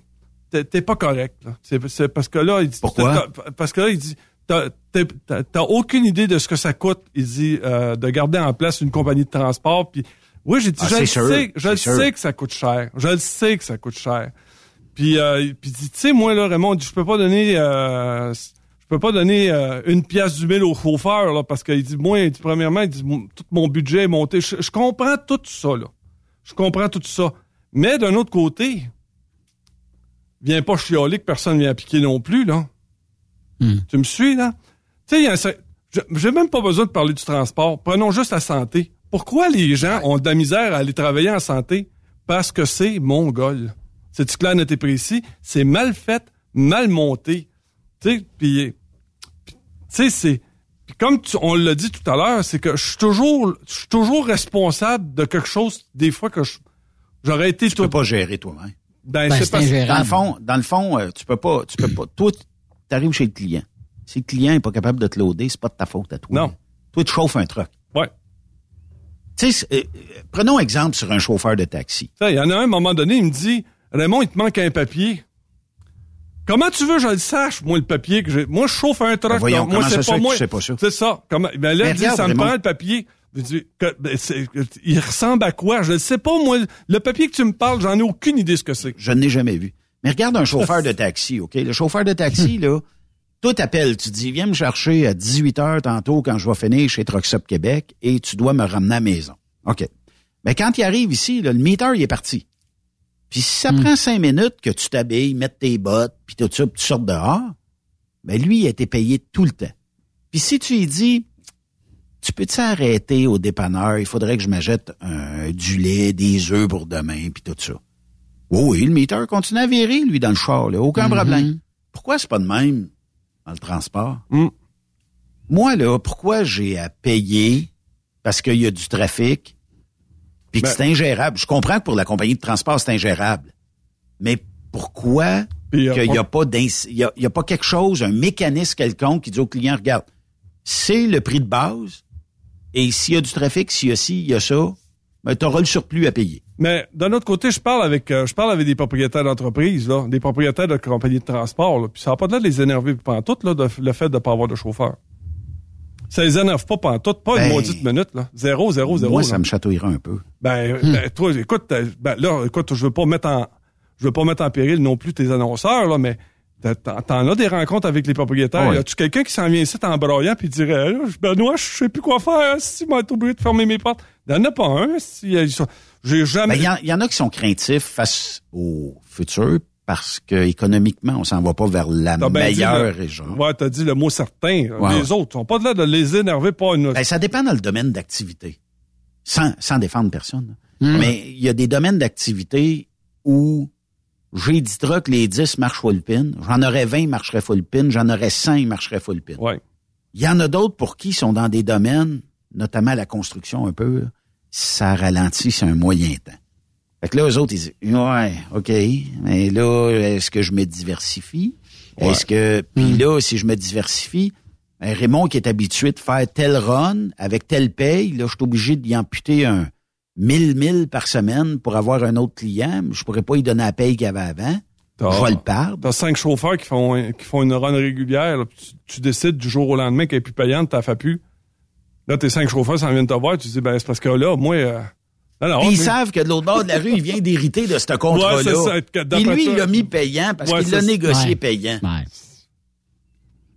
t'es 0.50 0.82
pas 0.82 0.96
correct. 0.96 1.42
C'est 1.62 2.08
parce 2.08 2.28
que 2.28 2.38
là, 2.38 2.62
il 2.62 2.68
dit, 2.68 2.78
Pourquoi? 2.80 3.26
Parce 3.56 3.72
que 3.72 3.80
là, 3.82 3.88
il 3.88 3.98
dit, 3.98 4.16
t'as 4.46 5.60
aucune 5.60 6.04
idée 6.06 6.26
de 6.26 6.38
ce 6.38 6.48
que 6.48 6.56
ça 6.56 6.72
coûte. 6.72 7.00
Il 7.14 7.24
dit 7.24 7.58
euh, 7.64 7.96
de 7.96 8.08
garder 8.10 8.38
en 8.38 8.54
place 8.54 8.80
une 8.80 8.90
compagnie 8.90 9.24
de 9.24 9.30
transport. 9.30 9.90
Puis 9.90 10.04
oui, 10.44 10.60
j'ai 10.60 10.72
dit, 10.72 10.80
Ah, 10.82 10.88
je 10.88 10.96
le 11.00 11.06
sûr, 11.06 11.28
sais, 11.28 11.52
je 11.54 11.68
le 11.68 11.76
sûr. 11.76 11.96
sais 11.96 12.12
que 12.12 12.18
ça 12.18 12.32
coûte 12.32 12.52
cher. 12.52 12.90
Je 12.96 13.08
le 13.08 13.18
sais 13.18 13.56
que 13.58 13.64
ça 13.64 13.76
coûte 13.78 13.98
cher. 13.98 14.30
Puis, 14.94 15.18
euh, 15.18 15.52
puis 15.60 15.70
il 15.70 15.72
dit, 15.72 15.90
tu 15.90 15.98
sais, 15.98 16.12
moi 16.12 16.34
là, 16.34 16.48
Raymond, 16.48 16.78
je 16.78 16.92
peux 16.92 17.04
pas 17.04 17.18
donner. 17.18 17.56
euh, 17.56 18.32
je 18.34 18.86
peux 18.96 18.98
pas 18.98 19.12
donner 19.12 19.50
euh, 19.50 19.82
une 19.84 20.02
pièce 20.02 20.36
du 20.38 20.46
mille 20.46 20.64
au 20.64 20.74
chauffeur 20.74 21.34
là, 21.34 21.44
parce 21.44 21.62
qu'il 21.62 21.82
dit 21.82 21.98
moi 21.98 22.20
il 22.20 22.30
dit, 22.30 22.40
premièrement 22.40 22.80
il 22.80 22.88
dit 22.88 23.02
tout 23.36 23.44
mon 23.50 23.68
budget 23.68 24.04
est 24.04 24.08
monté 24.08 24.40
je, 24.40 24.56
je 24.62 24.70
comprends 24.70 25.16
tout 25.18 25.40
ça 25.44 25.76
là 25.76 25.88
je 26.42 26.54
comprends 26.54 26.88
tout 26.88 27.02
ça 27.04 27.34
mais 27.74 27.98
d'un 27.98 28.14
autre 28.14 28.30
côté 28.30 28.84
viens 30.43 30.62
pas 30.62 30.77
chialer 30.77 31.19
que 31.19 31.24
personne 31.24 31.59
vient 31.59 31.70
appliquer 31.70 32.01
non 32.01 32.20
plus 32.20 32.44
là. 32.44 32.66
Tu 33.89 33.98
me 33.98 34.05
suis 34.05 34.36
là? 34.36 34.52
Tu 35.06 35.16
sais 35.16 35.20
il 35.23 35.24
y 35.24 35.27
a 35.28 35.32
un 35.32 35.36
cer- 35.36 35.56
je- 35.90 36.01
j'ai 36.16 36.31
même 36.31 36.48
pas 36.51 36.60
besoin 36.60 36.85
de 36.86 36.90
parler 36.90 37.15
du 37.15 37.24
transport. 37.24 37.82
Prenons 37.82 38.10
juste 38.10 38.31
la 38.31 38.40
santé. 38.40 38.93
Pourquoi 39.10 39.48
les 39.48 39.74
gens 39.74 40.01
ont 40.05 40.19
de 40.19 40.28
la 40.28 40.35
misère 40.35 40.74
à 40.74 40.78
aller 40.78 40.93
travailler 40.93 41.31
en 41.31 41.40
santé? 41.40 41.89
Parce 42.27 42.52
que 42.52 42.65
c'est 42.65 42.98
mongol. 42.98 43.74
C'est 44.12 44.36
clair 44.36 44.55
net 44.55 44.70
et 44.70 44.77
précis? 44.77 45.23
C'est 45.43 45.65
mal 45.65 45.94
fait 45.94 46.23
mal 46.55 46.89
monté. 46.89 47.48
Tu 48.01 48.10
sais 48.19 48.27
puis 48.39 48.74
tu 49.47 49.55
sais, 49.89 50.10
c'est. 50.10 50.43
comme 50.98 51.20
tu- 51.20 51.36
on 51.40 51.55
l'a 51.55 51.74
dit 51.74 51.90
tout 51.90 52.09
à 52.10 52.16
l'heure, 52.16 52.44
c'est 52.44 52.59
que 52.59 52.77
je 52.77 52.85
suis 52.89 52.97
toujours, 52.97 53.55
je 53.66 53.74
suis 53.74 53.89
toujours 53.89 54.27
responsable 54.27 55.15
de 55.15 55.24
quelque 55.24 55.48
chose, 55.48 55.86
des 55.94 56.10
fois 56.10 56.31
que 56.31 56.44
je- 56.44 56.59
j'aurais 57.24 57.51
été. 57.51 57.69
Tu 57.69 57.77
peux 57.77 57.89
pas 57.90 58.05
gérer 58.05 58.39
toi-même. 58.39 58.73
Ben, 59.09 59.28
Ben, 59.28 59.43
c'est 59.43 59.55
ingérable. 59.55 59.89
Dans 59.89 59.98
le 59.98 60.05
fond, 60.05 60.36
dans 60.40 60.56
le 60.56 60.62
fond, 60.62 60.98
euh, 60.98 61.09
tu 61.14 61.24
peux 61.24 61.36
pas, 61.36 61.64
tu 61.66 61.76
peux 61.76 61.89
pas. 61.89 62.05
Toi, 62.14 62.30
tu 62.30 62.94
arrives 62.94 63.12
chez 63.12 63.24
le 63.24 63.30
client. 63.32 63.62
Si 64.06 64.20
le 64.20 64.24
client 64.24 64.55
est 64.55 64.60
pas 64.60 64.70
capable 64.70 65.01
de 65.01 65.06
te 65.06 65.18
loader, 65.18 65.48
c'est 65.48 65.60
pas 65.60 65.68
de 65.68 65.74
ta 65.74 65.86
faute 65.86 66.12
à 66.12 66.18
toi. 66.18 66.28
Non. 66.30 66.55
Toi, 66.93 67.05
tu 67.05 67.12
chauffes 67.12 67.36
un 67.36 67.47
truck. 67.47 67.68
Ouais. 67.94 68.09
Tu 69.36 69.51
sais, 69.52 69.66
euh, 69.72 69.82
prenons 70.30 70.59
exemple 70.59 70.94
sur 70.94 71.10
un 71.10 71.18
chauffeur 71.18 71.56
de 71.56 71.64
taxi. 71.64 72.10
Il 72.20 72.30
y 72.30 72.40
en 72.40 72.51
a 72.51 72.55
un, 72.55 72.60
à 72.60 72.64
un 72.64 72.66
moment 72.66 72.94
donné, 72.94 73.16
il 73.16 73.24
me 73.24 73.30
dit 73.30 73.64
Raymond, 73.93 74.22
il 74.22 74.28
te 74.28 74.36
manque 74.36 74.59
un 74.59 74.70
papier. 74.70 75.24
Comment 76.47 76.70
tu 76.70 76.86
veux 76.86 76.97
que 76.97 77.02
je 77.02 77.09
le 77.09 77.18
sache, 77.18 77.62
moi, 77.62 77.78
le 77.78 77.85
papier 77.85 78.22
que 78.22 78.30
j'ai? 78.30 78.47
Moi, 78.47 78.66
je 78.66 78.72
chauffe 78.72 79.02
un 79.02 79.16
truck. 79.16 79.32
Ben 79.32 79.39
voyons, 79.39 79.66
là. 79.66 79.74
moi, 79.80 79.89
c'est 79.89 80.05
pas 80.06 80.18
moi. 80.18 80.32
tu 80.32 80.39
sais 80.39 80.47
pas 80.47 80.60
ça? 80.60 80.74
C'est 80.78 80.90
ça. 80.90 81.22
Comment, 81.28 81.51
ben 81.59 81.76
là, 81.76 81.85
Mais 81.85 81.90
il 81.90 81.97
dit, 81.97 82.02
regarde, 82.05 82.16
ça 82.16 82.28
me 82.28 82.35
prend 82.35 82.52
le 82.52 82.59
papier. 82.59 83.06
Ben, 83.34 83.44
il 84.84 84.98
ressemble 85.00 85.44
à 85.44 85.52
quoi? 85.52 85.82
Je 85.82 85.92
ne 85.92 85.98
sais 85.98 86.18
pas, 86.18 86.42
moi. 86.42 86.59
Le 86.88 87.00
papier 87.00 87.28
que 87.28 87.34
tu 87.34 87.44
me 87.44 87.52
parles, 87.52 87.80
j'en 87.80 87.98
ai 87.98 88.02
aucune 88.02 88.38
idée 88.38 88.56
ce 88.56 88.64
que 88.64 88.74
c'est. 88.74 88.94
Je 88.96 89.12
ne 89.12 89.20
l'ai 89.20 89.28
jamais 89.28 89.56
vu. 89.56 89.74
Mais 90.02 90.10
regarde 90.10 90.36
un 90.36 90.44
chauffeur 90.44 90.82
de 90.82 90.92
taxi, 90.92 91.40
OK? 91.40 91.55
Le 91.55 91.72
chauffeur 91.72 92.05
de 92.05 92.12
taxi, 92.12 92.59
là, 92.59 92.80
toi 93.40 93.55
t'appelles, 93.55 93.96
tu 93.96 94.10
dis, 94.10 94.32
viens 94.32 94.46
me 94.46 94.55
chercher 94.55 95.06
à 95.06 95.14
18 95.14 95.59
heures 95.59 95.82
tantôt 95.82 96.22
quand 96.22 96.38
je 96.38 96.48
vais 96.48 96.55
finir 96.55 96.88
chez 96.88 97.05
Trucks 97.05 97.34
Up 97.34 97.46
Québec 97.46 97.94
et 98.02 98.18
tu 98.20 98.36
dois 98.36 98.52
me 98.52 98.64
ramener 98.64 98.94
à 98.94 98.96
la 98.96 99.00
maison. 99.00 99.34
OK. 99.64 99.86
Mais 100.44 100.55
quand 100.55 100.78
il 100.78 100.82
arrive 100.82 101.12
ici, 101.12 101.42
là, 101.42 101.52
le 101.52 101.59
meter, 101.59 101.90
il 101.94 102.02
est 102.02 102.06
parti. 102.06 102.46
Puis 103.30 103.42
si 103.42 103.60
ça 103.60 103.72
prend 103.72 103.94
cinq 103.94 104.20
minutes 104.20 104.60
que 104.62 104.70
tu 104.70 104.88
t'habilles, 104.88 105.34
mettes 105.34 105.59
tes 105.59 105.76
bottes, 105.76 106.14
puis 106.24 106.34
tout 106.34 106.48
ça, 106.50 106.66
puis 106.66 106.80
tu 106.80 106.86
sortes 106.86 107.05
dehors, 107.05 107.52
ben 108.24 108.40
lui, 108.40 108.60
il 108.60 108.66
a 108.66 108.70
été 108.70 108.86
payé 108.86 109.18
tout 109.18 109.44
le 109.44 109.50
temps. 109.50 109.70
Puis 110.30 110.40
si 110.40 110.59
tu 110.59 110.74
lui 110.74 110.86
dis, 110.86 111.26
tu 112.20 112.32
peux-tu 112.32 112.61
arrêter 112.61 113.27
au 113.27 113.39
dépanneur, 113.39 113.99
il 113.99 114.07
faudrait 114.07 114.36
que 114.36 114.43
je 114.43 114.49
m'achète 114.49 114.93
du 115.53 115.78
lait, 115.78 116.12
des 116.12 116.53
œufs 116.53 116.69
pour 116.69 116.86
demain, 116.86 117.31
puis 117.32 117.43
tout 117.43 117.55
ça. 117.59 117.74
Oui, 118.51 118.62
oui, 118.81 118.85
le 118.86 118.93
meter 118.93 119.24
continue 119.28 119.61
à 119.61 119.66
virer, 119.66 120.01
lui, 120.05 120.19
dans 120.20 120.31
le 120.31 120.35
char, 120.35 120.70
là. 120.70 120.81
Aucun 120.81 121.09
Mhm. 121.09 121.15
problème. 121.15 121.59
Pourquoi 121.93 122.19
c'est 122.19 122.28
pas 122.28 122.39
de 122.39 122.47
même 122.47 122.89
dans 123.47 123.53
le 123.53 123.59
transport? 123.59 124.19
Mm. 124.31 124.47
Moi, 125.51 125.77
là, 125.77 125.99
pourquoi 125.99 126.45
j'ai 126.45 126.78
à 126.78 126.89
payer 126.90 127.69
parce 128.23 128.43
qu'il 128.43 128.57
y 128.57 128.66
a 128.66 128.70
du 128.70 128.89
trafic 128.89 129.57
puis 130.53 130.62
que 130.62 130.66
Ben- 130.66 130.74
c'est 130.77 130.85
ingérable? 130.85 131.39
Je 131.39 131.47
comprends 131.47 131.78
que 131.78 131.85
pour 131.85 131.95
la 131.95 132.05
compagnie 132.05 132.35
de 132.35 132.40
transport, 132.40 132.78
c'est 132.81 132.93
ingérable. 132.93 133.53
Mais 134.20 134.43
pourquoi 134.73 135.45
qu'il 135.73 135.82
n'y 136.11 136.16
a, 136.19 136.24
pas 136.24 136.45
y 136.55 136.70
y 137.16 137.27
a 137.27 137.31
pas 137.31 137.43
quelque 137.43 137.65
chose, 137.65 138.03
un 138.03 138.12
mécanisme 138.12 138.74
quelconque 138.74 139.24
qui 139.24 139.31
dit 139.31 139.40
au 139.40 139.47
client, 139.47 139.77
regarde, 139.77 140.05
c'est 140.65 141.07
le 141.07 141.20
prix 141.20 141.40
de 141.40 141.45
base, 141.47 142.03
et 142.86 142.90
s'il 142.92 143.14
y 143.14 143.16
a 143.16 143.20
du 143.20 143.30
trafic, 143.32 143.70
s'il 143.70 143.88
y 143.88 143.92
a 143.92 143.96
ci, 143.96 144.20
il 144.20 144.28
y 144.30 144.34
a 144.34 144.40
ça, 144.40 144.72
ben, 145.24 145.34
tu 145.34 145.44
auras 145.46 145.60
le 145.60 145.64
surplus 145.66 146.06
à 146.06 146.12
payer. 146.12 146.42
Mais 146.59 146.86
d'un 146.94 147.12
autre 147.12 147.24
côté, 147.24 147.50
je 147.50 147.60
parle 147.60 147.82
avec 147.82 148.10
euh, 148.10 148.26
je 148.26 148.34
parle 148.34 148.50
avec 148.52 148.66
des 148.66 148.74
propriétaires 148.74 149.24
d'entreprises, 149.24 149.88
là, 149.88 150.06
des 150.09 150.20
propriétaires 150.20 150.68
de 150.68 150.76
compagnies 150.76 151.18
de 151.20 151.24
transport, 151.24 151.80
là, 151.80 151.88
puis 151.88 152.02
ça 152.02 152.10
n'a 152.10 152.16
pas 152.16 152.26
de 152.26 152.32
l'air 152.32 152.40
de 152.40 152.46
les 152.46 152.60
énerver 152.62 152.94
pantoute, 152.94 153.44
là, 153.44 153.55
de- 153.55 153.68
le 153.80 153.92
fait 153.92 154.09
de 154.09 154.14
ne 154.14 154.18
pas 154.18 154.32
avoir 154.32 154.48
de 154.48 154.55
chauffeur. 154.55 154.96
Ça 156.09 156.24
les 156.24 156.38
énerve 156.38 156.64
pas 156.64 156.78
pantoute, 156.78 157.22
pas 157.22 157.36
Ben, 157.36 157.48
une 157.48 157.52
maudite 157.52 157.84
minute, 157.84 158.09
là. 158.14 158.28
Zéro, 158.34 158.72
zéro, 158.72 158.96
zéro. 158.96 159.12
Moi, 159.12 159.22
là. 159.22 159.28
ça 159.28 159.38
me 159.38 159.44
chatouillerait 159.44 159.88
un 159.94 159.98
peu. 159.98 160.18
Ben, 160.40 160.78
ben, 160.82 161.10
toi, 161.14 161.32
écoute, 161.36 161.64
t'as- 161.68 161.82
ben, 162.00 162.14
là, 162.18 162.44
écoute, 162.46 162.72
je 162.74 162.84
veux 162.86 162.90
pas 162.90 163.05
mettre 163.05 163.28
en, 163.28 163.46
je 163.98 164.05
veux 164.06 164.12
pas 164.12 164.24
mettre 164.24 164.42
en 164.42 164.50
péril 164.50 164.78
non 164.80 164.96
plus 164.96 165.12
tes 165.12 165.30
annonceurs, 165.30 165.86
là, 165.86 165.98
mais 165.98 166.16
t'en 166.62 167.28
as 167.28 167.35
des 167.35 167.48
rencontres 167.48 167.86
avec 167.86 168.06
les 168.06 168.14
propriétaires. 168.14 168.68
Ouais. 168.68 168.76
Y 168.76 168.78
a-tu 168.78 168.94
quelqu'un 168.94 169.22
qui 169.22 169.32
s'en 169.32 169.48
vient 169.48 169.60
ici 169.62 169.76
en 169.82 169.97
broyant 169.98 170.35
puis 170.36 170.48
dirait, 170.48 170.93
Benoît, 171.22 171.55
je 171.56 171.62
sais 171.62 171.89
plus 171.89 172.02
quoi 172.02 172.18
faire, 172.18 172.56
si 172.59 172.85
m'a 172.86 172.98
obligé 173.10 173.35
de 173.35 173.40
fermer 173.40 173.64
mes 173.66 173.78
portes. 173.78 174.01
Il 174.28 174.35
y 174.35 174.36
en 174.39 174.44
a 174.44 174.51
pas 174.51 174.66
un, 174.66 174.98
si, 174.98 175.32
j'ai 175.32 176.18
Ben, 176.18 176.24
jamais. 176.26 176.56
Il 176.56 176.62
y, 176.62 176.68
en- 176.68 176.76
il 176.82 176.89
y 176.89 176.93
en 176.93 177.01
a 177.01 177.09
qui 177.09 177.14
sont 177.16 177.28
craintifs 177.30 177.85
face 177.85 178.43
au 178.52 178.97
futur 179.09 179.59
parce 179.86 180.20
que 180.26 180.35
économiquement, 180.47 181.14
on 181.18 181.24
s'en 181.24 181.40
va 181.40 181.55
pas 181.55 181.66
vers 181.66 181.89
la 181.89 182.16
dit 182.18 182.24
meilleure 182.30 182.82
le- 182.82 182.90
région. 182.90 183.24
Ouais, 183.39 183.55
t'as 183.55 183.70
dit 183.70 183.85
le 183.85 183.94
mot 183.94 184.10
certain. 184.10 184.66
Ouais, 184.78 184.98
les 185.01 185.12
autres 185.12 185.32
sont 185.32 185.44
pas 185.47 185.59
de 185.59 185.64
là 185.64 185.74
de 185.74 185.85
les 185.85 186.14
énerver, 186.16 186.52
pas 186.52 186.74
une. 186.74 186.93
Ben, 186.93 187.05
ça 187.05 187.18
dépend 187.18 187.43
dans 187.43 187.52
le 187.55 187.60
domaine 187.60 187.90
d'activité. 187.93 188.59
Sans, 189.24 189.52
sans 189.59 189.78
défendre 189.78 190.10
personne. 190.10 190.56
Hmm. 190.80 190.98
Mais 190.98 191.22
il 191.26 191.39
y 191.39 191.48
a 191.48 191.52
des 191.52 191.66
domaines 191.66 191.98
d'activité 191.98 192.89
où 193.24 193.70
j'ai 194.34 194.60
10 194.60 194.78
trucks, 194.78 195.09
les 195.09 195.28
10 195.28 195.59
marchent 195.59 195.80
full 195.80 196.02
pin. 196.02 196.32
J'en 196.46 196.62
aurais 196.62 196.84
20, 196.84 196.98
ils 196.98 197.09
marcheraient 197.09 197.40
full 197.40 197.62
pin. 197.62 197.90
J'en 197.90 198.09
aurais 198.09 198.30
100, 198.30 198.55
ils 198.55 198.66
marcheraient 198.66 199.00
full 199.00 199.22
pin. 199.22 199.36
Ouais. 199.38 199.60
Il 200.14 200.20
y 200.20 200.28
en 200.28 200.38
a 200.40 200.48
d'autres 200.48 200.76
pour 200.76 200.96
qui 200.96 201.12
sont 201.12 201.32
dans 201.32 201.48
des 201.48 201.62
domaines, 201.62 202.20
notamment 202.55 202.94
la 202.94 203.06
construction 203.06 203.66
un 203.66 203.72
peu, 203.72 204.06
ça 204.50 204.94
ralentit, 204.94 205.50
c'est 205.50 205.66
un 205.66 205.74
moyen 205.74 206.14
temps. 206.24 206.32
Fait 207.00 207.09
que 207.09 207.16
là, 207.16 207.28
eux 207.28 207.38
autres, 207.38 207.52
ils 207.52 207.59
disent, 207.59 207.74
ouais, 207.82 208.32
OK, 208.55 208.72
mais 209.22 209.50
là, 209.50 209.90
est-ce 209.90 210.30
que 210.30 210.42
je 210.42 210.52
me 210.52 210.64
diversifie? 210.64 211.55
Ouais. 212.00 212.09
Est-ce 212.09 212.26
que, 212.26 212.62
puis 212.74 212.96
là, 212.96 213.20
si 213.20 213.38
je 213.38 213.46
me 213.46 213.55
diversifie, 213.55 214.32
ben, 214.80 214.94
Raymond 214.94 215.26
qui 215.26 215.36
est 215.36 215.46
habitué 215.46 215.92
de 215.92 215.98
faire 215.98 216.26
tel 216.32 216.56
run 216.56 217.09
avec 217.16 217.46
telle 217.46 217.70
paye, 217.70 218.12
là, 218.12 218.26
je 218.26 218.30
suis 218.30 218.42
obligé 218.42 218.76
d'y 218.76 218.96
amputer 218.96 219.46
un 219.46 219.68
1000 220.19 220.57
1000 220.57 220.89
par 220.89 221.07
semaine 221.07 221.59
pour 221.59 221.77
avoir 221.77 222.03
un 222.05 222.16
autre 222.16 222.35
client. 222.35 222.82
Je 222.90 223.05
pourrais 223.05 223.23
pas 223.23 223.36
y 223.36 223.43
donner 223.43 223.62
la 223.65 223.73
paye 223.73 223.97
qu'il 223.97 224.05
y 224.05 224.09
avait 224.09 224.20
avant. 224.20 224.57
T'as- 224.97 225.11
Je 225.12 225.24
vais 225.24 225.31
le 225.31 225.36
perdre. 225.36 225.78
T'as 225.81 225.93
cinq 225.93 226.16
chauffeurs 226.16 226.57
qui 226.57 226.66
font, 226.66 227.12
qui 227.16 227.24
font 227.24 227.43
une 227.45 227.53
run 227.53 227.73
régulière, 227.73 228.36
là, 228.39 228.45
tu, 228.47 228.73
tu 228.86 229.01
décides 229.01 229.36
du 229.36 229.49
jour 229.49 229.69
au 229.69 229.77
lendemain 229.77 230.07
qu'elle 230.07 230.19
est 230.19 230.20
plus 230.20 230.32
payante, 230.32 230.70
t'as 230.70 230.82
fait 230.82 230.97
plus. 230.97 231.23
Là, 232.09 232.16
tes 232.19 232.31
cinq 232.31 232.49
chauffeurs 232.49 232.78
s'en 232.81 232.90
viennent 232.90 233.07
te 233.07 233.15
voir, 233.15 233.39
tu 233.39 233.47
dis, 233.49 233.61
ben, 233.61 233.78
c'est 233.78 233.86
parce 233.86 234.01
que 234.01 234.09
là, 234.09 234.36
moi, 234.36 234.57
euh, 234.57 234.81
non, 235.40 235.49
non, 235.51 235.59
Puis 235.61 235.69
ils 235.74 235.78
mais- 235.78 235.85
savent 235.85 236.11
que 236.11 236.19
de 236.20 236.28
l'autre 236.28 236.47
bord 236.47 236.65
de 236.65 236.69
la 236.69 236.78
rue, 236.81 236.95
il 236.95 237.03
vient 237.03 237.19
d'hériter 237.19 237.69
de 237.69 237.78
ce 237.78 237.86
Ouais, 237.93 237.99
contrat-là. 237.99 238.43
c'est 238.43 238.55
ça, 238.57 238.81
que 238.81 239.15
Et 239.16 239.23
lui, 239.24 239.47
il 239.47 239.55
l'a 239.57 239.66
mis 239.69 239.85
payant 239.85 240.32
parce 240.36 240.51
Ouais, 240.51 240.65
qu'il 240.65 240.73
l'a 240.73 240.82
négocié 240.82 241.28
Ouais. 241.28 241.36
payant. 241.36 241.78
Ouais. 241.82 242.05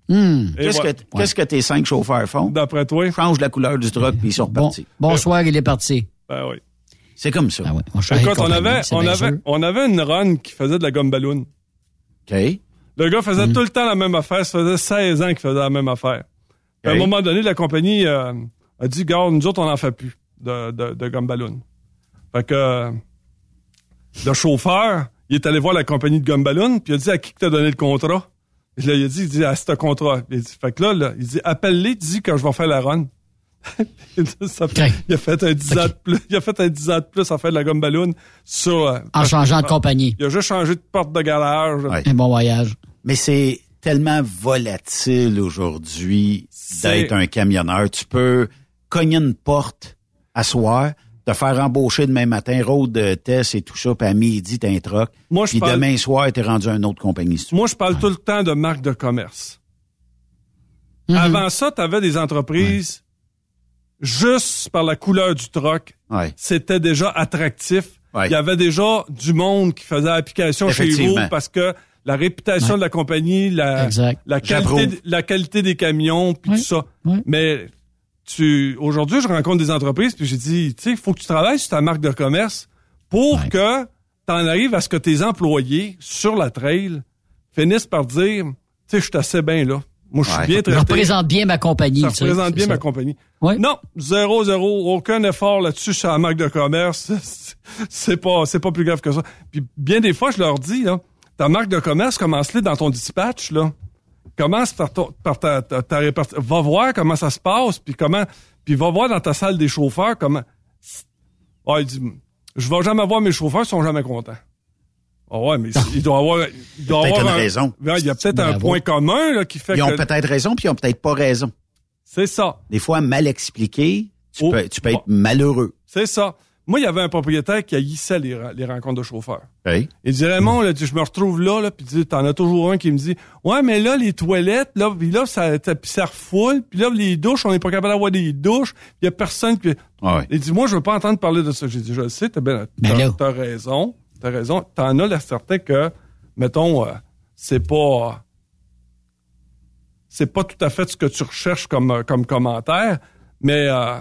Hmm. 0.10 0.50
Qu'est-ce 0.58 0.82
que, 0.82 0.92
qu'est-ce 1.18 1.34
que 1.36 1.42
tes 1.42 1.62
cinq 1.62 1.86
chauffeurs 1.86 2.28
font? 2.28 2.50
D'après 2.50 2.86
toi? 2.86 3.10
Change 3.12 3.40
la 3.40 3.50
couleur 3.50 3.78
du 3.80 3.90
truck 3.92 4.16
puis 4.18 4.30
ils 4.30 4.34
sont 4.34 4.44
Bon, 4.46 4.64
repartis. 4.64 4.86
bonsoir, 5.00 5.42
il 5.44 5.56
est 5.56 5.62
parti. 5.62 6.06
Ben 6.32 6.48
oui. 6.50 6.58
C'est 7.16 7.30
comme 7.32 7.52
ça. 7.52 7.64
Ah 7.68 7.74
ouais, 7.74 7.82
on 7.94 8.00
de 8.00 8.22
Écoute, 8.22 8.40
on 8.40 8.50
avait, 8.52 8.82
on 8.92 9.06
avait, 9.06 9.38
on 9.46 9.62
avait 9.64 9.86
une 9.88 10.00
run 10.02 10.38
qui 10.38 10.54
faisait 10.54 10.78
de 10.80 10.84
la 10.84 10.92
gomme 10.92 11.12
ballon. 11.12 11.46
OK. 12.32 12.36
Le 12.98 13.10
gars 13.10 13.22
faisait 13.22 13.48
Hmm. 13.48 13.54
tout 13.54 13.62
le 13.62 13.70
temps 13.70 13.86
la 13.86 13.96
même 13.96 14.16
affaire. 14.16 14.46
Ça 14.46 14.60
faisait 14.60 14.78
16 14.78 15.22
ans 15.22 15.28
qu'il 15.28 15.40
faisait 15.40 15.60
la 15.60 15.70
même 15.70 15.88
affaire. 15.90 16.24
Puis 16.82 16.92
À 16.92 16.96
un 16.96 16.98
moment 16.98 17.22
donné, 17.22 17.42
la 17.42 17.54
compagnie 17.54 18.06
euh, 18.08 18.34
a 18.80 18.88
dit, 18.88 19.04
garde, 19.06 19.34
nous 19.34 19.46
autres, 19.46 19.62
on 19.62 19.66
n'en 19.66 19.78
fait 19.78 19.92
plus 19.92 20.18
de, 20.40 20.72
de, 20.72 20.94
de 20.94 21.08
gomme 21.10 21.28
ballon. 21.28 21.60
Fait 22.34 22.44
que 22.48 22.54
euh, 22.56 22.92
le 24.26 24.34
chauffeur, 24.34 25.08
il 25.30 25.36
est 25.36 25.46
allé 25.46 25.60
voir 25.60 25.74
la 25.74 25.84
compagnie 25.84 26.20
de 26.22 26.26
gomme 26.26 26.44
ballon, 26.44 26.80
puis 26.80 26.94
il 26.94 26.96
a 26.96 26.98
dit, 26.98 27.12
à 27.12 27.18
qui 27.18 27.34
que 27.34 27.40
t'as 27.40 27.50
donné 27.50 27.70
le 27.70 27.76
contrat? 27.76 28.30
Et 28.78 28.82
là, 28.84 28.94
il 28.94 29.04
a 29.04 29.08
dit, 29.08 29.24
il 29.24 29.30
dit, 29.30 29.46
à 29.46 29.56
ce 29.56 29.74
contrat. 29.74 30.22
Il 30.32 30.42
dit, 30.42 30.58
fait 30.60 30.72
que 30.72 30.82
là, 30.82 30.94
là, 30.94 31.14
il 31.20 31.28
dit, 31.28 31.40
appelle-les, 31.44 31.96
dis 31.96 32.22
que 32.22 32.36
je 32.38 32.44
vais 32.44 32.54
faire 32.54 32.68
la 32.68 32.80
run. 32.82 33.08
Ça 34.48 34.68
fait-. 34.68 34.92
Il 35.08 35.16
a 35.16 35.18
fait 35.18 35.44
un 35.44 35.54
10 35.54 35.78
ans 35.78 35.86
de 35.88 35.94
plus. 36.04 36.18
Il 36.30 36.36
a 36.36 36.42
fait 36.42 36.60
un 36.60 36.68
10 36.70 36.90
ans 36.90 36.98
de 37.00 37.06
plus 37.12 37.32
à 37.32 37.38
faire 37.38 37.52
de 37.52 37.56
la 37.56 37.64
gomme 37.64 37.80
ballon 37.82 38.14
sur. 38.44 38.88
euh, 38.88 39.00
En 39.14 39.24
changeant 39.26 39.62
de 39.62 39.68
compagnie. 39.68 40.16
Il 40.20 40.26
a 40.26 40.30
juste 40.30 40.48
changé 40.48 40.76
de 40.76 40.82
porte 40.92 41.12
de 41.14 41.22
garage. 41.22 41.84
Ouais. 41.84 42.04
Un 42.08 42.14
bon 42.14 42.28
voyage. 42.28 42.74
Mais 43.04 43.16
c'est 43.16 43.60
tellement 43.80 44.22
volatile 44.24 45.40
aujourd'hui 45.40 46.48
d'être 46.84 47.14
un 47.14 47.28
camionneur. 47.28 47.90
Tu 47.90 48.06
peux 48.06 48.48
cogner 48.90 49.18
une 49.18 49.34
porte 49.34 49.98
à 50.34 50.44
soir, 50.44 50.92
te 51.26 51.34
faire 51.34 51.60
embaucher 51.60 52.08
demain 52.08 52.26
matin, 52.26 52.62
road 52.64 52.92
de 52.92 53.14
test 53.16 53.56
et 53.56 53.62
tout 53.62 53.78
ça, 53.78 53.94
puis 53.96 54.08
à 54.08 54.14
midi, 54.14 54.60
t'as 54.60 54.70
un 54.70 54.80
truck. 54.80 55.10
Moi, 55.30 55.46
je 55.46 55.52
Puis 55.52 55.60
parle- 55.60 55.74
demain 55.74 55.98
soir, 55.98 56.32
t'es 56.32 56.42
rendu 56.42 56.68
à 56.68 56.74
une 56.76 56.86
autre 56.86 57.02
compagnie. 57.02 57.38
si. 57.38 57.54
Moi, 57.56 57.68
je 57.68 57.76
parle 57.76 57.98
tout 58.00 58.10
le 58.10 58.16
temps 58.16 58.44
de 58.44 58.54
marque 58.54 58.82
de 58.82 58.92
commerce. 58.92 59.60
Mhm. 61.10 61.16
Avant 61.18 61.50
ça, 61.50 61.72
tu 61.72 61.82
avais 61.82 62.02
des 62.02 62.18
entreprises 62.18 63.04
juste 64.02 64.70
par 64.70 64.84
la 64.84 64.96
couleur 64.96 65.36
du 65.36 65.50
troc. 65.50 65.96
Ouais. 66.10 66.34
C'était 66.36 66.80
déjà 66.80 67.10
attractif. 67.10 67.86
Ouais. 68.14 68.28
Il 68.28 68.32
y 68.32 68.36
avait 68.36 68.58
déjà 68.58 69.06
du 69.10 69.34
monde 69.34 69.74
qui 69.74 69.86
faisait 69.86 70.10
application 70.10 70.70
chez 70.70 70.90
vous 70.90 71.16
parce 71.30 71.48
que 71.48 71.74
la 72.04 72.16
réputation 72.16 72.70
Ouais. 72.74 72.76
de 72.76 72.82
la 72.82 72.90
compagnie, 72.90 73.50
la, 73.52 73.88
qualité, 73.90 74.22
J'approuve. 74.44 74.88
la 75.06 75.22
qualité 75.22 75.62
des 75.62 75.76
camions, 75.76 76.34
puis 76.34 76.52
Ouais. 76.52 76.58
tout 76.58 76.64
ça. 76.64 76.84
Ouais. 77.06 77.22
Mais 77.26 77.68
tu 78.26 78.76
aujourd'hui, 78.80 79.22
je 79.22 79.28
rencontre 79.28 79.58
des 79.64 79.72
entreprises, 79.72 80.16
puis 80.16 80.26
j'ai 80.26 80.38
dit, 80.38 80.74
tu 80.76 80.84
sais, 80.84 80.92
il 80.92 80.98
faut 80.98 81.14
que 81.14 81.20
tu 81.20 81.26
travailles 81.28 81.60
sur 81.60 81.70
ta 81.70 81.82
marque 81.82 82.02
de 82.02 82.10
commerce 82.12 82.68
pour 83.10 83.36
Ouais. 83.42 83.50
que 83.50 83.84
tu 83.84 84.34
en 84.34 84.48
arrives 84.48 84.74
à 84.74 84.82
ce 84.82 84.90
que 84.90 84.98
tes 84.98 85.22
employés 85.24 85.96
sur 86.00 86.36
la 86.36 86.50
trail 86.50 87.02
finissent 87.54 87.88
par 87.88 88.06
dire, 88.06 88.46
tu 88.46 88.54
sais, 88.88 88.98
je 89.00 89.04
suis 89.06 89.18
assez 89.18 89.42
bien 89.42 89.64
là. 89.66 89.82
Moi, 90.12 90.26
je 90.26 90.30
suis 90.30 90.40
Ouais. 90.40 90.48
bien 90.48 90.62
traité. 90.62 90.78
représente 90.80 91.28
bien 91.28 91.46
ma 91.46 91.58
compagnie. 91.58 92.02
Ça 92.02 92.10
représente 92.10 92.54
bien 92.54 92.66
ça. 92.66 92.72
ma 92.74 92.78
compagnie. 92.78 93.16
Ouais. 93.42 93.58
Non, 93.58 93.78
zéro, 93.96 94.44
zéro, 94.44 94.94
aucun 94.94 95.24
effort 95.24 95.62
là-dessus 95.62 95.94
sur 95.94 96.10
la 96.10 96.18
marque 96.18 96.36
de 96.36 96.48
commerce. 96.50 97.12
C'est 97.90 98.18
pas, 98.18 98.46
c'est 98.46 98.60
pas 98.60 98.72
plus 98.72 98.84
grave 98.84 99.00
que 99.00 99.12
ça. 99.12 99.24
Puis 99.52 99.64
bien 99.78 100.02
des 100.02 100.14
fois, 100.14 100.32
je 100.32 100.40
leur 100.40 100.60
dis, 100.60 100.84
là, 100.84 101.00
ta 101.38 101.48
marque 101.48 101.70
de 101.70 101.80
commerce, 101.80 102.18
commence-le 102.18 102.62
dans 102.62 102.76
ton 102.76 102.90
dispatch, 102.90 103.52
là. 103.52 103.72
Commence 104.38 104.74
par, 104.74 104.92
ton- 104.92 105.14
par 105.24 105.40
ta, 105.40 105.62
ta, 105.62 105.82
ta 105.82 106.00
Va 106.38 106.62
voir 106.62 106.94
comment 106.94 107.16
ça 107.16 107.30
se 107.30 107.40
passe, 107.40 107.80
puis 107.80 107.94
comment, 107.94 108.24
puis 108.66 108.76
va 108.76 108.90
voir 108.92 109.08
dans 109.10 109.20
ta 109.20 109.34
salle 109.34 109.58
des 109.58 109.68
chauffeurs 109.70 110.18
comment. 110.18 110.42
Ah, 111.68 111.76
il 111.80 111.86
dit, 111.86 112.02
je 112.56 112.70
vais 112.70 112.82
jamais 112.82 113.06
voir 113.06 113.22
mes 113.22 113.32
chauffeurs, 113.32 113.62
ils 113.64 113.68
sont 113.68 113.84
jamais 113.84 114.04
contents. 114.04 114.36
Ah 115.34 115.40
ouais, 115.40 115.58
mais 115.58 115.70
il 115.96 116.02
doit 116.04 116.18
avoir, 116.20 116.46
il 116.78 116.86
doit 116.86 117.04
peut-être 117.04 117.20
avoir 117.20 117.34
une 117.34 117.40
un- 117.40 117.42
raison. 117.44 117.74
Ouais, 117.84 118.00
Il 118.00 118.06
y 118.06 118.10
a 118.10 118.16
peut-être 118.16 118.40
un 118.40 118.60
point 118.60 118.80
commun 118.82 119.34
là, 119.34 119.46
qui 119.46 119.60
fait 119.60 119.78
Ils 119.78 119.82
ont 119.84 119.90
que 119.90 119.96
peut-être 120.04 120.28
raison, 120.28 120.56
puis 120.56 120.66
ils 120.66 120.70
ont 120.70 120.76
peut-être 120.76 121.02
pas 121.02 121.14
raison. 121.14 121.52
c'est 122.04 122.28
ça. 122.28 122.58
Des 122.70 122.80
fois, 122.80 123.00
mal 123.02 123.28
expliqué, 123.28 124.08
tu 124.34 124.44
Oh. 124.46 124.52
peux, 124.52 124.68
tu 124.68 124.82
peux 124.82 124.90
être 124.90 125.04
malheureux. 125.08 125.74
C'est 125.86 126.06
ça. 126.06 126.36
Moi, 126.68 126.80
il 126.80 126.84
y 126.84 126.86
avait 126.86 127.02
un 127.02 127.10
propriétaire 127.10 127.66
qui 127.66 127.76
haïssait 127.76 128.20
les, 128.20 128.40
les 128.56 128.66
rencontres 128.66 129.00
de 129.00 129.04
chauffeurs. 129.04 129.42
Il 129.66 130.14
dit 130.14 130.26
Raymond, 130.26 130.62
là, 130.62 130.72
je 130.76 130.94
me 130.94 131.02
retrouve 131.02 131.42
là, 131.42 131.60
là 131.60 131.72
puis 131.72 132.06
t'en 132.06 132.24
as 132.24 132.34
toujours 132.34 132.72
un 132.72 132.78
qui 132.78 132.92
me 132.92 132.98
dit 132.98 133.16
Ouais, 133.44 133.62
mais 133.64 133.80
là, 133.80 133.98
les 133.98 134.14
toilettes, 134.14 134.72
là, 134.76 134.94
puis 134.98 135.10
là, 135.12 135.26
ça, 135.26 135.54
ça, 135.84 136.06
refoule, 136.06 136.62
puis 136.70 136.80
là, 136.80 136.90
les 136.94 137.18
douches, 137.18 137.46
on 137.46 137.52
n'est 137.52 137.60
pas 137.60 137.72
capable 137.72 137.94
d'avoir 137.94 138.12
des 138.12 138.32
douches, 138.32 138.74
il 139.02 139.06
y 139.06 139.08
a 139.08 139.12
personne 139.12 139.58
qui. 139.58 139.74
Ah. 140.02 140.22
Il 140.30 140.40
dit 140.40 140.52
Moi, 140.52 140.68
je 140.68 140.76
veux 140.76 140.82
pas 140.82 140.96
entendre 140.96 141.18
parler 141.20 141.42
de 141.42 141.52
ça. 141.52 141.68
J'ai 141.68 141.80
dit, 141.80 141.94
je 141.94 142.02
le 142.02 142.10
sais, 142.10 142.30
t'as 142.30 142.42
bien 142.42 142.68
Ben 142.78 142.96
t'as, 142.98 143.10
t'as 143.12 143.32
raison. 143.32 143.96
T'as 144.22 144.30
raison. 144.30 144.64
T'en 144.76 144.98
as 145.00 145.08
la 145.08 145.20
certain 145.20 145.58
que, 145.58 145.92
mettons, 146.38 146.86
euh, 146.86 146.92
c'est 147.36 147.66
pas. 147.68 148.24
c'est 150.08 150.32
pas 150.32 150.44
tout 150.44 150.64
à 150.64 150.70
fait 150.70 150.90
ce 150.90 150.98
que 150.98 151.06
tu 151.06 151.24
recherches 151.24 151.68
comme, 151.68 151.92
euh, 151.92 152.04
comme 152.04 152.26
commentaire, 152.26 153.00
mais 153.42 153.68
euh, 153.68 153.98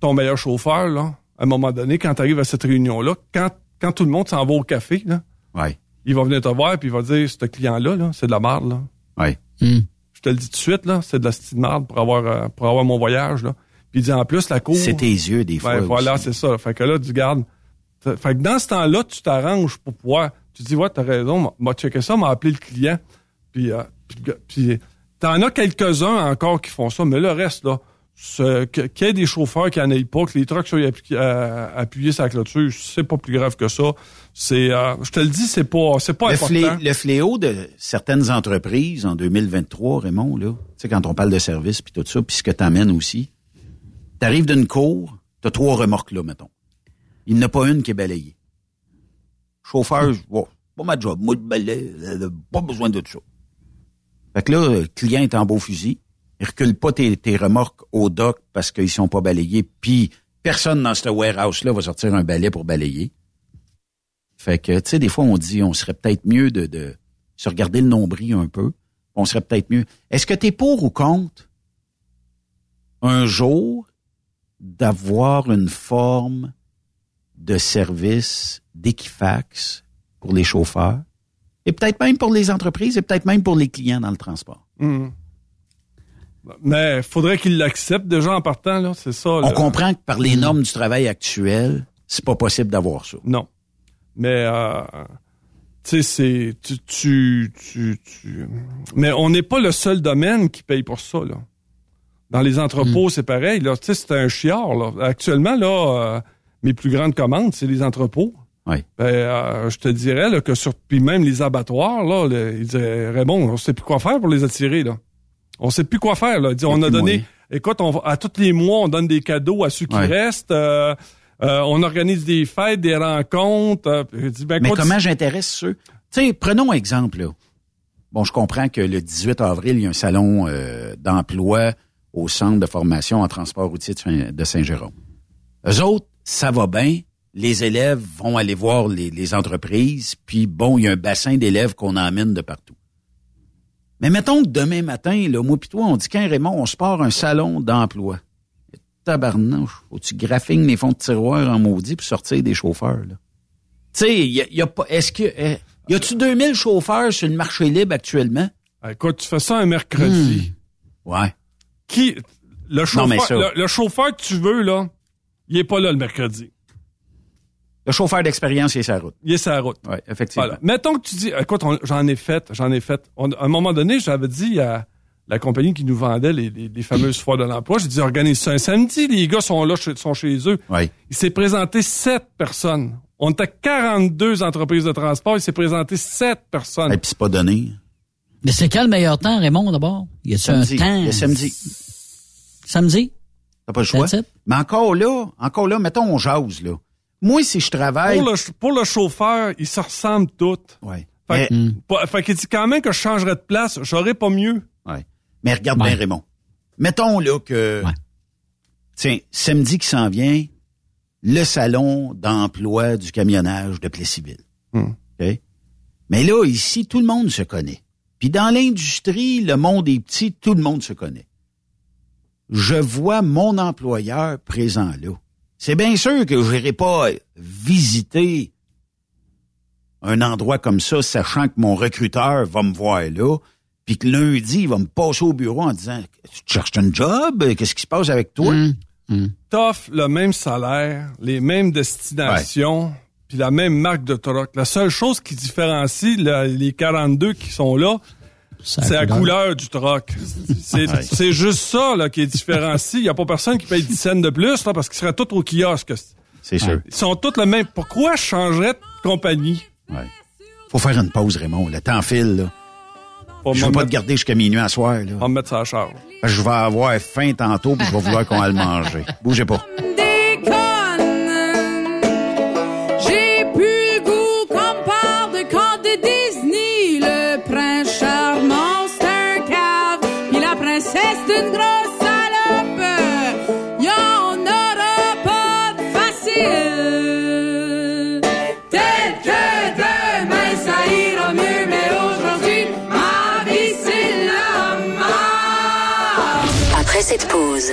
ton 0.00 0.12
meilleur 0.12 0.36
chauffeur, 0.36 0.88
là, 0.88 1.14
à 1.38 1.44
un 1.44 1.46
moment 1.46 1.72
donné, 1.72 1.98
quand 1.98 2.14
tu 2.14 2.22
arrives 2.22 2.38
à 2.38 2.44
cette 2.44 2.64
réunion-là, 2.64 3.14
quand, 3.32 3.50
quand 3.80 3.92
tout 3.92 4.04
le 4.04 4.10
monde 4.10 4.28
s'en 4.28 4.44
va 4.44 4.52
au 4.52 4.62
café, 4.62 5.02
là, 5.06 5.22
Ouais. 5.54 5.78
il 6.04 6.14
va 6.14 6.22
venir 6.24 6.40
te 6.40 6.48
voir 6.48 6.78
puis 6.78 6.88
il 6.88 6.92
va 6.92 7.02
dire 7.02 7.28
ce 7.28 7.44
client-là, 7.46 7.96
là, 7.96 8.10
c'est 8.12 8.26
de 8.26 8.30
la 8.32 8.40
merde. 8.40 8.68
Là. 8.70 8.80
Ouais. 9.24 9.38
Hmm. 9.60 9.80
Je 10.12 10.20
te 10.20 10.28
le 10.28 10.34
dis 10.36 10.46
tout 10.46 10.52
de 10.52 10.56
suite, 10.56 10.84
là, 10.86 11.00
c'est 11.02 11.18
de 11.18 11.24
la 11.24 11.32
style 11.32 11.58
merde 11.58 11.86
pour 11.86 11.98
avoir, 11.98 12.50
pour 12.50 12.68
avoir 12.68 12.84
mon 12.84 12.98
voyage. 12.98 13.42
Là. 13.42 13.54
Puis 13.90 14.00
il 14.00 14.02
dit 14.04 14.12
en 14.12 14.24
plus, 14.24 14.48
la 14.50 14.60
cour. 14.60 14.76
C'est 14.76 14.94
tes 14.98 15.06
yeux, 15.10 15.44
des 15.44 15.58
fois. 15.58 15.76
Ben, 15.80 15.84
voilà, 15.86 16.14
aussi. 16.14 16.24
c'est 16.24 16.32
ça. 16.34 16.58
Fait 16.58 16.74
que 16.74 16.84
là, 16.84 16.98
tu 16.98 17.12
gardes. 17.12 17.44
Fait 18.02 18.34
que 18.34 18.40
dans 18.40 18.58
ce 18.58 18.68
temps-là, 18.68 19.04
tu 19.04 19.20
t'arranges 19.22 19.76
pour 19.78 19.92
pouvoir. 19.94 20.30
Tu 20.54 20.62
dis, 20.62 20.74
ouais, 20.76 20.88
t'as 20.90 21.02
raison, 21.02 21.52
m'a- 21.58 21.72
checké 21.74 22.00
ça, 22.00 22.16
m'a 22.16 22.30
appelé 22.30 22.52
le 22.52 22.58
client. 22.58 22.98
Puis, 23.52 23.70
euh, 23.72 23.82
puis, 24.08 24.32
puis 24.48 24.78
t'en 25.18 25.40
as 25.42 25.50
quelques-uns 25.50 26.30
encore 26.30 26.60
qui 26.60 26.70
font 26.70 26.88
ça, 26.90 27.04
mais 27.04 27.20
le 27.20 27.30
reste, 27.32 27.64
là, 27.64 27.78
qu'il 28.66 28.90
y 29.00 29.04
ait 29.04 29.12
des 29.12 29.24
chauffeurs 29.26 29.70
qui 29.70 29.80
en 29.80 29.90
aient 29.90 30.04
pas, 30.04 30.24
que 30.26 30.38
les 30.38 30.44
trucks 30.46 30.66
soient 30.66 30.80
appui- 30.80 31.12
euh, 31.14 31.68
appuyés 31.74 32.12
sur 32.12 32.22
la 32.24 32.28
clôture, 32.30 32.70
c'est 32.72 33.04
pas 33.04 33.16
plus 33.16 33.32
grave 33.34 33.56
que 33.56 33.68
ça. 33.68 33.92
C'est, 34.34 34.70
euh, 34.70 34.94
je 35.02 35.10
te 35.10 35.20
le 35.20 35.28
dis, 35.28 35.46
c'est 35.46 35.64
pas, 35.64 35.94
c'est 36.00 36.12
pas 36.14 36.28
Le, 36.28 36.34
important. 36.34 36.54
flé- 36.54 36.84
le 36.84 36.92
fléau 36.92 37.38
de 37.38 37.68
certaines 37.78 38.30
entreprises 38.30 39.06
en 39.06 39.14
2023, 39.16 40.00
Raymond, 40.00 40.36
là, 40.36 40.52
tu 40.52 40.56
sais, 40.76 40.88
quand 40.88 41.06
on 41.06 41.14
parle 41.14 41.30
de 41.30 41.38
service 41.38 41.80
puis 41.82 41.92
tout 41.92 42.04
ça, 42.06 42.20
puis 42.22 42.36
ce 42.36 42.42
que 42.42 42.50
t'amènes 42.50 42.90
aussi, 42.90 43.30
t'arrives 44.18 44.46
d'une 44.46 44.66
cour, 44.66 45.16
t'as 45.40 45.50
trois 45.50 45.76
remorques 45.76 46.12
là, 46.12 46.22
mettons. 46.22 46.50
Il 47.30 47.36
n'y 47.36 47.42
en 47.42 47.46
a 47.46 47.48
pas 47.48 47.68
une 47.68 47.84
qui 47.84 47.92
est 47.92 47.94
balayée. 47.94 48.36
Chauffeur, 49.62 50.12
je- 50.12 50.20
bon, 50.28 50.48
pas 50.74 50.82
ma 50.82 50.98
job, 50.98 51.20
moi 51.22 51.36
de 51.36 51.40
balayer, 51.40 51.94
euh, 52.02 52.28
pas 52.50 52.60
besoin 52.60 52.90
de 52.90 53.00
ça. 53.06 53.20
Fait 54.34 54.42
que 54.42 54.50
là, 54.50 54.68
le 54.80 54.86
client 54.88 55.22
est 55.22 55.34
en 55.36 55.46
beau 55.46 55.60
fusil, 55.60 56.00
il 56.40 56.46
recule 56.46 56.74
pas 56.74 56.92
tes, 56.92 57.16
tes 57.16 57.36
remorques 57.36 57.82
au 57.92 58.10
dock 58.10 58.40
parce 58.52 58.72
qu'ils 58.72 58.90
sont 58.90 59.06
pas 59.06 59.20
balayés, 59.20 59.62
puis 59.62 60.10
personne 60.42 60.82
dans 60.82 60.94
ce 60.94 61.08
warehouse-là 61.08 61.72
va 61.72 61.82
sortir 61.82 62.14
un 62.16 62.24
balai 62.24 62.50
pour 62.50 62.64
balayer. 62.64 63.12
Fait 64.36 64.58
que, 64.58 64.80
tu 64.80 64.90
sais, 64.90 64.98
des 64.98 65.08
fois, 65.08 65.22
on 65.24 65.38
dit, 65.38 65.62
on 65.62 65.72
serait 65.72 65.94
peut-être 65.94 66.24
mieux 66.24 66.50
de, 66.50 66.66
de 66.66 66.96
se 67.36 67.48
regarder 67.48 67.80
le 67.80 67.86
nombril 67.88 68.32
un 68.32 68.48
peu. 68.48 68.72
On 69.14 69.24
serait 69.24 69.42
peut-être 69.42 69.70
mieux. 69.70 69.84
Est-ce 70.10 70.26
que 70.26 70.34
tu 70.34 70.46
es 70.46 70.52
pour 70.52 70.82
ou 70.82 70.90
contre 70.90 71.48
un 73.02 73.26
jour 73.26 73.86
d'avoir 74.58 75.50
une 75.52 75.68
forme 75.68 76.52
de 77.40 77.58
service 77.58 78.60
d'Equifax 78.74 79.82
pour 80.20 80.32
les 80.34 80.44
chauffeurs 80.44 81.00
et 81.66 81.72
peut-être 81.72 81.98
même 82.00 82.16
pour 82.18 82.32
les 82.32 82.50
entreprises 82.50 82.96
et 82.96 83.02
peut-être 83.02 83.24
même 83.24 83.42
pour 83.42 83.56
les 83.56 83.68
clients 83.68 84.00
dans 84.00 84.10
le 84.10 84.16
transport? 84.16 84.66
Mhm. 84.78 85.10
Mais 86.62 87.02
faudrait 87.02 87.36
qu'ils 87.38 87.58
l'acceptent 87.58 88.06
déjà 88.08 88.32
en 88.34 88.40
partant, 88.40 88.80
là, 88.80 88.92
c'est 88.94 89.12
ça. 89.12 89.28
On 89.30 89.52
comprend 89.52 89.92
que 89.92 90.00
par 90.04 90.18
les 90.18 90.36
normes 90.36 90.62
du 90.62 90.72
travail 90.72 91.06
actuel, 91.06 91.86
c'est 92.06 92.24
pas 92.24 92.34
possible 92.34 92.70
d'avoir 92.70 93.04
ça. 93.04 93.18
Non. 93.24 93.46
Mais, 94.16 94.46
euh, 94.46 94.80
tu 95.84 96.02
sais, 96.02 96.02
c'est. 96.02 96.56
Tu, 96.62 96.78
tu, 96.86 97.52
tu, 97.54 98.00
tu- 98.04 98.48
Mais 98.96 99.12
on 99.12 99.28
n'est 99.30 99.42
pas 99.42 99.60
le 99.60 99.70
seul 99.70 100.00
domaine 100.00 100.48
qui 100.48 100.62
paye 100.62 100.82
pour 100.82 100.98
ça, 100.98 101.18
là. 101.20 101.36
Dans 102.30 102.40
les 102.40 102.58
entrepôts, 102.58 103.06
Hmm. 103.06 103.10
c'est 103.10 103.22
pareil, 103.22 103.60
là. 103.60 103.76
Tu 103.76 103.86
sais, 103.86 103.94
c'est 103.94 104.12
un 104.12 104.28
chiard, 104.28 104.74
là. 104.74 104.92
Actuellement, 105.04 105.56
là, 105.56 106.16
euh, 106.16 106.20
mes 106.62 106.74
plus 106.74 106.90
grandes 106.90 107.14
commandes, 107.14 107.54
c'est 107.54 107.66
les 107.66 107.82
entrepôts. 107.82 108.34
Oui. 108.66 108.76
Ben, 108.98 109.06
euh, 109.06 109.70
je 109.70 109.78
te 109.78 109.88
dirais 109.88 110.28
là, 110.28 110.40
que 110.40 110.54
sur. 110.54 110.74
Puis 110.74 111.00
même 111.00 111.24
les 111.24 111.42
abattoirs, 111.42 112.04
là, 112.04 112.28
ils 112.52 112.66
diraient 112.66 113.10
Raymond, 113.10 113.48
on 113.50 113.56
sait 113.56 113.72
plus 113.72 113.84
quoi 113.84 113.98
faire 113.98 114.20
pour 114.20 114.28
les 114.28 114.44
attirer, 114.44 114.82
là. 114.82 114.96
On 115.58 115.70
sait 115.70 115.84
plus 115.84 115.98
quoi 115.98 116.14
faire, 116.14 116.40
là. 116.40 116.50
On 116.64 116.82
a 116.82 116.90
donné. 116.90 117.24
Écoute, 117.50 117.80
on 117.80 117.98
à 118.00 118.16
tous 118.16 118.40
les 118.40 118.52
mois, 118.52 118.80
on 118.80 118.88
donne 118.88 119.08
des 119.08 119.20
cadeaux 119.22 119.64
à 119.64 119.70
ceux 119.70 119.86
qui 119.86 119.96
restent. 119.96 120.50
euh, 120.52 120.94
euh, 121.42 121.60
on 121.64 121.82
organise 121.82 122.24
des 122.26 122.44
fêtes, 122.44 122.80
des 122.82 122.94
rencontres. 122.96 123.88
euh, 123.88 124.04
je 124.12 124.28
dis, 124.28 124.44
ben, 124.46 124.60
Mais 124.62 124.70
comment 124.70 124.98
j'intéresse 124.98 125.48
ceux? 125.48 125.76
Sais, 126.10 126.32
prenons 126.34 126.70
exemple, 126.72 127.18
là. 127.18 127.28
Bon, 128.12 128.24
je 128.24 128.32
comprends 128.32 128.68
que 128.68 128.80
le 128.82 129.00
18 129.00 129.40
avril, 129.40 129.76
il 129.78 129.82
y 129.84 129.86
a 129.86 129.90
un 129.90 129.94
salon 129.94 130.46
euh, 130.48 130.94
d'emploi 130.98 131.72
au 132.12 132.28
centre 132.28 132.58
de 132.60 132.66
formation 132.66 133.22
en 133.22 133.28
transport 133.28 133.70
routier 133.70 133.94
de 133.94 134.44
Saint-Jérôme. 134.44 134.92
Eux 135.66 135.82
autres, 135.82 136.06
ça 136.30 136.50
va 136.50 136.66
bien. 136.66 137.00
Les 137.34 137.64
élèves 137.64 138.02
vont 138.16 138.36
aller 138.36 138.54
voir 138.54 138.88
les, 138.88 139.10
les 139.10 139.34
entreprises, 139.34 140.14
puis 140.26 140.46
bon, 140.46 140.78
il 140.78 140.84
y 140.84 140.88
a 140.88 140.92
un 140.92 140.96
bassin 140.96 141.36
d'élèves 141.36 141.74
qu'on 141.74 141.96
emmène 141.96 142.34
de 142.34 142.40
partout. 142.40 142.74
Mais 144.00 144.10
mettons 144.10 144.42
que 144.42 144.48
demain 144.48 144.82
matin, 144.82 145.28
là, 145.28 145.42
moi 145.42 145.56
pis 145.58 145.68
toi, 145.68 145.84
on 145.86 145.96
dit 145.96 146.08
qu'un 146.08 146.26
Raymond, 146.28 146.54
on 146.56 146.66
se 146.66 146.76
part 146.76 147.02
un 147.02 147.10
salon 147.10 147.60
d'emploi. 147.60 148.18
Tabarnouche, 149.04 149.82
faut-tu 149.88 150.14
graphing 150.14 150.66
les 150.66 150.76
fonds 150.76 150.92
de 150.92 150.96
tiroir 150.96 151.48
en 151.50 151.58
maudit 151.58 151.96
pour 151.96 152.04
sortir 152.06 152.42
des 152.42 152.54
chauffeurs, 152.54 152.98
là? 153.08 153.14
Tu 153.92 154.04
sais, 154.04 154.26
y 154.28 154.40
a, 154.40 154.46
y 154.50 154.60
a 154.62 154.66
pas, 154.66 154.84
est-ce 154.88 155.10
que, 155.10 155.24
eh, 155.24 155.58
y 155.88 155.94
a-tu 155.94 156.14
2000 156.14 156.54
chauffeurs 156.54 157.12
sur 157.12 157.28
le 157.28 157.34
marché 157.34 157.68
libre 157.70 157.94
actuellement? 157.94 158.48
Écoute, 158.88 159.16
tu 159.18 159.28
fais 159.28 159.40
ça 159.40 159.58
un 159.58 159.66
mercredi. 159.66 160.52
Ouais. 161.04 161.34
Qui, 161.88 162.14
le 162.68 162.84
Non, 162.96 163.06
mais 163.08 163.16
chauffeur, 163.18 163.26
ça- 163.26 163.34
le, 163.54 163.60
le 163.60 163.66
chauffeur 163.66 164.14
que 164.16 164.22
tu 164.22 164.34
veux, 164.36 164.62
là, 164.62 164.88
il 165.50 165.58
est 165.58 165.64
pas 165.64 165.78
là 165.80 165.92
le 165.92 165.98
mercredi. 165.98 166.50
Le 167.86 167.92
chauffeur 167.92 168.22
d'expérience, 168.22 168.74
il 168.74 168.78
est 168.78 168.82
sur 168.82 168.92
la 168.94 169.00
route. 169.00 169.14
Il 169.22 169.32
est 169.32 169.38
sur 169.38 169.50
la 169.50 169.60
route. 169.60 169.76
Oui, 169.88 169.96
effectivement. 170.06 170.44
Voilà. 170.46 170.58
Mettons 170.62 170.94
que 170.98 171.08
tu 171.08 171.16
dis, 171.16 171.32
écoute, 171.38 171.62
j'en 171.82 172.06
ai 172.06 172.16
fait, 172.16 172.48
j'en 172.52 172.70
ai 172.72 172.80
fait. 172.80 173.02
On- 173.16 173.30
à 173.32 173.44
un 173.44 173.48
moment 173.48 173.72
donné, 173.72 174.00
j'avais 174.00 174.28
dit 174.28 174.60
à 174.60 174.86
la 175.28 175.38
compagnie 175.38 175.72
qui 175.74 175.84
nous 175.84 175.96
vendait 175.96 176.32
les, 176.32 176.50
les- 176.50 176.68
les 176.68 176.82
fameuses 176.82 177.18
foires 177.18 177.36
de 177.38 177.44
l'emploi, 177.44 177.78
j'ai 177.78 177.88
dit, 177.88 178.00
organise 178.00 178.38
ça 178.38 178.50
un 178.52 178.58
samedi, 178.58 179.06
les 179.08 179.26
gars 179.28 179.40
sont 179.40 179.64
là, 179.64 179.76
chez- 179.76 179.96
sont 179.96 180.12
chez 180.14 180.36
eux. 180.48 180.58
Oui. 180.68 180.90
Il 181.10 181.16
s'est 181.16 181.30
présenté 181.30 181.82
sept 181.82 182.24
personnes. 182.36 182.98
On 183.18 183.30
était 183.30 183.52
42 183.62 184.42
entreprises 184.42 184.84
de 184.84 184.92
transport, 184.92 185.36
il 185.36 185.40
s'est 185.40 185.52
présenté 185.52 185.96
sept 185.96 186.40
personnes. 186.50 186.92
Et 186.92 186.96
puis 186.96 187.08
c'est 187.10 187.18
pas 187.18 187.28
donné. 187.28 187.70
Mais 188.44 188.52
c'est 188.52 188.68
quand 188.68 188.82
le 188.82 188.88
meilleur 188.88 189.18
temps, 189.18 189.38
Raymond, 189.38 189.70
d'abord? 189.72 190.06
Y 190.24 190.34
a-tu 190.34 190.50
un 190.50 190.64
temps? 190.64 191.04
Le 191.04 191.12
samedi. 191.12 191.54
Samedi? 192.66 193.12
T'as 193.70 193.74
pas 193.74 193.80
le 193.80 193.86
choix. 193.86 194.06
Mais 194.46 194.56
encore 194.56 194.94
là, 194.94 195.26
encore 195.38 195.68
là, 195.68 195.78
mettons, 195.78 196.04
on 196.12 196.18
jase, 196.18 196.62
là. 196.62 196.76
Moi, 197.22 197.42
si 197.42 197.60
je 197.60 197.70
travaille. 197.70 198.18
Pour 198.18 198.30
le, 198.30 198.52
pour 198.58 198.72
le 198.72 198.84
chauffeur, 198.84 199.52
ils 199.58 199.66
se 199.66 199.80
ressemblent 199.80 200.30
tous. 200.36 200.58
Ouais. 200.82 201.06
Fait, 201.30 201.48
que- 201.48 201.54
Mais- 201.54 202.06
fait 202.06 202.22
qu'il 202.22 202.34
dit 202.34 202.46
quand 202.46 202.66
même 202.66 202.80
que 202.80 202.92
je 202.92 202.98
changerais 202.98 203.34
de 203.36 203.40
place, 203.40 203.78
j'aurais 203.82 204.14
pas 204.14 204.30
mieux. 204.30 204.62
Ouais. 204.86 205.04
Mais 205.44 205.54
regarde 205.54 205.80
Ouais. 205.80 205.88
bien, 205.90 205.98
Raymond. 205.98 206.22
Mettons, 206.78 207.20
là, 207.20 207.38
que. 207.38 207.82
Tiens, 208.96 209.18
samedi 209.30 209.78
qui 209.78 209.86
s'en 209.86 210.08
vient, 210.10 210.44
le 211.22 211.44
salon 211.44 212.14
d'emploi 212.14 212.96
du 212.96 213.12
camionnage 213.12 213.80
de 213.80 213.88
Plessisville. 213.88 214.42
Hmm. 214.72 214.92
OK? 215.20 215.40
Mais 216.08 216.24
là, 216.24 216.44
ici, 216.44 216.86
tout 216.86 217.00
le 217.00 217.06
monde 217.06 217.28
se 217.30 217.42
connaît. 217.42 217.82
Puis 218.18 218.30
dans 218.30 218.52
l'industrie, 218.52 219.40
le 219.42 219.56
monde 219.56 219.88
est 219.88 220.00
petit, 220.00 220.32
tout 220.32 220.54
le 220.54 220.62
monde 220.62 220.82
se 220.82 220.92
connaît. 220.92 221.26
Je 222.50 222.74
vois 222.74 223.22
mon 223.22 223.58
employeur 223.58 224.38
présent 224.40 224.92
là. 225.00 225.10
C'est 225.58 225.74
bien 225.74 225.94
sûr 225.96 226.24
que 226.26 226.42
je 226.42 226.50
n'irai 226.52 226.72
pas 226.72 227.08
visiter 227.36 228.52
un 230.02 230.22
endroit 230.22 230.58
comme 230.58 230.80
ça, 230.80 231.02
sachant 231.02 231.48
que 231.48 231.54
mon 231.58 231.74
recruteur 231.74 232.46
va 232.46 232.62
me 232.62 232.72
voir 232.72 233.02
là, 233.10 233.36
puis 233.84 233.98
que 233.98 234.06
lundi, 234.06 234.60
il 234.60 234.68
va 234.68 234.78
me 234.78 234.86
passer 234.86 235.24
au 235.24 235.32
bureau 235.32 235.62
en 235.62 235.72
disant 235.72 236.00
Tu 236.32 236.40
cherches 236.46 236.76
un 236.76 236.92
job? 236.92 237.54
Qu'est-ce 237.54 237.74
qui 237.74 237.82
se 237.82 237.86
passe 237.86 238.08
avec 238.08 238.34
toi? 238.34 238.54
T'offres 239.50 239.90
le 239.92 240.08
même 240.08 240.32
salaire, 240.32 241.10
les 241.20 241.40
mêmes 241.40 241.72
destinations, 241.72 242.92
puis 243.28 243.36
la 243.36 243.50
même 243.50 243.74
marque 243.74 244.04
de 244.04 244.14
truck. 244.14 244.50
La 244.54 244.64
seule 244.64 244.88
chose 244.90 245.20
qui 245.20 245.34
différencie 245.34 246.16
les 246.16 246.72
42 246.72 247.32
qui 247.34 247.50
sont 247.50 247.76
là, 247.76 247.96
c'est 248.62 248.90
la 248.90 249.06
couleur 249.06 249.56
du 249.56 249.68
truck. 249.68 250.10
C'est 250.62 250.88
Ouais. 250.88 251.32
juste 251.32 251.58
ça 251.60 251.94
là, 251.96 252.08
qui 252.10 252.22
est 252.22 252.26
différencie. 252.26 252.94
Il 253.00 253.02
n'y 253.02 253.08
a 253.08 253.14
pas 253.14 253.24
personne 253.24 253.58
qui 253.58 253.66
paye 253.66 253.82
10 253.82 253.96
cents 253.96 254.14
de 254.16 254.30
plus 254.30 254.64
là, 254.64 254.72
parce 254.72 254.88
qu'ils 254.88 254.98
seraient 254.98 255.12
tous 255.12 255.28
au 255.34 255.42
kiosque. 255.42 255.92
C'est 256.42 256.58
sûr. 256.58 256.80
Ils 256.86 256.94
sont 256.94 257.14
tous 257.16 257.32
le 257.38 257.46
même. 257.46 257.66
Pourquoi 257.74 258.16
je 258.16 258.22
changerais 258.22 258.72
de 258.72 258.78
compagnie? 259.02 259.62
Faut 260.70 260.78
faire 260.78 260.98
une 260.98 261.10
pause, 261.10 261.36
Raymond. 261.36 261.68
Le 261.68 261.80
temps 261.80 262.00
file, 262.02 262.36
là. 262.36 263.52
Je 263.54 263.64
veux 263.64 263.72
pas 263.72 263.84
te 263.84 263.90
garder 263.90 264.14
jusqu'à 264.14 264.34
minuit 264.34 264.58
à 264.60 264.68
soir, 264.68 264.94
là. 264.94 265.12
On 265.16 265.18
va 265.18 265.28
me 265.28 265.34
mettre 265.34 265.48
ça 265.48 265.60
à 265.60 265.64
charge. 265.64 265.92
Je 266.22 266.42
vais 266.42 266.50
avoir 266.50 266.94
faim 266.98 267.32
tantôt, 267.32 267.74
puis 267.76 267.86
je 267.86 267.92
vais 267.92 268.00
vouloir 268.00 268.26
qu'on 268.26 268.40
aille 268.40 268.52
le 268.52 268.58
manger. 268.58 269.04
Bougez 269.22 269.44
pas. 269.46 269.64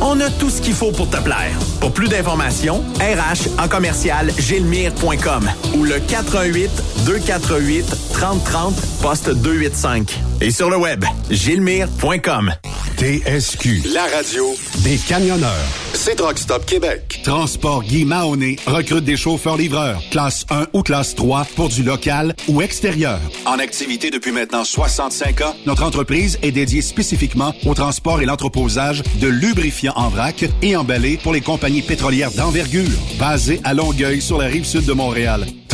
On 0.00 0.20
a 0.20 0.30
tout 0.30 0.50
ce 0.50 0.60
qu'il 0.60 0.74
faut 0.74 0.92
pour 0.92 1.08
te 1.08 1.16
plaire. 1.18 1.58
Pour 1.80 1.92
plus 1.92 2.08
d'informations, 2.08 2.82
RH 3.00 3.60
en 3.60 3.68
commercial 3.68 4.30
gilmire.com 4.38 5.48
ou 5.74 5.84
le 5.84 5.98
418 6.00 6.70
248 7.06 7.84
3030 8.12 8.74
poste 9.02 9.30
285. 9.30 10.20
Et 10.40 10.50
sur 10.50 10.70
le 10.70 10.76
web, 10.76 11.04
gilmire.com. 11.30 12.52
TSQ, 12.96 13.82
la 13.92 14.04
radio 14.04 14.54
des 14.84 14.96
camionneurs. 14.96 15.50
C'est 15.94 16.14
Truck 16.14 16.38
Stop 16.38 16.64
Québec. 16.64 17.20
Transport 17.24 17.82
Guy 17.82 18.04
Mahoney 18.04 18.56
recrute 18.66 19.04
des 19.04 19.16
chauffeurs-livreurs, 19.16 20.00
classe 20.10 20.46
1 20.48 20.68
ou 20.72 20.82
classe 20.82 21.14
3 21.16 21.44
pour 21.56 21.68
du 21.70 21.82
local 21.82 22.36
ou 22.46 22.62
extérieur. 22.62 23.18
En 23.46 23.58
activité 23.58 24.10
depuis 24.10 24.30
maintenant 24.30 24.64
65 24.64 25.40
ans, 25.40 25.56
notre 25.66 25.82
entreprise 25.82 26.38
est 26.42 26.52
dédiée 26.52 26.82
spécifiquement 26.82 27.52
au 27.66 27.74
transport 27.74 28.22
et 28.22 28.26
l'entreposage 28.26 29.02
de 29.20 29.28
lubrifiants 29.28 29.83
en 29.94 30.08
vrac 30.08 30.44
et 30.62 30.76
emballés 30.76 31.18
pour 31.22 31.32
les 31.32 31.40
compagnies 31.40 31.82
pétrolières 31.82 32.30
d'envergure. 32.32 32.88
Basée 33.18 33.60
à 33.64 33.74
Longueuil 33.74 34.20
sur 34.20 34.38
la 34.38 34.46
rive 34.46 34.64
sud 34.64 34.84
de 34.84 34.92
Montréal, 34.92 35.46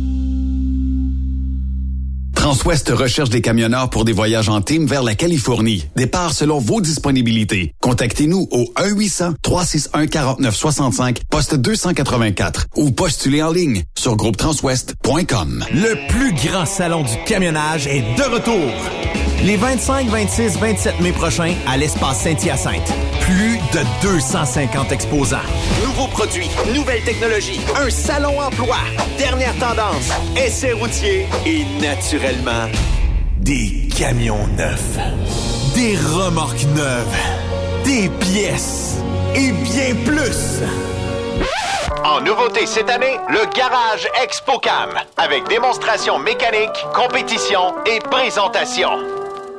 Transwest 2.41 2.89
recherche 2.89 3.29
des 3.29 3.41
camionneurs 3.41 3.89
pour 3.91 4.03
des 4.03 4.13
voyages 4.13 4.49
en 4.49 4.61
team 4.61 4.87
vers 4.87 5.03
la 5.03 5.13
Californie. 5.13 5.85
Départ 5.95 6.33
selon 6.33 6.57
vos 6.57 6.81
disponibilités. 6.81 7.75
Contactez-nous 7.81 8.47
au 8.49 8.63
1-800-361-4965, 8.77 11.17
poste 11.29 11.53
284 11.53 12.65
ou 12.77 12.89
postulez 12.89 13.43
en 13.43 13.51
ligne 13.51 13.83
sur 13.95 14.15
groupetranswest.com. 14.15 15.65
Le 15.71 16.07
plus 16.09 16.33
grand 16.33 16.65
salon 16.65 17.03
du 17.03 17.13
camionnage 17.27 17.85
est 17.85 18.01
de 18.17 18.23
retour. 18.23 18.71
Les 19.45 19.57
25, 19.57 20.07
26, 20.07 20.57
27 20.57 20.99
mai 20.99 21.11
prochains 21.11 21.53
à 21.67 21.77
l'espace 21.77 22.21
Saint-Hyacinthe. 22.21 22.91
Plus 23.33 23.59
de 23.71 23.85
250 24.01 24.91
exposants. 24.91 25.37
Nouveaux 25.81 26.07
produits, 26.07 26.49
nouvelles 26.75 27.03
technologies, 27.03 27.61
un 27.77 27.89
salon 27.89 28.37
emploi, 28.41 28.75
dernière 29.17 29.55
tendance, 29.55 30.11
essais 30.35 30.73
routiers 30.73 31.27
et 31.45 31.63
naturellement 31.81 32.67
des 33.37 33.87
camions 33.97 34.47
neufs, 34.57 34.97
des 35.73 35.95
remorques 36.13 36.65
neuves, 36.75 37.15
des 37.85 38.09
pièces 38.19 38.97
et 39.33 39.53
bien 39.53 39.95
plus. 40.03 40.61
En 42.03 42.19
nouveauté 42.19 42.65
cette 42.65 42.89
année, 42.89 43.17
le 43.29 43.45
Garage 43.55 44.09
ExpoCam, 44.21 44.89
avec 45.15 45.47
démonstration 45.47 46.19
mécanique, 46.19 46.85
compétition 46.93 47.75
et 47.85 47.99
présentation. 47.99 49.20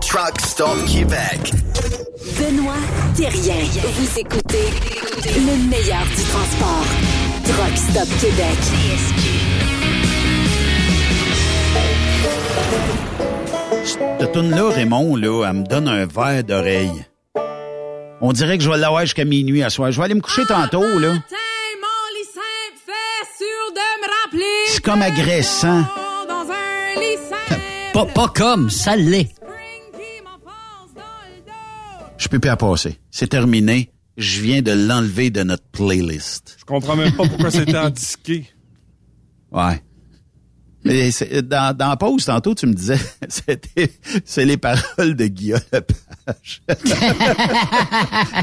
Truck 0.00 0.40
Stop 0.40 0.84
Québec. 0.86 1.52
Benoît 2.38 2.74
Thérien. 3.16 3.64
Vous 3.82 4.18
écoutez 4.18 4.68
le 5.24 5.68
meilleur 5.68 6.04
du 6.04 6.22
transport. 6.22 6.84
Truck 7.44 7.76
Stop 7.76 8.08
Québec. 8.20 8.58
Cette 14.20 14.32
toune-là, 14.32 14.70
Raymond, 14.70 15.16
là, 15.16 15.46
elle 15.48 15.56
me 15.56 15.66
donne 15.66 15.88
un 15.88 16.06
verre 16.06 16.44
d'oreille. 16.44 17.04
On 18.20 18.32
dirait 18.32 18.58
que 18.58 18.64
je 18.64 18.70
vais 18.70 18.78
l'avoir 18.78 19.02
jusqu'à 19.02 19.24
minuit 19.24 19.62
à 19.62 19.70
soir. 19.70 19.90
Je 19.90 19.98
vais 19.98 20.04
aller 20.04 20.14
me 20.14 20.20
coucher 20.20 20.44
tantôt, 20.46 20.98
là. 20.98 21.14
C'est 24.68 24.82
comme 24.82 25.02
agressant. 25.02 25.84
Pas, 27.92 28.06
pas 28.06 28.28
comme, 28.28 28.70
ça 28.70 28.96
l'est. 28.96 29.37
Je 32.18 32.28
peux 32.28 32.38
plus 32.38 32.50
à 32.50 32.56
passer. 32.56 32.98
C'est 33.10 33.28
terminé. 33.28 33.90
Je 34.16 34.40
viens 34.40 34.62
de 34.62 34.72
l'enlever 34.72 35.30
de 35.30 35.42
notre 35.44 35.64
playlist. 35.70 36.56
Je 36.58 36.64
comprends 36.64 36.96
même 36.96 37.12
pas 37.14 37.26
pourquoi 37.28 37.50
c'était 37.50 37.76
en 37.78 37.88
disqué. 37.90 38.46
Ouais. 39.52 39.80
Mais 40.84 41.10
dans, 41.42 41.76
dans 41.76 41.88
la 41.90 41.96
pause, 41.96 42.24
tantôt, 42.24 42.54
tu 42.54 42.66
me 42.66 42.72
disais, 42.74 42.98
c'était, 43.28 43.92
c'est 44.24 44.44
les 44.44 44.56
paroles 44.56 45.14
de 45.14 45.26
Guillaume 45.26 45.60
Lepage. 45.72 46.62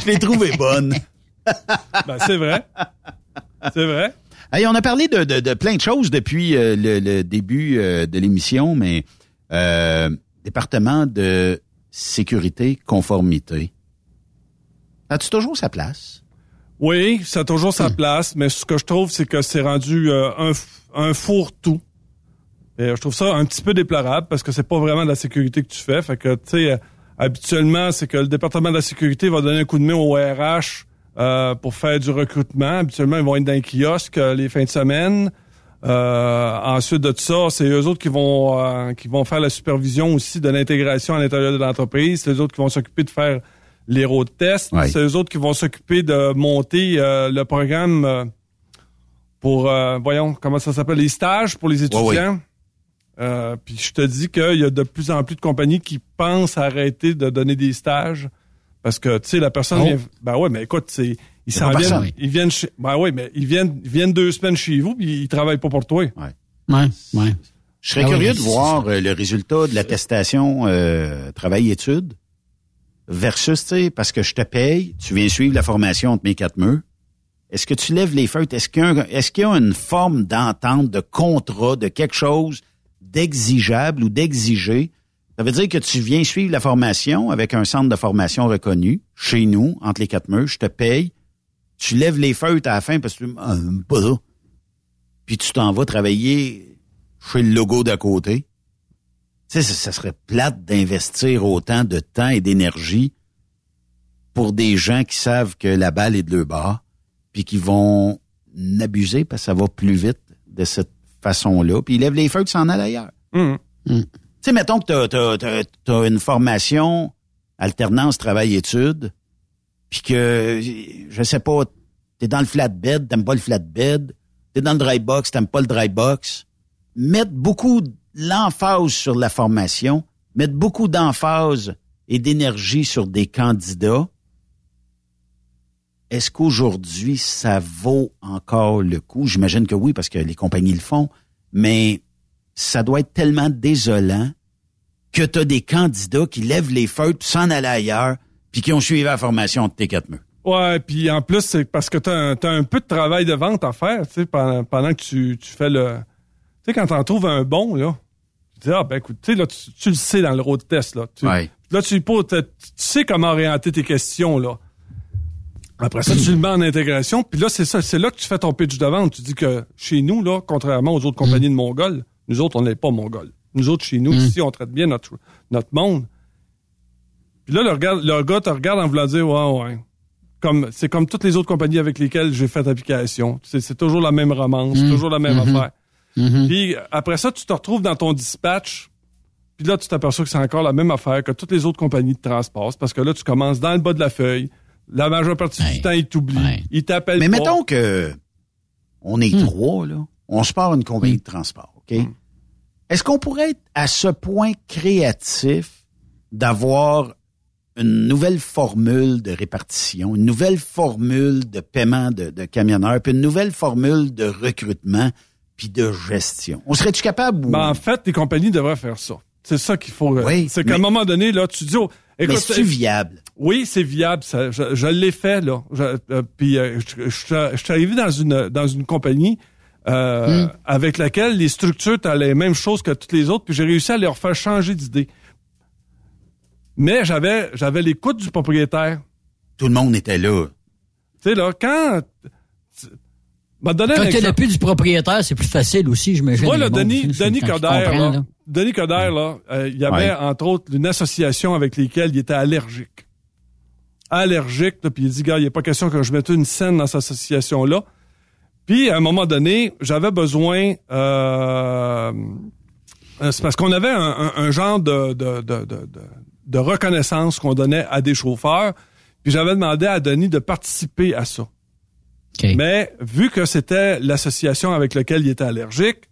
Je 0.01 0.05
l'ai 0.07 0.19
trouvé 0.19 0.51
bonne. 0.57 0.93
Ben, 2.07 2.17
c'est 2.25 2.37
vrai. 2.37 2.65
C'est 3.73 3.85
vrai. 3.85 4.13
Hey, 4.51 4.65
on 4.65 4.73
a 4.73 4.81
parlé 4.81 5.07
de, 5.07 5.23
de- 5.23 5.39
de 5.41 5.53
plein 5.53 5.75
de 5.75 5.81
choses 5.81 6.09
depuis 6.09 6.55
euh, 6.55 6.75
le, 6.75 6.99
le 6.99 7.23
début 7.23 7.77
euh, 7.77 8.07
de 8.07 8.17
l'émission, 8.17 8.75
mais 8.75 9.05
euh, 9.51 10.09
département 10.43 11.05
de 11.05 11.61
sécurité, 11.95 12.77
conformité. 12.85 13.71
As-tu 15.09 15.29
toujours 15.29 15.55
sa 15.55 15.69
place? 15.69 16.23
Oui, 16.77 17.21
ça 17.23 17.39
a 17.39 17.43
toujours 17.45 17.73
sa 17.73 17.89
place, 17.89 18.35
mais 18.35 18.49
ce 18.49 18.65
que 18.65 18.77
je 18.77 18.83
trouve, 18.83 19.09
c'est 19.09 19.25
que 19.25 19.41
c'est 19.41 19.61
rendu 19.61 20.11
euh, 20.11 20.29
un, 20.37 20.51
un 20.93 21.13
fourre-tout. 21.13 21.79
Et 22.77 22.89
je 22.89 22.99
trouve 22.99 23.13
ça 23.13 23.33
un 23.33 23.45
petit 23.45 23.61
peu 23.61 23.73
déplorable 23.73 24.27
parce 24.27 24.43
que 24.43 24.51
c'est 24.51 24.67
pas 24.67 24.77
vraiment 24.77 25.03
de 25.03 25.07
la 25.07 25.15
sécurité 25.15 25.63
que 25.63 25.69
tu 25.69 25.79
fais. 25.79 26.01
Fait 26.01 26.17
que, 26.17 26.35
tu 26.35 26.41
sais, 26.47 26.71
euh, 26.73 26.77
habituellement, 27.17 27.93
c'est 27.93 28.07
que 28.07 28.17
le 28.17 28.27
département 28.27 28.71
de 28.71 28.75
la 28.75 28.81
sécurité 28.81 29.29
va 29.29 29.39
donner 29.39 29.61
un 29.61 29.65
coup 29.65 29.79
de 29.79 29.85
main 29.85 29.93
au 29.93 30.15
RH 30.15 30.85
euh, 31.17 31.55
pour 31.55 31.75
faire 31.75 31.97
du 31.97 32.11
recrutement. 32.11 32.79
Habituellement, 32.79 33.15
ils 33.15 33.23
vont 33.23 33.37
être 33.37 33.45
dans 33.45 33.53
un 33.53 33.61
kiosque 33.61 34.17
euh, 34.17 34.33
les 34.33 34.49
fins 34.49 34.65
de 34.65 34.69
semaine. 34.69 35.31
Euh, 35.85 36.59
ensuite 36.63 37.01
de 37.01 37.13
ça, 37.15 37.47
c'est 37.49 37.65
eux 37.65 37.85
autres 37.85 37.99
qui 37.99 38.07
vont 38.07 38.59
euh, 38.59 38.93
qui 38.93 39.07
vont 39.07 39.23
faire 39.23 39.39
la 39.39 39.49
supervision 39.49 40.15
aussi 40.15 40.41
de 40.41 40.49
l'intégration 40.49 41.13
à 41.15 41.19
l'intérieur 41.19 41.51
de 41.51 41.57
l'entreprise. 41.57 42.21
C'est 42.23 42.31
eux 42.31 42.41
autres 42.41 42.55
qui 42.55 42.61
vont 42.61 42.69
s'occuper 42.69 43.03
de 43.03 43.09
faire 43.09 43.39
les 43.87 44.03
road 44.03 44.29
tests. 44.37 44.73
C'est 44.87 44.99
eux 44.99 45.15
autres 45.15 45.29
qui 45.29 45.37
vont 45.37 45.53
s'occuper 45.53 46.01
de 46.01 46.33
monter 46.33 46.95
euh, 46.97 47.29
le 47.29 47.45
programme 47.45 48.31
pour, 49.39 49.71
voyons, 50.01 50.33
comment 50.33 50.57
ça 50.57 50.73
s'appelle, 50.73 50.97
les 50.97 51.09
stages 51.09 51.57
pour 51.57 51.69
les 51.69 51.83
étudiants. 51.83 52.39
Puis 53.65 53.77
je 53.77 53.91
te 53.93 54.01
dis 54.01 54.29
qu'il 54.29 54.59
y 54.59 54.63
a 54.63 54.71
de 54.71 54.83
plus 54.83 55.11
en 55.11 55.23
plus 55.23 55.35
de 55.35 55.41
compagnies 55.41 55.79
qui 55.79 55.99
pensent 56.17 56.57
arrêter 56.57 57.13
de 57.13 57.29
donner 57.29 57.55
des 57.55 57.73
stages 57.73 58.27
parce 58.81 58.99
que 58.99 59.17
tu 59.19 59.29
sais 59.29 59.39
la 59.39 59.51
personne 59.51 59.79
Oh. 59.81 59.85
vient 59.85 59.97
ben 60.21 60.37
ouais 60.37 60.49
mais 60.49 60.63
écoute 60.63 60.85
c'est 60.89 61.15
ils 61.47 61.53
s'en 61.53 61.71
pas 61.71 61.77
viennent 61.79 61.89
personne. 61.91 62.09
ils 62.17 62.29
viennent 62.29 62.51
chez, 62.51 62.69
ben 62.77 62.95
ouais 62.97 63.11
mais 63.11 63.31
ils 63.35 63.45
viennent 63.45 63.79
ils 63.83 63.89
viennent 63.89 64.13
deux 64.13 64.31
semaines 64.31 64.55
chez 64.57 64.79
vous 64.79 64.95
puis 64.95 65.21
ils 65.23 65.27
travaillent 65.27 65.57
pas 65.59 65.69
pour 65.69 65.85
toi. 65.85 66.03
Ouais. 66.03 66.11
Ouais, 66.67 66.87
ouais. 67.13 67.35
Je 67.81 67.89
serais 67.91 68.01
Ah 68.03 68.07
oui, 68.07 68.13
curieux 68.13 68.29
mais 68.29 68.35
de 68.35 68.39
voir 68.41 68.87
euh, 68.87 68.99
le 68.99 69.11
résultat 69.11 69.67
de 69.67 69.75
l'attestation 69.75 70.65
euh, 70.65 71.31
travail-études 71.33 72.13
versus, 73.07 73.61
tu 73.61 73.67
sais, 73.67 73.89
parce 73.91 74.11
que 74.11 74.23
je 74.23 74.33
te 74.33 74.41
paye, 74.41 74.95
tu 74.97 75.13
viens 75.13 75.29
suivre 75.29 75.53
la 75.53 75.61
formation 75.61 76.11
entre 76.13 76.23
mes 76.23 76.33
quatre 76.35 76.57
murs. 76.57 76.79
Est-ce 77.51 77.67
que 77.67 77.75
tu 77.75 77.93
lèves 77.93 78.15
les 78.15 78.25
feuilles? 78.25 78.47
Est-ce 78.51 78.67
qu'il 78.69 78.81
y 78.81 78.85
a, 78.85 78.89
un- 78.89 79.05
est-ce 79.11 79.31
qu'il 79.31 79.43
y 79.43 79.45
a 79.45 79.51
une 79.51 79.73
forme 79.73 80.23
d'entente, 80.23 80.89
de 80.89 80.99
contrat, 80.99 81.75
de 81.75 81.87
quelque 81.87 82.15
chose 82.15 82.61
d'exigeable 83.01 84.03
ou 84.03 84.09
d'exigé? 84.09 84.91
Ça 85.37 85.43
veut 85.43 85.51
dire 85.51 85.69
que 85.69 85.77
tu 85.77 85.99
viens 85.99 86.23
suivre 86.23 86.51
la 86.51 86.59
formation 86.59 87.29
avec 87.29 87.53
un 87.53 87.65
centre 87.65 87.89
de 87.89 87.95
formation 87.95 88.47
reconnu, 88.47 89.01
chez 89.15 89.45
nous, 89.45 89.77
entre 89.81 90.01
les 90.01 90.07
quatre 90.07 90.29
murs, 90.29 90.47
je 90.47 90.57
te 90.57 90.65
paye, 90.65 91.11
tu 91.77 91.95
lèves 91.95 92.17
les 92.17 92.33
feuilles 92.33 92.61
à 92.65 92.75
la 92.75 92.81
fin 92.81 92.99
parce 92.99 93.15
que 93.15 93.25
tu 93.25 93.33
ah, 93.37 93.55
pas 93.87 94.01
ça. 94.01 94.17
Puis 95.25 95.37
tu 95.37 95.51
t'en 95.51 95.71
vas 95.71 95.85
travailler 95.85 96.77
chez 97.31 97.41
le 97.41 97.49
logo 97.49 97.83
d'à 97.83 97.97
côté. 97.97 98.47
Tu 99.49 99.61
sais, 99.61 99.61
ça, 99.61 99.73
ça 99.73 99.91
serait 99.91 100.13
plate 100.27 100.63
d'investir 100.65 101.45
autant 101.45 101.83
de 101.83 101.99
temps 101.99 102.29
et 102.29 102.41
d'énergie 102.41 103.13
pour 104.33 104.53
des 104.53 104.77
gens 104.77 105.03
qui 105.03 105.15
savent 105.15 105.55
que 105.57 105.67
la 105.67 105.91
balle 105.91 106.15
est 106.15 106.23
de 106.23 106.35
leur 106.35 106.45
bord, 106.45 106.79
puis 107.31 107.43
qui 107.45 107.57
vont 107.57 108.19
abuser 108.79 109.25
parce 109.25 109.43
que 109.43 109.45
ça 109.45 109.53
va 109.53 109.67
plus 109.67 109.95
vite 109.95 110.19
de 110.47 110.65
cette 110.65 110.91
façon-là, 111.21 111.81
puis 111.81 111.95
ils 111.95 112.01
lèvent 112.01 112.13
les 112.13 112.29
feux, 112.29 112.43
tu 112.43 112.51
s'en 112.51 112.69
allent 112.69 112.81
ailleurs. 112.81 113.11
Hum. 113.33 113.57
Tu 113.87 114.03
sais, 114.41 114.51
mettons 114.51 114.79
que 114.79 114.85
t'as, 114.85 115.07
t'as, 115.07 115.37
t'as, 115.37 115.63
t'as 115.83 116.07
une 116.07 116.19
formation 116.19 117.13
alternance 117.57 118.17
travail-études, 118.17 119.11
puis 119.95 120.01
que, 120.01 120.59
je 121.09 121.23
sais 121.23 121.39
pas, 121.39 121.63
t'es 122.19 122.27
dans 122.27 122.39
le 122.39 122.45
flatbed, 122.45 123.07
t'aimes 123.07 123.23
pas 123.23 123.33
le 123.33 123.39
flatbed, 123.39 124.13
t'es 124.53 124.59
dans 124.59 124.73
le 124.73 124.77
dry 124.77 124.99
box, 124.99 125.31
t'aimes 125.31 125.47
pas 125.47 125.61
le 125.61 125.67
dry 125.67 125.87
box. 125.87 126.45
Mettre 126.97 127.31
beaucoup 127.31 127.81
l'emphase 128.13 128.91
sur 128.91 129.15
la 129.15 129.29
formation, 129.29 130.03
mettre 130.35 130.53
beaucoup 130.53 130.89
d'emphase 130.89 131.75
et 132.09 132.19
d'énergie 132.19 132.83
sur 132.83 133.07
des 133.07 133.25
candidats, 133.25 134.09
est-ce 136.09 136.29
qu'aujourd'hui, 136.29 137.17
ça 137.17 137.59
vaut 137.59 138.11
encore 138.21 138.81
le 138.81 138.99
coup? 138.99 139.27
J'imagine 139.27 139.65
que 139.65 139.75
oui, 139.75 139.93
parce 139.93 140.09
que 140.09 140.19
les 140.19 140.35
compagnies 140.35 140.73
le 140.73 140.79
font, 140.79 141.09
mais 141.53 142.01
ça 142.53 142.83
doit 142.83 142.99
être 142.99 143.13
tellement 143.13 143.49
désolant 143.49 144.29
que 145.13 145.23
tu 145.23 145.39
as 145.39 145.45
des 145.45 145.61
candidats 145.61 146.27
qui 146.27 146.41
lèvent 146.41 146.71
les 146.71 146.87
feutres 146.87 147.25
s'en 147.25 147.49
aller 147.49 147.67
ailleurs, 147.67 148.17
puis 148.55 148.61
qui 148.61 148.71
ont 148.71 148.79
suivi 148.79 149.03
la 149.03 149.17
formation 149.17 149.67
de 149.67 149.73
T4 149.73 150.03
meux. 150.07 150.21
Ouais, 150.45 150.79
puis 150.79 151.11
en 151.11 151.21
plus, 151.21 151.41
c'est 151.41 151.65
parce 151.65 151.89
que 151.89 151.97
tu 151.97 152.09
as, 152.09 152.49
un 152.49 152.63
peu 152.63 152.79
de 152.79 152.85
travail 152.85 153.25
de 153.25 153.33
vente 153.33 153.65
à 153.65 153.73
faire, 153.73 154.07
tu 154.07 154.13
sais, 154.13 154.25
pendant, 154.25 154.63
pendant 154.63 154.93
que 154.93 155.01
tu, 155.03 155.37
tu 155.37 155.51
fais 155.51 155.69
le... 155.69 155.97
Tu 156.63 156.71
sais, 156.71 156.73
quand 156.73 156.87
t'en 156.87 157.03
trouves 157.03 157.25
un 157.25 157.43
bon, 157.43 157.75
là, 157.75 157.97
tu 158.53 158.69
dis, 158.69 158.73
ah, 158.73 158.85
ben 158.85 158.95
écoute, 158.95 159.17
tu 159.21 159.33
sais, 159.33 159.37
là, 159.37 159.45
tu, 159.45 159.73
tu 159.73 159.89
le 159.89 159.95
sais 159.95 160.21
dans 160.21 160.31
le 160.33 160.41
road 160.41 160.65
test, 160.69 160.95
là. 160.95 161.05
Tu, 161.13 161.27
Ouais. 161.27 161.51
Là, 161.69 161.81
tu, 161.81 161.99
poses- 161.99 162.27
tu 162.27 162.37
sais 162.77 163.03
comment 163.03 163.31
orienter 163.31 163.73
tes 163.73 163.83
questions, 163.83 164.39
là. 164.39 164.57
Après 165.77 166.01
ça, 166.01 166.15
tu 166.15 166.31
le 166.31 166.37
mets 166.37 166.47
en 166.47 166.61
intégration, 166.61 167.23
puis 167.23 167.41
là, 167.41 167.49
c'est 167.49 167.65
ça, 167.65 167.81
c'est 167.81 167.99
là 167.99 168.09
que 168.09 168.15
tu 168.15 168.25
fais 168.25 168.39
ton 168.39 168.53
pitch 168.53 168.77
de 168.77 168.85
vente. 168.85 169.11
Tu 169.15 169.21
dis 169.21 169.33
que 169.35 169.65
chez 169.75 170.01
nous, 170.01 170.23
là, 170.23 170.39
contrairement 170.39 170.93
aux 170.93 171.03
autres 171.03 171.17
compagnies 171.17 171.49
de 171.49 171.55
Mongols, 171.55 172.05
nous 172.29 172.39
autres, 172.39 172.55
on 172.55 172.61
n'est 172.61 172.75
pas 172.75 172.89
Mongols. 172.89 173.33
Nous 173.53 173.67
autres, 173.67 173.83
chez 173.83 173.99
nous, 173.99 174.13
ici, 174.13 174.39
on 174.39 174.49
traite 174.49 174.71
bien 174.71 174.87
notre, 174.87 175.19
notre 175.51 175.67
monde. 175.73 176.05
Puis 177.45 177.53
là, 177.55 177.63
le, 177.63 177.71
regard- 177.71 177.95
le 177.95 178.23
gars 178.23 178.41
te 178.41 178.49
regarde 178.49 178.79
en 178.79 178.87
voulant 178.87 179.05
dire, 179.05 179.27
ouais, 179.27 179.61
ouais. 179.63 179.79
Comme, 180.41 180.67
c'est 180.71 180.89
comme 180.89 181.07
toutes 181.07 181.23
les 181.23 181.35
autres 181.37 181.47
compagnies 181.47 181.79
avec 181.79 181.97
lesquelles 181.97 182.31
j'ai 182.33 182.47
fait 182.47 182.67
application. 182.67 183.39
C'est, 183.43 183.75
toujours 183.77 184.01
la 184.01 184.11
même 184.11 184.31
romance, 184.31 184.77
Mm. 184.79 184.89
toujours 184.89 185.09
la 185.09 185.19
même 185.19 185.39
affaire. 185.39 185.71
Puis 186.15 186.75
après 186.91 187.17
ça, 187.17 187.31
tu 187.31 187.45
te 187.45 187.53
retrouves 187.53 187.81
dans 187.81 187.95
ton 187.95 188.13
dispatch. 188.13 188.89
Puis 189.57 189.65
là, 189.65 189.77
tu 189.77 189.87
t'aperçois 189.87 190.25
que 190.25 190.29
c'est 190.31 190.37
encore 190.37 190.63
la 190.63 190.73
même 190.73 190.91
affaire 190.91 191.23
que 191.23 191.31
toutes 191.31 191.51
les 191.51 191.65
autres 191.65 191.79
compagnies 191.79 192.13
de 192.13 192.19
transport. 192.21 192.73
Parce 192.77 192.93
que 192.93 193.01
là, 193.01 193.13
tu 193.13 193.23
commences 193.23 193.59
dans 193.59 193.71
le 193.73 193.79
bas 193.79 193.93
de 193.93 193.99
la 193.99 194.09
feuille. 194.09 194.49
La 194.91 195.09
majeure 195.09 195.37
partie 195.37 195.63
du 195.63 195.81
temps, 195.81 195.91
ils 195.91 196.05
t'oublient. 196.07 196.63
Ils 196.71 196.83
t'appellent 196.83 197.19
Mais 197.19 197.29
pas. 197.29 197.37
mettons 197.39 197.63
que 197.63 198.13
on 199.01 199.19
est 199.21 199.33
Hmm. 199.33 199.45
trois, 199.45 199.87
là. 199.87 200.05
On 200.27 200.43
se 200.43 200.53
part 200.53 200.73
une 200.73 200.83
compagnie 200.83 201.17
de 201.17 201.23
transport, 201.23 201.73
OK? 201.77 201.97
Est-ce 202.89 203.03
qu'on 203.03 203.17
pourrait 203.17 203.51
être 203.51 203.61
à 203.73 203.87
ce 203.87 204.09
point 204.09 204.51
créatif 204.67 205.85
d'avoir 206.31 207.14
une 207.77 208.07
nouvelle 208.07 208.39
formule 208.39 209.21
de 209.21 209.31
répartition, 209.31 210.15
une 210.15 210.25
nouvelle 210.25 210.57
formule 210.57 211.49
de 211.49 211.59
paiement 211.59 212.09
de, 212.11 212.29
de 212.29 212.45
camionneurs, 212.45 213.01
puis 213.01 213.11
une 213.13 213.21
nouvelle 213.21 213.51
formule 213.51 214.13
de 214.13 214.25
recrutement, 214.25 215.11
puis 215.57 215.69
de 215.69 215.91
gestion? 216.09 216.61
On 216.65 216.73
serait-tu 216.73 217.01
capable? 217.01 217.45
ou- 217.45 217.49
Ben, 217.49 217.67
en 217.69 217.73
fait, 217.73 218.01
les 218.05 218.13
compagnies 218.13 218.51
devraient 218.51 218.75
faire 218.77 218.97
ça. 218.97 219.15
C'est 219.43 219.57
ça 219.57 219.77
qu'il 219.77 219.93
faut. 219.93 220.17
euh, 220.17 220.23
Oui, 220.25 220.47
c'est 220.49 220.63
qu'à 220.63 220.71
mais- 220.71 220.75
un 220.75 220.81
moment 220.81 221.05
donné, 221.05 221.31
là, 221.31 221.47
tu 221.47 221.65
dis, 221.65 221.75
oh, 221.77 221.89
écoute, 222.17 222.35
Mais 222.35 222.39
c'est-tu 222.41 222.63
viable? 222.63 223.21
Oui, 223.37 223.65
c'est 223.65 223.83
viable. 223.83 224.23
Ça, 224.23 224.49
je 224.51 224.73
je 224.73 224.87
l'ai 224.87 225.11
fait 225.11 225.41
là. 225.41 225.61
Je- 225.71 225.97
euh, 226.11 226.21
puis 226.37 226.57
euh, 226.57 226.79
je, 226.97 227.09
suis 227.09 227.35
arrivé 227.73 227.93
dans 227.95 228.09
une 228.09 228.47
dans 228.49 228.65
une 228.67 228.85
compagnie 228.85 229.37
euh, 229.87 230.47
avec 230.63 230.97
laquelle 230.97 231.37
les 231.37 231.49
structures 231.49 231.95
étaient 231.95 232.17
les 232.17 232.33
mêmes 232.33 232.55
choses 232.55 232.81
que 232.81 232.91
toutes 232.91 233.11
les 233.11 233.29
autres. 233.29 233.43
Puis 233.45 233.53
j'ai 233.53 233.65
réussi 233.65 233.91
à 233.91 233.97
leur 233.97 234.17
faire 234.17 234.33
changer 234.33 234.73
d'idée. 234.73 235.07
Mais 236.77 237.05
j'avais 237.05 237.49
j'avais 237.53 237.81
l'écoute 237.81 238.17
du 238.17 238.29
propriétaire. 238.31 239.01
Tout 239.57 239.67
le 239.67 239.73
monde 239.73 239.95
était 239.95 240.17
là. 240.17 240.47
Tu 241.21 241.29
sais 241.29 241.35
là, 241.35 241.51
quand 241.59 242.01
un 243.67 243.73
Quand 243.73 244.09
t'as 244.11 244.19
l'appui 244.21 244.47
du 244.47 244.57
propriétaire, 244.59 245.23
c'est 245.23 245.33
plus 245.35 245.47
facile 245.47 245.89
aussi, 245.89 246.15
j'imagine. 246.15 246.41
Tu 246.41 246.45
vois, 246.45 246.57
là, 246.57 246.69
Denis, 246.69 247.07
Denis 247.07 247.39
Coderre, 247.39 247.91
là, 247.97 248.11
là. 248.11 248.25
Denis 248.45 248.73
Coderre, 248.73 249.11
là, 249.11 249.37
euh, 249.51 249.67
il 249.69 249.79
y 249.79 249.85
avait, 249.85 250.09
Ouais. 250.11 250.15
entre 250.15 250.45
autres, 250.45 250.75
une 250.75 250.85
association 250.85 251.55
avec 251.55 251.75
lesquelles 251.77 252.11
il 252.11 252.17
était 252.19 252.33
allergique. 252.35 253.07
Allergique, 254.11 254.75
là, 254.83 254.91
puis 254.91 255.05
il 255.05 255.09
dit, 255.09 255.23
gars, 255.23 255.37
il 255.39 255.41
n'y 255.41 255.47
a 255.47 255.51
pas 255.51 255.63
question 255.63 255.89
que 255.89 256.03
je 256.03 256.11
mette 256.13 256.29
une 256.29 256.45
scène 256.45 256.77
dans 256.77 256.85
cette 256.85 256.97
association-là. 256.97 257.83
Puis, 258.67 258.89
à 258.91 258.97
un 258.97 258.99
moment 258.99 259.25
donné, 259.25 259.73
j'avais 259.81 260.11
besoin... 260.11 260.73
Euh, 260.91 262.11
euh, 263.21 263.31
c'est 263.31 263.41
parce 263.41 263.55
qu'on 263.55 263.71
avait 263.71 263.89
un, 263.89 263.99
un- 264.19 264.33
un 264.35 264.51
genre 264.51 264.79
de, 264.79 265.13
de, 265.13 265.41
de, 265.41 265.65
de, 266.45 266.57
reconnaissance 266.57 267.39
qu'on 267.39 267.53
donnait 267.53 267.85
à 267.89 268.01
des 268.01 268.15
chauffeurs. 268.15 268.73
Puis 269.23 269.31
j'avais 269.31 269.51
demandé 269.51 269.85
à 269.85 269.99
Denis 269.99 270.29
de 270.29 270.39
participer 270.39 271.15
à 271.15 271.25
ça. 271.25 271.47
Mais 272.43 272.93
vu 272.99 273.29
que 273.29 273.45
c'était 273.45 273.99
l'association 273.99 274.73
avec 274.73 274.93
laquelle 274.93 275.21
il 275.21 275.29
était 275.29 275.45
allergique, 275.45 276.09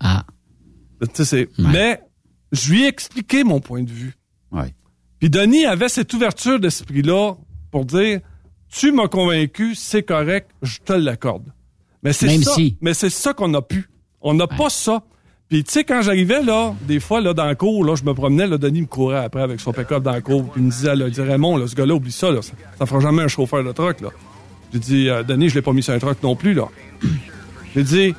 ah. 0.00 0.24
mais 1.58 2.00
je 2.52 2.72
lui 2.72 2.84
ai 2.84 2.86
expliqué 2.86 3.44
mon 3.44 3.60
point 3.60 3.82
de 3.82 3.90
vue. 3.90 4.16
Ouais. 4.52 4.74
Puis 5.18 5.28
Denis 5.30 5.66
avait 5.66 5.88
cette 5.88 6.12
ouverture 6.14 6.60
d'esprit-là 6.60 7.34
pour 7.70 7.84
dire 7.84 8.20
Tu 8.68 8.92
m'as 8.92 9.08
convaincu, 9.08 9.74
c'est 9.74 10.02
correct, 10.02 10.50
je 10.62 10.78
te 10.78 10.92
l'accorde. 10.92 11.52
Mais 12.02 12.12
c'est 12.12 12.26
Même 12.26 12.42
ça. 12.42 12.54
si. 12.54 12.76
Mais 12.80 12.94
c'est 12.94 13.10
ça 13.10 13.32
qu'on 13.32 13.48
n'a 13.48 13.62
plus. 13.62 13.88
On 14.20 14.34
n'a 14.34 14.46
pas 14.46 14.70
ça. 14.70 15.04
Puis 15.52 15.64
tu 15.64 15.70
sais, 15.72 15.84
quand 15.84 16.00
j'arrivais 16.00 16.42
là, 16.42 16.72
des 16.80 16.98
fois 16.98 17.20
là 17.20 17.34
dans 17.34 17.44
le 17.46 17.54
cours, 17.54 17.84
là, 17.84 17.94
je 17.94 18.04
me 18.04 18.14
promenais, 18.14 18.46
là, 18.46 18.56
Denis 18.56 18.80
me 18.80 18.86
courait 18.86 19.18
après 19.22 19.42
avec 19.42 19.60
son 19.60 19.70
pick-up 19.74 20.02
dans 20.02 20.14
le 20.14 20.22
cours, 20.22 20.44
puis 20.50 20.62
il 20.62 20.64
me 20.64 20.70
disait, 20.70 20.96
là, 20.96 21.04
il 21.08 21.10
disait 21.10 21.24
Raymond, 21.24 21.58
là, 21.58 21.66
ce 21.66 21.74
gars-là, 21.74 21.94
oublie 21.94 22.10
ça, 22.10 22.30
là, 22.30 22.40
ça, 22.40 22.54
ça 22.78 22.86
fera 22.86 23.00
jamais 23.00 23.20
un 23.22 23.28
chauffeur 23.28 23.62
de 23.62 23.70
truck, 23.70 24.00
là. 24.00 24.08
J'ai 24.72 24.78
dit, 24.78 25.08
euh, 25.10 25.22
Denis, 25.22 25.50
je 25.50 25.56
l'ai 25.56 25.60
pas 25.60 25.74
mis 25.74 25.82
sur 25.82 25.92
un 25.92 25.98
truck 25.98 26.22
non 26.22 26.36
plus, 26.36 26.54
là. 26.54 26.68
J'ai 27.76 27.82
dit, 27.82 28.14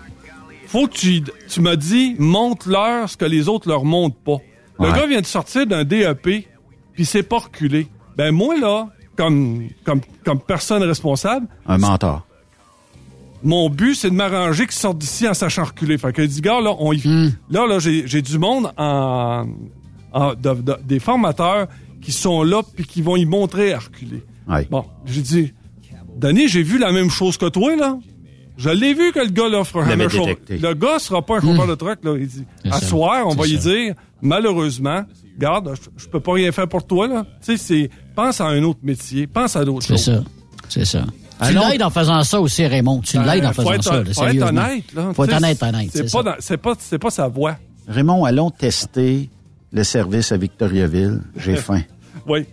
faut 0.67 0.85
que 0.85 0.93
tu, 0.93 1.23
tu 1.49 1.59
m'as 1.61 1.75
dit, 1.75 2.15
montre-leur 2.19 3.09
ce 3.09 3.17
que 3.17 3.25
les 3.25 3.49
autres 3.49 3.67
leur 3.67 3.83
montrent 3.83 4.15
pas. 4.17 4.37
Le 4.79 4.85
Ouais. 4.85 4.91
gars 4.95 5.07
vient 5.07 5.21
de 5.21 5.25
sortir 5.25 5.65
d'un 5.65 5.83
DEP, 5.85 6.47
puis 6.93 7.05
c'est 7.05 7.23
pas 7.23 7.39
reculé. 7.39 7.87
Ben 8.15 8.31
moi, 8.31 8.55
là, 8.59 8.89
comme, 9.15 9.69
comme, 9.83 10.01
comme 10.23 10.39
personne 10.39 10.83
responsable, 10.83 11.47
Un 11.65 11.79
mentor. 11.79 12.27
Mon 13.43 13.69
but, 13.69 13.95
c'est 13.95 14.09
de 14.09 14.15
m'arranger 14.15 14.63
qu'ils 14.65 14.73
sortent 14.75 14.97
d'ici 14.97 15.27
en 15.27 15.33
sachant 15.33 15.65
reculer. 15.65 15.97
Fait 15.97 16.13
que 16.13 16.21
dit, 16.21 16.41
gars, 16.41 16.61
là, 16.61 16.73
on 16.79 16.93
y... 16.93 17.01
là, 17.49 17.67
là, 17.67 17.79
j'ai, 17.79 18.07
j'ai 18.07 18.21
du 18.21 18.37
monde 18.39 18.71
en, 18.77 19.45
en- 20.13 20.33
de- 20.33 20.61
de- 20.61 20.77
des 20.85 20.99
formateurs 20.99 21.67
qui 22.01 22.11
sont 22.11 22.43
là 22.43 22.61
puis 22.75 22.85
qui 22.85 23.01
vont 23.01 23.15
y 23.15 23.25
montrer 23.25 23.73
à 23.73 23.79
reculer. 23.79 24.23
Bon, 24.69 24.85
j'ai 25.05 25.21
dit, 25.21 25.53
Denis, 26.17 26.47
j'ai 26.47 26.63
vu 26.63 26.77
la 26.77 26.91
même 26.91 27.09
chose 27.09 27.37
que 27.37 27.47
toi, 27.49 27.75
là. 27.75 27.97
Je 28.55 28.69
l'ai 28.69 28.93
vu 28.93 29.11
que 29.11 29.19
le 29.19 29.29
gars, 29.31 29.49
là, 29.49 29.63
fera 29.63 29.85
L'avait 29.87 30.07
jamais 30.09 30.23
un 30.23 30.25
détecté. 30.27 30.57
Le 30.59 30.73
gars 30.75 30.99
sera 30.99 31.25
pas 31.25 31.37
un 31.37 31.41
chauffeur 31.41 31.65
de 31.67 31.73
truck, 31.75 32.03
là. 32.03 32.15
Il 32.19 32.27
dit, 32.27 32.43
C'est 32.63 32.69
à 32.71 32.79
ça. 32.79 32.85
soir, 32.87 33.25
on 33.25 33.31
C'est 33.31 33.37
va 33.37 33.47
y 33.47 33.57
ça. 33.57 33.69
dire, 33.69 33.95
malheureusement, 34.21 35.03
garde, 35.39 35.73
je, 35.75 36.03
je 36.03 36.07
peux 36.07 36.19
pas 36.19 36.33
rien 36.33 36.51
faire 36.51 36.67
pour 36.67 36.85
toi, 36.85 37.07
là. 37.07 37.25
Tu 37.43 37.57
sais, 37.57 37.57
c'est, 37.57 37.89
pense 38.15 38.39
à 38.41 38.45
un 38.47 38.61
autre 38.63 38.79
métier, 38.83 39.25
pense 39.25 39.55
à 39.55 39.65
d'autres 39.65 39.81
C'est 39.87 39.93
choses. 39.93 40.05
ça. 40.05 40.23
C'est 40.69 40.85
ça. 40.85 41.05
Tu 41.43 41.49
Alors- 41.57 41.69
l'aides 41.69 41.83
en 41.83 41.89
faisant 41.89 42.23
ça 42.23 42.39
aussi, 42.41 42.65
Raymond. 42.65 42.99
Tu 43.01 43.17
Ben, 43.17 43.25
l'aides 43.25 43.45
en 43.45 43.53
faut 43.53 43.61
faisant 43.61 43.73
être- 43.73 43.83
ça, 43.83 44.03
faut 44.13 44.27
être 44.27 44.41
honnête, 44.43 44.93
là. 44.93 45.11
Faut 45.13 45.23
être 45.25 45.29
Tu 45.31 45.35
honnête, 45.37 45.63
honnête. 45.63 45.89
C'est 45.93 46.11
pas, 46.11 46.35
c'est 46.39 46.57
pas, 46.57 46.73
c'est 46.79 46.99
pas 46.99 47.09
sa 47.09 47.27
voix. 47.27 47.55
Raymond, 47.87 48.25
allons 48.25 48.49
tester 48.49 49.29
le 49.71 49.83
service 49.83 50.31
à 50.31 50.37
Victoriaville. 50.37 51.21
J'ai 51.37 51.55
faim. 51.57 51.81
Oui. 52.27 52.45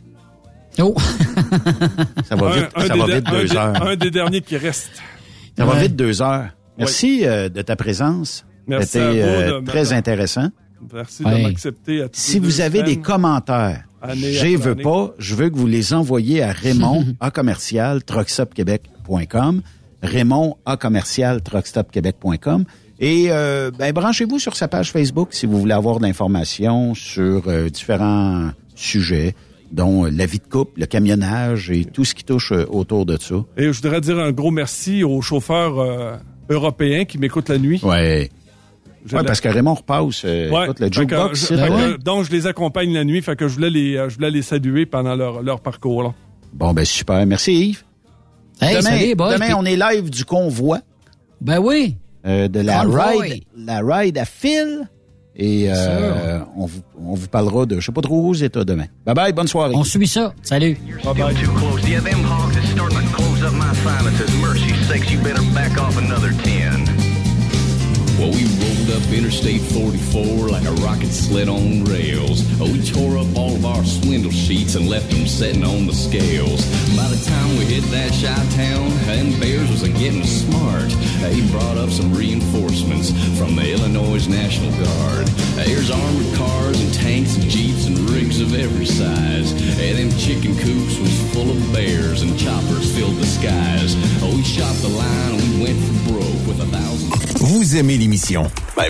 Oh! 0.78 0.94
Ça 2.28 2.36
va 2.36 2.52
vite, 2.52 2.66
ça 2.86 2.94
va 2.96 3.06
vite 3.06 3.24
un 3.26 3.30
deux 3.32 3.44
des- 3.48 3.56
heures. 3.56 3.82
Un 3.82 3.96
des 3.96 4.10
derniers 4.10 4.40
qui 4.40 4.56
reste. 4.56 4.90
Ça 5.58 5.64
va 5.64 5.74
vite 5.80 5.96
deux 5.96 6.22
heures. 6.22 6.48
Merci 6.78 7.26
euh, 7.26 7.48
de 7.48 7.60
ta 7.62 7.76
présence. 7.76 8.44
Merci 8.66 8.86
C'était 8.92 9.04
euh, 9.22 9.60
très 9.62 9.92
intéressant. 9.92 10.48
Merci 10.92 11.24
Ouais. 11.24 11.38
de 11.38 11.42
m'accepter 11.48 12.02
à 12.02 12.06
Si 12.12 12.38
vous 12.38 12.60
avez 12.60 12.82
des 12.82 12.98
commentaires, 13.00 13.82
j'ai 14.16 14.56
veux 14.56 14.72
année. 14.72 14.82
pas, 14.82 15.14
je 15.18 15.34
veux 15.34 15.50
que 15.50 15.56
vous 15.56 15.66
les 15.66 15.92
envoyiez 15.92 16.42
à 16.42 16.52
Raymond 16.52 17.04
à 17.20 17.30
commercial 17.30 18.02
truckstopquebec.com, 18.04 19.62
Raymond 20.02 20.56
à 20.66 20.76
commercial 20.76 21.42
truckstopquebec.com 21.42 22.64
et 23.00 23.26
euh, 23.30 23.70
ben, 23.70 23.92
branchez-vous 23.92 24.38
sur 24.38 24.56
sa 24.56 24.68
page 24.68 24.92
Facebook 24.92 25.28
si 25.30 25.46
vous 25.46 25.58
voulez 25.58 25.72
avoir 25.72 25.98
de 25.98 26.06
l'information 26.06 26.94
sur 26.94 27.48
euh, 27.48 27.68
différents 27.68 28.50
sujets 28.74 29.34
dont 29.72 30.04
euh, 30.04 30.10
la 30.10 30.26
vie 30.26 30.38
de 30.38 30.50
couple, 30.50 30.80
le 30.80 30.86
camionnage 30.86 31.70
et 31.70 31.84
tout 31.84 32.04
ce 32.04 32.14
qui 32.14 32.24
touche 32.24 32.52
autour 32.52 33.06
de 33.06 33.16
ça. 33.18 33.36
Et 33.56 33.72
je 33.72 33.80
voudrais 33.80 34.00
dire 34.00 34.18
un 34.18 34.32
gros 34.32 34.50
merci 34.50 35.04
aux 35.04 35.20
chauffeurs 35.22 35.78
euh, 35.78 36.16
européens 36.48 37.04
qui 37.04 37.18
m'écoutent 37.18 37.48
la 37.48 37.58
nuit. 37.58 37.80
Ouais. 37.82 38.30
La- 39.12 39.24
parce 39.24 39.40
que 39.40 39.48
Raymond 39.48 39.74
repasse 39.74 40.22
euh, 40.24 40.50
Ouais. 40.50 40.68
que, 40.74 40.92
jukebox. 40.92 41.48
je- 41.48 41.54
que, 41.54 41.96
donc, 42.02 42.24
je 42.24 42.30
les 42.32 42.46
accompagne 42.46 42.92
la 42.92 43.04
nuit. 43.04 43.22
Fait 43.22 43.36
que 43.36 43.48
je 43.48 43.54
voulais 43.54 43.70
les, 43.70 43.96
euh, 43.96 44.08
je 44.08 44.16
voulais 44.16 44.30
les 44.30 44.42
saluer 44.42 44.86
pendant 44.86 45.14
leur, 45.14 45.42
leur 45.42 45.60
parcours. 45.60 46.02
Là. 46.02 46.14
Bon, 46.52 46.72
ben 46.72 46.84
super. 46.84 47.24
Merci 47.26 47.52
Yves. 47.68 47.84
Hey, 48.60 48.76
demain, 48.76 48.90
salut, 48.98 49.14
boys. 49.14 49.32
demain, 49.34 49.54
on 49.56 49.64
est 49.64 49.76
live 49.76 50.10
du 50.10 50.24
convoi. 50.24 50.80
Ben 51.40 51.58
oui. 51.58 51.96
euh, 52.26 52.48
de 52.48 52.60
la 52.60 52.82
Convoy. 52.84 53.18
ride, 53.22 53.44
la 53.56 53.80
ride 53.82 54.18
à 54.18 54.24
fil. 54.26 54.88
Et 55.36 55.68
euh, 55.70 56.40
on, 56.56 56.66
vous, 56.66 56.80
on 57.02 57.14
vous 57.14 57.28
parlera 57.28 57.64
de 57.64 57.80
je 57.80 57.86
sais 57.86 57.92
pas 57.92 58.02
trop 58.02 58.20
où 58.28 58.34
états 58.34 58.64
demain. 58.64 58.84
Bye 59.06 59.14
bye, 59.14 59.32
bonne 59.32 59.46
soirée. 59.46 59.72
On 59.74 59.84
suit 59.84 60.06
ça. 60.06 60.34
Salut. 60.42 60.76
Close. 61.02 61.88
Yeah, 61.88 62.00
up 69.00 69.12
Interstate 69.12 69.60
44 69.60 70.48
like 70.48 70.64
a 70.64 70.72
rocket 70.82 71.08
sled 71.12 71.48
on 71.48 71.84
rails. 71.84 72.44
Oh, 72.60 72.70
we 72.70 72.82
tore 72.82 73.18
up 73.18 73.26
all 73.36 73.54
of 73.54 73.64
our 73.64 73.84
swindle 73.84 74.30
sheets 74.30 74.74
and 74.74 74.88
left 74.88 75.10
them 75.10 75.26
setting 75.26 75.64
on 75.64 75.86
the 75.86 75.92
scales. 75.92 76.64
By 76.96 77.08
the 77.08 77.20
time 77.24 77.56
we 77.58 77.64
hit 77.64 77.84
that 77.90 78.12
shot 78.12 78.40
town, 78.52 78.90
them 79.06 79.38
bears 79.40 79.70
was 79.70 79.82
a 79.82 79.88
getting 79.88 80.24
smart. 80.24 80.90
Uh, 81.22 81.30
he 81.30 81.46
brought 81.50 81.76
up 81.76 81.90
some 81.90 82.12
reinforcements 82.14 83.10
from 83.38 83.56
the 83.56 83.72
Illinois 83.72 84.26
National 84.28 84.70
Guard. 84.72 85.28
Uh, 85.58 85.64
There's 85.64 85.90
armored 85.90 86.34
cars 86.36 86.80
and 86.80 86.92
tanks 86.94 87.36
and 87.36 87.44
jeeps 87.44 87.86
and 87.86 87.98
rigs 88.10 88.40
of 88.40 88.54
every 88.54 88.86
size. 88.86 89.52
And 89.80 89.98
them 89.98 90.18
chicken 90.18 90.56
coops 90.56 90.98
was 90.98 91.14
full 91.32 91.50
of 91.50 91.72
bears 91.72 92.22
and 92.22 92.38
choppers 92.38 92.94
filled 92.96 93.16
the 93.16 93.26
skies. 93.26 93.94
Oh, 94.22 94.34
we 94.34 94.42
shot 94.42 94.74
the 94.82 94.88
line 94.88 95.34
and 95.34 95.42
we 95.54 95.64
went 95.64 95.78
for 95.78 96.12
broke 96.12 96.46
with 96.46 96.60
a 96.60 96.66
thousand. 96.66 97.10
Vous 97.40 97.76
aimez 97.76 97.96
l'émission? 97.98 98.46
Ben, 98.76 98.89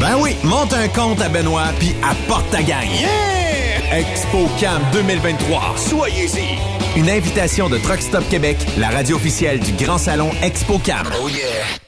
Ben 0.00 0.16
oui, 0.20 0.36
monte 0.44 0.72
un 0.72 0.88
compte 0.88 1.20
à 1.20 1.28
Benoît 1.28 1.68
puis 1.78 1.94
apporte 2.02 2.48
ta 2.50 2.62
gagne. 2.62 2.90
Yeah! 3.00 3.98
ExpoCam 3.98 4.82
2023. 4.92 5.74
Soyez-y. 5.76 6.98
Une 6.98 7.10
invitation 7.10 7.68
de 7.68 7.78
Truck 7.78 8.00
Stop 8.00 8.28
Québec, 8.28 8.58
la 8.78 8.90
radio 8.90 9.16
officielle 9.16 9.58
du 9.60 9.72
Grand 9.72 9.98
Salon 9.98 10.30
ExpoCam. 10.42 11.06
Oh 11.20 11.28
yeah. 11.28 11.87